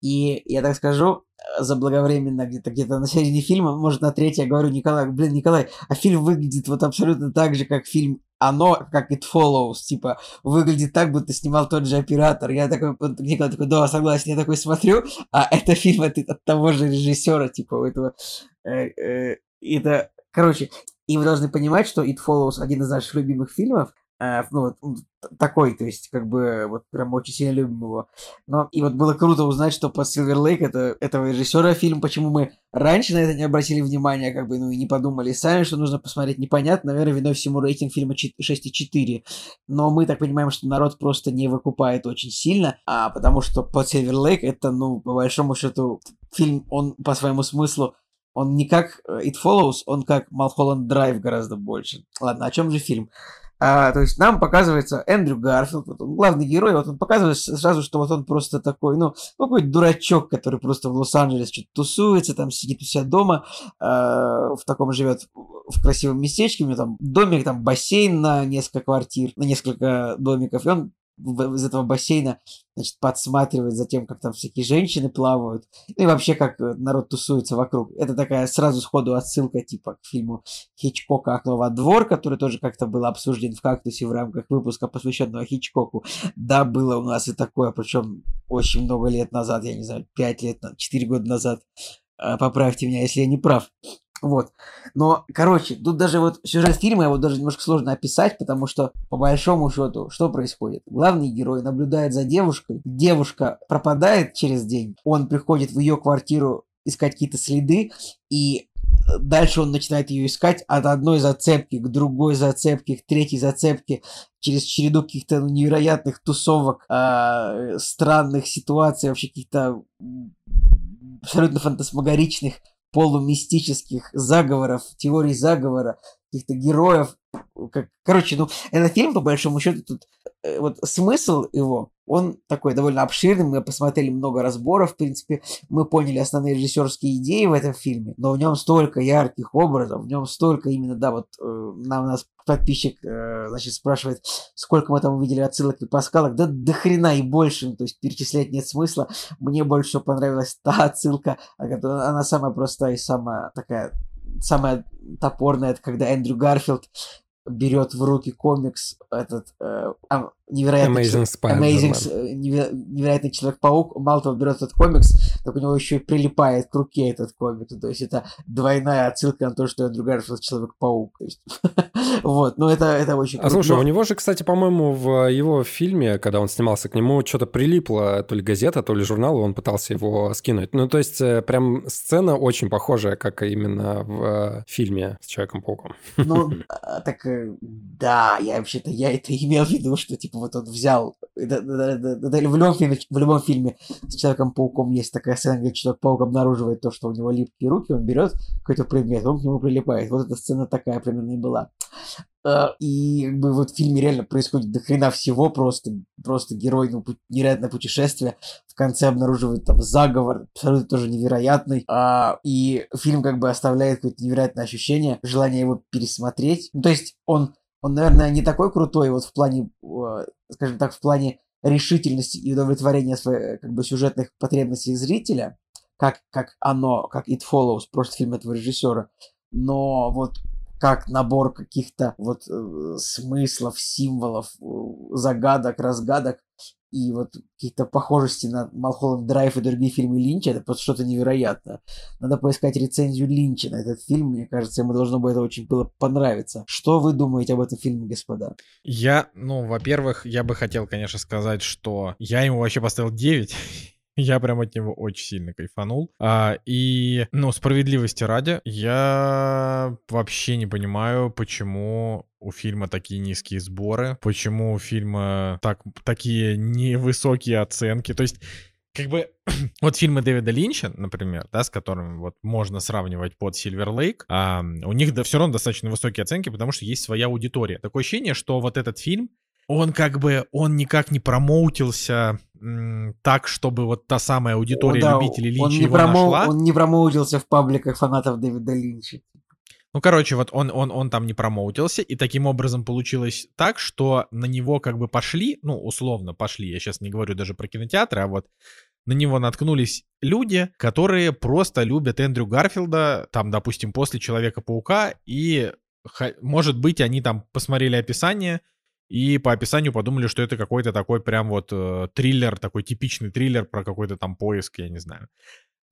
И 0.00 0.42
я 0.44 0.60
так 0.60 0.74
скажу, 0.76 1.22
э, 1.38 1.62
заблаговременно 1.62 2.46
где-то 2.46 2.70
где-то 2.70 2.98
на 2.98 3.06
середине 3.06 3.40
фильма, 3.40 3.76
может 3.76 4.00
на 4.00 4.10
третьей, 4.10 4.42
я 4.42 4.48
говорю, 4.48 4.70
Николай, 4.70 5.08
блин, 5.08 5.32
Николай, 5.32 5.68
а 5.88 5.94
фильм 5.94 6.24
выглядит 6.24 6.66
вот 6.68 6.82
абсолютно 6.82 7.32
так 7.32 7.54
же, 7.54 7.64
как 7.64 7.86
фильм 7.86 8.20
оно, 8.38 8.86
как 8.90 9.10
It 9.10 9.22
Follows, 9.32 9.76
типа, 9.86 10.18
выглядит 10.42 10.92
так, 10.92 11.12
будто 11.12 11.32
снимал 11.32 11.68
тот 11.68 11.86
же 11.86 11.96
оператор. 11.96 12.50
Я 12.50 12.68
такой, 12.68 12.96
Николай 13.18 13.50
такой, 13.50 13.66
да, 13.66 13.88
согласен, 13.88 14.32
я 14.32 14.36
такой 14.36 14.56
смотрю, 14.56 15.02
а 15.32 15.48
это 15.50 15.74
фильм 15.74 16.02
от, 16.02 16.18
от 16.18 16.44
того 16.44 16.72
же 16.72 16.88
режиссера, 16.88 17.48
типа, 17.48 17.76
у 17.84 17.86
этого. 17.86 18.14
э, 18.64 18.88
э, 18.88 19.36
это, 19.60 20.10
короче, 20.30 20.70
и 21.06 21.16
вы 21.16 21.24
должны 21.24 21.48
понимать, 21.48 21.86
что 21.86 22.04
It 22.04 22.16
Follows 22.24 22.60
один 22.60 22.82
из 22.82 22.90
наших 22.90 23.14
любимых 23.14 23.52
фильмов. 23.52 23.92
Э, 24.20 24.42
ну, 24.50 24.60
вот 24.60 24.76
такой, 25.38 25.74
то 25.74 25.84
есть, 25.84 26.08
как 26.10 26.28
бы, 26.28 26.66
вот 26.68 26.84
прям 26.90 27.14
очень 27.14 27.32
сильно 27.32 27.52
любим 27.52 27.80
его. 27.82 28.08
Но 28.46 28.68
и 28.72 28.82
вот 28.82 28.94
было 28.94 29.14
круто 29.14 29.44
узнать, 29.44 29.72
что 29.72 29.90
под 29.90 30.06
Silver 30.06 30.34
Lake 30.34 30.64
это 30.64 30.96
этого 31.00 31.30
режиссера 31.30 31.74
фильм, 31.74 32.00
почему 32.00 32.30
мы 32.30 32.52
раньше 32.72 33.14
на 33.14 33.18
это 33.18 33.34
не 33.34 33.42
обратили 33.42 33.80
внимания, 33.80 34.32
как 34.32 34.48
бы, 34.48 34.58
ну 34.58 34.70
и 34.70 34.76
не 34.76 34.86
подумали 34.86 35.32
сами, 35.32 35.64
что 35.64 35.76
нужно 35.76 35.98
посмотреть, 35.98 36.38
непонятно. 36.38 36.92
Наверное, 36.92 37.14
виной 37.14 37.34
всему 37.34 37.60
рейтинг 37.60 37.92
фильма 37.92 38.14
чет- 38.14 38.34
6,4. 38.40 39.24
Но 39.68 39.90
мы 39.90 40.06
так 40.06 40.18
понимаем, 40.18 40.50
что 40.50 40.68
народ 40.68 40.98
просто 40.98 41.32
не 41.32 41.48
выкупает 41.48 42.06
очень 42.06 42.30
сильно, 42.30 42.78
а 42.86 43.10
потому 43.10 43.40
что 43.40 43.62
под 43.62 43.92
Silver 43.92 44.12
Lake 44.12 44.40
это, 44.42 44.70
ну, 44.70 45.00
по 45.00 45.14
большому 45.14 45.54
счету, 45.54 46.00
фильм, 46.32 46.66
он 46.70 46.94
по 46.94 47.14
своему 47.14 47.42
смыслу 47.42 47.94
он 48.34 48.56
не 48.56 48.66
как 48.68 49.00
э, 49.08 49.20
It 49.26 49.34
Follows, 49.42 49.82
он 49.86 50.02
как 50.02 50.30
Малхолланд 50.30 50.88
Драйв 50.88 51.20
гораздо 51.20 51.56
больше. 51.56 52.04
Ладно, 52.20 52.46
о 52.46 52.50
чем 52.50 52.70
же 52.70 52.78
фильм? 52.78 53.10
А, 53.66 53.92
то 53.92 54.00
есть 54.00 54.18
нам 54.18 54.40
показывается 54.40 55.02
Эндрю 55.06 55.38
Гарфилд, 55.38 55.86
вот 55.86 56.02
он 56.02 56.16
главный 56.16 56.44
герой, 56.44 56.74
вот 56.74 56.86
он 56.86 56.98
показывает 56.98 57.38
сразу, 57.38 57.82
что 57.82 57.98
вот 57.98 58.10
он 58.10 58.26
просто 58.26 58.60
такой, 58.60 58.98
ну, 58.98 59.14
ну, 59.38 59.46
какой 59.46 59.62
дурачок, 59.62 60.28
который 60.28 60.60
просто 60.60 60.90
в 60.90 60.92
Лос-Анджелес 60.92 61.50
что-то 61.50 61.68
тусуется, 61.72 62.34
там 62.34 62.50
сидит 62.50 62.82
у 62.82 62.84
себя 62.84 63.04
дома, 63.04 63.46
э, 63.80 63.86
в 63.86 64.60
таком 64.66 64.92
живет 64.92 65.30
в 65.34 65.82
красивом 65.82 66.20
местечке, 66.20 66.64
у 66.64 66.66
него 66.66 66.76
там 66.76 66.96
домик, 67.00 67.42
там 67.42 67.64
бассейн 67.64 68.20
на 68.20 68.44
несколько 68.44 68.80
квартир, 68.80 69.32
на 69.36 69.44
несколько 69.44 70.16
домиков, 70.18 70.66
и 70.66 70.68
он 70.68 70.92
из 71.18 71.64
этого 71.64 71.82
бассейна, 71.82 72.40
значит, 72.74 72.98
подсматривает 73.00 73.74
за 73.74 73.86
тем, 73.86 74.06
как 74.06 74.20
там 74.20 74.32
всякие 74.32 74.64
женщины 74.64 75.08
плавают, 75.08 75.64
ну 75.96 76.04
и 76.04 76.06
вообще, 76.06 76.34
как 76.34 76.60
э, 76.60 76.74
народ 76.74 77.08
тусуется 77.08 77.56
вокруг. 77.56 77.92
Это 77.96 78.14
такая 78.14 78.46
сразу 78.46 78.80
сходу 78.80 79.14
отсылка, 79.14 79.62
типа, 79.62 79.94
к 79.94 80.06
фильму 80.06 80.42
Хичкока 80.78 81.34
«Окно 81.34 81.56
во 81.56 81.70
двор», 81.70 82.06
который 82.08 82.38
тоже 82.38 82.58
как-то 82.58 82.86
был 82.86 83.04
обсужден 83.04 83.54
в 83.54 83.60
«Кактусе» 83.60 84.06
в 84.06 84.12
рамках 84.12 84.46
выпуска, 84.48 84.88
посвященного 84.88 85.44
Хичкоку. 85.44 86.04
Да, 86.36 86.64
было 86.64 86.96
у 86.96 87.04
нас 87.04 87.28
и 87.28 87.32
такое, 87.32 87.70
причем 87.70 88.24
очень 88.48 88.84
много 88.84 89.08
лет 89.08 89.32
назад, 89.32 89.64
я 89.64 89.74
не 89.76 89.84
знаю, 89.84 90.06
5 90.14 90.42
лет, 90.42 90.58
4 90.76 91.06
года 91.06 91.28
назад. 91.28 91.60
А, 92.16 92.36
поправьте 92.36 92.86
меня, 92.86 93.02
если 93.02 93.20
я 93.20 93.26
не 93.26 93.38
прав. 93.38 93.70
Вот. 94.24 94.52
Но, 94.94 95.26
короче, 95.34 95.74
тут 95.74 95.98
даже 95.98 96.18
вот 96.18 96.40
сюжет 96.44 96.76
фильма 96.76 97.04
его 97.04 97.18
даже 97.18 97.36
немножко 97.36 97.62
сложно 97.62 97.92
описать, 97.92 98.38
потому 98.38 98.66
что, 98.66 98.92
по 99.10 99.18
большому 99.18 99.70
счету, 99.70 100.08
что 100.08 100.30
происходит? 100.30 100.82
Главный 100.86 101.28
герой 101.28 101.62
наблюдает 101.62 102.14
за 102.14 102.24
девушкой, 102.24 102.80
девушка 102.86 103.58
пропадает 103.68 104.32
через 104.32 104.64
день, 104.64 104.96
он 105.04 105.28
приходит 105.28 105.72
в 105.72 105.78
ее 105.78 105.98
квартиру 105.98 106.64
искать 106.86 107.12
какие-то 107.12 107.36
следы, 107.36 107.90
и 108.30 108.70
дальше 109.20 109.60
он 109.60 109.72
начинает 109.72 110.08
ее 110.08 110.24
искать 110.24 110.64
от 110.68 110.86
одной 110.86 111.18
зацепки 111.18 111.78
к 111.78 111.88
другой 111.88 112.34
зацепке, 112.34 112.96
к 112.96 113.06
третьей 113.06 113.38
зацепке, 113.38 114.00
через 114.40 114.62
череду 114.62 115.02
каких-то 115.02 115.42
невероятных 115.42 116.22
тусовок, 116.22 116.86
э, 116.88 117.76
странных 117.78 118.46
ситуаций, 118.46 119.10
вообще 119.10 119.28
каких-то 119.28 119.82
абсолютно 121.22 121.60
фантасмагоричных 121.60 122.54
полумистических 122.94 124.08
заговоров, 124.12 124.82
теорий 124.96 125.34
заговора, 125.34 125.98
каких-то 126.30 126.54
героев. 126.54 127.16
Как... 127.72 127.88
Короче, 128.02 128.36
ну, 128.36 128.48
этот 128.70 128.92
фильм, 128.92 129.14
по 129.14 129.20
большому 129.20 129.60
счету, 129.60 129.82
тут 129.82 130.08
э, 130.42 130.58
вот 130.58 130.78
смысл 130.84 131.46
его, 131.52 131.90
он 132.06 132.38
такой 132.48 132.74
довольно 132.74 133.02
обширный, 133.02 133.44
мы 133.44 133.62
посмотрели 133.62 134.10
много 134.10 134.42
разборов, 134.42 134.92
в 134.92 134.96
принципе, 134.96 135.42
мы 135.68 135.84
поняли 135.84 136.18
основные 136.18 136.54
режиссерские 136.54 137.16
идеи 137.16 137.46
в 137.46 137.52
этом 137.52 137.72
фильме, 137.72 138.14
но 138.16 138.32
в 138.32 138.38
нем 138.38 138.56
столько 138.56 139.00
ярких 139.00 139.54
образов, 139.54 140.02
в 140.02 140.06
нем 140.06 140.26
столько 140.26 140.70
именно, 140.70 140.96
да, 140.96 141.10
вот 141.10 141.26
э, 141.40 141.44
нам 141.44 142.06
нас 142.06 142.26
подписчик, 142.46 143.02
э, 143.04 143.46
значит, 143.48 143.72
спрашивает, 143.72 144.22
сколько 144.54 144.92
мы 144.92 145.00
там 145.00 145.14
увидели 145.14 145.40
отсылок 145.40 145.80
и 145.80 145.86
паскалок, 145.86 146.34
да 146.34 146.46
до 146.46 146.72
хрена 146.72 147.16
и 147.16 147.22
больше, 147.22 147.68
ну, 147.68 147.76
то 147.76 147.84
есть 147.84 148.00
перечислять 148.00 148.50
нет 148.50 148.66
смысла, 148.66 149.08
мне 149.40 149.64
больше 149.64 149.90
всего 149.90 150.02
понравилась 150.02 150.58
та 150.62 150.84
отсылка, 150.84 151.38
она 151.58 152.22
самая 152.22 152.52
простая 152.52 152.94
и 152.94 152.98
самая 152.98 153.50
такая 153.54 153.92
самая 154.40 154.84
топорная, 155.20 155.70
это 155.70 155.82
когда 155.82 156.08
Эндрю 156.08 156.36
Гарфилд 156.36 156.88
берет 157.46 157.94
в 157.94 158.02
руки 158.02 158.32
комикс 158.32 158.98
этот 159.10 159.54
э, 159.60 159.92
невероятный, 160.50 161.02
Amazing, 161.02 161.26
человек, 161.26 161.58
Amazing 161.58 162.74
невероятный 162.74 163.30
Человек-паук, 163.30 163.96
мало 163.96 164.22
того, 164.22 164.36
берет 164.36 164.56
этот 164.56 164.72
комикс, 164.72 165.12
так 165.44 165.56
у 165.56 165.58
него 165.58 165.74
еще 165.74 165.96
и 165.96 165.98
прилипает 165.98 166.68
к 166.70 166.74
руке 166.74 167.10
этот 167.10 167.32
комикс, 167.32 167.74
то 167.80 167.88
есть 167.88 168.02
это 168.02 168.24
двойная 168.46 169.08
отсылка 169.08 169.46
на 169.46 169.54
то, 169.54 169.66
что 169.66 169.84
Эндрю 169.84 170.04
Гарфилд 170.04 170.40
Человек-паук, 170.40 171.18
вот, 172.22 172.58
но 172.58 172.70
это, 172.70 172.84
это 172.84 173.16
очень 173.16 173.40
А 173.40 173.50
слушай, 173.50 173.76
у 173.76 173.82
него 173.82 174.04
же, 174.04 174.14
кстати, 174.14 174.42
по-моему, 174.42 174.92
в 174.92 175.30
его 175.30 175.64
фильме, 175.64 176.18
когда 176.18 176.40
он 176.40 176.48
снимался, 176.48 176.88
к 176.88 176.94
нему 176.94 177.24
что-то 177.24 177.46
прилипло, 177.46 178.22
то 178.22 178.34
ли 178.34 178.42
газета, 178.42 178.82
то 178.82 178.94
ли 178.94 179.02
журнал, 179.04 179.38
и 179.38 179.42
он 179.42 179.54
пытался 179.54 179.94
его 179.94 180.32
скинуть, 180.34 180.74
ну, 180.74 180.88
то 180.88 180.98
есть 180.98 181.20
э, 181.20 181.42
прям 181.42 181.88
сцена 181.88 182.36
очень 182.36 182.68
похожая, 182.68 183.16
как 183.16 183.42
именно 183.42 184.04
в 184.04 184.64
фильме 184.66 185.18
с 185.20 185.26
Человеком-пауком. 185.26 185.94
Ну, 186.16 186.52
а, 186.68 187.00
так, 187.00 187.24
э, 187.26 187.54
да, 187.60 188.38
я 188.40 188.58
вообще-то, 188.58 188.90
я 188.90 189.12
это 189.12 189.34
имел 189.34 189.64
в 189.64 189.70
виду, 189.70 189.96
что, 189.96 190.16
типа, 190.16 190.33
типа 190.34 190.38
вот 190.38 190.56
он 190.56 190.64
взял, 190.64 191.16
в, 191.36 192.50
любом 192.56 192.74
фильме, 192.74 192.98
в 193.10 193.18
любом 193.18 193.40
фильме 193.40 193.76
с 194.06 194.14
Человеком-пауком 194.16 194.90
есть 194.90 195.12
такая 195.12 195.36
сцена, 195.36 195.58
где 195.58 195.72
Человек-паук 195.72 196.22
обнаруживает 196.22 196.80
то, 196.80 196.90
что 196.90 197.08
у 197.08 197.12
него 197.12 197.30
липкие 197.30 197.70
руки, 197.70 197.92
он 197.92 198.04
берет 198.04 198.34
какой-то 198.60 198.84
предмет, 198.84 199.24
он 199.26 199.40
к 199.40 199.44
нему 199.44 199.58
прилипает. 199.58 200.10
Вот 200.10 200.26
эта 200.26 200.36
сцена 200.36 200.66
такая 200.66 201.00
примерно 201.00 201.32
и 201.32 201.36
была. 201.36 201.70
А, 202.46 202.74
и 202.78 203.26
как 203.26 203.40
бы 203.40 203.52
вот 203.54 203.70
в 203.70 203.76
фильме 203.76 204.02
реально 204.02 204.24
происходит 204.24 204.70
до 204.70 204.80
хрена 204.80 205.10
всего, 205.10 205.48
просто, 205.48 205.92
просто 206.22 206.54
герой, 206.54 206.90
ну, 206.90 207.02
невероятное 207.30 207.70
путешествие, 207.70 208.36
в 208.66 208.74
конце 208.74 209.06
обнаруживает 209.06 209.64
там 209.64 209.80
заговор, 209.80 210.46
абсолютно 210.54 210.86
тоже 210.86 211.08
невероятный, 211.08 211.84
а, 211.88 212.38
и 212.44 212.86
фильм 212.96 213.22
как 213.22 213.38
бы 213.38 213.48
оставляет 213.48 214.00
какое-то 214.00 214.22
невероятное 214.22 214.64
ощущение, 214.64 215.20
желание 215.22 215.60
его 215.60 215.82
пересмотреть. 215.90 216.68
Ну, 216.74 216.82
то 216.82 216.90
есть 216.90 217.16
он 217.24 217.54
он, 217.84 217.92
наверное, 217.92 218.30
не 218.30 218.40
такой 218.40 218.72
крутой 218.72 219.10
вот 219.10 219.24
в 219.24 219.34
плане, 219.34 219.68
скажем 220.50 220.78
так, 220.78 220.94
в 220.94 221.00
плане 221.00 221.40
решительности 221.62 222.38
и 222.38 222.54
удовлетворения 222.54 223.14
своих 223.14 223.60
как 223.60 223.74
бы 223.74 223.84
сюжетных 223.84 224.30
потребностей 224.38 224.94
зрителя, 224.94 225.58
как, 225.98 226.22
как 226.30 226.56
оно, 226.60 227.02
как 227.08 227.28
It 227.28 227.40
Follows, 227.42 227.82
просто 227.92 228.16
фильм 228.16 228.32
этого 228.32 228.54
режиссера. 228.54 229.10
Но 229.50 230.10
вот 230.12 230.38
как 230.80 231.08
набор 231.08 231.52
каких-то 231.52 232.14
вот 232.16 232.48
э, 232.48 232.96
смыслов, 232.96 233.78
символов, 233.78 234.54
э, 234.62 234.64
загадок, 235.16 235.78
разгадок 235.78 236.38
и 236.94 237.10
вот 237.10 237.34
каких-то 237.56 237.86
похожестей 237.86 238.48
на 238.48 238.70
Малхолланд 238.72 239.26
Драйв 239.26 239.56
и 239.56 239.60
другие 239.60 239.90
фильмы 239.90 240.20
Линча, 240.20 240.50
это 240.50 240.60
просто 240.60 240.84
что-то 240.84 241.04
невероятное. 241.04 241.80
Надо 242.20 242.36
поискать 242.36 242.76
рецензию 242.76 243.26
Линча 243.26 243.68
на 243.68 243.80
этот 243.80 244.00
фильм, 244.00 244.28
мне 244.28 244.46
кажется, 244.46 244.82
ему 244.82 244.92
должно 244.92 245.18
бы 245.18 245.32
это 245.32 245.40
очень 245.40 245.66
было 245.66 245.90
понравиться. 245.98 246.62
Что 246.68 247.00
вы 247.00 247.12
думаете 247.12 247.54
об 247.54 247.60
этом 247.60 247.78
фильме, 247.78 248.06
господа? 248.06 248.54
Я, 248.84 249.28
ну, 249.34 249.66
во-первых, 249.66 250.24
я 250.24 250.44
бы 250.44 250.54
хотел, 250.54 250.86
конечно, 250.86 251.18
сказать, 251.18 251.62
что 251.62 252.14
я 252.20 252.42
ему 252.42 252.60
вообще 252.60 252.80
поставил 252.80 253.10
9. 253.10 253.54
Я 254.16 254.38
прям 254.40 254.60
от 254.60 254.74
него 254.74 254.92
очень 254.92 255.24
сильно 255.24 255.54
кайфанул. 255.54 256.12
А, 256.20 256.58
и, 256.66 257.26
ну, 257.32 257.50
справедливости 257.52 258.22
ради, 258.24 258.60
я 258.64 259.96
вообще 260.08 260.56
не 260.56 260.66
понимаю, 260.66 261.30
почему 261.30 262.26
у 262.38 262.52
фильма 262.52 262.88
такие 262.88 263.20
низкие 263.20 263.60
сборы, 263.60 264.18
почему 264.20 264.74
у 264.74 264.78
фильма 264.78 265.58
так, 265.62 265.80
такие 266.04 266.56
невысокие 266.56 267.60
оценки. 267.60 268.14
То 268.14 268.22
есть 268.22 268.40
как 268.94 269.08
бы 269.08 269.30
вот 269.82 269.96
фильмы 269.96 270.22
Дэвида 270.22 270.50
Линча, 270.50 270.92
например, 270.96 271.48
да, 271.52 271.64
с 271.64 271.70
которыми 271.70 272.16
вот 272.18 272.36
можно 272.42 272.80
сравнивать 272.80 273.36
под 273.36 273.54
Silver 273.54 273.88
Lake, 273.88 274.20
а, 274.28 274.60
у 274.60 274.92
них 274.92 275.12
да, 275.12 275.24
все 275.24 275.38
равно 275.38 275.54
достаточно 275.54 275.90
высокие 275.90 276.22
оценки, 276.22 276.48
потому 276.48 276.70
что 276.70 276.84
есть 276.84 277.02
своя 277.02 277.26
аудитория. 277.26 277.78
Такое 277.78 278.02
ощущение, 278.02 278.34
что 278.34 278.60
вот 278.60 278.76
этот 278.76 278.98
фильм, 278.98 279.30
он 279.66 279.92
как 279.92 280.20
бы, 280.20 280.46
он 280.52 280.76
никак 280.76 281.10
не 281.10 281.20
промоутился 281.20 282.38
так, 283.22 283.48
чтобы 283.48 283.84
вот 283.84 284.06
та 284.06 284.18
самая 284.18 284.56
аудитория 284.56 285.00
О, 285.00 285.02
да, 285.02 285.12
любителей 285.14 285.50
Линча 285.50 285.64
он 285.64 285.70
не 285.70 285.78
его 285.78 285.96
промо... 285.96 286.30
нашла. 286.30 286.46
Он 286.48 286.58
не 286.58 286.72
промоутился 286.72 287.38
в 287.38 287.46
пабликах 287.46 287.98
фанатов 287.98 288.40
Дэвида 288.40 288.74
Линча. 288.74 289.20
Ну, 289.94 290.00
короче, 290.00 290.34
вот 290.34 290.48
он, 290.50 290.72
он, 290.74 290.90
он 290.90 291.08
там 291.08 291.24
не 291.24 291.34
промоутился, 291.34 292.02
и 292.02 292.16
таким 292.16 292.46
образом 292.46 292.84
получилось 292.84 293.46
так, 293.54 293.78
что 293.78 294.26
на 294.32 294.46
него 294.46 294.80
как 294.80 294.98
бы 294.98 295.06
пошли, 295.06 295.60
ну, 295.62 295.78
условно 295.78 296.34
пошли, 296.34 296.68
я 296.68 296.80
сейчас 296.80 297.00
не 297.00 297.10
говорю 297.10 297.36
даже 297.36 297.54
про 297.54 297.68
кинотеатры, 297.68 298.22
а 298.22 298.26
вот 298.26 298.48
на 299.06 299.12
него 299.12 299.38
наткнулись 299.38 300.04
люди, 300.20 300.70
которые 300.78 301.32
просто 301.32 301.84
любят 301.84 302.18
Эндрю 302.18 302.46
Гарфилда, 302.46 303.28
там, 303.30 303.52
допустим, 303.52 303.92
после 303.92 304.18
Человека-паука, 304.18 305.14
и, 305.26 305.72
может 306.40 306.76
быть, 306.76 307.00
они 307.00 307.20
там 307.20 307.44
посмотрели 307.52 307.94
описание, 307.94 308.62
и 309.08 309.38
по 309.38 309.52
описанию 309.52 309.92
подумали, 309.92 310.26
что 310.26 310.42
это 310.42 310.56
какой-то 310.56 310.92
такой 310.92 311.22
прям 311.22 311.48
вот 311.48 311.68
э, 311.72 312.08
триллер, 312.14 312.58
такой 312.58 312.82
типичный 312.82 313.30
триллер 313.30 313.64
про 313.64 313.84
какой-то 313.84 314.16
там 314.16 314.36
поиск, 314.36 314.78
я 314.78 314.88
не 314.88 314.98
знаю. 314.98 315.28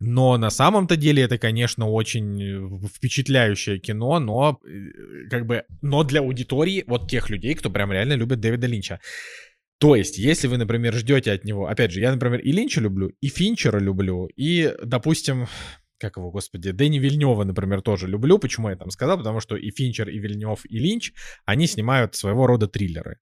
Но 0.04 0.36
на 0.36 0.50
самом-то 0.50 0.96
деле 0.96 1.22
это, 1.22 1.38
конечно, 1.38 1.88
очень 1.88 2.42
э, 2.42 2.88
впечатляющее 2.88 3.78
кино, 3.78 4.18
но 4.18 4.58
э, 4.64 5.28
как 5.30 5.46
бы, 5.46 5.64
но 5.80 6.02
для 6.02 6.20
аудитории 6.20 6.82
вот 6.86 7.08
тех 7.08 7.30
людей, 7.30 7.54
кто 7.54 7.70
прям 7.70 7.92
реально 7.92 8.14
любит 8.14 8.40
Дэвида 8.40 8.66
Линча. 8.66 9.00
То 9.78 9.94
есть, 9.96 10.18
если 10.18 10.48
вы, 10.48 10.58
например, 10.58 10.94
ждете 10.94 11.32
от 11.32 11.44
него, 11.44 11.66
опять 11.66 11.92
же, 11.92 12.00
я, 12.00 12.12
например, 12.12 12.40
и 12.40 12.52
Линча 12.52 12.80
люблю, 12.80 13.12
и 13.20 13.28
Финчера 13.28 13.78
люблю, 13.78 14.28
и, 14.36 14.74
допустим, 14.82 15.46
как 16.02 16.16
его, 16.16 16.30
господи, 16.30 16.72
Дэнни 16.72 16.98
Вильнева, 16.98 17.44
например, 17.44 17.80
тоже 17.80 18.08
люблю. 18.08 18.38
Почему 18.38 18.68
я 18.68 18.76
там 18.76 18.90
сказал? 18.90 19.16
Потому 19.16 19.40
что 19.40 19.56
и 19.56 19.70
Финчер, 19.70 20.08
и 20.08 20.18
Вильнев, 20.18 20.60
и 20.68 20.78
Линч, 20.78 21.12
они 21.46 21.66
снимают 21.66 22.14
своего 22.16 22.46
рода 22.46 22.66
триллеры. 22.66 23.18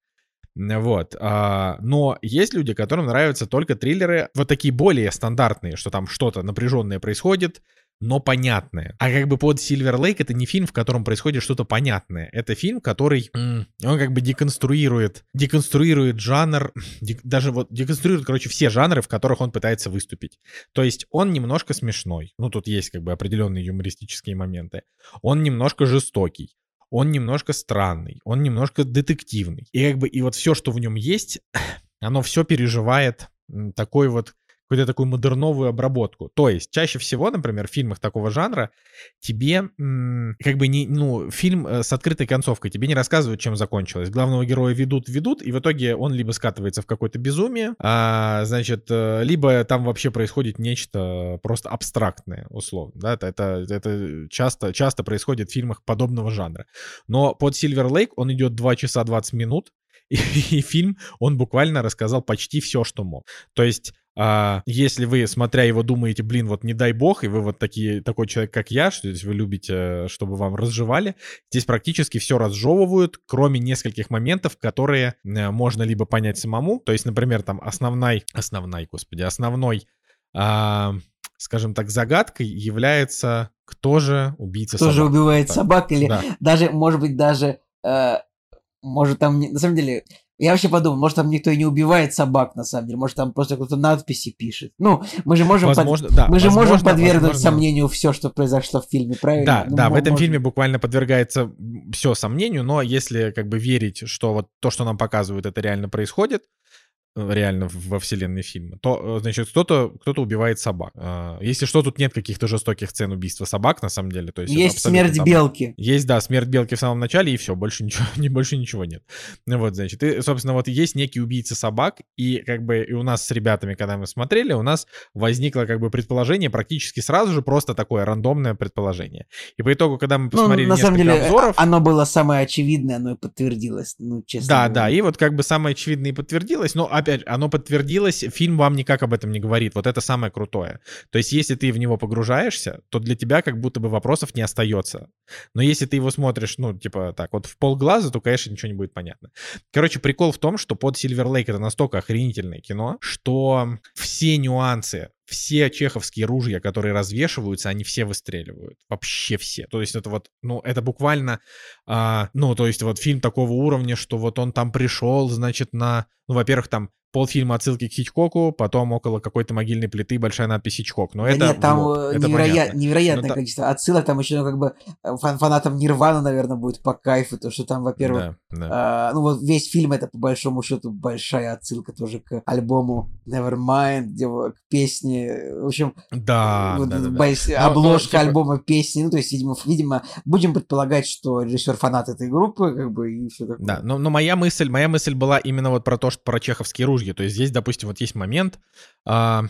Вот. 0.55 1.15
А, 1.19 1.77
но 1.79 2.17
есть 2.21 2.53
люди, 2.53 2.73
которым 2.73 3.05
нравятся 3.05 3.45
только 3.45 3.75
триллеры 3.75 4.29
вот 4.35 4.47
такие 4.47 4.73
более 4.73 5.11
стандартные, 5.11 5.77
что 5.77 5.89
там 5.89 6.07
что-то 6.07 6.41
напряженное 6.41 6.99
происходит, 6.99 7.61
но 8.01 8.19
понятное. 8.19 8.95
А 8.99 9.11
как 9.11 9.27
бы 9.27 9.37
под 9.37 9.59
Silver 9.59 9.95
Lake 9.95 10.17
это 10.19 10.33
не 10.33 10.45
фильм, 10.45 10.65
в 10.65 10.73
котором 10.73 11.03
происходит 11.03 11.43
что-то 11.43 11.63
понятное. 11.63 12.29
Это 12.33 12.55
фильм, 12.55 12.81
который, 12.81 13.29
он 13.33 13.65
как 13.79 14.11
бы 14.11 14.21
деконструирует, 14.21 15.23
деконструирует 15.33 16.19
жанр, 16.19 16.73
даже 17.23 17.51
вот 17.51 17.67
деконструирует, 17.69 18.25
короче, 18.25 18.49
все 18.49 18.69
жанры, 18.69 19.01
в 19.01 19.07
которых 19.07 19.39
он 19.39 19.51
пытается 19.51 19.89
выступить. 19.89 20.39
То 20.73 20.83
есть 20.83 21.05
он 21.11 21.31
немножко 21.31 21.73
смешной. 21.73 22.33
Ну, 22.37 22.49
тут 22.49 22.67
есть 22.67 22.89
как 22.89 23.03
бы 23.03 23.11
определенные 23.11 23.63
юмористические 23.63 24.35
моменты. 24.35 24.81
Он 25.21 25.43
немножко 25.43 25.85
жестокий 25.85 26.55
он 26.93 27.09
немножко 27.09 27.53
странный, 27.53 28.19
он 28.25 28.43
немножко 28.43 28.83
детективный. 28.83 29.65
И 29.71 29.87
как 29.87 29.97
бы, 29.97 30.09
и 30.09 30.21
вот 30.21 30.35
все, 30.35 30.53
что 30.53 30.71
в 30.71 30.79
нем 30.79 30.95
есть, 30.95 31.39
оно 32.01 32.21
все 32.21 32.43
переживает 32.43 33.29
такой 33.75 34.09
вот 34.09 34.33
какую-то 34.71 34.87
такую 34.87 35.07
модерновую 35.07 35.67
обработку. 35.67 36.29
То 36.33 36.47
есть 36.47 36.71
чаще 36.71 36.97
всего, 36.97 37.29
например, 37.29 37.67
в 37.67 37.71
фильмах 37.71 37.99
такого 37.99 38.31
жанра 38.31 38.69
тебе 39.19 39.63
как 40.39 40.57
бы 40.57 40.67
не, 40.69 40.87
ну, 40.87 41.29
фильм 41.29 41.67
э, 41.67 41.83
с 41.83 41.91
открытой 41.91 42.25
концовкой, 42.25 42.71
тебе 42.71 42.87
не 42.87 42.95
рассказывают, 42.95 43.41
чем 43.41 43.57
закончилось. 43.57 44.09
Главного 44.09 44.45
героя 44.45 44.73
ведут, 44.73 45.09
ведут, 45.09 45.41
и 45.41 45.51
в 45.51 45.59
итоге 45.59 45.93
он 45.93 46.13
либо 46.13 46.31
скатывается 46.31 46.81
в 46.81 46.85
какое-то 46.85 47.19
безумие, 47.19 47.73
а, 47.79 48.45
значит, 48.45 48.85
э, 48.89 49.23
либо 49.25 49.61
там 49.65 49.83
вообще 49.83 50.09
происходит 50.09 50.57
нечто 50.57 51.37
просто 51.43 51.69
абстрактное, 51.69 52.47
условно. 52.49 52.93
Да? 52.95 53.13
Это, 53.15 53.27
это, 53.27 53.65
это 53.67 54.27
часто, 54.29 54.71
часто 54.71 55.03
происходит 55.03 55.49
в 55.49 55.53
фильмах 55.53 55.83
подобного 55.83 56.31
жанра. 56.31 56.65
Но 57.09 57.35
под 57.35 57.55
Silver 57.55 57.89
Lake 57.89 58.11
он 58.15 58.31
идет 58.31 58.55
2 58.55 58.77
часа 58.77 59.03
20 59.03 59.33
минут, 59.33 59.73
и, 60.11 60.15
и 60.57 60.61
фильм, 60.61 60.97
он 61.19 61.37
буквально 61.37 61.81
рассказал 61.81 62.21
почти 62.21 62.59
все, 62.59 62.83
что 62.83 63.03
мог. 63.03 63.25
То 63.53 63.63
есть 63.63 63.93
а 64.17 64.61
если 64.65 65.05
вы, 65.05 65.25
смотря 65.25 65.63
его, 65.63 65.83
думаете, 65.83 66.21
блин, 66.23 66.47
вот 66.47 66.63
не 66.63 66.73
дай 66.73 66.91
бог, 66.91 67.23
и 67.23 67.27
вы 67.27 67.41
вот 67.41 67.59
такие, 67.59 68.01
такой 68.01 68.27
человек, 68.27 68.53
как 68.53 68.69
я, 68.69 68.91
что 68.91 69.09
здесь 69.09 69.23
вы 69.23 69.33
любите, 69.33 70.07
чтобы 70.09 70.35
вам 70.35 70.55
разжевали, 70.55 71.15
здесь 71.49 71.65
практически 71.65 72.17
все 72.17 72.37
разжевывают, 72.37 73.19
кроме 73.25 73.59
нескольких 73.59 74.09
моментов, 74.09 74.57
которые 74.57 75.15
э, 75.23 75.51
можно 75.51 75.83
либо 75.83 76.05
понять 76.05 76.37
самому, 76.37 76.79
то 76.79 76.91
есть, 76.91 77.05
например, 77.05 77.41
там 77.41 77.61
основной, 77.61 78.25
основной, 78.33 78.87
господи, 78.91 79.21
основной, 79.21 79.87
а, 80.35 80.93
скажем 81.37 81.73
так, 81.73 81.89
загадкой 81.89 82.47
является, 82.47 83.51
кто 83.65 83.99
же 83.99 84.35
убийца 84.37 84.75
кто 84.75 84.85
собак. 84.85 84.95
Кто 84.95 85.03
же 85.03 85.09
убивает 85.09 85.49
собак, 85.49 85.91
или 85.91 86.07
да. 86.07 86.21
даже, 86.39 86.69
может 86.69 86.99
быть, 86.99 87.15
даже... 87.15 87.59
Э, 87.83 88.17
может, 88.83 89.19
там, 89.19 89.39
на 89.39 89.59
самом 89.59 89.75
деле, 89.75 90.03
я 90.45 90.51
вообще 90.51 90.69
подумал, 90.69 90.97
может, 90.97 91.17
там 91.17 91.29
никто 91.29 91.51
и 91.51 91.57
не 91.57 91.65
убивает 91.65 92.13
собак, 92.13 92.55
на 92.55 92.63
самом 92.63 92.87
деле. 92.87 92.97
Может, 92.97 93.15
там 93.15 93.31
просто 93.31 93.55
кто-то 93.55 93.75
надписи 93.75 94.31
пишет. 94.31 94.73
Ну, 94.79 95.03
мы 95.23 95.35
же 95.35 95.45
можем, 95.45 95.67
возможно, 95.69 96.07
под... 96.07 96.17
да, 96.17 96.27
мы 96.27 96.39
же 96.39 96.47
возможно, 96.47 96.71
можем 96.71 96.85
подвергнуть 96.85 97.21
возможно. 97.21 97.51
сомнению 97.51 97.87
все, 97.87 98.11
что 98.11 98.29
произошло 98.31 98.81
в 98.81 98.85
фильме, 98.89 99.15
правильно? 99.21 99.45
Да, 99.45 99.65
ну, 99.69 99.75
да, 99.75 99.89
в 99.89 99.93
этом 99.93 100.13
можно... 100.13 100.25
фильме 100.25 100.39
буквально 100.39 100.79
подвергается 100.79 101.51
все 101.93 102.15
сомнению, 102.15 102.63
но 102.63 102.81
если 102.81 103.29
как 103.31 103.49
бы 103.49 103.59
верить, 103.59 104.07
что 104.07 104.33
вот 104.33 104.47
то, 104.59 104.71
что 104.71 104.83
нам 104.83 104.97
показывают, 104.97 105.45
это 105.45 105.61
реально 105.61 105.89
происходит, 105.89 106.43
реально 107.15 107.67
во 107.71 107.99
вселенной 107.99 108.41
фильма, 108.41 108.77
то, 108.79 109.19
значит, 109.19 109.49
кто-то 109.49 109.93
кто 110.01 110.13
убивает 110.21 110.59
собак. 110.59 110.91
А, 110.95 111.37
если 111.41 111.65
что, 111.65 111.81
тут 111.81 111.99
нет 111.99 112.13
каких-то 112.13 112.47
жестоких 112.47 112.89
сцен 112.89 113.11
убийства 113.11 113.45
собак, 113.45 113.81
на 113.81 113.89
самом 113.89 114.11
деле. 114.11 114.31
То 114.31 114.43
есть, 114.43 114.53
есть 114.53 114.79
смерть 114.79 115.17
там... 115.17 115.25
белки. 115.25 115.73
Есть, 115.77 116.07
да, 116.07 116.21
смерть 116.21 116.47
белки 116.47 116.75
в 116.75 116.79
самом 116.79 116.99
начале, 116.99 117.33
и 117.33 117.37
все, 117.37 117.55
больше 117.55 117.83
ничего, 117.83 118.05
не, 118.15 118.29
больше 118.29 118.57
ничего 118.57 118.85
нет. 118.85 119.03
Ну 119.45 119.57
вот, 119.57 119.75
значит, 119.75 120.03
и, 120.03 120.21
собственно, 120.21 120.53
вот 120.53 120.67
есть 120.67 120.95
некий 120.95 121.19
убийца 121.19 121.55
собак, 121.55 122.01
и 122.15 122.37
как 122.37 122.63
бы 122.63 122.83
и 122.83 122.93
у 122.93 123.03
нас 123.03 123.25
с 123.25 123.31
ребятами, 123.31 123.75
когда 123.75 123.97
мы 123.97 124.07
смотрели, 124.07 124.53
у 124.53 124.61
нас 124.61 124.87
возникло 125.13 125.65
как 125.65 125.79
бы 125.79 125.89
предположение 125.89 126.49
практически 126.49 127.01
сразу 127.01 127.33
же, 127.33 127.41
просто 127.41 127.73
такое 127.73 128.05
рандомное 128.05 128.55
предположение. 128.55 129.25
И 129.57 129.63
по 129.63 129.73
итогу, 129.73 129.97
когда 129.97 130.17
мы 130.17 130.29
посмотрели 130.29 130.67
ну, 130.67 130.75
на 130.75 130.77
самом 130.77 130.97
деле, 130.97 131.13
обзоров... 131.13 131.55
оно 131.57 131.81
было 131.81 132.05
самое 132.05 132.43
очевидное, 132.43 132.95
оно 132.95 133.11
и 133.11 133.17
подтвердилось, 133.17 133.95
ну, 133.99 134.23
честно 134.25 134.47
Да, 134.47 134.55
говоря. 134.67 134.73
да, 134.73 134.89
и 134.89 135.01
вот 135.01 135.17
как 135.17 135.35
бы 135.35 135.43
самое 135.43 135.73
очевидное 135.73 136.11
и 136.11 136.13
подтвердилось, 136.13 136.75
но 136.75 136.87
опять, 137.01 137.21
оно 137.25 137.49
подтвердилось, 137.49 138.25
фильм 138.33 138.57
вам 138.57 138.75
никак 138.75 139.03
об 139.03 139.13
этом 139.13 139.31
не 139.31 139.39
говорит, 139.39 139.75
вот 139.75 139.87
это 139.87 140.01
самое 140.01 140.31
крутое. 140.31 140.79
То 141.09 141.17
есть, 141.17 141.31
если 141.31 141.55
ты 141.55 141.71
в 141.71 141.77
него 141.77 141.97
погружаешься, 141.97 142.81
то 142.89 142.99
для 142.99 143.15
тебя 143.15 143.41
как 143.41 143.59
будто 143.59 143.79
бы 143.79 143.89
вопросов 143.89 144.33
не 144.35 144.41
остается. 144.41 145.09
Но 145.53 145.61
если 145.61 145.85
ты 145.85 145.97
его 145.97 146.11
смотришь, 146.11 146.57
ну, 146.57 146.77
типа 146.77 147.13
так, 147.15 147.33
вот 147.33 147.45
в 147.45 147.57
полглаза, 147.57 148.11
то, 148.11 148.21
конечно, 148.21 148.51
ничего 148.51 148.69
не 148.69 148.77
будет 148.77 148.93
понятно. 148.93 149.29
Короче, 149.71 149.99
прикол 149.99 150.31
в 150.31 150.37
том, 150.37 150.57
что 150.57 150.75
под 150.75 150.95
Silver 150.95 151.25
Lake 151.25 151.45
это 151.47 151.59
настолько 151.59 151.99
охренительное 151.99 152.59
кино, 152.59 152.97
что 153.01 153.77
все 153.93 154.37
нюансы 154.37 155.09
все 155.31 155.69
чеховские 155.69 156.25
ружья, 156.25 156.59
которые 156.59 156.93
развешиваются, 156.93 157.69
они 157.69 157.83
все 157.83 158.05
выстреливают. 158.05 158.77
Вообще 158.89 159.37
все. 159.37 159.65
То 159.67 159.81
есть 159.81 159.95
это 159.95 160.09
вот, 160.09 160.29
ну, 160.43 160.59
это 160.59 160.81
буквально, 160.81 161.39
а, 161.87 162.29
ну, 162.33 162.53
то 162.53 162.67
есть 162.67 162.83
вот 162.83 162.99
фильм 162.99 163.21
такого 163.21 163.51
уровня, 163.53 163.95
что 163.95 164.17
вот 164.17 164.37
он 164.37 164.51
там 164.51 164.71
пришел, 164.71 165.29
значит, 165.29 165.73
на, 165.73 166.05
ну, 166.27 166.35
во-первых, 166.35 166.67
там 166.67 166.91
полфильма 167.11 167.55
отсылки 167.55 167.87
к 167.87 167.91
Хичкоку, 167.91 168.51
потом 168.51 168.91
около 168.93 169.19
какой-то 169.19 169.53
могильной 169.53 169.89
плиты 169.89 170.17
большая 170.19 170.47
надпись 170.47 170.75
Хичкок. 170.75 171.13
Но 171.15 171.23
да 171.23 171.29
это 171.31 171.47
нет, 171.47 171.59
там 171.59 171.79
вот, 171.79 171.97
это 172.15 172.27
невероят, 172.27 172.49
понятно. 172.51 172.77
невероятное 172.77 173.27
Ну, 173.29 173.33
количество 173.35 173.69
отсылок, 173.69 174.05
там 174.05 174.19
еще, 174.19 174.39
ну, 174.39 174.45
как 174.45 174.57
бы, 174.57 174.73
фан 175.19 175.37
фанатам 175.37 175.75
Нирвана, 175.77 176.21
наверное, 176.21 176.57
будет 176.57 176.81
по 176.81 176.93
кайфу, 176.93 177.37
то, 177.37 177.51
что 177.51 177.65
там, 177.65 177.83
во-первых, 177.83 178.35
Да, 178.51 178.57
да. 178.57 178.69
а, 178.71 179.13
ну, 179.13 179.21
вот 179.21 179.41
весь 179.41 179.69
фильм 179.69 179.91
это, 179.91 180.07
по 180.07 180.17
большому 180.17 180.63
счету, 180.63 180.91
большая 180.91 181.53
отсылка 181.53 181.91
тоже 181.93 182.19
к 182.19 182.41
альбому 182.45 183.09
Nevermind, 183.27 184.01
где 184.03 184.27
к 184.27 184.55
песне, 184.69 185.53
в 185.61 185.67
общем, 185.67 185.93
Да, 186.11 186.75
вот 186.77 186.89
да, 186.89 186.99
да, 186.99 187.09
да. 187.09 187.17
больш- 187.17 187.49
Но- 187.49 187.59
но, 187.59 187.65
обложка 187.67 188.09
типа- 188.11 188.19
альбома 188.21 188.59
песни, 188.59 189.03
ну, 189.03 189.09
то 189.09 189.17
есть, 189.17 189.31
видимо, 189.31 189.55
видимо, 189.65 190.03
будем 190.25 190.53
предполагать, 190.53 191.05
что 191.07 191.41
режиссер 191.41 191.75
фанат 191.77 192.09
этой 192.09 192.29
группы, 192.29 192.73
как 192.75 192.91
бы, 192.91 193.11
и 193.13 193.29
все 193.29 193.45
такое. 193.45 193.65
Да, 193.65 193.79
но, 193.83 193.97
но 193.97 194.09
моя 194.09 194.35
мысль, 194.35 194.69
моя 194.69 194.87
мысль 194.87 195.13
была 195.13 195.39
именно 195.39 195.69
вот 195.69 195.83
про 195.83 195.97
то, 195.97 196.09
что 196.09 196.21
про 196.23 196.39
чеховские 196.39 196.85
ружья. 196.87 197.00
То 197.13 197.23
есть 197.23 197.35
здесь, 197.35 197.51
допустим, 197.51 197.89
вот 197.89 197.99
есть 197.99 198.15
момент, 198.15 198.59
а, 199.05 199.43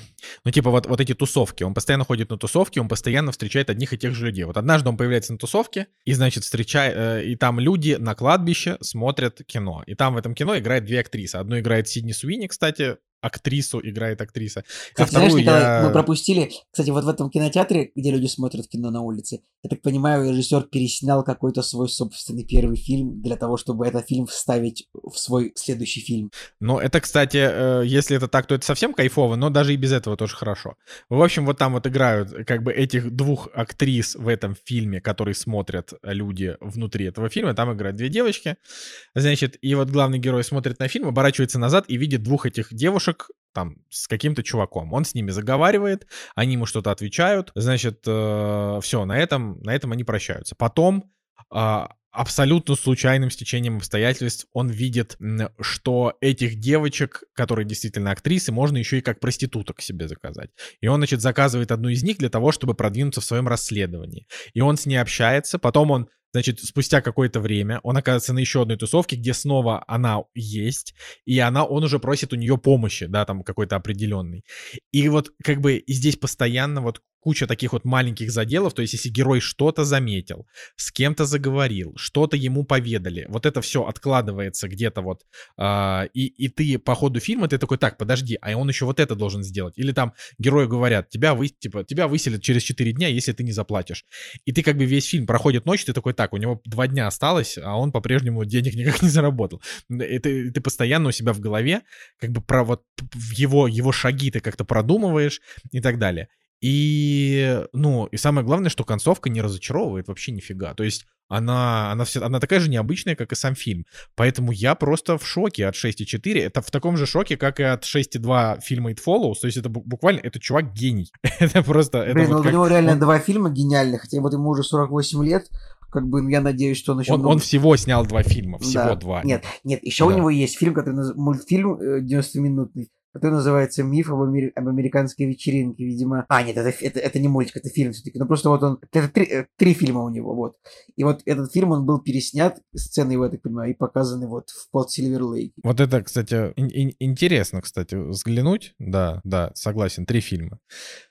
ну 0.43 0.51
типа 0.51 0.69
вот, 0.69 0.87
вот 0.87 0.99
эти 1.01 1.13
тусовки. 1.13 1.63
Он 1.63 1.73
постоянно 1.73 2.05
ходит 2.05 2.29
на 2.29 2.37
тусовки, 2.37 2.79
он 2.79 2.87
постоянно 2.87 3.31
встречает 3.31 3.69
одних 3.69 3.93
и 3.93 3.97
тех 3.97 4.15
же 4.15 4.27
людей. 4.27 4.45
Вот 4.45 4.57
однажды 4.57 4.89
он 4.89 4.97
появляется 4.97 5.33
на 5.33 5.37
тусовке, 5.37 5.87
и, 6.05 6.13
значит, 6.13 6.43
встречает, 6.43 6.95
э, 6.97 7.25
и 7.25 7.35
там 7.35 7.59
люди 7.59 7.97
на 7.99 8.15
кладбище 8.15 8.77
смотрят 8.81 9.41
кино. 9.45 9.83
И 9.85 9.95
там 9.95 10.13
в 10.13 10.17
этом 10.17 10.33
кино 10.33 10.57
играет 10.57 10.85
две 10.85 10.99
актрисы. 10.99 11.35
Одну 11.35 11.59
играет 11.59 11.87
Сидни 11.87 12.11
Суини, 12.11 12.47
кстати, 12.47 12.97
актрису 13.21 13.79
играет 13.83 14.21
актриса. 14.21 14.63
Кстати, 14.93 15.01
а 15.01 15.05
вторую 15.05 15.31
знаешь, 15.31 15.45
Николай, 15.45 15.61
я... 15.61 15.83
мы 15.85 15.93
пропустили, 15.93 16.51
кстати, 16.71 16.89
вот 16.89 17.03
в 17.03 17.09
этом 17.09 17.29
кинотеатре, 17.29 17.91
где 17.95 18.11
люди 18.11 18.27
смотрят 18.27 18.67
кино 18.67 18.91
на 18.91 19.01
улице, 19.01 19.41
я 19.63 19.69
так 19.69 19.81
понимаю, 19.81 20.29
режиссер 20.29 20.63
переснял 20.63 21.23
какой-то 21.23 21.61
свой 21.61 21.87
собственный 21.87 22.43
первый 22.43 22.77
фильм 22.77 23.21
для 23.21 23.35
того, 23.35 23.57
чтобы 23.57 23.85
этот 23.87 24.07
фильм 24.07 24.25
вставить 24.25 24.87
в 24.93 25.15
свой 25.17 25.53
следующий 25.55 26.01
фильм. 26.01 26.31
Ну, 26.59 26.79
это, 26.79 26.99
кстати, 26.99 27.37
э, 27.37 27.83
если 27.85 28.17
это 28.17 28.27
так, 28.27 28.47
то 28.47 28.55
это 28.55 28.65
совсем 28.65 28.93
кайфово, 28.93 29.35
но 29.35 29.49
даже 29.51 29.73
и 29.73 29.77
без 29.77 29.91
этого 29.91 30.17
тоже 30.17 30.35
хорошо. 30.35 30.75
В 31.09 31.21
общем, 31.21 31.45
вот 31.45 31.59
там 31.59 31.73
вот 31.73 31.85
играют 31.85 32.45
как 32.47 32.63
бы 32.63 32.73
этих 32.73 33.11
двух 33.11 33.49
актрис 33.53 34.15
в 34.15 34.27
этом 34.27 34.55
фильме, 34.65 34.99
которые 34.99 35.35
смотрят 35.35 35.93
люди 36.01 36.57
внутри 36.59 37.05
этого 37.05 37.29
фильма. 37.29 37.53
Там 37.53 37.71
играют 37.73 37.97
две 37.97 38.09
девочки. 38.09 38.57
Значит, 39.13 39.57
и 39.61 39.75
вот 39.75 39.89
главный 39.89 40.17
герой 40.17 40.43
смотрит 40.43 40.79
на 40.79 40.87
фильм, 40.87 41.07
оборачивается 41.07 41.59
назад 41.59 41.85
и 41.87 41.97
видит 41.97 42.23
двух 42.23 42.45
этих 42.45 42.73
девушек 42.73 43.10
там 43.53 43.75
с 43.89 44.07
каким-то 44.07 44.43
чуваком. 44.43 44.93
Он 44.93 45.05
с 45.05 45.13
ними 45.13 45.31
заговаривает, 45.31 46.07
они 46.35 46.53
ему 46.53 46.65
что-то 46.65 46.91
отвечают. 46.91 47.51
Значит, 47.55 48.03
э, 48.07 48.79
все, 48.81 49.05
на 49.05 49.17
этом, 49.17 49.59
на 49.61 49.73
этом 49.73 49.91
они 49.91 50.03
прощаются. 50.03 50.55
Потом 50.55 51.11
э, 51.53 51.87
абсолютно 52.11 52.75
случайным 52.75 53.29
стечением 53.29 53.77
обстоятельств 53.77 54.47
он 54.53 54.69
видит, 54.69 55.17
что 55.59 56.13
этих 56.21 56.59
девочек, 56.59 57.23
которые 57.33 57.65
действительно 57.65 58.11
актрисы, 58.11 58.51
можно 58.51 58.77
еще 58.77 58.99
и 58.99 59.01
как 59.01 59.19
проституток 59.19 59.81
себе 59.81 60.07
заказать. 60.07 60.51
И 60.81 60.87
он, 60.87 60.99
значит, 60.99 61.21
заказывает 61.21 61.71
одну 61.71 61.89
из 61.89 62.03
них 62.03 62.17
для 62.17 62.29
того, 62.29 62.51
чтобы 62.51 62.73
продвинуться 62.73 63.21
в 63.21 63.25
своем 63.25 63.47
расследовании. 63.47 64.27
И 64.53 64.61
он 64.61 64.77
с 64.77 64.85
ней 64.85 64.97
общается, 64.97 65.57
потом 65.57 65.91
он 65.91 66.09
Значит, 66.33 66.59
спустя 66.59 67.01
какое-то 67.01 67.39
время 67.39 67.79
он 67.83 67.97
оказывается 67.97 68.33
на 68.33 68.39
еще 68.39 68.61
одной 68.61 68.77
тусовке, 68.77 69.15
где 69.15 69.33
снова 69.33 69.83
она 69.87 70.23
есть, 70.33 70.95
и 71.25 71.39
она, 71.39 71.65
он 71.65 71.83
уже 71.83 71.99
просит 71.99 72.33
у 72.33 72.35
нее 72.35 72.57
помощи, 72.57 73.05
да, 73.05 73.25
там 73.25 73.43
какой-то 73.43 73.75
определенный. 73.75 74.43
И 74.91 75.09
вот 75.09 75.31
как 75.43 75.59
бы 75.61 75.83
здесь 75.87 76.15
постоянно 76.15 76.81
вот 76.81 77.01
куча 77.21 77.47
таких 77.47 77.73
вот 77.73 77.85
маленьких 77.85 78.31
заделов, 78.31 78.73
то 78.73 78.81
есть 78.81 78.93
если 78.93 79.09
герой 79.09 79.39
что-то 79.39 79.85
заметил, 79.85 80.47
с 80.75 80.91
кем-то 80.91 81.25
заговорил, 81.25 81.93
что-то 81.95 82.35
ему 82.35 82.63
поведали, 82.63 83.25
вот 83.29 83.45
это 83.45 83.61
все 83.61 83.85
откладывается 83.85 84.67
где-то 84.67 85.01
вот, 85.01 85.21
э, 85.57 86.07
и, 86.13 86.25
и 86.27 86.49
ты 86.49 86.79
по 86.79 86.95
ходу 86.95 87.19
фильма, 87.19 87.47
ты 87.47 87.57
такой, 87.57 87.77
так, 87.77 87.97
подожди, 87.97 88.37
а 88.41 88.55
он 88.55 88.67
еще 88.67 88.85
вот 88.85 88.99
это 88.99 89.15
должен 89.15 89.43
сделать. 89.43 89.77
Или 89.77 89.91
там 89.91 90.13
герою 90.39 90.67
говорят, 90.67 91.09
тебя, 91.09 91.35
вы, 91.35 91.49
типа, 91.49 91.83
тебя 91.83 92.07
выселят 92.07 92.41
через 92.41 92.63
4 92.63 92.91
дня, 92.93 93.07
если 93.07 93.31
ты 93.33 93.43
не 93.43 93.51
заплатишь. 93.51 94.05
И 94.45 94.51
ты 94.51 94.63
как 94.63 94.77
бы 94.77 94.85
весь 94.85 95.05
фильм 95.05 95.27
проходит 95.27 95.65
ночь, 95.65 95.85
ты 95.85 95.93
такой, 95.93 96.13
так, 96.21 96.33
у 96.33 96.37
него 96.37 96.61
два 96.65 96.85
дня 96.85 97.07
осталось, 97.07 97.57
а 97.57 97.79
он 97.79 97.91
по-прежнему 97.91 98.45
денег 98.45 98.75
никак 98.75 99.01
не 99.01 99.09
заработал. 99.09 99.59
И 99.89 100.19
ты, 100.19 100.51
ты 100.51 100.61
постоянно 100.61 101.09
у 101.09 101.11
себя 101.11 101.33
в 101.33 101.39
голове 101.39 101.81
как 102.19 102.29
бы 102.29 102.41
про 102.41 102.63
вот 102.63 102.83
его, 103.35 103.67
его 103.67 103.91
шаги 103.91 104.29
ты 104.29 104.39
как-то 104.39 104.63
продумываешь 104.63 105.41
и 105.71 105.81
так 105.81 105.97
далее. 105.97 106.27
И, 106.61 107.59
ну, 107.73 108.05
и 108.05 108.17
самое 108.17 108.45
главное, 108.45 108.69
что 108.69 108.83
концовка 108.83 109.31
не 109.31 109.41
разочаровывает 109.41 110.09
вообще 110.09 110.31
нифига. 110.31 110.75
То 110.75 110.83
есть 110.83 111.07
она, 111.27 111.91
она, 111.91 112.03
вся, 112.03 112.23
она 112.23 112.39
такая 112.39 112.59
же 112.59 112.69
необычная, 112.69 113.15
как 113.15 113.31
и 113.31 113.35
сам 113.35 113.55
фильм. 113.55 113.85
Поэтому 114.15 114.51
я 114.51 114.75
просто 114.75 115.17
в 115.17 115.25
шоке 115.25 115.65
от 115.65 115.75
6.4. 115.75 116.39
Это 116.39 116.61
в 116.61 116.69
таком 116.69 116.97
же 116.97 117.07
шоке, 117.07 117.35
как 117.35 117.59
и 117.59 117.63
от 117.63 117.83
6.2 117.83 118.59
фильма 118.61 118.91
It 118.91 118.99
Follows. 119.03 119.35
То 119.41 119.47
есть 119.47 119.57
это 119.57 119.69
буквально, 119.69 120.19
это 120.19 120.39
чувак 120.39 120.73
гений. 120.73 121.11
это 121.39 121.63
просто... 121.63 121.99
Это 121.99 122.13
Блин, 122.13 122.27
вот 122.27 122.37
ну, 122.37 122.43
как... 122.43 122.51
у 122.51 122.53
него 122.53 122.67
реально 122.67 122.91
он... 122.91 122.99
два 122.99 123.17
фильма 123.17 123.49
гениальных, 123.49 124.01
хотя 124.01 124.19
вот 124.19 124.33
ему 124.33 124.49
уже 124.49 124.63
48 124.63 125.23
лет, 125.23 125.49
как 125.91 126.07
бы 126.07 126.29
я 126.31 126.41
надеюсь, 126.41 126.77
что 126.77 126.93
он 126.93 127.01
еще... 127.01 127.13
Он, 127.13 127.19
много- 127.19 127.31
он 127.33 127.39
всего 127.39 127.75
снял 127.75 128.05
два 128.05 128.23
фильма, 128.23 128.57
всего 128.59 128.83
Да. 128.85 128.95
два. 128.95 129.23
Нет, 129.23 129.43
нет, 129.63 129.83
еще 129.83 130.05
у 130.05 130.09
Да. 130.09 130.15
него 130.17 130.29
есть 130.29 130.57
фильм, 130.57 130.73
который 130.73 130.95
наз- 130.95 131.13
мультфильм 131.15 131.73
э, 131.79 132.01
90-минутный, 132.01 132.89
который 133.13 133.33
называется 133.33 133.83
«Миф 133.83 134.09
об, 134.09 134.21
амери- 134.21 134.51
об 134.55 134.69
американской 134.69 135.25
вечеринке», 135.25 135.83
видимо. 135.83 136.25
А, 136.29 136.43
нет, 136.43 136.55
это, 136.55 136.69
это, 136.69 136.99
это 136.99 137.19
не 137.19 137.27
мультик, 137.27 137.57
это 137.57 137.67
фильм 137.69 137.91
все-таки. 137.91 138.17
Ну, 138.17 138.25
просто 138.25 138.47
вот 138.49 138.63
он... 138.63 138.79
Это 138.91 139.09
три, 139.09 139.25
э, 139.25 139.47
три 139.57 139.73
фильма 139.73 140.03
у 140.03 140.09
него, 140.09 140.33
вот. 140.33 140.55
И 140.95 141.03
вот 141.03 141.21
этот 141.25 141.51
фильм, 141.51 141.71
он 141.71 141.85
был 141.85 141.99
переснят, 141.99 142.57
сцены 142.73 143.11
его, 143.11 143.25
я 143.25 143.31
так 143.31 143.41
понимаю, 143.41 143.71
и 143.71 143.73
показаны 143.73 144.27
вот 144.27 144.49
в 144.49 144.69
под 144.71 144.89
Сильвер 144.91 145.23
Лейк. 145.23 145.51
Вот 145.61 145.81
это, 145.81 146.01
кстати, 146.03 146.53
ин- 146.55 146.69
ин- 146.73 146.95
интересно, 146.99 147.61
кстати, 147.61 147.95
взглянуть. 147.95 148.75
Да, 148.79 149.19
да, 149.25 149.51
согласен, 149.55 150.05
три 150.05 150.21
фильма. 150.21 150.59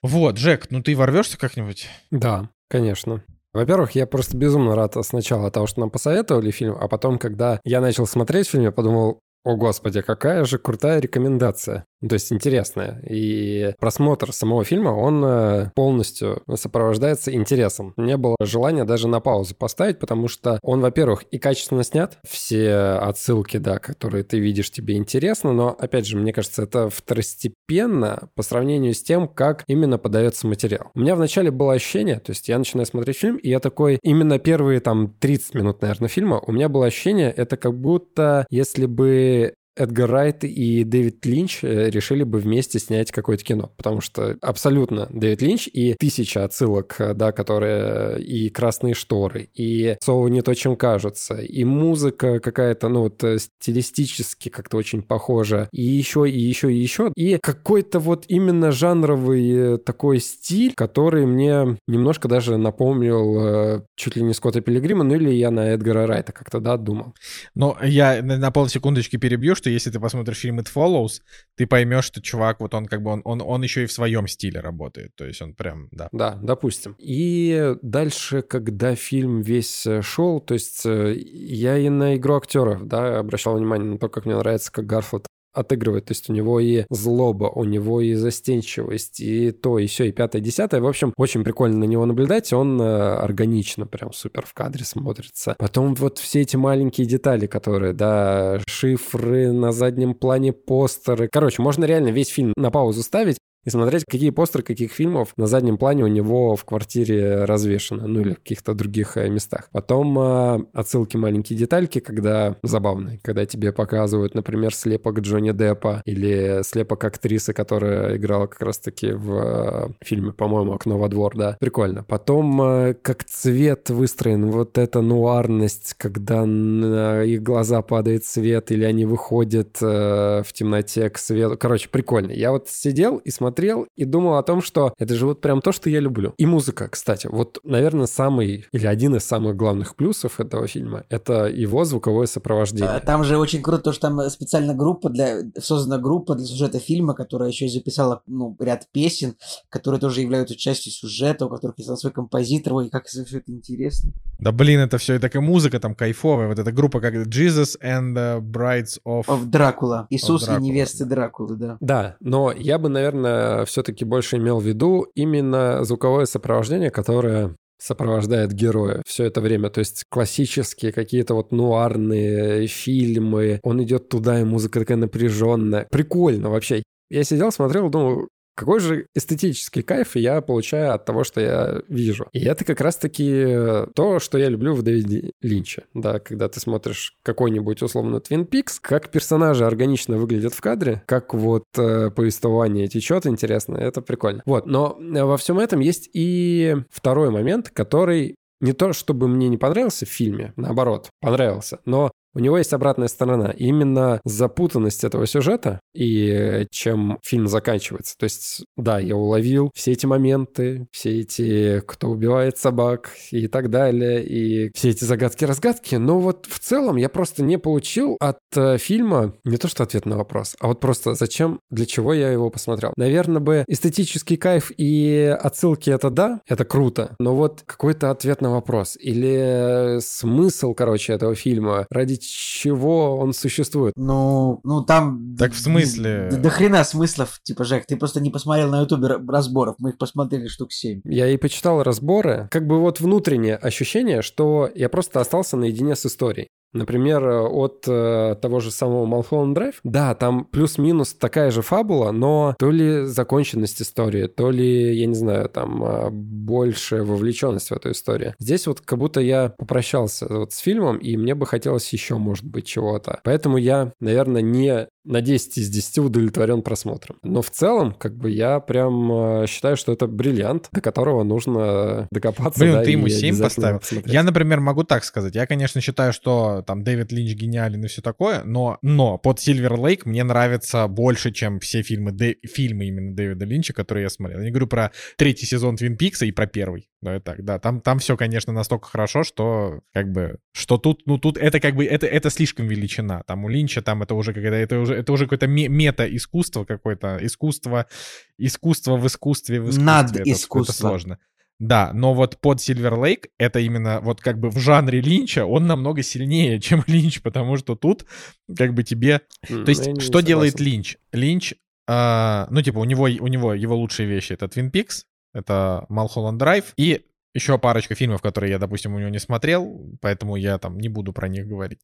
Вот, 0.03 0.37
Джек, 0.37 0.69
ну 0.71 0.83
ты 0.83 0.97
ворвешься 0.97 1.37
как-нибудь? 1.39 1.87
Да, 2.11 2.49
конечно. 2.69 3.23
Во-первых, 3.53 3.93
я 3.93 4.07
просто 4.07 4.37
безумно 4.37 4.77
рад 4.77 4.97
сначала 5.05 5.51
того, 5.51 5.67
что 5.67 5.81
нам 5.81 5.91
посоветовали 5.91 6.51
фильм, 6.51 6.77
а 6.81 6.87
потом, 6.89 7.19
когда 7.19 7.61
я 7.65 7.81
начал 7.81 8.07
смотреть 8.07 8.49
фильм, 8.49 8.63
я 8.63 8.73
подумал, 8.73 9.21
о 9.45 9.57
господи, 9.57 10.03
какая 10.03 10.45
же 10.45 10.59
крутая 10.59 11.01
рекомендация. 11.01 11.85
То 12.07 12.15
есть 12.15 12.33
интересная. 12.33 13.03
И 13.09 13.75
просмотр 13.79 14.33
самого 14.33 14.65
фильма, 14.65 14.89
он 14.91 15.23
э, 15.23 15.71
полностью 15.75 16.43
сопровождается 16.55 17.33
интересом. 17.33 17.93
Не 17.99 18.17
было 18.17 18.37
желания 18.41 18.85
даже 18.85 19.07
на 19.07 19.21
паузу 19.21 19.55
поставить, 19.55 19.99
потому 19.99 20.29
что 20.29 20.59
он, 20.63 20.81
во-первых, 20.81 21.25
и 21.25 21.39
качественно 21.39 21.85
снят. 21.85 22.19
Все 22.27 22.73
отсылки, 23.03 23.59
да, 23.59 23.79
которые 23.79 24.25
ты 24.25 24.39
видишь, 24.39 24.71
тебе 24.71 24.97
интересно, 24.97 25.53
но, 25.53 25.77
опять 25.79 26.07
же, 26.07 26.17
мне 26.17 26.33
кажется, 26.33 26.63
это 26.63 26.89
второстепенно 26.89 28.31
по 28.35 28.43
сравнению 28.43 28.95
с 28.95 29.03
тем, 29.03 29.29
как 29.29 29.65
именно 29.67 29.99
подается 29.99 30.47
материал. 30.47 30.91
У 30.95 31.01
меня 31.01 31.15
вначале 31.15 31.51
было 31.51 31.75
ощущение, 31.75 32.19
то 32.19 32.31
есть 32.31 32.49
я 32.49 32.59
начинаю 32.59 32.87
смотреть 32.87 33.19
фильм, 33.19 33.37
и 33.37 33.51
я 33.51 33.61
такой, 33.61 33.99
именно 34.03 34.39
первые 34.39 34.81
там 34.81 35.15
30 35.21 35.55
минут, 35.55 35.83
наверное, 35.83 36.09
фильма, 36.09 36.43
у 36.47 36.53
меня 36.53 36.71
было 36.71 36.87
ощущение, 36.87 37.31
это 37.31 37.59
как 37.59 37.79
будто 37.79 38.47
если 38.51 38.87
бы 38.87 39.30
que 39.31 39.60
Эдгар 39.81 40.11
Райт 40.11 40.45
и 40.45 40.85
Дэвид 40.85 41.25
Линч 41.25 41.61
э, 41.63 41.89
решили 41.89 42.23
бы 42.23 42.39
вместе 42.39 42.79
снять 42.79 43.11
какое-то 43.11 43.43
кино, 43.45 43.73
потому 43.77 44.01
что 44.01 44.37
абсолютно 44.43 45.07
Дэвид 45.11 45.41
Линч 45.41 45.69
и 45.73 45.95
тысяча 45.95 46.45
отсылок, 46.45 46.97
э, 46.99 47.15
да, 47.15 47.33
которые 47.33 48.23
и 48.23 48.51
«Красные 48.51 48.95
шторы», 48.95 49.49
и 49.55 49.97
«Совы 50.03 50.31
не 50.31 50.43
то, 50.43 50.55
чем 50.55 50.77
кажутся», 50.77 51.37
и 51.37 51.65
музыка 51.65 52.41
какая-то, 52.41 52.89
ну 52.89 53.03
вот 53.03 53.25
э, 53.25 53.39
стилистически 53.39 54.51
как-то 54.51 54.77
очень 54.77 55.03
похожа, 55.03 55.69
и 55.73 55.83
еще, 55.83 56.29
и 56.29 56.39
еще, 56.39 56.73
и 56.73 56.77
еще, 56.77 57.11
и 57.17 57.39
какой-то 57.41 58.01
вот 58.01 58.25
именно 58.29 58.73
жанровый 58.73 59.75
э, 59.75 59.79
такой 59.79 60.21
стиль, 60.21 60.75
который 60.77 61.25
мне 61.25 61.79
немножко 61.87 62.29
даже 62.29 62.59
напомнил 62.59 63.41
э, 63.41 63.81
чуть 63.97 64.17
ли 64.17 64.23
не 64.23 64.35
Скотта 64.35 64.61
Пилигрима, 64.61 65.05
ну 65.05 65.15
или 65.15 65.31
я 65.31 65.51
на 65.51 65.71
Эдгара 65.71 66.07
Райта 66.07 66.33
как-то, 66.33 66.61
да, 66.61 66.77
думал. 66.77 67.15
Но 67.55 67.79
я 67.83 68.23
на, 68.23 68.37
на 68.37 68.51
полсекундочки 68.51 69.17
перебью, 69.17 69.55
что 69.55 69.70
если 69.73 69.91
ты 69.91 70.01
посмотришь 70.01 70.39
фильм 70.39 70.61
It 70.61 70.69
Follows, 70.75 71.21
ты 71.57 71.67
поймешь, 71.67 72.05
что 72.05 72.23
чувак, 72.23 72.61
вот 72.61 72.75
он 72.75 72.87
как 72.87 73.03
бы, 73.03 73.11
он, 73.11 73.23
он, 73.25 73.41
он 73.41 73.63
еще 73.63 73.85
и 73.85 73.87
в 73.87 73.93
своем 73.93 74.27
стиле 74.27 74.61
работает. 74.61 75.15
То 75.17 75.25
есть 75.25 75.43
он 75.43 75.55
прям, 75.55 75.89
да. 75.91 76.09
Да, 76.13 76.39
допустим. 76.43 76.97
И 76.99 77.75
дальше, 77.83 78.43
когда 78.43 78.95
фильм 78.95 79.43
весь 79.43 79.87
э, 79.87 80.03
шел, 80.03 80.41
то 80.41 80.55
есть 80.55 80.85
э, 80.85 81.15
я 81.17 81.79
и 81.79 81.89
на 81.89 82.17
игру 82.17 82.37
актеров, 82.37 82.87
да, 82.87 83.19
обращал 83.19 83.57
внимание 83.57 83.93
на 83.93 83.99
то, 83.99 84.09
как 84.09 84.27
мне 84.27 84.37
нравится, 84.37 84.73
как 84.73 84.87
Гарфилд 84.87 85.27
отыгрывает. 85.53 86.07
То 86.07 86.13
есть 86.13 86.29
у 86.31 86.33
него 86.33 86.61
и 86.61 86.85
злоба, 86.91 87.47
у 87.47 87.65
него 87.65 88.01
и 88.01 88.15
застенчивость, 88.15 89.21
и 89.21 89.51
то, 89.51 89.79
и 89.79 89.87
все, 89.87 90.05
и 90.05 90.13
пятое, 90.13 90.43
десятое. 90.43 90.81
В 90.81 90.87
общем, 90.87 91.13
очень 91.17 91.45
прикольно 91.45 91.79
на 91.79 91.85
него 91.85 92.07
наблюдать. 92.07 92.53
Он 92.53 92.81
э, 92.81 92.85
органично, 92.85 93.87
прям 93.87 94.13
супер 94.13 94.47
в 94.47 94.55
кадре 94.55 94.85
смотрится. 94.85 95.55
Потом 95.59 95.95
вот 95.95 96.19
все 96.19 96.41
эти 96.43 96.57
маленькие 96.57 97.07
детали, 97.07 97.47
которые, 97.47 97.93
да, 97.93 98.61
шифры 98.67 99.53
на 99.53 99.73
заднем 99.73 100.15
плане, 100.15 100.53
постеры. 100.53 101.29
Короче, 101.33 101.63
можно 101.63 101.85
реально 101.85 102.09
весь 102.09 102.29
фильм 102.29 102.53
на 102.57 102.71
паузу 102.71 103.03
ставить 103.03 103.39
и 103.65 103.71
смотреть, 103.71 104.05
какие 104.05 104.31
постеры 104.31 104.65
каких 104.65 104.93
фильмов 104.93 105.33
на 105.37 105.47
заднем 105.47 105.77
плане 105.77 106.05
у 106.05 106.09
него 106.09 106.57
в 106.57 106.65
квартире 106.65 107.45
развешаны, 107.45 108.07
ну 108.07 108.21
или 108.21 108.33
в 108.33 108.39
каких-то 108.39 108.75
других 108.75 109.17
э, 109.17 109.29
местах. 109.29 109.69
Потом 109.73 110.19
э, 110.19 110.65
отсылки, 110.73 111.17
маленькие 111.17 111.59
детальки, 111.59 112.01
когда 112.01 112.57
забавные, 112.63 113.21
когда 113.23 113.45
тебе 113.45 113.73
показывают, 113.73 114.35
например, 114.35 114.75
слепок 114.75 115.21
Джонни 115.21 115.53
Деппа 115.53 116.03
или 116.07 116.63
слепок 116.63 117.05
актрисы, 117.05 117.53
которая 117.53 118.17
играла 118.17 118.47
как 118.47 118.63
раз-таки 118.63 119.13
в 119.13 119.33
э, 119.33 119.89
фильме, 120.03 120.33
по-моему, 120.33 120.73
«Окно 120.73 120.99
во 120.99 121.09
двор», 121.09 121.37
да. 121.37 121.57
Прикольно. 121.61 122.03
Потом, 122.05 122.63
э, 122.63 122.95
как 122.95 123.25
цвет 123.25 123.91
выстроен, 123.91 124.51
вот 124.51 124.79
эта 124.79 125.03
нуарность, 125.03 125.95
когда 125.99 126.47
на 126.47 127.23
их 127.23 127.43
глаза 127.43 127.83
падает 127.83 128.25
свет, 128.25 128.73
или 128.73 128.85
они 128.85 129.05
выходят 129.05 129.79
э, 129.83 130.43
в 130.45 130.53
темноте 130.53 131.11
к 131.11 131.19
свету. 131.19 131.59
Короче, 131.59 131.89
прикольно. 131.91 132.33
Я 132.33 132.53
вот 132.53 132.69
сидел 132.69 133.19
и 133.19 133.31
смотрел, 133.31 133.50
и 133.97 134.05
думал 134.05 134.37
о 134.37 134.43
том, 134.43 134.63
что 134.63 134.95
это 134.99 135.15
же 135.15 135.27
вот 135.27 135.41
прям 135.41 135.61
то, 135.61 135.73
что 135.73 135.91
я 135.91 136.01
люблю. 136.01 136.35
И 136.39 136.47
музыка, 136.47 136.89
кстати. 136.89 137.29
Вот, 137.31 137.59
наверное, 137.65 138.07
самый 138.07 138.67
или 138.73 138.87
один 138.87 139.17
из 139.17 139.25
самых 139.25 139.57
главных 139.57 139.97
плюсов 139.97 140.41
этого 140.41 140.67
фильма— 140.67 141.05
это 141.09 141.47
его 141.47 141.85
звуковое 141.85 142.27
сопровождение. 142.27 142.89
А, 142.89 143.01
Там 143.01 143.25
же 143.25 143.39
очень 143.39 143.63
круто, 143.63 143.83
то, 143.85 143.93
что 143.93 144.09
там 144.09 144.21
э, 144.21 144.31
специально 144.31 144.75
группа 144.75 145.09
для 145.11 145.43
создана 145.59 145.99
группа 145.99 146.35
для 146.35 146.47
сюжета 146.47 146.79
фильма, 146.79 147.15
которая 147.15 147.49
еще 147.49 147.67
и 147.67 147.69
записала 147.69 148.23
ну, 148.27 148.57
ряд 148.59 148.87
песен, 148.93 149.37
которые 149.69 150.01
тоже 150.01 150.21
являются 150.21 150.57
частью 150.57 150.93
сюжета, 150.93 151.47
у 151.47 151.49
которых 151.49 151.79
есть 151.79 151.91
свой 151.99 152.13
композитор, 152.13 152.75
ой, 152.75 152.91
как 152.91 153.07
все 153.07 153.23
это 153.23 153.53
интересно. 153.53 154.13
Да 154.39 154.53
блин, 154.53 154.81
это 154.81 154.99
все, 154.99 155.17
и 155.17 155.19
такая 155.19 155.43
музыка 155.43 155.81
там 155.81 155.95
кайфовая. 155.95 156.49
Вот 156.49 156.59
эта 156.59 156.73
группа 156.73 157.01
как 157.01 157.15
Jesus 157.15 157.79
and 157.83 158.15
the 158.15 158.41
Brides 158.41 159.01
of... 159.07 159.27
Of 159.27 159.45
Дракула. 159.47 160.07
Иисус 160.11 160.45
Дракула, 160.45 160.65
и 160.65 160.69
невесты. 160.69 161.05
Дракулы, 161.05 161.57
да. 161.57 161.77
Да, 161.81 162.17
но 162.21 162.53
я 162.53 162.79
бы, 162.79 162.89
наверное, 162.89 163.40
все-таки 163.67 164.05
больше 164.05 164.37
имел 164.37 164.59
в 164.61 164.65
виду 164.65 165.07
именно 165.15 165.85
звуковое 165.85 166.27
сопровождение, 166.27 166.91
которое 166.91 167.55
сопровождает 167.81 168.53
героя 168.53 169.03
все 169.07 169.25
это 169.25 169.41
время. 169.41 169.71
То 169.71 169.81
есть 169.81 170.05
классические 170.11 170.93
какие-то 170.93 171.35
вот 171.35 171.51
нуарные 171.51 172.67
фильмы. 172.67 173.61
Он 173.63 173.83
идет 173.83 174.09
туда, 174.09 174.41
и 174.41 174.45
музыка 174.45 174.81
такая 174.81 174.99
напряженная. 174.99 175.87
Прикольно 175.91 176.51
вообще. 176.51 176.83
Я 177.11 177.25
сидел, 177.25 177.51
смотрел, 177.51 177.89
думал, 177.89 178.29
какой 178.55 178.81
же 178.81 179.07
эстетический 179.15 179.83
кайф 179.83 180.17
я 180.17 180.41
получаю 180.41 180.95
от 180.95 181.05
того, 181.05 181.25
что 181.25 181.41
я 181.41 181.83
вижу. 181.89 182.29
И 182.33 182.41
это 182.41 182.65
как 182.65 182.81
раз-таки 182.81 183.87
то, 183.95 184.19
что 184.19 184.39
я 184.39 184.49
люблю 184.49 184.75
в 184.75 184.83
Дэвиде 184.83 185.33
Линче. 185.41 185.85
Да, 185.95 186.19
когда 186.19 186.49
ты 186.49 186.61
смотришь 186.61 187.17
какой-нибудь 187.23 187.83
условно 187.83 188.17
Twin 188.17 188.49
Peaks, 188.49 188.79
как 188.81 189.11
персонажи 189.11 189.65
органично 189.65 190.17
выглядят 190.17 190.55
в 190.55 190.61
кадре, 190.61 191.03
как 191.07 191.35
вот 191.35 191.65
э, 191.77 192.11
повествование 192.11 192.89
течет 192.89 193.27
интересно, 193.27 193.77
это 193.77 194.03
прикольно. 194.03 194.43
Вот, 194.47 194.67
но 194.67 194.99
э, 195.01 195.25
во 195.25 195.37
всем 195.37 195.59
этом 195.59 195.81
есть 195.81 196.09
и 196.13 196.77
второй 196.91 197.31
момент, 197.31 197.71
который 197.71 198.37
не 198.61 198.73
то, 198.73 198.93
чтобы 198.93 199.27
мне 199.29 199.49
не 199.49 199.57
понравился 199.57 200.07
в 200.07 200.11
фильме, 200.11 200.53
наоборот, 200.57 201.09
понравился, 201.21 201.79
но 201.85 202.11
у 202.35 202.39
него 202.39 202.59
есть 202.59 202.73
обратная 202.73 203.09
сторона. 203.09 203.51
Именно 203.51 204.21
запутанность 204.25 205.05
этого 205.05 205.27
сюжета 205.27 205.81
и 205.95 206.29
э, 206.29 206.67
чем 206.71 207.19
фильм 207.23 207.49
заканчивается. 207.49 208.15
То 208.19 208.25
есть, 208.25 208.65
да, 208.77 208.99
я 208.99 209.17
уловил 209.17 209.71
все 209.75 209.93
эти 209.93 210.07
моменты, 210.07 210.87
все 210.93 211.21
эти, 211.21 211.81
кто 211.87 212.09
убивает 212.09 212.59
собак 212.59 213.11
и 213.31 213.49
так 213.49 213.71
далее, 213.71 214.25
и 214.25 214.71
все 214.75 214.91
эти 214.91 215.05
загадки-разгадки, 215.05 215.97
но 215.97 216.21
вот 216.21 216.47
в 216.47 216.59
целом 216.59 216.97
я 216.97 217.09
просто 217.09 217.43
не 217.43 217.59
получил 217.59 218.17
от 218.21 218.39
э, 218.55 218.79
фильма 218.79 219.35
не 219.45 219.57
то 219.57 219.69
что 219.69 219.83
ответ 219.83 220.07
на 220.07 220.17
вопрос, 220.17 220.57
а 220.61 220.69
вот 220.69 220.81
просто 220.81 221.15
зачем, 221.15 221.61
для 221.71 221.87
чего 221.87 222.15
я 222.15 222.31
его 222.31 222.51
посмотрел. 222.51 222.93
Наверное, 222.97 223.41
бы 223.41 223.65
эстетический 223.67 224.37
кайф 224.37 224.71
и 224.77 225.37
отсылки 225.41 225.91
это 225.91 226.11
да, 226.11 226.41
это 226.47 226.65
круто, 226.65 227.17
но 227.19 227.35
вот 227.35 227.63
какой-то 227.67 228.11
ответ 228.11 228.41
на 228.41 228.51
вопрос 228.51 228.97
или 229.01 229.97
э, 229.97 230.01
смысл, 230.01 230.75
короче, 230.75 231.13
этого 231.13 231.35
фильма, 231.35 231.87
ради 231.91 232.20
чего 232.21 233.17
он 233.17 233.33
существует. 233.33 233.95
Ну, 233.97 234.61
ну 234.65 234.83
там... 234.83 235.37
Так 235.39 235.53
в 235.53 235.59
смысле? 235.59 236.29
До, 236.31 236.39
до 236.39 236.51
хрена 236.51 236.85
смыслов, 236.85 237.41
типа, 237.43 237.65
Жек, 237.65 237.87
ты 237.87 237.97
просто 237.97 238.21
не 238.21 238.31
посмотрел 238.31 238.71
на 238.71 238.83
ютубе 238.83 239.09
разборов, 239.29 239.77
мы 239.79 239.91
их 239.91 239.99
посмотрели 239.99 240.49
штук 240.49 240.73
7. 240.73 241.03
Я 241.05 241.29
и 241.29 241.37
почитал 241.37 241.83
разборы, 241.83 242.49
как 242.51 242.67
бы 242.67 242.81
вот 242.81 243.01
внутреннее 243.01 243.57
ощущение, 243.57 244.23
что 244.23 244.71
я 244.75 244.89
просто 244.89 245.21
остался 245.21 245.57
наедине 245.57 245.97
с 245.97 246.07
историей. 246.07 246.49
Например, 246.73 247.25
от 247.25 247.85
э, 247.89 248.37
того 248.41 248.61
же 248.61 248.71
самого 248.71 249.07
Малхолланд 249.07 249.55
Драйв. 249.55 249.81
Да, 249.83 250.15
там 250.15 250.45
плюс-минус 250.45 251.15
такая 251.15 251.51
же 251.51 251.63
фабула, 251.63 252.13
но 252.13 252.55
то 252.59 252.71
ли 252.71 253.05
законченность 253.07 253.83
истории, 253.83 254.27
то 254.27 254.51
ли, 254.51 254.95
я 254.95 255.07
не 255.07 255.15
знаю, 255.15 255.49
там 255.49 255.83
э, 255.85 256.11
большая 256.11 257.03
вовлеченность 257.03 257.71
в 257.71 257.75
эту 257.75 257.91
историю. 257.91 258.35
Здесь 258.39 258.67
вот 258.67 258.81
как 258.81 258.99
будто 258.99 259.21
я 259.21 259.49
попрощался 259.57 260.27
вот 260.29 260.53
с 260.53 260.59
фильмом, 260.59 260.99
и 260.99 261.17
мне 261.17 261.35
бы 261.35 261.47
хотелось 261.47 261.93
еще, 261.93 262.17
может 262.17 262.45
быть, 262.45 262.67
чего-то. 262.67 263.21
Поэтому 263.25 263.57
я, 263.57 263.93
наверное, 264.01 264.43
не 264.43 264.89
на 265.05 265.21
10 265.21 265.59
из 265.59 265.69
10 265.69 265.99
удовлетворен 265.99 266.63
просмотром. 266.63 267.19
Но 267.23 267.43
в 267.43 267.51
целом, 267.51 267.95
как 267.95 268.17
бы 268.17 268.31
я 268.31 268.61
прям 268.61 269.43
э, 269.43 269.47
считаю, 269.47 269.77
что 269.77 269.93
это 269.93 270.07
бриллиант, 270.07 270.69
до 270.73 270.81
которого 270.81 271.23
нужно 271.25 272.09
докопаться. 272.11 272.61
Блин, 272.61 272.75
да, 272.75 272.85
ты 272.85 272.91
ему 272.93 273.07
и 273.07 273.11
7 273.11 273.29
обязательно 273.29 273.45
поставил. 273.45 273.79
посмотреть. 273.81 274.13
Я, 274.15 274.23
например, 274.23 274.61
могу 274.61 274.85
так 274.85 275.05
сказать. 275.05 275.35
Я, 275.35 275.47
конечно, 275.47 275.81
считаю, 275.81 276.13
что 276.13 276.63
там 276.67 276.83
Дэвид 276.83 277.13
Линч 277.13 277.35
гениален 277.35 277.85
и 277.85 277.89
все 277.89 278.03
такое, 278.03 278.43
но, 278.45 278.79
но 278.83 279.19
под 279.19 279.39
Silver 279.39 279.77
Lake 279.77 280.03
мне 280.05 280.23
нравится 280.25 280.87
больше, 280.89 281.33
чем 281.33 281.61
все 281.61 281.83
фильмы, 281.83 282.11
Дэ- 282.13 282.47
фильмы 282.47 282.87
именно 282.87 283.15
Дэвида 283.15 283.45
Линча, 283.45 283.73
которые 283.73 284.05
я 284.05 284.11
смотрел. 284.11 284.41
Я 284.41 284.45
не 284.47 284.51
говорю 284.51 284.67
про 284.67 284.93
третий 285.17 285.47
сезон 285.47 285.77
Твин 285.77 285.97
Пикса 285.97 286.27
и 286.27 286.33
про 286.33 286.47
первый. 286.47 286.89
Да, 287.03 287.19
так, 287.19 287.43
да. 287.45 287.59
Там, 287.59 287.81
там 287.81 287.99
все, 287.99 288.17
конечно, 288.17 288.53
настолько 288.53 288.89
хорошо, 288.89 289.25
что 289.25 289.81
как 289.95 290.13
бы, 290.13 290.37
что 290.53 290.77
тут, 290.77 291.03
ну 291.07 291.17
тут 291.17 291.39
это 291.39 291.59
как 291.59 291.75
бы, 291.75 291.87
это, 291.87 292.07
это 292.07 292.29
слишком 292.29 292.67
величина. 292.67 293.23
Там 293.27 293.45
у 293.45 293.49
Линча 293.49 293.81
там 293.81 294.03
это 294.03 294.15
уже 294.15 294.35
какая-то, 294.35 294.57
это 294.57 294.79
уже, 294.79 294.90
это 294.95 295.13
уже 295.13 295.25
какое-то 295.25 295.47
ме- 295.47 295.69
мета-искусство 295.69 296.65
какое-то, 296.65 297.19
искусство, 297.21 297.87
искусство 298.39 298.97
в 298.97 299.07
искусстве 299.07 299.61
в 299.61 299.65
искусстве. 299.71 299.85
Над 299.85 300.17
Это 300.17 300.31
искусство. 300.31 300.73
сложно. 300.73 301.19
Да, 301.61 301.91
но 301.93 302.15
вот 302.15 302.39
под 302.41 302.59
Silver 302.59 302.99
Lake 302.99 303.27
это 303.39 303.61
именно 303.61 304.01
вот 304.01 304.23
как 304.23 304.39
бы 304.41 304.49
в 304.49 304.59
жанре 304.59 305.03
Линча 305.03 305.45
он 305.45 305.67
намного 305.67 306.03
сильнее, 306.03 306.59
чем 306.61 306.83
Линч, 306.87 307.21
потому 307.21 307.59
что 307.59 307.77
тут 307.77 308.07
как 308.57 308.73
бы 308.73 308.83
тебе... 308.83 309.21
То 309.47 309.69
есть 309.69 310.01
что 310.01 310.21
делает. 310.21 310.59
Линч? 310.59 310.97
Линч, 311.13 311.55
а, 311.87 312.49
ну 312.51 312.63
типа 312.63 312.79
у 312.79 312.85
него, 312.85 313.05
у 313.05 313.27
него 313.27 313.53
его 313.53 313.77
лучшие 313.77 314.09
вещи 314.09 314.33
это 314.33 314.47
Twin 314.47 314.71
Peaks, 314.71 315.05
это 315.35 315.85
Mulholland 315.91 316.39
Drive 316.39 316.65
и 316.79 317.05
еще 317.35 317.59
парочка 317.59 317.95
фильмов, 317.95 318.23
которые 318.23 318.51
я, 318.51 318.59
допустим, 318.59 318.95
у 318.95 318.99
него 318.99 319.09
не 319.11 319.19
смотрел, 319.19 319.97
поэтому 320.01 320.37
я 320.37 320.59
там 320.59 320.79
не 320.79 320.89
буду 320.89 321.13
про 321.13 321.29
них 321.29 321.47
говорить. 321.47 321.81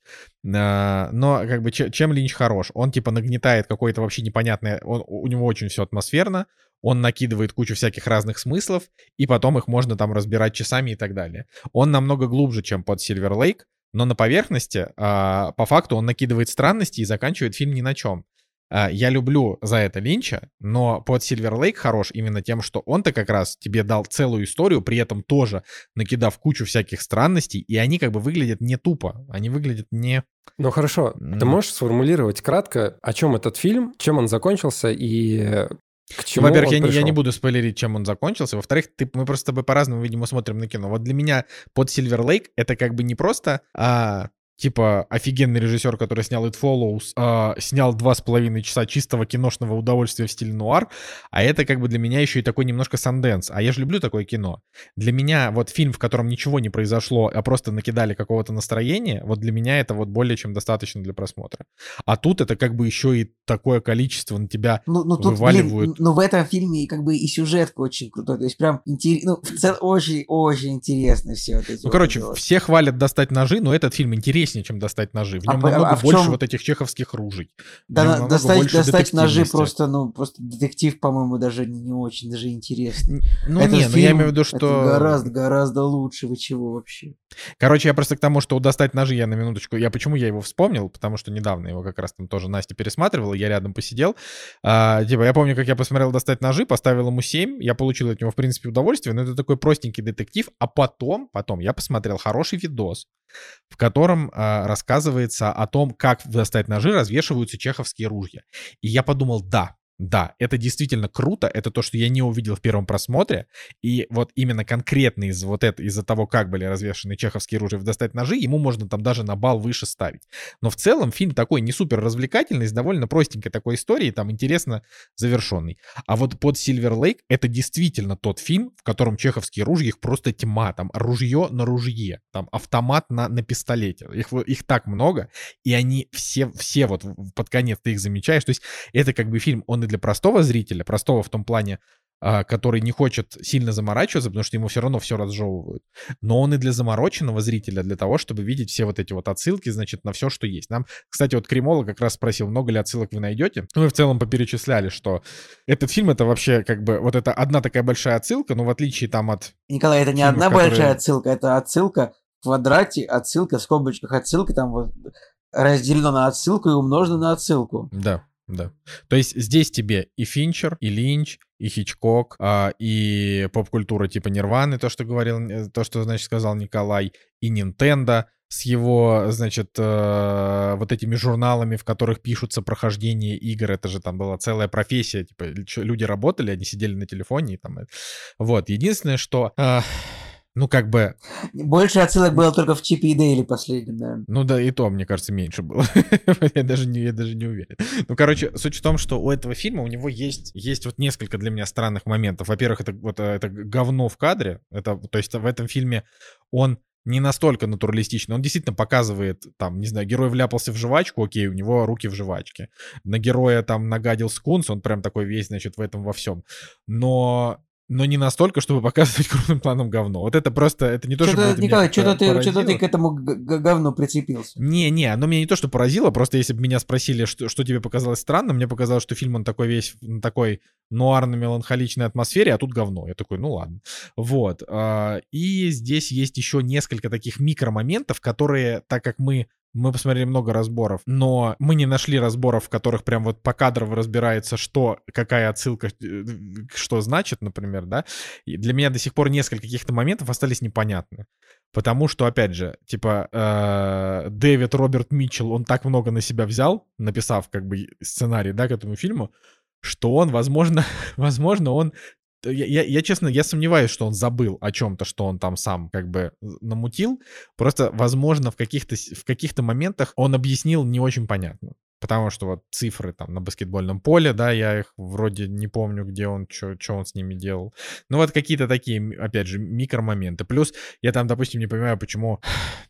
А, 0.54 1.10
Но 1.12 1.38
как 1.46 1.62
бы 1.62 1.70
че- 1.70 1.90
чем 1.90 2.12
Линч 2.12 2.32
хорош? 2.32 2.70
Он 2.74 2.90
типа 2.90 3.10
нагнетает 3.10 3.66
какое-то 3.66 4.00
вообще 4.00 4.22
непонятное... 4.22 4.80
Он, 4.84 5.04
у 5.06 5.26
него 5.26 5.46
очень 5.46 5.68
все 5.68 5.82
атмосферно, 5.82 6.46
он 6.82 7.00
накидывает 7.00 7.52
кучу 7.52 7.74
всяких 7.74 8.06
разных 8.06 8.38
смыслов, 8.38 8.84
и 9.16 9.26
потом 9.26 9.58
их 9.58 9.66
можно 9.68 9.96
там 9.96 10.12
разбирать 10.12 10.54
часами 10.54 10.92
и 10.92 10.96
так 10.96 11.14
далее. 11.14 11.46
Он 11.72 11.90
намного 11.90 12.26
глубже, 12.26 12.62
чем 12.62 12.82
под 12.84 13.00
Silver 13.00 13.32
Lake, 13.32 13.60
но 13.92 14.04
на 14.04 14.14
поверхности, 14.14 14.88
а, 14.96 15.52
по 15.52 15.64
факту, 15.64 15.96
он 15.96 16.06
накидывает 16.06 16.48
странности 16.48 17.00
и 17.00 17.04
заканчивает 17.04 17.54
фильм 17.54 17.72
ни 17.72 17.80
на 17.80 17.94
чем. 17.94 18.24
А, 18.70 18.90
Я 18.90 19.10
люблю 19.10 19.58
за 19.62 19.76
это 19.76 20.00
Линча, 20.00 20.50
но 20.60 21.00
под 21.00 21.22
Silver 21.22 21.52
Lake 21.52 21.74
хорош 21.74 22.10
именно 22.12 22.42
тем, 22.42 22.62
что 22.62 22.80
он-то 22.80 23.12
как 23.12 23.30
раз 23.30 23.56
тебе 23.56 23.82
дал 23.82 24.04
целую 24.04 24.44
историю, 24.44 24.82
при 24.82 24.98
этом 24.98 25.22
тоже 25.22 25.62
накидав 25.94 26.38
кучу 26.38 26.64
всяких 26.64 27.00
странностей, 27.00 27.60
и 27.60 27.76
они 27.76 27.98
как 27.98 28.12
бы 28.12 28.20
выглядят 28.20 28.60
не 28.60 28.76
тупо, 28.76 29.24
они 29.30 29.50
выглядят 29.50 29.86
не... 29.90 30.24
Ну 30.58 30.70
хорошо, 30.70 31.14
М. 31.20 31.38
ты 31.38 31.44
можешь 31.44 31.72
сформулировать 31.72 32.40
кратко, 32.40 32.98
о 33.02 33.12
чем 33.12 33.34
этот 33.34 33.56
фильм, 33.56 33.94
чем 33.98 34.18
он 34.18 34.28
закончился 34.28 34.90
и 34.90 35.38
э, 35.38 35.68
к 36.16 36.24
чему 36.24 36.46
Во-первых, 36.46 36.72
я 36.72 36.78
не, 36.78 36.90
я 36.90 37.02
не 37.02 37.12
буду 37.12 37.32
спойлерить, 37.32 37.76
чем 37.76 37.96
он 37.96 38.04
закончился. 38.04 38.56
Во-вторых, 38.56 38.86
ты, 38.96 39.10
мы 39.12 39.24
просто 39.24 39.42
с 39.42 39.44
тобой 39.46 39.64
по-разному, 39.64 40.02
видимо, 40.02 40.26
смотрим 40.26 40.58
на 40.58 40.68
кино. 40.68 40.88
Вот 40.88 41.02
для 41.02 41.14
меня 41.14 41.46
под 41.74 41.88
Silver 41.88 42.20
Lake 42.20 42.46
это 42.56 42.76
как 42.76 42.94
бы 42.94 43.02
не 43.02 43.16
просто 43.16 43.62
а, 43.74 44.28
типа 44.56 45.06
офигенный 45.10 45.60
режиссер, 45.60 45.96
который 45.96 46.24
снял 46.24 46.46
It 46.46 46.56
Follows, 46.60 47.12
а, 47.16 47.54
снял 47.58 47.94
два 47.94 48.14
с 48.14 48.20
половиной 48.20 48.62
часа 48.62 48.86
чистого 48.86 49.26
киношного 49.26 49.74
удовольствия 49.74 50.26
в 50.26 50.30
стиле 50.32 50.52
нуар, 50.52 50.88
а 51.30 51.42
это 51.42 51.64
как 51.64 51.80
бы 51.80 51.88
для 51.88 51.98
меня 51.98 52.20
еще 52.20 52.40
и 52.40 52.42
такой 52.42 52.64
немножко 52.64 52.96
санденс. 52.96 53.50
А 53.52 53.60
я 53.62 53.72
же 53.72 53.80
люблю 53.80 54.00
такое 54.00 54.24
кино. 54.24 54.60
Для 54.96 55.12
меня 55.12 55.50
вот 55.50 55.70
фильм, 55.70 55.92
в 55.92 55.98
котором 55.98 56.28
ничего 56.28 56.58
не 56.60 56.70
произошло, 56.70 57.30
а 57.32 57.42
просто 57.42 57.72
накидали 57.72 58.14
какого-то 58.14 58.52
настроения, 58.52 59.22
вот 59.24 59.40
для 59.40 59.52
меня 59.52 59.78
это 59.80 59.94
вот 59.94 60.08
более 60.08 60.36
чем 60.36 60.52
достаточно 60.54 61.02
для 61.02 61.12
просмотра. 61.12 61.66
А 62.04 62.16
тут 62.16 62.40
это 62.40 62.56
как 62.56 62.74
бы 62.74 62.86
еще 62.86 63.20
и 63.20 63.32
такое 63.44 63.80
количество 63.80 64.38
на 64.38 64.48
тебя 64.48 64.82
Ну, 64.86 65.04
ну 65.04 65.16
тут, 65.16 65.32
Вываливают. 65.34 65.90
блин, 65.90 65.94
ну 65.98 66.12
в 66.14 66.18
этом 66.18 66.44
фильме 66.46 66.86
как 66.86 67.04
бы 67.04 67.16
и 67.16 67.26
сюжетка 67.26 67.80
очень 67.80 68.10
крутой. 68.10 68.38
То 68.38 68.44
есть 68.44 68.56
прям 68.56 68.80
интересно, 68.86 69.36
ну, 69.36 69.76
очень-очень 69.80 70.74
интересно 70.74 71.34
все 71.34 71.56
Ну, 71.56 71.76
вот 71.84 71.92
короче, 71.92 72.20
вот. 72.20 72.38
все 72.38 72.58
хвалят 72.60 72.98
достать 72.98 73.30
ножи, 73.30 73.60
но 73.60 73.74
этот 73.74 73.94
фильм 73.94 74.14
интереснее, 74.46 74.64
чем 74.64 74.78
достать 74.78 75.14
ножи. 75.14 75.40
В 75.40 75.48
А 75.48 75.52
нем 75.52 75.60
по- 75.62 75.70
намного 75.70 75.90
а 75.90 75.96
в 75.96 76.02
больше 76.02 76.22
чём- 76.22 76.30
вот 76.30 76.42
этих 76.42 76.62
чеховских 76.62 77.14
ружей. 77.14 77.50
Да, 77.88 78.26
достать, 78.26 78.72
достать 78.72 79.12
ножи 79.12 79.44
просто, 79.44 79.86
ну, 79.86 80.10
просто 80.10 80.36
детектив, 80.42 80.98
по-моему, 81.00 81.38
даже 81.38 81.66
не, 81.66 81.92
очень 81.92 82.30
даже 82.30 82.48
интересный. 82.48 83.22
Ну, 83.48 83.60
Этот 83.60 83.72
не, 83.72 83.76
ну 83.78 83.82
я 83.82 83.88
фильм- 83.88 84.16
имею 84.18 84.28
в 84.28 84.32
виду, 84.32 84.44
что... 84.44 84.84
гораздо, 84.84 85.30
гораздо 85.30 85.82
лучше. 85.82 86.26
Вы 86.26 86.36
чего 86.36 86.72
вообще? 86.72 87.14
Короче, 87.58 87.88
я 87.88 87.94
просто 87.94 88.16
к 88.16 88.20
тому, 88.20 88.40
что 88.40 88.58
достать 88.58 88.94
ножи 88.94 89.14
я 89.14 89.26
на 89.26 89.34
минуточку... 89.34 89.76
Я 89.76 89.90
почему 89.90 90.16
я 90.16 90.26
его 90.28 90.40
вспомнил? 90.40 90.88
Потому 90.88 91.16
что 91.16 91.30
недавно 91.30 91.68
его 91.68 91.82
как 91.82 91.98
раз 91.98 92.12
там 92.12 92.28
тоже 92.28 92.48
Настя 92.48 92.74
пересматривала, 92.74 93.34
я 93.34 93.48
рядом 93.48 93.74
посидел. 93.74 94.16
А, 94.62 95.04
типа, 95.04 95.22
я 95.22 95.32
помню, 95.32 95.54
как 95.56 95.66
я 95.66 95.76
посмотрел 95.76 96.12
достать 96.12 96.40
ножи, 96.40 96.64
поставил 96.66 97.08
ему 97.08 97.20
7, 97.20 97.62
я 97.62 97.74
получил 97.74 98.10
от 98.10 98.20
него, 98.20 98.30
в 98.30 98.34
принципе, 98.34 98.68
удовольствие, 98.68 99.14
но 99.14 99.22
это 99.22 99.34
такой 99.34 99.56
простенький 99.56 100.02
детектив. 100.02 100.48
А 100.58 100.66
потом, 100.66 101.28
потом 101.32 101.60
я 101.60 101.72
посмотрел 101.72 102.16
хороший 102.18 102.58
видос, 102.58 103.06
в 103.68 103.76
котором 103.76 104.30
а, 104.32 104.66
рассказывается 104.66 105.52
о 105.52 105.66
том, 105.66 105.90
как 105.90 106.26
достать 106.26 106.68
ножи 106.68 106.92
развешиваются 106.92 107.58
чеховские 107.58 108.08
ружья. 108.08 108.42
И 108.80 108.88
я 108.88 109.02
подумал, 109.02 109.42
да, 109.42 109.76
да, 109.98 110.34
это 110.38 110.58
действительно 110.58 111.08
круто, 111.08 111.46
это 111.46 111.70
то, 111.70 111.80
что 111.80 111.96
я 111.96 112.08
не 112.08 112.22
увидел 112.22 112.54
в 112.54 112.60
первом 112.60 112.86
просмотре, 112.86 113.46
и 113.82 114.06
вот 114.10 114.30
именно 114.34 114.64
конкретно 114.64 115.24
из 115.24 115.42
вот 115.42 115.64
это, 115.64 115.82
из-за 115.82 116.02
того, 116.02 116.26
как 116.26 116.50
были 116.50 116.64
развешаны 116.64 117.16
чеховские 117.16 117.58
ружья 117.58 117.78
в 117.78 117.84
достать 117.84 118.12
ножи, 118.12 118.36
ему 118.36 118.58
можно 118.58 118.88
там 118.88 119.02
даже 119.02 119.22
на 119.22 119.36
бал 119.36 119.58
выше 119.58 119.86
ставить. 119.86 120.22
Но 120.60 120.68
в 120.68 120.76
целом 120.76 121.12
фильм 121.12 121.32
такой 121.32 121.62
не 121.62 121.72
супер 121.72 122.00
развлекательный, 122.00 122.66
с 122.66 122.72
довольно 122.72 123.08
простенькой 123.08 123.50
такой 123.50 123.76
историей, 123.76 124.10
там 124.10 124.30
интересно 124.30 124.82
завершенный. 125.14 125.78
А 126.06 126.16
вот 126.16 126.38
под 126.38 126.56
Silver 126.56 126.92
Lake 126.92 127.20
это 127.28 127.48
действительно 127.48 128.16
тот 128.16 128.38
фильм, 128.38 128.72
в 128.76 128.82
котором 128.82 129.16
чеховские 129.16 129.64
ружья, 129.64 129.88
их 129.88 130.00
просто 130.00 130.32
тьма, 130.32 130.72
там 130.74 130.90
ружье 130.92 131.48
на 131.50 131.64
ружье, 131.64 132.20
там 132.32 132.48
автомат 132.52 133.10
на, 133.10 133.28
на 133.28 133.42
пистолете, 133.42 134.08
их, 134.12 134.32
их 134.32 134.64
так 134.64 134.86
много, 134.86 135.30
и 135.64 135.72
они 135.72 136.08
все, 136.12 136.50
все 136.50 136.86
вот 136.86 137.04
под 137.34 137.48
конец 137.48 137.78
ты 137.82 137.92
их 137.92 138.00
замечаешь, 138.00 138.44
то 138.44 138.50
есть 138.50 138.62
это 138.92 139.14
как 139.14 139.30
бы 139.30 139.38
фильм, 139.38 139.64
он 139.66 139.85
и 139.86 139.88
для 139.88 139.98
простого 139.98 140.42
зрителя, 140.42 140.84
простого 140.84 141.22
в 141.22 141.30
том 141.30 141.44
плане, 141.44 141.78
а, 142.18 142.44
который 142.44 142.80
не 142.80 142.92
хочет 142.92 143.36
сильно 143.42 143.72
заморачиваться, 143.72 144.30
потому 144.30 144.42
что 144.42 144.56
ему 144.56 144.68
все 144.68 144.80
равно 144.80 144.98
все 144.98 145.18
разжевывают. 145.18 145.82
Но 146.22 146.40
он 146.40 146.54
и 146.54 146.56
для 146.56 146.72
замороченного 146.72 147.42
зрителя, 147.42 147.82
для 147.82 147.94
того, 147.96 148.16
чтобы 148.16 148.42
видеть 148.42 148.70
все 148.70 148.86
вот 148.86 148.98
эти 148.98 149.12
вот 149.12 149.28
отсылки, 149.28 149.68
значит, 149.68 150.02
на 150.02 150.12
все, 150.12 150.30
что 150.30 150.46
есть. 150.46 150.70
Нам, 150.70 150.86
кстати, 151.10 151.34
вот 151.34 151.46
Кремола 151.46 151.84
как 151.84 152.00
раз 152.00 152.14
спросил, 152.14 152.48
много 152.48 152.72
ли 152.72 152.78
отсылок 152.78 153.12
вы 153.12 153.20
найдете. 153.20 153.66
Мы 153.74 153.88
в 153.88 153.92
целом 153.92 154.18
поперечисляли, 154.18 154.88
что 154.88 155.22
этот 155.66 155.90
фильм 155.90 156.08
это 156.08 156.24
вообще 156.24 156.64
как 156.64 156.82
бы 156.84 156.98
вот 157.00 157.14
это 157.16 157.34
одна 157.34 157.60
такая 157.60 157.82
большая 157.82 158.16
отсылка, 158.16 158.54
но 158.54 158.64
в 158.64 158.70
отличие 158.70 159.10
там 159.10 159.30
от... 159.30 159.52
Николай, 159.68 160.00
это 160.00 160.12
не 160.12 160.22
Фильмы, 160.22 160.30
одна 160.30 160.46
которые- 160.46 160.68
большая 160.70 160.92
отсылка, 160.92 161.28
это 161.28 161.56
отсылка 161.58 162.12
в 162.40 162.44
квадрате, 162.44 163.04
отсылка 163.04 163.58
в 163.58 163.62
скобочках, 163.62 164.12
отсылка 164.12 164.54
там 164.54 164.70
вот 164.70 164.90
разделено 165.52 166.12
на 166.12 166.26
отсылку 166.26 166.70
и 166.70 166.72
умножено 166.72 167.18
на 167.18 167.32
отсылку. 167.32 167.90
Да, 167.92 168.24
да. 168.48 168.72
То 169.08 169.16
есть 169.16 169.36
здесь 169.36 169.70
тебе 169.70 170.08
и 170.16 170.24
Финчер, 170.24 170.76
и 170.80 170.88
Линч, 170.88 171.38
и 171.58 171.68
Хичкок, 171.68 172.36
а, 172.38 172.72
и 172.78 173.48
поп-культура 173.52 174.08
типа 174.08 174.28
Нирваны, 174.28 174.78
то, 174.78 174.88
что 174.88 175.04
говорил, 175.04 175.40
э, 175.40 175.68
то, 175.68 175.84
что, 175.84 176.02
значит, 176.02 176.26
сказал 176.26 176.54
Николай, 176.54 177.12
и 177.40 177.52
Nintendo 177.52 178.26
с 178.48 178.62
его, 178.62 179.26
значит, 179.30 179.70
э, 179.76 180.74
вот 180.76 180.92
этими 180.92 181.16
журналами, 181.16 181.76
в 181.76 181.84
которых 181.84 182.22
пишутся 182.22 182.62
прохождения 182.62 183.36
игр, 183.36 183.72
это 183.72 183.88
же 183.88 184.00
там 184.00 184.18
была 184.18 184.38
целая 184.38 184.68
профессия, 184.68 185.24
типа 185.24 185.44
лю- 185.44 185.64
люди 185.82 186.04
работали, 186.04 186.52
они 186.52 186.64
сидели 186.64 186.94
на 186.94 187.06
телефоне, 187.06 187.54
и 187.54 187.56
там, 187.56 187.80
э, 187.80 187.86
вот, 188.38 188.68
единственное, 188.68 189.16
что, 189.16 189.52
э, 189.56 189.80
ну, 190.56 190.68
как 190.68 190.88
бы, 190.88 191.14
Больше 191.52 192.00
отсылок 192.00 192.34
было 192.34 192.50
только 192.50 192.74
в 192.74 192.80
Чипе 192.80 193.08
и 193.08 193.14
Дейли 193.14 193.42
последнем, 193.42 193.98
наверное. 193.98 194.24
ну 194.26 194.42
да, 194.42 194.58
и 194.58 194.70
то, 194.70 194.88
мне 194.88 195.04
кажется, 195.04 195.30
меньше 195.30 195.60
было. 195.60 195.84
я, 196.54 196.62
даже 196.62 196.88
не, 196.88 197.00
я 197.02 197.12
даже 197.12 197.36
не 197.36 197.44
уверен. 197.44 197.76
Ну, 198.08 198.16
короче, 198.16 198.50
суть 198.56 198.74
в 198.74 198.80
том, 198.80 198.96
что 198.96 199.20
у 199.20 199.30
этого 199.30 199.54
фильма 199.54 199.82
у 199.82 199.86
него 199.86 200.08
есть, 200.08 200.52
есть 200.54 200.86
вот 200.86 200.96
несколько 200.96 201.36
для 201.36 201.50
меня 201.50 201.66
странных 201.66 202.06
моментов. 202.06 202.48
Во-первых, 202.48 202.80
это 202.80 202.92
вот 202.94 203.20
э, 203.20 203.24
это 203.24 203.50
говно 203.50 204.08
в 204.08 204.16
кадре. 204.16 204.60
Это, 204.70 204.96
то 204.96 205.18
есть 205.18 205.34
в 205.34 205.44
этом 205.44 205.68
фильме 205.68 206.04
он 206.50 206.78
не 207.04 207.20
настолько 207.20 207.66
натуралистичный. 207.66 208.34
Он 208.34 208.40
действительно 208.40 208.74
показывает, 208.74 209.44
там, 209.58 209.78
не 209.78 209.86
знаю, 209.86 210.06
герой 210.06 210.30
вляпался 210.30 210.72
в 210.72 210.76
жвачку, 210.76 211.22
окей, 211.22 211.48
у 211.48 211.52
него 211.52 211.84
руки 211.84 212.08
в 212.08 212.14
жвачке. 212.14 212.70
На 213.04 213.18
героя 213.18 213.62
там 213.62 213.90
нагадил 213.90 214.30
скунс, 214.30 214.70
он 214.70 214.80
прям 214.80 215.02
такой 215.02 215.26
весь, 215.26 215.48
значит, 215.48 215.76
в 215.76 215.82
этом 215.82 216.02
во 216.02 216.14
всем. 216.14 216.44
Но 216.86 217.62
но 217.88 218.04
не 218.04 218.16
настолько, 218.16 218.60
чтобы 218.60 218.82
показывать 218.82 219.28
крупным 219.28 219.60
планом 219.60 219.90
говно. 219.90 220.20
Вот 220.20 220.34
это 220.34 220.50
просто, 220.50 220.86
это 220.86 221.08
не 221.08 221.16
то, 221.16 221.26
чтобы 221.26 221.42
это 221.42 221.56
меня 221.58 221.66
Николай, 221.68 221.92
что-то 221.92 222.16
ты, 222.16 222.28
поразило. 222.28 222.64
ты 222.64 222.78
к 222.78 222.82
этому 222.82 223.10
говну 223.12 223.92
прицепился. 223.92 224.60
Не-не, 224.60 225.12
оно 225.12 225.26
меня 225.26 225.40
не 225.40 225.46
то, 225.46 225.56
что 225.56 225.68
поразило, 225.68 226.10
просто 226.10 226.38
если 226.38 226.52
бы 226.52 226.60
меня 226.60 226.78
спросили, 226.80 227.24
что, 227.24 227.48
что 227.48 227.64
тебе 227.64 227.80
показалось 227.80 228.20
странно, 228.20 228.52
мне 228.52 228.66
показалось, 228.68 229.02
что 229.02 229.14
фильм, 229.14 229.36
он 229.36 229.44
такой 229.44 229.68
весь 229.68 229.94
на 230.00 230.20
такой 230.20 230.60
нуарно-меланхоличной 230.90 232.06
атмосфере, 232.06 232.54
а 232.54 232.58
тут 232.58 232.72
говно. 232.72 233.08
Я 233.08 233.14
такой, 233.14 233.38
ну 233.38 233.52
ладно. 233.52 233.80
Вот. 234.16 234.62
а, 234.68 235.20
И 235.30 235.70
здесь 235.70 236.10
есть 236.12 236.36
еще 236.36 236.62
несколько 236.62 237.10
таких 237.10 237.40
микромоментов, 237.40 238.20
которые, 238.20 238.82
так 238.86 239.02
как 239.02 239.18
мы 239.18 239.48
мы 239.76 239.92
посмотрели 239.92 240.24
много 240.24 240.52
разборов, 240.52 241.02
но 241.06 241.54
мы 241.58 241.74
не 241.74 241.86
нашли 241.86 242.18
разборов, 242.18 242.64
в 242.64 242.68
которых 242.68 243.04
прям 243.04 243.24
вот 243.24 243.42
по 243.42 243.52
кадрово 243.52 243.96
разбирается, 243.96 244.56
что, 244.56 245.00
какая 245.12 245.50
отсылка, 245.50 245.88
э, 245.88 246.24
что 246.74 247.00
значит, 247.02 247.42
например, 247.42 247.84
да. 247.84 248.04
И 248.46 248.56
для 248.56 248.72
меня 248.72 248.90
до 248.90 248.98
сих 248.98 249.12
пор 249.12 249.28
несколько 249.28 249.62
каких-то 249.62 249.92
моментов 249.92 250.30
остались 250.30 250.62
непонятны. 250.62 251.26
Потому 251.72 252.08
что, 252.08 252.24
опять 252.24 252.54
же, 252.54 252.76
типа, 252.86 253.28
э, 253.30 254.30
Дэвид 254.30 254.74
Роберт 254.74 255.12
Митчелл, 255.12 255.52
он 255.52 255.64
так 255.64 255.84
много 255.84 256.10
на 256.10 256.22
себя 256.22 256.46
взял, 256.46 256.88
написав 256.98 257.50
как 257.50 257.66
бы 257.66 257.88
сценарий, 258.02 258.52
да, 258.52 258.68
к 258.68 258.70
этому 258.70 258.96
фильму, 258.96 259.30
что 259.80 260.14
он, 260.14 260.30
возможно, 260.30 260.84
возможно, 261.16 261.72
он 261.72 261.92
я, 262.50 262.66
я, 262.66 262.82
я, 262.82 263.02
честно, 263.02 263.28
я 263.28 263.44
сомневаюсь, 263.44 263.90
что 263.90 264.06
он 264.06 264.12
забыл 264.12 264.58
о 264.60 264.72
чем-то, 264.72 265.04
что 265.04 265.26
он 265.26 265.38
там 265.38 265.56
сам 265.56 265.90
как 265.90 266.08
бы 266.08 266.32
намутил. 266.40 267.20
Просто, 267.56 267.90
возможно, 267.92 268.50
в 268.50 268.56
каких-то 268.56 268.96
в 268.96 269.24
каких-то 269.24 269.62
моментах 269.62 270.12
он 270.16 270.34
объяснил 270.34 270.84
не 270.84 271.00
очень 271.00 271.26
понятно. 271.26 271.72
Потому 271.98 272.28
что 272.30 272.46
вот 272.46 272.62
цифры 272.70 273.14
там 273.14 273.32
на 273.32 273.40
баскетбольном 273.40 274.00
поле, 274.00 274.34
да, 274.34 274.52
я 274.52 274.80
их 274.80 274.92
вроде 274.98 275.48
не 275.48 275.66
помню, 275.66 276.04
где 276.04 276.28
он, 276.28 276.46
что 276.50 276.76
он 276.90 277.06
с 277.06 277.14
ними 277.14 277.34
делал. 277.34 277.74
Ну 278.10 278.18
вот 278.18 278.32
какие-то 278.32 278.68
такие, 278.68 279.18
опять 279.18 279.46
же, 279.46 279.58
микромоменты. 279.58 280.44
Плюс 280.44 280.74
я 281.00 281.12
там, 281.12 281.26
допустим, 281.26 281.60
не 281.60 281.66
понимаю, 281.66 281.98
почему 281.98 282.40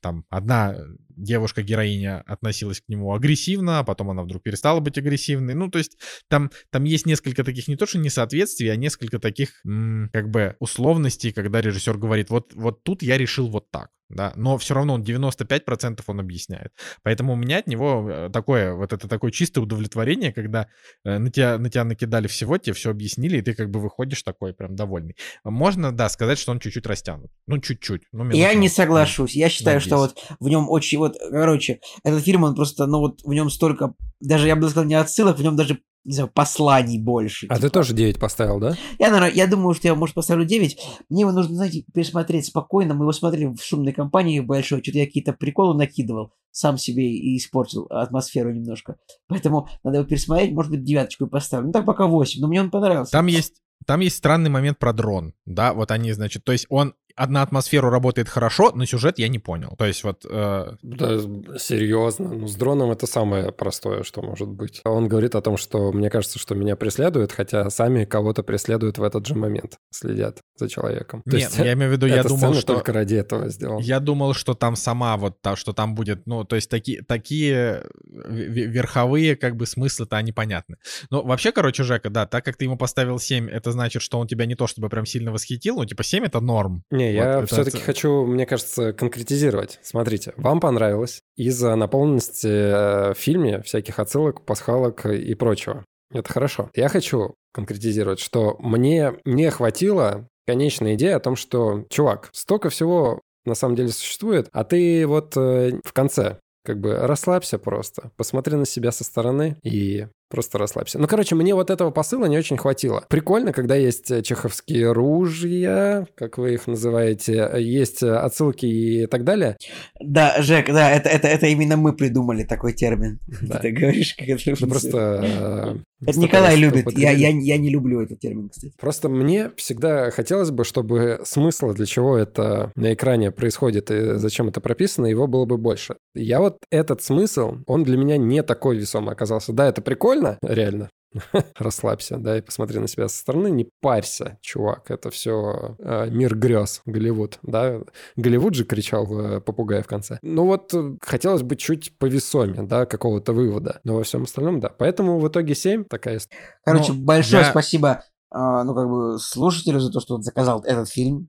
там 0.00 0.24
одна 0.28 0.76
девушка-героиня 1.16 2.22
относилась 2.26 2.80
к 2.80 2.88
нему 2.88 3.14
агрессивно, 3.14 3.80
а 3.80 3.84
потом 3.84 4.10
она 4.10 4.22
вдруг 4.22 4.42
перестала 4.42 4.80
быть 4.80 4.98
агрессивной. 4.98 5.54
Ну, 5.54 5.70
то 5.70 5.78
есть 5.78 5.96
там, 6.28 6.50
там 6.70 6.84
есть 6.84 7.06
несколько 7.06 7.44
таких, 7.44 7.68
не 7.68 7.76
то 7.76 7.86
что 7.86 7.98
несоответствий, 7.98 8.68
а 8.70 8.76
несколько 8.76 9.18
таких, 9.18 9.64
м- 9.64 10.10
как 10.12 10.30
бы, 10.30 10.56
условностей, 10.60 11.32
когда 11.32 11.60
режиссер 11.60 11.98
говорит, 11.98 12.30
вот, 12.30 12.52
вот 12.54 12.82
тут 12.84 13.02
я 13.02 13.18
решил 13.18 13.48
вот 13.48 13.70
так 13.70 13.90
да, 14.08 14.32
но 14.36 14.56
все 14.58 14.74
равно 14.74 14.94
он 14.94 15.02
95% 15.02 16.00
он 16.06 16.20
объясняет. 16.20 16.72
Поэтому 17.02 17.32
у 17.32 17.36
меня 17.36 17.58
от 17.58 17.66
него 17.66 18.08
э, 18.08 18.30
такое, 18.32 18.74
вот 18.74 18.92
это 18.92 19.08
такое 19.08 19.30
чистое 19.30 19.64
удовлетворение, 19.64 20.32
когда 20.32 20.68
э, 21.04 21.18
на 21.18 21.30
тебя, 21.30 21.58
на 21.58 21.68
тебя 21.70 21.84
накидали 21.84 22.28
всего, 22.28 22.56
тебе 22.58 22.74
все 22.74 22.90
объяснили, 22.90 23.38
и 23.38 23.42
ты 23.42 23.54
как 23.54 23.70
бы 23.70 23.80
выходишь 23.80 24.22
такой 24.22 24.54
прям 24.54 24.76
довольный. 24.76 25.16
Можно, 25.44 25.92
да, 25.92 26.08
сказать, 26.08 26.38
что 26.38 26.52
он 26.52 26.60
чуть-чуть 26.60 26.86
растянут. 26.86 27.32
Ну, 27.46 27.58
чуть-чуть. 27.58 28.02
Ну, 28.12 28.30
Я 28.30 28.54
не 28.54 28.68
соглашусь. 28.68 29.34
Я 29.34 29.48
считаю, 29.48 29.80
что 29.80 29.96
вот 29.96 30.16
в 30.38 30.48
нем 30.48 30.70
очень, 30.70 30.98
вот, 31.08 31.16
короче, 31.30 31.80
этот 32.04 32.22
фильм, 32.22 32.44
он 32.44 32.54
просто, 32.54 32.86
ну 32.86 32.98
вот 32.98 33.22
в 33.22 33.32
нем 33.32 33.50
столько, 33.50 33.94
даже 34.20 34.46
я 34.48 34.56
бы 34.56 34.68
сказал, 34.68 34.86
не 34.86 34.94
отсылок, 34.94 35.38
в 35.38 35.42
нем 35.42 35.56
даже 35.56 35.80
не 36.06 36.12
знаю, 36.12 36.30
посланий 36.32 37.00
больше. 37.00 37.46
А 37.48 37.56
типа. 37.56 37.66
ты 37.66 37.70
тоже 37.70 37.92
9 37.92 38.20
поставил, 38.20 38.60
да? 38.60 38.76
Я, 39.00 39.10
наверное, 39.10 39.32
я 39.32 39.48
думаю, 39.48 39.74
что 39.74 39.88
я, 39.88 39.96
может, 39.96 40.14
поставлю 40.14 40.44
9. 40.44 40.78
Мне 41.08 41.22
его 41.22 41.32
нужно, 41.32 41.56
знаете, 41.56 41.84
пересмотреть 41.92 42.46
спокойно. 42.46 42.94
Мы 42.94 43.02
его 43.02 43.12
смотрели 43.12 43.46
в 43.46 43.60
шумной 43.60 43.92
компании 43.92 44.38
большой. 44.38 44.82
Что-то 44.82 44.98
я 44.98 45.06
какие-то 45.06 45.32
приколы 45.32 45.76
накидывал. 45.76 46.32
Сам 46.52 46.78
себе 46.78 47.10
и 47.10 47.36
испортил 47.36 47.88
атмосферу 47.90 48.52
немножко. 48.52 48.98
Поэтому 49.26 49.68
надо 49.82 49.98
его 49.98 50.06
пересмотреть. 50.06 50.52
Может 50.52 50.70
быть, 50.70 50.84
девяточку 50.84 51.26
поставлю. 51.26 51.66
Ну, 51.66 51.72
так 51.72 51.84
пока 51.84 52.06
8. 52.06 52.40
Но 52.40 52.46
мне 52.46 52.60
он 52.60 52.70
понравился. 52.70 53.10
Там 53.10 53.26
есть 53.26 53.54
там 53.84 54.00
есть 54.00 54.16
странный 54.16 54.50
момент 54.50 54.78
про 54.78 54.92
дрон, 54.92 55.34
да, 55.44 55.72
вот 55.72 55.90
они, 55.92 56.10
значит, 56.12 56.44
то 56.44 56.52
есть 56.52 56.66
он 56.68 56.94
одна 57.16 57.42
атмосферу 57.42 57.90
работает 57.90 58.28
хорошо, 58.28 58.72
но 58.74 58.84
сюжет 58.84 59.18
я 59.18 59.28
не 59.28 59.38
понял. 59.38 59.74
То 59.76 59.86
есть 59.86 60.04
вот... 60.04 60.24
Э... 60.28 60.76
Да, 60.82 61.18
серьезно. 61.58 62.28
Ну, 62.28 62.46
с 62.46 62.54
дроном 62.54 62.90
это 62.90 63.06
самое 63.06 63.52
простое, 63.52 64.02
что 64.02 64.22
может 64.22 64.48
быть. 64.48 64.82
Он 64.84 65.08
говорит 65.08 65.34
о 65.34 65.40
том, 65.40 65.56
что 65.56 65.92
мне 65.92 66.10
кажется, 66.10 66.38
что 66.38 66.54
меня 66.54 66.76
преследуют, 66.76 67.32
хотя 67.32 67.68
сами 67.70 68.04
кого-то 68.04 68.42
преследуют 68.42 68.98
в 68.98 69.02
этот 69.02 69.26
же 69.26 69.34
момент, 69.34 69.78
следят 69.90 70.40
за 70.56 70.68
человеком. 70.68 71.22
То 71.22 71.36
Нет, 71.36 71.40
есть, 71.40 71.58
я 71.58 71.72
имею 71.72 71.90
в 71.90 71.94
виду, 71.94 72.06
я 72.06 72.22
думал, 72.22 72.54
что... 72.54 72.74
только 72.74 72.92
ради 72.92 73.14
этого 73.14 73.48
сделал. 73.48 73.80
Я 73.80 74.00
думал, 74.00 74.34
что 74.34 74.54
там 74.54 74.76
сама 74.76 75.16
вот, 75.16 75.40
та, 75.40 75.56
что 75.56 75.72
там 75.72 75.94
будет, 75.94 76.26
ну, 76.26 76.44
то 76.44 76.56
есть 76.56 76.70
такие, 76.70 77.02
такие 77.02 77.84
верховые 78.04 79.36
как 79.36 79.56
бы 79.56 79.66
смыслы-то 79.66 80.16
они 80.16 80.32
понятны. 80.32 80.76
Но 81.10 81.22
вообще, 81.22 81.52
короче, 81.52 81.82
Жека, 81.82 82.10
да, 82.10 82.26
так 82.26 82.44
как 82.44 82.56
ты 82.56 82.64
ему 82.64 82.76
поставил 82.76 83.18
7, 83.18 83.48
это 83.48 83.72
значит, 83.72 84.02
что 84.02 84.18
он 84.18 84.26
тебя 84.26 84.46
не 84.46 84.54
то 84.54 84.66
чтобы 84.66 84.88
прям 84.88 85.06
сильно 85.06 85.32
восхитил, 85.32 85.76
ну, 85.76 85.84
типа 85.84 86.04
7 86.04 86.24
это 86.24 86.40
норм. 86.40 86.82
Не, 86.90 87.05
не, 87.10 87.14
я 87.14 87.40
вот 87.40 87.50
все-таки 87.50 87.78
это... 87.78 87.86
хочу, 87.86 88.24
мне 88.24 88.46
кажется, 88.46 88.92
конкретизировать. 88.92 89.78
Смотрите, 89.82 90.32
вам 90.36 90.60
понравилось 90.60 91.20
из-за 91.36 91.74
наполненности 91.76 92.46
э, 92.46 93.14
в 93.14 93.18
фильме 93.18 93.62
всяких 93.62 93.98
отсылок, 93.98 94.44
пасхалок 94.44 95.06
и 95.06 95.34
прочего. 95.34 95.84
Это 96.12 96.32
хорошо. 96.32 96.70
Я 96.74 96.88
хочу 96.88 97.34
конкретизировать, 97.52 98.20
что 98.20 98.56
мне 98.58 99.14
не 99.24 99.50
хватило 99.50 100.28
конечная 100.46 100.94
идея 100.94 101.16
о 101.16 101.20
том, 101.20 101.36
что, 101.36 101.84
чувак, 101.90 102.30
столько 102.32 102.70
всего 102.70 103.20
на 103.44 103.54
самом 103.54 103.76
деле 103.76 103.88
существует, 103.88 104.48
а 104.52 104.64
ты 104.64 105.06
вот 105.06 105.36
э, 105.36 105.80
в 105.84 105.92
конце 105.92 106.38
как 106.64 106.80
бы 106.80 106.94
расслабься 106.96 107.58
просто, 107.58 108.10
посмотри 108.16 108.56
на 108.56 108.66
себя 108.66 108.90
со 108.90 109.04
стороны 109.04 109.56
и 109.62 110.08
Просто 110.28 110.58
расслабься. 110.58 110.98
Ну, 110.98 111.06
короче, 111.06 111.34
мне 111.34 111.54
вот 111.54 111.70
этого 111.70 111.90
посыла 111.90 112.26
не 112.26 112.36
очень 112.36 112.56
хватило. 112.56 113.04
Прикольно, 113.08 113.52
когда 113.52 113.76
есть 113.76 114.10
э, 114.10 114.22
чеховские 114.22 114.92
ружья, 114.92 116.06
как 116.16 116.38
вы 116.38 116.54
их 116.54 116.66
называете, 116.66 117.48
есть 117.58 118.02
э, 118.02 118.12
отсылки 118.12 118.66
и 118.66 119.06
так 119.06 119.22
далее. 119.22 119.56
Да, 120.00 120.42
Жек, 120.42 120.66
да, 120.66 120.90
это, 120.90 121.08
это, 121.08 121.28
это 121.28 121.46
именно 121.46 121.76
мы 121.76 121.92
придумали 121.92 122.42
такой 122.42 122.72
термин. 122.72 123.20
Да. 123.46 123.60
Ты 123.60 123.70
говоришь, 123.70 124.14
как 124.18 124.28
это... 124.28 124.56
Ну, 124.58 124.68
просто... 124.68 125.20
Э, 125.22 125.76
это 126.04 126.20
Николай 126.20 126.56
любит, 126.56 126.92
я, 126.98 127.10
я, 127.10 127.28
я 127.30 127.56
не 127.56 127.70
люблю 127.70 128.02
этот 128.02 128.20
термин, 128.20 128.50
кстати. 128.50 128.74
Просто 128.78 129.08
мне 129.08 129.50
всегда 129.56 130.10
хотелось 130.10 130.50
бы, 130.50 130.64
чтобы 130.64 131.20
смысла, 131.24 131.72
для 131.72 131.86
чего 131.86 132.18
это 132.18 132.70
на 132.74 132.92
экране 132.92 133.30
происходит 133.30 133.90
и 133.90 134.18
зачем 134.18 134.48
это 134.48 134.60
прописано, 134.60 135.06
его 135.06 135.26
было 135.26 135.46
бы 135.46 135.56
больше. 135.56 135.96
Я 136.14 136.40
вот 136.40 136.58
этот 136.70 137.02
смысл, 137.02 137.56
он 137.66 137.82
для 137.82 137.96
меня 137.96 138.18
не 138.18 138.42
такой 138.42 138.76
весомый 138.76 139.12
оказался. 139.12 139.54
Да, 139.54 139.68
это 139.68 139.80
прикольно, 139.80 140.15
прикольно, 140.16 140.38
реально. 140.42 140.90
Расслабься, 141.58 142.18
да, 142.18 142.36
и 142.36 142.42
посмотри 142.42 142.78
на 142.78 142.88
себя 142.88 143.08
со 143.08 143.18
стороны, 143.18 143.48
не 143.48 143.70
парься, 143.80 144.38
чувак, 144.42 144.90
это 144.90 145.10
все 145.10 145.76
э, 145.78 146.10
мир 146.10 146.36
грез, 146.36 146.82
Голливуд, 146.84 147.38
да, 147.42 147.80
Голливуд 148.16 148.54
же 148.54 148.64
кричал 148.64 149.06
э, 149.18 149.40
попугай 149.40 149.82
в 149.82 149.86
конце. 149.86 150.18
Ну 150.20 150.44
вот, 150.44 150.74
э, 150.74 150.96
хотелось 151.00 151.42
бы 151.42 151.56
чуть 151.56 151.96
повесомее, 151.98 152.64
да, 152.64 152.84
какого-то 152.84 153.32
вывода, 153.32 153.80
но 153.84 153.94
во 153.94 154.02
всем 154.02 154.24
остальном, 154.24 154.60
да, 154.60 154.68
поэтому 154.68 155.18
в 155.18 155.26
итоге 155.28 155.54
7 155.54 155.84
такая 155.84 156.20
Короче, 156.64 156.92
но 156.92 156.98
большое 156.98 157.44
я... 157.44 157.50
спасибо 157.50 158.02
а, 158.30 158.64
ну, 158.64 158.74
как 158.74 158.88
бы, 158.88 159.18
слушателю 159.18 159.80
за 159.80 159.90
то, 159.90 160.00
что 160.00 160.16
он 160.16 160.22
заказал 160.22 160.60
этот 160.64 160.90
фильм 160.90 161.28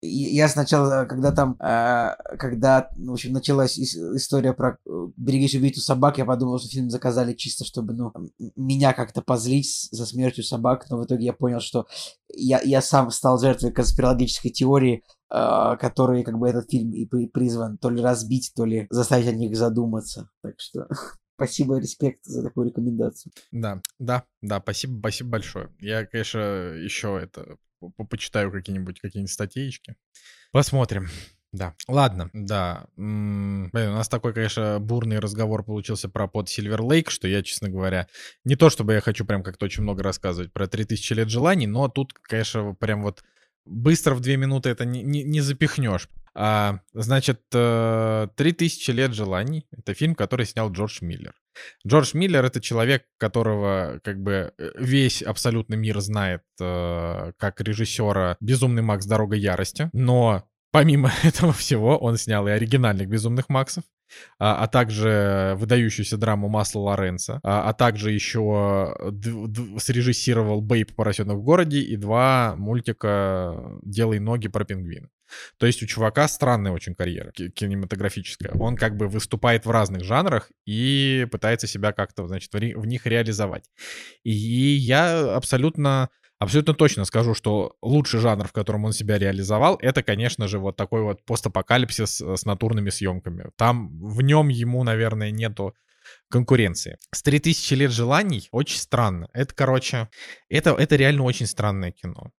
я 0.00 0.48
сначала, 0.48 1.04
когда 1.06 1.32
там, 1.32 1.56
э, 1.60 2.14
когда, 2.38 2.90
в 2.96 3.12
общем, 3.12 3.32
началась 3.32 3.78
история 3.78 4.52
про 4.52 4.78
э, 4.86 5.06
«Берегись 5.16 5.54
убийцу 5.54 5.80
собак», 5.80 6.18
я 6.18 6.24
подумал, 6.24 6.58
что 6.58 6.68
фильм 6.68 6.90
заказали 6.90 7.34
чисто, 7.34 7.64
чтобы, 7.64 7.94
ну, 7.94 8.12
меня 8.56 8.92
как-то 8.92 9.22
позлить 9.22 9.88
за 9.90 10.06
смертью 10.06 10.44
собак, 10.44 10.86
но 10.90 10.98
в 10.98 11.04
итоге 11.04 11.26
я 11.26 11.32
понял, 11.32 11.60
что 11.60 11.86
я, 12.28 12.60
я 12.62 12.80
сам 12.80 13.10
стал 13.10 13.40
жертвой 13.40 13.72
конспирологической 13.72 14.52
теории, 14.52 15.02
э, 15.32 15.76
который, 15.80 16.22
как 16.22 16.38
бы, 16.38 16.48
этот 16.48 16.70
фильм 16.70 16.92
и 16.92 17.04
призван 17.26 17.78
то 17.78 17.90
ли 17.90 18.00
разбить, 18.00 18.52
то 18.54 18.64
ли 18.64 18.86
заставить 18.90 19.26
о 19.26 19.32
них 19.32 19.56
задуматься. 19.56 20.28
Так 20.42 20.54
что 20.58 20.86
Спасибо, 21.38 21.78
респект 21.78 22.24
за 22.24 22.42
такую 22.42 22.68
рекомендацию. 22.68 23.32
Да, 23.52 23.80
да, 24.00 24.24
да, 24.42 24.60
спасибо, 24.60 24.98
спасибо 24.98 25.30
большое. 25.30 25.68
Я, 25.78 26.04
конечно, 26.04 26.40
еще 26.40 27.16
это 27.22 27.58
почитаю 28.08 28.50
какие-нибудь 28.50 29.00
какие-нибудь 29.00 29.32
статейки. 29.32 29.96
Посмотрим. 30.52 31.08
Да. 31.52 31.74
Ладно, 31.86 32.28
да. 32.34 32.86
Блин, 32.96 33.70
у 33.72 33.94
нас 33.94 34.08
такой, 34.08 34.34
конечно, 34.34 34.78
бурный 34.80 35.18
разговор 35.18 35.64
получился 35.64 36.08
про 36.08 36.28
под 36.28 36.48
Silver 36.48 36.80
Lake, 36.80 37.08
что 37.08 37.26
я, 37.26 37.42
честно 37.42 37.70
говоря, 37.70 38.06
не 38.44 38.54
то 38.54 38.68
чтобы 38.68 38.92
я 38.92 39.00
хочу 39.00 39.24
прям 39.24 39.42
как-то 39.42 39.64
очень 39.64 39.82
много 39.82 40.02
рассказывать 40.02 40.52
про 40.52 40.66
3000 40.66 41.12
лет 41.14 41.30
желаний, 41.30 41.66
но 41.66 41.88
тут, 41.88 42.12
конечно, 42.12 42.74
прям 42.74 43.02
вот 43.02 43.24
быстро 43.64 44.14
в 44.14 44.20
две 44.20 44.36
минуты 44.36 44.68
это 44.68 44.84
не, 44.84 45.02
не, 45.02 45.22
не 45.22 45.40
запихнешь. 45.40 46.08
А, 46.34 46.80
значит, 46.92 47.40
3000 47.48 48.90
э, 48.90 48.92
лет 48.92 49.14
желаний— 49.14 49.66
это 49.70 49.94
фильм, 49.94 50.14
который 50.14 50.46
снял 50.46 50.70
Джордж 50.70 50.98
Миллер. 51.00 51.34
Джордж 51.86 52.10
Миллер— 52.14 52.44
это 52.46 52.60
человек, 52.60 53.04
которого 53.18 54.00
как 54.04 54.20
бы 54.20 54.52
э, 54.58 54.70
весь 54.78 55.22
абсолютный 55.22 55.76
мир 55.76 56.00
знает 56.00 56.42
э, 56.60 57.32
как 57.36 57.60
режиссера 57.60 58.36
«Безумный 58.40 58.82
Макс. 58.82 59.06
Дорога 59.06 59.36
ярости», 59.36 59.90
но 59.92 60.48
Помимо 60.70 61.10
этого 61.22 61.52
всего, 61.52 61.96
он 61.96 62.16
снял 62.16 62.46
и 62.46 62.50
оригинальных 62.50 63.08
«Безумных 63.08 63.48
Максов», 63.48 63.84
а, 64.38 64.62
а 64.62 64.68
также 64.68 65.54
выдающуюся 65.58 66.16
драму 66.16 66.48
Масла 66.48 66.80
Лоренца, 66.80 67.40
а, 67.42 67.68
а 67.68 67.72
также 67.72 68.12
еще 68.12 68.94
срежиссировал 69.78 70.60
«Бейб. 70.60 70.94
Поросенок 70.94 71.38
в 71.38 71.42
городе» 71.42 71.80
и 71.80 71.96
два 71.96 72.54
мультика 72.56 73.78
«Делай 73.82 74.18
ноги» 74.18 74.48
про 74.48 74.64
пингвина. 74.64 75.08
То 75.58 75.66
есть 75.66 75.82
у 75.82 75.86
чувака 75.86 76.28
странная 76.28 76.72
очень 76.72 76.94
карьера 76.94 77.32
кинематографическая. 77.32 78.52
Он 78.52 78.76
как 78.76 78.96
бы 78.96 79.08
выступает 79.08 79.66
в 79.66 79.70
разных 79.70 80.04
жанрах 80.04 80.50
и 80.66 81.26
пытается 81.30 81.66
себя 81.66 81.92
как-то, 81.92 82.26
значит, 82.26 82.52
в 82.52 82.86
них 82.86 83.06
реализовать. 83.06 83.64
И 84.24 84.30
я 84.32 85.34
абсолютно 85.34 86.10
абсолютно 86.38 86.74
точно 86.74 87.04
скажу, 87.04 87.34
что 87.34 87.76
лучший 87.82 88.20
жанр, 88.20 88.46
в 88.46 88.52
котором 88.52 88.84
он 88.84 88.92
себя 88.92 89.18
реализовал, 89.18 89.76
это, 89.80 90.02
конечно 90.02 90.48
же, 90.48 90.58
вот 90.58 90.76
такой 90.76 91.02
вот 91.02 91.24
постапокалипсис 91.24 92.20
с 92.20 92.44
натурными 92.44 92.90
съемками. 92.90 93.50
Там 93.56 93.88
в 94.00 94.22
нем 94.22 94.48
ему, 94.48 94.84
наверное, 94.84 95.30
нету 95.30 95.74
конкуренции. 96.30 96.96
С 97.12 97.22
3000 97.22 97.74
лет 97.74 97.90
желаний 97.90 98.48
очень 98.50 98.78
странно. 98.78 99.28
Это, 99.32 99.54
короче, 99.54 100.08
это, 100.48 100.70
это 100.70 100.96
реально 100.96 101.24
очень 101.24 101.46
странное 101.46 101.92
кино. 101.92 102.30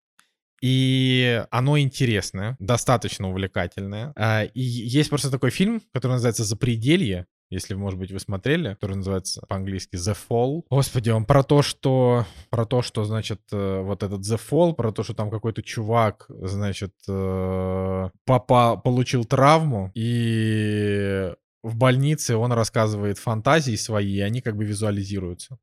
И 0.60 1.44
оно 1.51 1.78
интересное, 1.78 2.56
достаточно 2.59 3.28
увлекательное. 3.28 4.12
А, 4.16 4.44
и 4.44 4.60
есть 4.60 5.09
просто 5.09 5.30
такой 5.30 5.51
фильм, 5.51 5.82
который 5.93 6.12
называется 6.12 6.44
«Запределье», 6.44 7.26
если, 7.51 7.74
может 7.74 7.98
быть, 7.98 8.12
вы 8.12 8.20
смотрели, 8.20 8.74
который 8.74 8.97
называется 8.97 9.40
по-английски 9.48 9.97
The 9.97 10.16
Fall. 10.28 10.64
Господи, 10.68 11.10
он 11.10 11.24
про 11.24 11.43
то, 11.43 11.62
что... 11.62 12.26
Про 12.51 12.66
то, 12.66 12.82
что, 12.82 13.05
значит, 13.05 13.40
э, 13.52 13.80
вот 13.80 14.02
этот 14.02 14.20
The 14.20 14.39
Fall, 14.39 14.74
про 14.74 14.93
то, 14.93 15.02
что 15.02 15.14
там 15.14 15.30
какой-то 15.30 15.62
чувак, 15.62 16.26
значит, 16.28 16.93
э, 17.09 18.10
папа 18.26 18.76
получил 18.76 19.24
травму, 19.24 19.90
и 19.94 21.32
в 21.62 21.76
больнице 21.76 22.36
он 22.36 22.52
рассказывает 22.52 23.18
фантазии 23.18 23.76
свои, 23.76 24.16
и 24.16 24.20
они 24.20 24.43
как 24.43 24.56
бы 24.56 24.64
визуализируются. 24.64 25.59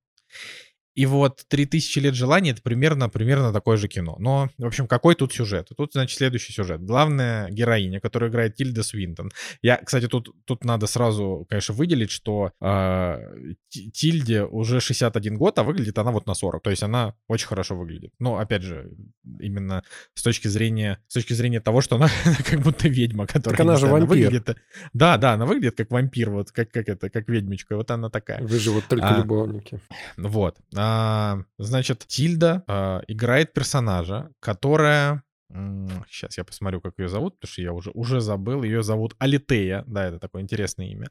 И 0.95 1.05
вот 1.05 1.45
«3000 1.49 1.99
лет 1.99 2.15
желаний»— 2.15 2.51
это 2.51 2.61
примерно, 2.61 3.09
примерно 3.09 3.51
такое 3.51 3.75
же 3.75 3.89
кино. 3.89 4.15
Но, 4.17 4.49
в 4.57 4.65
общем, 4.65 4.87
какой 4.87 5.15
тут 5.15 5.33
сюжет? 5.33 5.69
Тут, 5.75 5.91
значит, 5.93 6.17
следующий 6.17 6.53
сюжет. 6.53 6.81
Главная 6.81 7.49
героиня, 7.49 7.99
которую 7.99 8.31
играет 8.31 8.55
Тильда 8.55 8.81
Свинтон. 8.81 9.31
Я, 9.61 9.77
кстати, 9.77 10.07
тут, 10.07 10.33
тут 10.45 10.63
надо 10.63 10.87
сразу, 10.87 11.45
конечно, 11.49 11.75
выделить, 11.75 12.11
что 12.11 12.51
э, 12.61 13.17
Тильде 13.69 14.43
уже 14.43 14.79
61 14.79 15.35
год, 15.35 15.59
а 15.59 15.63
выглядит 15.63 15.97
она 15.97 16.11
вот 16.11 16.27
на 16.27 16.33
40. 16.33 16.63
То 16.63 16.69
есть 16.69 16.83
она 16.83 17.13
очень 17.27 17.47
хорошо 17.47 17.75
выглядит. 17.75 18.13
Но, 18.19 18.37
опять 18.37 18.61
же, 18.61 18.89
именно 19.39 19.83
с 20.13 20.23
точки 20.23 20.47
зрения, 20.47 20.99
с 21.09 21.15
точки 21.15 21.33
зрения 21.33 21.59
того, 21.59 21.81
что 21.81 21.97
она 21.97 22.07
как 22.49 22.61
будто 22.61 22.87
ведьма, 22.87 23.27
которая... 23.27 23.57
Так 23.57 23.59
она 23.59 23.75
же 23.75 23.87
вампир. 23.87 24.07
Выглядит, 24.07 24.55
да, 24.93 25.17
да, 25.17 25.33
она 25.33 25.45
выглядит 25.45 25.75
как 25.75 25.91
вампир, 25.91 26.29
вот 26.29 26.51
как, 26.51 26.71
как 26.71 26.87
это, 26.87 27.09
как 27.09 27.27
ведьмичка. 27.27 27.75
Вот 27.75 27.91
она 27.91 28.09
такая. 28.09 28.41
Выживут 28.41 28.85
только 28.87 29.09
а, 29.09 29.17
любовники. 29.17 29.81
Вот. 30.15 30.55
А, 30.73 30.84
значит, 31.57 32.05
Тильда 32.07 32.63
а, 32.67 33.01
играет 33.07 33.53
персонажа, 33.53 34.31
которая 34.39 35.23
Сейчас 36.09 36.37
я 36.37 36.43
посмотрю, 36.43 36.81
как 36.81 36.93
ее 36.97 37.07
зовут, 37.07 37.35
потому 37.39 37.51
что 37.51 37.61
я 37.61 37.71
уже, 37.71 37.91
уже 37.93 38.19
забыл. 38.19 38.63
Ее 38.63 38.83
зовут 38.83 39.15
Алитея. 39.19 39.83
Да, 39.87 40.05
это 40.05 40.19
такое 40.19 40.41
интересное 40.41 40.87
имя. 40.87 41.07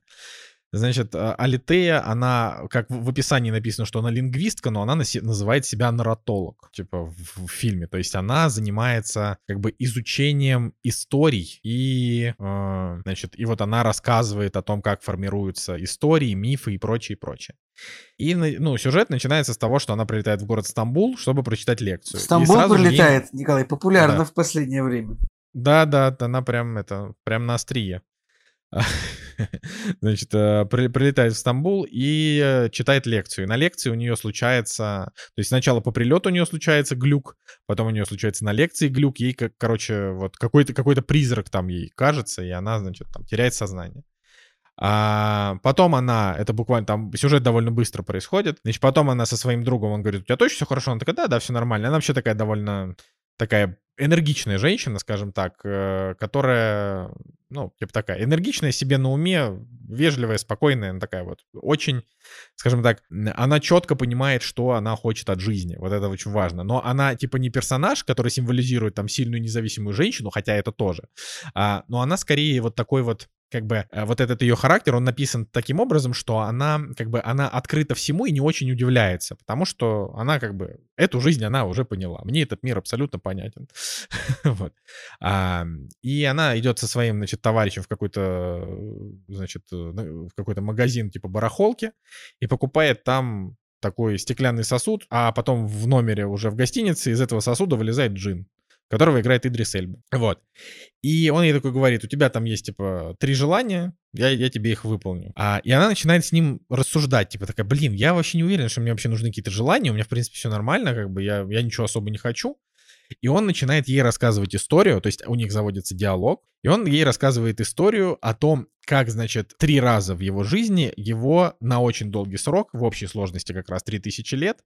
Значит, 0.74 1.14
а, 1.14 1.36
Алитея, 1.36 2.04
она, 2.04 2.62
как 2.68 2.90
в 2.90 3.08
описании 3.08 3.52
написано, 3.52 3.86
что 3.86 4.00
она 4.00 4.10
лингвистка, 4.10 4.70
но 4.70 4.82
она 4.82 4.96
называет 4.96 5.64
себя 5.64 5.92
нарратолог, 5.92 6.68
типа 6.72 7.04
в, 7.04 7.46
в 7.46 7.48
фильме. 7.48 7.86
То 7.86 7.96
есть 7.96 8.16
она 8.16 8.48
занимается 8.48 9.38
как 9.46 9.60
бы 9.60 9.72
изучением 9.78 10.74
историй 10.82 11.60
и, 11.62 12.34
э, 12.36 13.00
значит, 13.04 13.38
и 13.38 13.44
вот 13.44 13.60
она 13.60 13.84
рассказывает 13.84 14.56
о 14.56 14.62
том, 14.62 14.82
как 14.82 15.02
формируются 15.02 15.82
истории, 15.82 16.34
мифы 16.34 16.74
и 16.74 16.78
прочее, 16.78 17.16
прочее. 17.16 17.56
И, 18.16 18.34
ну, 18.34 18.76
сюжет 18.76 19.10
начинается 19.10 19.54
с 19.54 19.58
того, 19.58 19.78
что 19.78 19.92
она 19.92 20.04
прилетает 20.06 20.42
в 20.42 20.46
город 20.46 20.66
Стамбул, 20.66 21.16
чтобы 21.16 21.42
прочитать 21.42 21.80
лекцию. 21.80 22.20
Стамбул 22.20 22.56
прилетает, 22.68 23.24
ей... 23.32 23.40
Николай, 23.40 23.64
популярно 23.64 24.18
да. 24.18 24.24
в 24.24 24.32
последнее 24.32 24.82
время. 24.82 25.16
Да, 25.52 25.84
да, 25.84 26.16
она 26.20 26.42
прям 26.42 26.76
это, 26.78 27.14
прям 27.24 27.46
на 27.46 27.54
острие. 27.54 28.02
Значит, 30.00 30.34
э, 30.34 30.64
прилетает 30.66 31.32
в 31.32 31.36
Стамбул 31.36 31.86
и 31.88 32.40
э, 32.42 32.70
читает 32.70 33.06
лекцию. 33.06 33.48
На 33.48 33.56
лекции 33.56 33.90
у 33.90 33.94
нее 33.94 34.16
случается... 34.16 35.12
То 35.34 35.38
есть 35.38 35.48
сначала 35.48 35.80
по 35.80 35.92
прилету 35.92 36.28
у 36.28 36.32
нее 36.32 36.46
случается 36.46 36.96
глюк, 36.96 37.36
потом 37.66 37.88
у 37.88 37.90
нее 37.90 38.04
случается 38.04 38.44
на 38.44 38.52
лекции 38.52 38.88
глюк, 38.88 39.18
ей, 39.18 39.32
как, 39.32 39.52
короче, 39.58 40.10
вот 40.10 40.36
какой-то 40.36 40.72
какой 40.72 40.96
призрак 40.96 41.50
там 41.50 41.68
ей 41.68 41.90
кажется, 41.94 42.42
и 42.42 42.50
она, 42.50 42.78
значит, 42.80 43.08
там 43.12 43.24
теряет 43.24 43.54
сознание. 43.54 44.02
А 44.76 45.56
потом 45.62 45.94
она, 45.94 46.34
это 46.38 46.52
буквально 46.52 46.86
там 46.86 47.12
сюжет 47.14 47.42
довольно 47.42 47.70
быстро 47.70 48.02
происходит. 48.02 48.58
Значит, 48.64 48.80
потом 48.80 49.10
она 49.10 49.26
со 49.26 49.36
своим 49.36 49.62
другом, 49.62 49.92
он 49.92 50.02
говорит, 50.02 50.22
у 50.22 50.24
тебя 50.24 50.36
точно 50.36 50.56
все 50.56 50.66
хорошо? 50.66 50.90
Она 50.90 51.00
такая, 51.00 51.14
да, 51.14 51.28
да, 51.28 51.38
все 51.38 51.52
нормально. 51.52 51.88
Она 51.88 51.96
вообще 51.96 52.12
такая 52.12 52.34
довольно 52.34 52.96
такая 53.36 53.78
энергичная 53.96 54.58
женщина, 54.58 54.98
скажем 54.98 55.32
так, 55.32 55.60
э, 55.64 56.14
которая, 56.18 57.10
ну, 57.48 57.72
типа 57.78 57.92
такая, 57.92 58.22
энергичная, 58.24 58.72
себе 58.72 58.98
на 58.98 59.10
уме, 59.10 59.64
вежливая, 59.88 60.38
спокойная, 60.38 60.90
она 60.90 60.98
такая 60.98 61.22
вот, 61.22 61.40
очень, 61.52 62.02
скажем 62.56 62.82
так, 62.82 63.02
она 63.10 63.60
четко 63.60 63.94
понимает, 63.94 64.42
что 64.42 64.72
она 64.72 64.96
хочет 64.96 65.30
от 65.30 65.38
жизни, 65.38 65.76
вот 65.78 65.92
это 65.92 66.08
очень 66.08 66.32
важно, 66.32 66.64
но 66.64 66.84
она, 66.84 67.14
типа, 67.14 67.36
не 67.36 67.50
персонаж, 67.50 68.02
который 68.02 68.30
символизирует 68.30 68.96
там 68.96 69.08
сильную 69.08 69.40
независимую 69.40 69.94
женщину, 69.94 70.30
хотя 70.30 70.54
это 70.54 70.72
тоже, 70.72 71.04
а, 71.54 71.84
но 71.86 72.00
она 72.00 72.16
скорее 72.16 72.60
вот 72.60 72.74
такой 72.74 73.02
вот 73.02 73.28
как 73.54 73.66
бы 73.66 73.86
э, 73.88 74.04
вот 74.04 74.20
этот 74.20 74.42
ее 74.42 74.56
характер, 74.56 74.96
он 74.96 75.04
написан 75.04 75.46
таким 75.46 75.78
образом, 75.78 76.12
что 76.12 76.38
она 76.38 76.80
как 76.96 77.08
бы 77.08 77.20
она 77.24 77.48
открыта 77.48 77.94
всему 77.94 78.26
и 78.26 78.32
не 78.32 78.40
очень 78.40 78.68
удивляется, 78.72 79.36
потому 79.36 79.64
что 79.64 80.12
она 80.16 80.40
как 80.40 80.56
бы 80.56 80.80
эту 80.96 81.20
жизнь 81.20 81.44
она 81.44 81.64
уже 81.64 81.84
поняла. 81.84 82.20
Мне 82.24 82.42
этот 82.42 82.64
мир 82.64 82.78
абсолютно 82.78 83.20
понятен. 83.20 83.68
вот. 84.44 84.72
а, 85.20 85.66
и 86.02 86.24
она 86.24 86.58
идет 86.58 86.80
со 86.80 86.88
своим, 86.88 87.18
значит, 87.18 87.42
товарищем 87.42 87.82
в 87.82 87.86
какой-то, 87.86 88.66
значит, 89.28 89.62
э, 89.72 89.76
в 89.76 90.34
какой-то 90.34 90.60
магазин 90.60 91.10
типа 91.10 91.28
барахолки 91.28 91.92
и 92.40 92.48
покупает 92.48 93.04
там 93.04 93.56
такой 93.78 94.18
стеклянный 94.18 94.64
сосуд, 94.64 95.06
а 95.10 95.30
потом 95.30 95.68
в 95.68 95.86
номере 95.86 96.26
уже 96.26 96.50
в 96.50 96.56
гостинице 96.56 97.12
из 97.12 97.20
этого 97.20 97.38
сосуда 97.38 97.76
вылезает 97.76 98.14
джин 98.14 98.48
которого 98.90 99.20
играет 99.20 99.46
Идрис 99.46 99.74
Эльба. 99.74 100.00
Вот. 100.12 100.40
И 101.02 101.30
он 101.30 101.42
ей 101.42 101.52
такой 101.52 101.72
говорит, 101.72 102.04
у 102.04 102.06
тебя 102.06 102.30
там 102.30 102.44
есть, 102.44 102.66
типа, 102.66 103.16
три 103.18 103.34
желания, 103.34 103.94
я, 104.12 104.30
я 104.30 104.48
тебе 104.50 104.72
их 104.72 104.84
выполню. 104.84 105.32
А, 105.36 105.60
и 105.64 105.70
она 105.70 105.88
начинает 105.88 106.24
с 106.24 106.32
ним 106.32 106.60
рассуждать, 106.68 107.30
типа, 107.30 107.46
такая, 107.46 107.66
блин, 107.66 107.92
я 107.92 108.14
вообще 108.14 108.38
не 108.38 108.44
уверен, 108.44 108.68
что 108.68 108.80
мне 108.80 108.92
вообще 108.92 109.08
нужны 109.08 109.28
какие-то 109.28 109.50
желания, 109.50 109.90
у 109.90 109.94
меня, 109.94 110.04
в 110.04 110.08
принципе, 110.08 110.36
все 110.36 110.48
нормально, 110.48 110.94
как 110.94 111.10
бы, 111.10 111.22
я, 111.22 111.46
я 111.48 111.62
ничего 111.62 111.84
особо 111.84 112.10
не 112.10 112.18
хочу. 112.18 112.56
И 113.20 113.28
он 113.28 113.46
начинает 113.46 113.86
ей 113.88 114.02
рассказывать 114.02 114.54
историю, 114.54 115.00
то 115.00 115.08
есть 115.08 115.26
у 115.26 115.34
них 115.34 115.52
заводится 115.52 115.94
диалог, 115.94 116.42
и 116.62 116.68
он 116.68 116.86
ей 116.86 117.04
рассказывает 117.04 117.60
историю 117.60 118.18
о 118.22 118.34
том, 118.34 118.68
как, 118.86 119.10
значит, 119.10 119.52
три 119.58 119.80
раза 119.80 120.14
в 120.14 120.20
его 120.20 120.44
жизни 120.44 120.92
его 120.96 121.54
на 121.60 121.80
очень 121.80 122.10
долгий 122.10 122.38
срок, 122.38 122.70
в 122.72 122.82
общей 122.82 123.06
сложности 123.06 123.52
как 123.52 123.68
раз 123.68 123.82
3000 123.82 124.34
лет, 124.34 124.58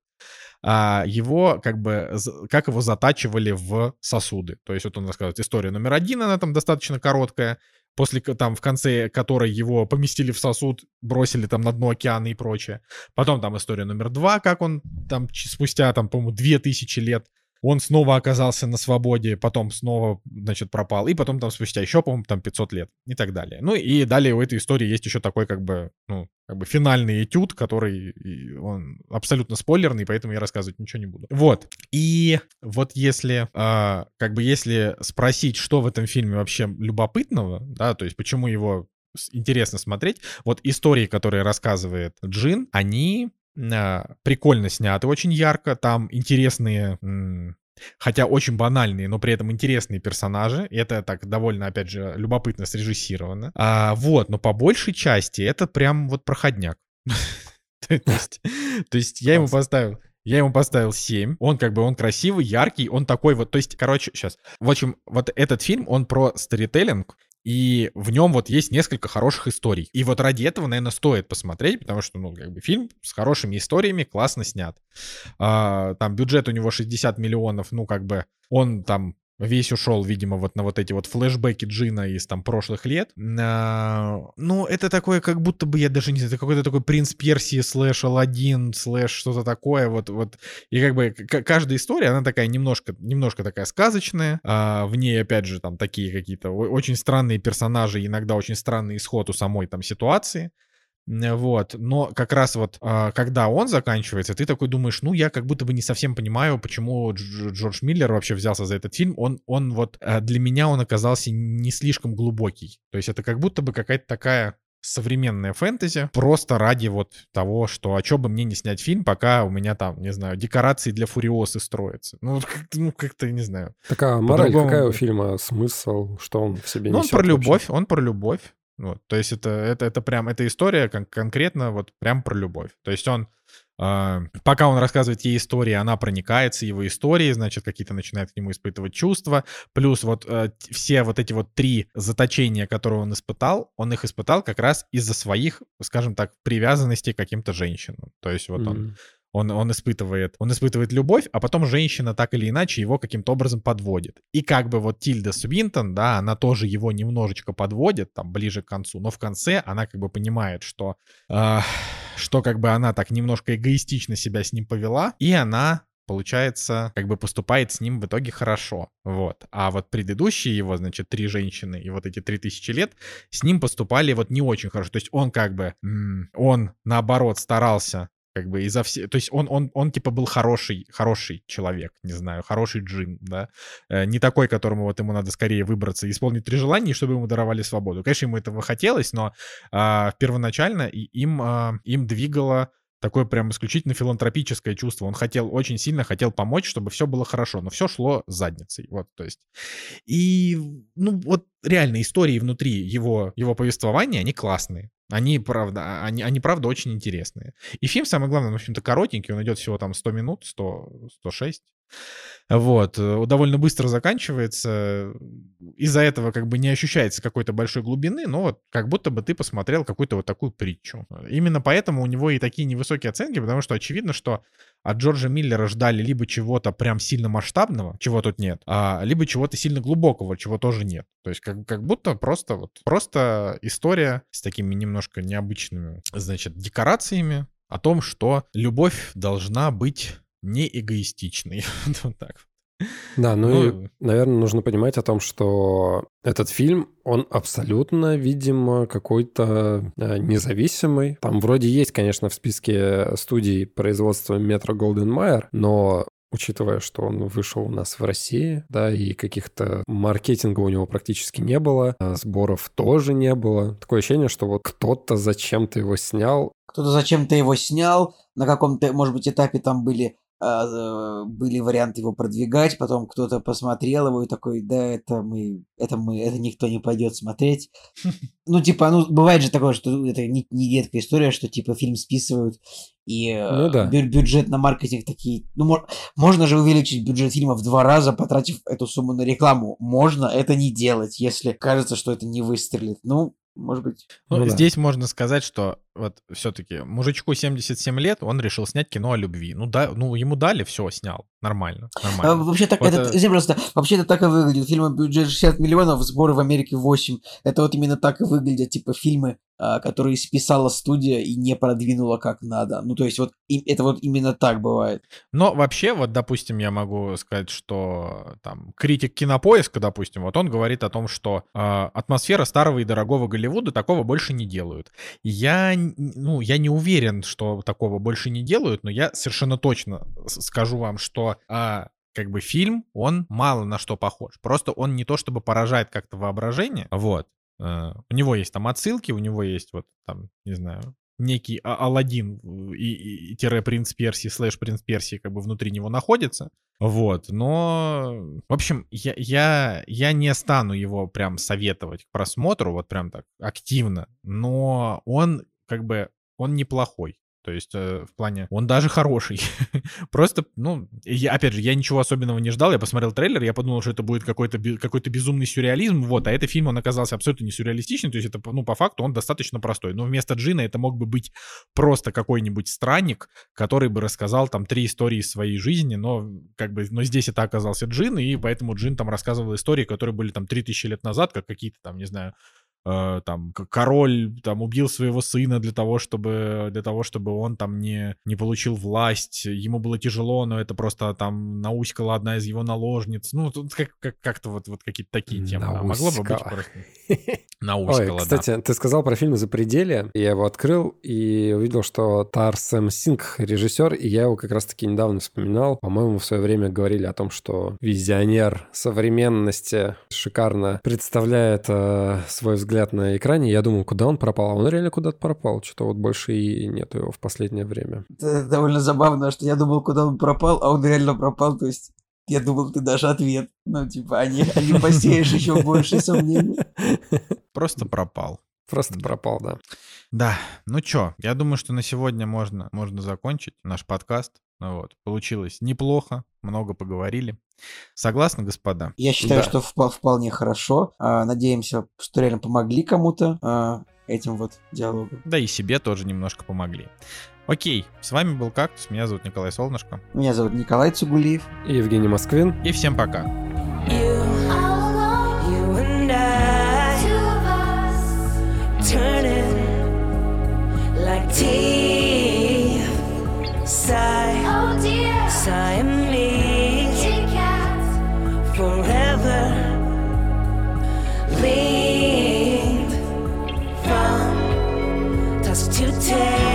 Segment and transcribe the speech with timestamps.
[0.64, 2.16] его как бы,
[2.50, 4.58] как его затачивали в сосуды.
[4.64, 7.58] То есть вот он рассказывает история номер один, она там достаточно короткая,
[7.94, 12.34] после там в конце которой его поместили в сосуд, бросили там на дно океана и
[12.34, 12.80] прочее.
[13.14, 17.26] Потом там история номер два, как он там спустя там, по-моему, 2000 лет
[17.62, 22.24] он снова оказался на свободе, потом снова, значит, пропал, и потом там спустя еще, по-моему,
[22.24, 23.60] там 500 лет и так далее.
[23.62, 27.24] Ну и далее у этой истории есть еще такой как бы, ну, как бы финальный
[27.24, 28.14] этюд, который
[28.58, 31.26] он абсолютно спойлерный, поэтому я рассказывать ничего не буду.
[31.30, 31.68] Вот.
[31.90, 37.94] И вот если, э, как бы если спросить, что в этом фильме вообще любопытного, да,
[37.94, 38.88] то есть почему его
[39.32, 40.20] интересно смотреть.
[40.44, 43.30] Вот истории, которые рассказывает Джин, они
[44.22, 46.98] прикольно сняты, очень ярко, там интересные
[47.98, 50.66] хотя очень банальные, но при этом интересные персонажи.
[50.70, 53.52] Это так довольно, опять же, любопытно срежиссировано.
[53.54, 56.78] А, вот, но по большей части это прям вот проходняк.
[57.88, 58.00] То
[58.92, 60.00] есть я ему поставил...
[60.24, 61.36] Я ему поставил 7.
[61.38, 64.36] Он как бы, он красивый, яркий, он такой вот, то есть, короче, сейчас.
[64.60, 67.16] В общем, вот этот фильм, он про сторителлинг,
[67.48, 69.88] и в нем вот есть несколько хороших историй.
[69.94, 73.56] И вот ради этого, наверное, стоит посмотреть, потому что, ну, как бы фильм с хорошими
[73.56, 74.76] историями, классно снят.
[75.38, 80.36] А, там бюджет у него 60 миллионов, ну, как бы он там весь ушел, видимо,
[80.36, 83.10] вот на вот эти вот флешбеки Джина из там прошлых лет.
[83.38, 87.14] А, ну, это такое, как будто бы, я даже не знаю, это какой-то такой принц
[87.14, 90.38] Персии слэш Алладин слэш что-то такое, вот, вот.
[90.70, 95.44] И как бы каждая история, она такая немножко, немножко такая сказочная, а в ней, опять
[95.44, 100.50] же, там такие какие-то очень странные персонажи, иногда очень странный исход у самой там ситуации.
[101.08, 105.46] Вот, но как раз вот, а, когда он заканчивается, ты такой думаешь, ну, я как
[105.46, 109.14] будто бы не совсем понимаю, почему Джордж Миллер вообще взялся за этот фильм.
[109.16, 112.78] Он, он вот, э, для меня он оказался не слишком глубокий.
[112.90, 117.96] То есть это как будто бы какая-то такая современная фэнтези, просто ради вот того, что
[117.96, 121.06] а что бы мне не снять фильм, пока у меня там, не знаю, декорации для
[121.06, 122.18] Фуриосы строятся.
[122.20, 123.74] Ну, как-то, ну, как-то не знаю.
[123.88, 127.14] Такая мораль какая у фильма, смысл, что он в себе ну, несет?
[127.14, 128.40] он про любовь, он про любовь.
[128.78, 132.70] Вот, то есть это, это, это прям, эта история кон- конкретно вот прям про любовь.
[132.84, 133.26] То есть он,
[133.76, 138.52] э, пока он рассказывает ей истории, она проникается его историей, значит, какие-то начинает к нему
[138.52, 139.42] испытывать чувства.
[139.72, 144.44] Плюс вот э, все вот эти вот три заточения, которые он испытал, он их испытал
[144.44, 148.12] как раз из-за своих, скажем так, привязанностей к каким-то женщинам.
[148.20, 148.68] То есть вот mm-hmm.
[148.68, 148.96] он
[149.32, 153.60] он, он, испытывает, он испытывает любовь, а потом женщина так или иначе его каким-то образом
[153.60, 154.20] подводит.
[154.32, 158.66] И как бы вот Тильда Свинтон, да, она тоже его немножечко подводит, там, ближе к
[158.66, 160.96] концу, но в конце она как бы понимает, что,
[161.28, 161.58] э,
[162.16, 167.06] что как бы она так немножко эгоистично себя с ним повела, и она получается, как
[167.06, 168.88] бы поступает с ним в итоге хорошо.
[169.04, 169.44] Вот.
[169.52, 172.94] А вот предыдущие его, значит, три женщины и вот эти три тысячи лет
[173.30, 174.90] с ним поступали вот не очень хорошо.
[174.90, 175.74] То есть он как бы,
[176.34, 178.08] он наоборот старался
[178.38, 182.12] как бы изо всех, то есть он, он, он типа был хороший, хороший человек, не
[182.12, 183.48] знаю, хороший джин, да,
[183.88, 187.26] э, не такой, которому вот ему надо скорее выбраться и исполнить три желания, чтобы ему
[187.26, 188.02] даровали свободу.
[188.02, 189.32] Конечно, ему этого хотелось, но
[189.72, 192.70] э, первоначально им, э, им двигало
[193.00, 195.06] такое прям исключительно филантропическое чувство.
[195.06, 198.86] Он хотел, очень сильно хотел помочь, чтобы все было хорошо, но все шло задницей.
[198.90, 199.40] Вот, то есть.
[200.06, 200.58] И,
[200.94, 204.90] ну, вот реально истории внутри его, его повествования, они классные.
[205.10, 207.54] Они, правда, а, они, они, правда, очень интересные.
[207.80, 211.62] И фильм, самое главное, в общем-то, коротенький, он идет всего там 100 минут, 100, 106.
[212.50, 215.12] Вот, э, довольно быстро заканчивается.
[215.76, 219.34] Из-за этого как бы не ощущается какой-то большой глубины, но вот как будто бы ты
[219.34, 221.06] посмотрел какую-то вот такую притчу.
[221.28, 224.42] Именно поэтому у него и такие невысокие оценки, потому что очевидно, что
[224.82, 229.58] от Джорджа Миллера ждали либо чего-то прям сильно масштабного, чего тут нет, а, либо чего-то
[229.58, 231.04] сильно глубокого, чего тоже нет.
[231.24, 237.46] То есть как, как будто просто вот вот история с такими немножко необычными, значит, декорациями
[237.68, 241.64] о том, что любовь должна быть не эгоистичной.
[242.02, 242.36] вот так.
[243.16, 248.86] Да, ну, ну и, наверное, нужно понимать о том, что этот фильм, он абсолютно, видимо,
[248.86, 251.18] какой-то э, независимый.
[251.20, 257.26] Там вроде есть, конечно, в списке студий производства Метро Голден Майер, но учитывая, что он
[257.26, 262.14] вышел у нас в России, да, и каких-то маркетинга у него практически не было, а
[262.14, 263.74] сборов тоже не было.
[263.74, 266.52] Такое ощущение, что вот кто-то зачем-то его снял.
[266.66, 272.78] Кто-то зачем-то его снял, на каком-то, может быть, этапе там были были варианты его продвигать,
[272.78, 277.16] потом кто-то посмотрел его и такой, да, это мы, это мы, это никто не пойдет
[277.16, 277.70] смотреть.
[278.50, 281.96] Ну, типа, ну, бывает же такое, что это не, не редкая история, что, типа, фильм
[281.96, 282.58] списывают,
[283.08, 283.90] и ну, э, да.
[283.90, 285.44] бю- бюджет на маркетинг такие...
[285.54, 285.78] Ну,
[286.14, 289.76] можно же увеличить бюджет фильма в два раза, потратив эту сумму на рекламу.
[289.78, 292.98] Можно это не делать, если кажется, что это не выстрелит.
[293.02, 294.06] Ну, может быть.
[294.30, 294.80] Ну, ну здесь да.
[294.80, 299.54] можно сказать, что вот все-таки мужичку 77 лет, он решил снять кино о любви.
[299.54, 301.26] Ну да, ну ему дали, все, снял.
[301.42, 302.32] Нормально, нормально.
[302.32, 303.28] А, вообще так, вот это, это...
[303.28, 304.68] просто, вообще это так и выглядит.
[304.68, 307.18] Фильмы бюджет 60 миллионов, сборы в Америке 8.
[307.44, 312.42] Это вот именно так и выглядят, типа, фильмы, которые списала студия и не продвинула как
[312.42, 312.80] надо.
[312.82, 315.04] Ну, то есть вот это вот именно так бывает.
[315.32, 320.84] Но вообще, вот, допустим, я могу сказать, что там критик кинопоиска, допустим, вот он говорит
[320.84, 324.92] о том, что э, атмосфера старого и дорогого Голливуда такого больше не делают.
[325.22, 330.78] Я ну, я не уверен, что такого больше не делают, но я совершенно точно скажу
[330.78, 334.40] вам, что а, как бы фильм, он мало на что похож.
[334.40, 337.28] Просто он не то чтобы поражает как-то воображение, вот.
[337.60, 341.74] Uh, у него есть там отсылки, у него есть вот там, не знаю, некий а
[341.74, 342.38] Алладин
[342.72, 346.50] и, и, тире принц Персии, слэш принц Персии как бы внутри него находится.
[346.80, 348.14] Вот, но,
[348.48, 353.24] в общем, я, я, я не стану его прям советовать к просмотру, вот прям так
[353.40, 357.18] активно, но он как бы он неплохой.
[357.44, 359.40] То есть, э, в плане, он даже хороший.
[360.10, 362.72] Просто, ну, я, опять же, я ничего особенного не ждал.
[362.72, 366.02] Я посмотрел трейлер, я подумал, что это будет какой-то какой безумный сюрреализм.
[366.02, 368.10] Вот, а этот фильм, он оказался абсолютно не сюрреалистичный.
[368.10, 369.94] То есть, это, ну, по факту, он достаточно простой.
[369.94, 371.32] Но вместо Джина это мог бы быть
[371.74, 377.04] просто какой-нибудь странник, который бы рассказал там три истории своей жизни, но как бы, но
[377.04, 381.02] здесь это оказался Джин, и поэтому Джин там рассказывал истории, которые были там 3000 лет
[381.04, 382.34] назад, как какие-то там, не знаю,
[382.88, 387.78] э, там король там убил своего сына для того, чтобы для того, чтобы он там
[387.78, 392.62] не не получил власть, ему было тяжело, но это просто там науськала одна из его
[392.62, 396.44] наложниц, ну тут как как как-то вот вот какие-то такие темы, а могло бы быть
[396.44, 396.72] просто
[397.60, 398.60] науськала, Ой, кстати, да.
[398.60, 403.94] ты сказал про фильм «Запределие», я его открыл и увидел, что Тар Сэм Синг режиссер,
[403.94, 407.76] и я его как раз-таки недавно вспоминал, по-моему, в свое время говорили о том, что
[407.80, 414.50] визионер современности шикарно представляет э, свой взгляд взгляд на экране, я думал, куда он пропал,
[414.50, 415.62] а он реально куда-то пропал.
[415.62, 418.04] Что-то вот больше и нету его в последнее время.
[418.18, 421.92] Это довольно забавно, что я думал, куда он пропал, а он реально пропал, то есть
[422.28, 423.50] я думал, ты даже ответ.
[423.64, 426.58] Ну, типа, они, они посеешь еще больше сомнений.
[427.52, 428.40] Просто пропал.
[428.68, 429.58] Просто пропал, да.
[430.10, 434.32] Да, ну чё, я думаю, что на сегодня можно, можно закончить наш подкаст.
[434.60, 437.38] Ну вот, получилось неплохо, много поговорили.
[437.94, 438.92] Согласны, господа?
[438.96, 439.48] Я считаю, да.
[439.48, 440.94] что вполне хорошо.
[440.98, 445.22] А, надеемся, что реально помогли кому-то а, этим вот диалогом.
[445.24, 446.88] Да и себе тоже немножко помогли.
[447.48, 450.00] Окей, с вами был Кактус, меня зовут Николай Солнышко.
[450.12, 451.42] Меня зовут Николай Цугулиев.
[451.66, 452.54] И Евгений Москвин.
[452.62, 453.24] И всем пока.
[464.50, 464.78] oh
[468.54, 469.40] forever
[473.84, 476.47] from dust to tail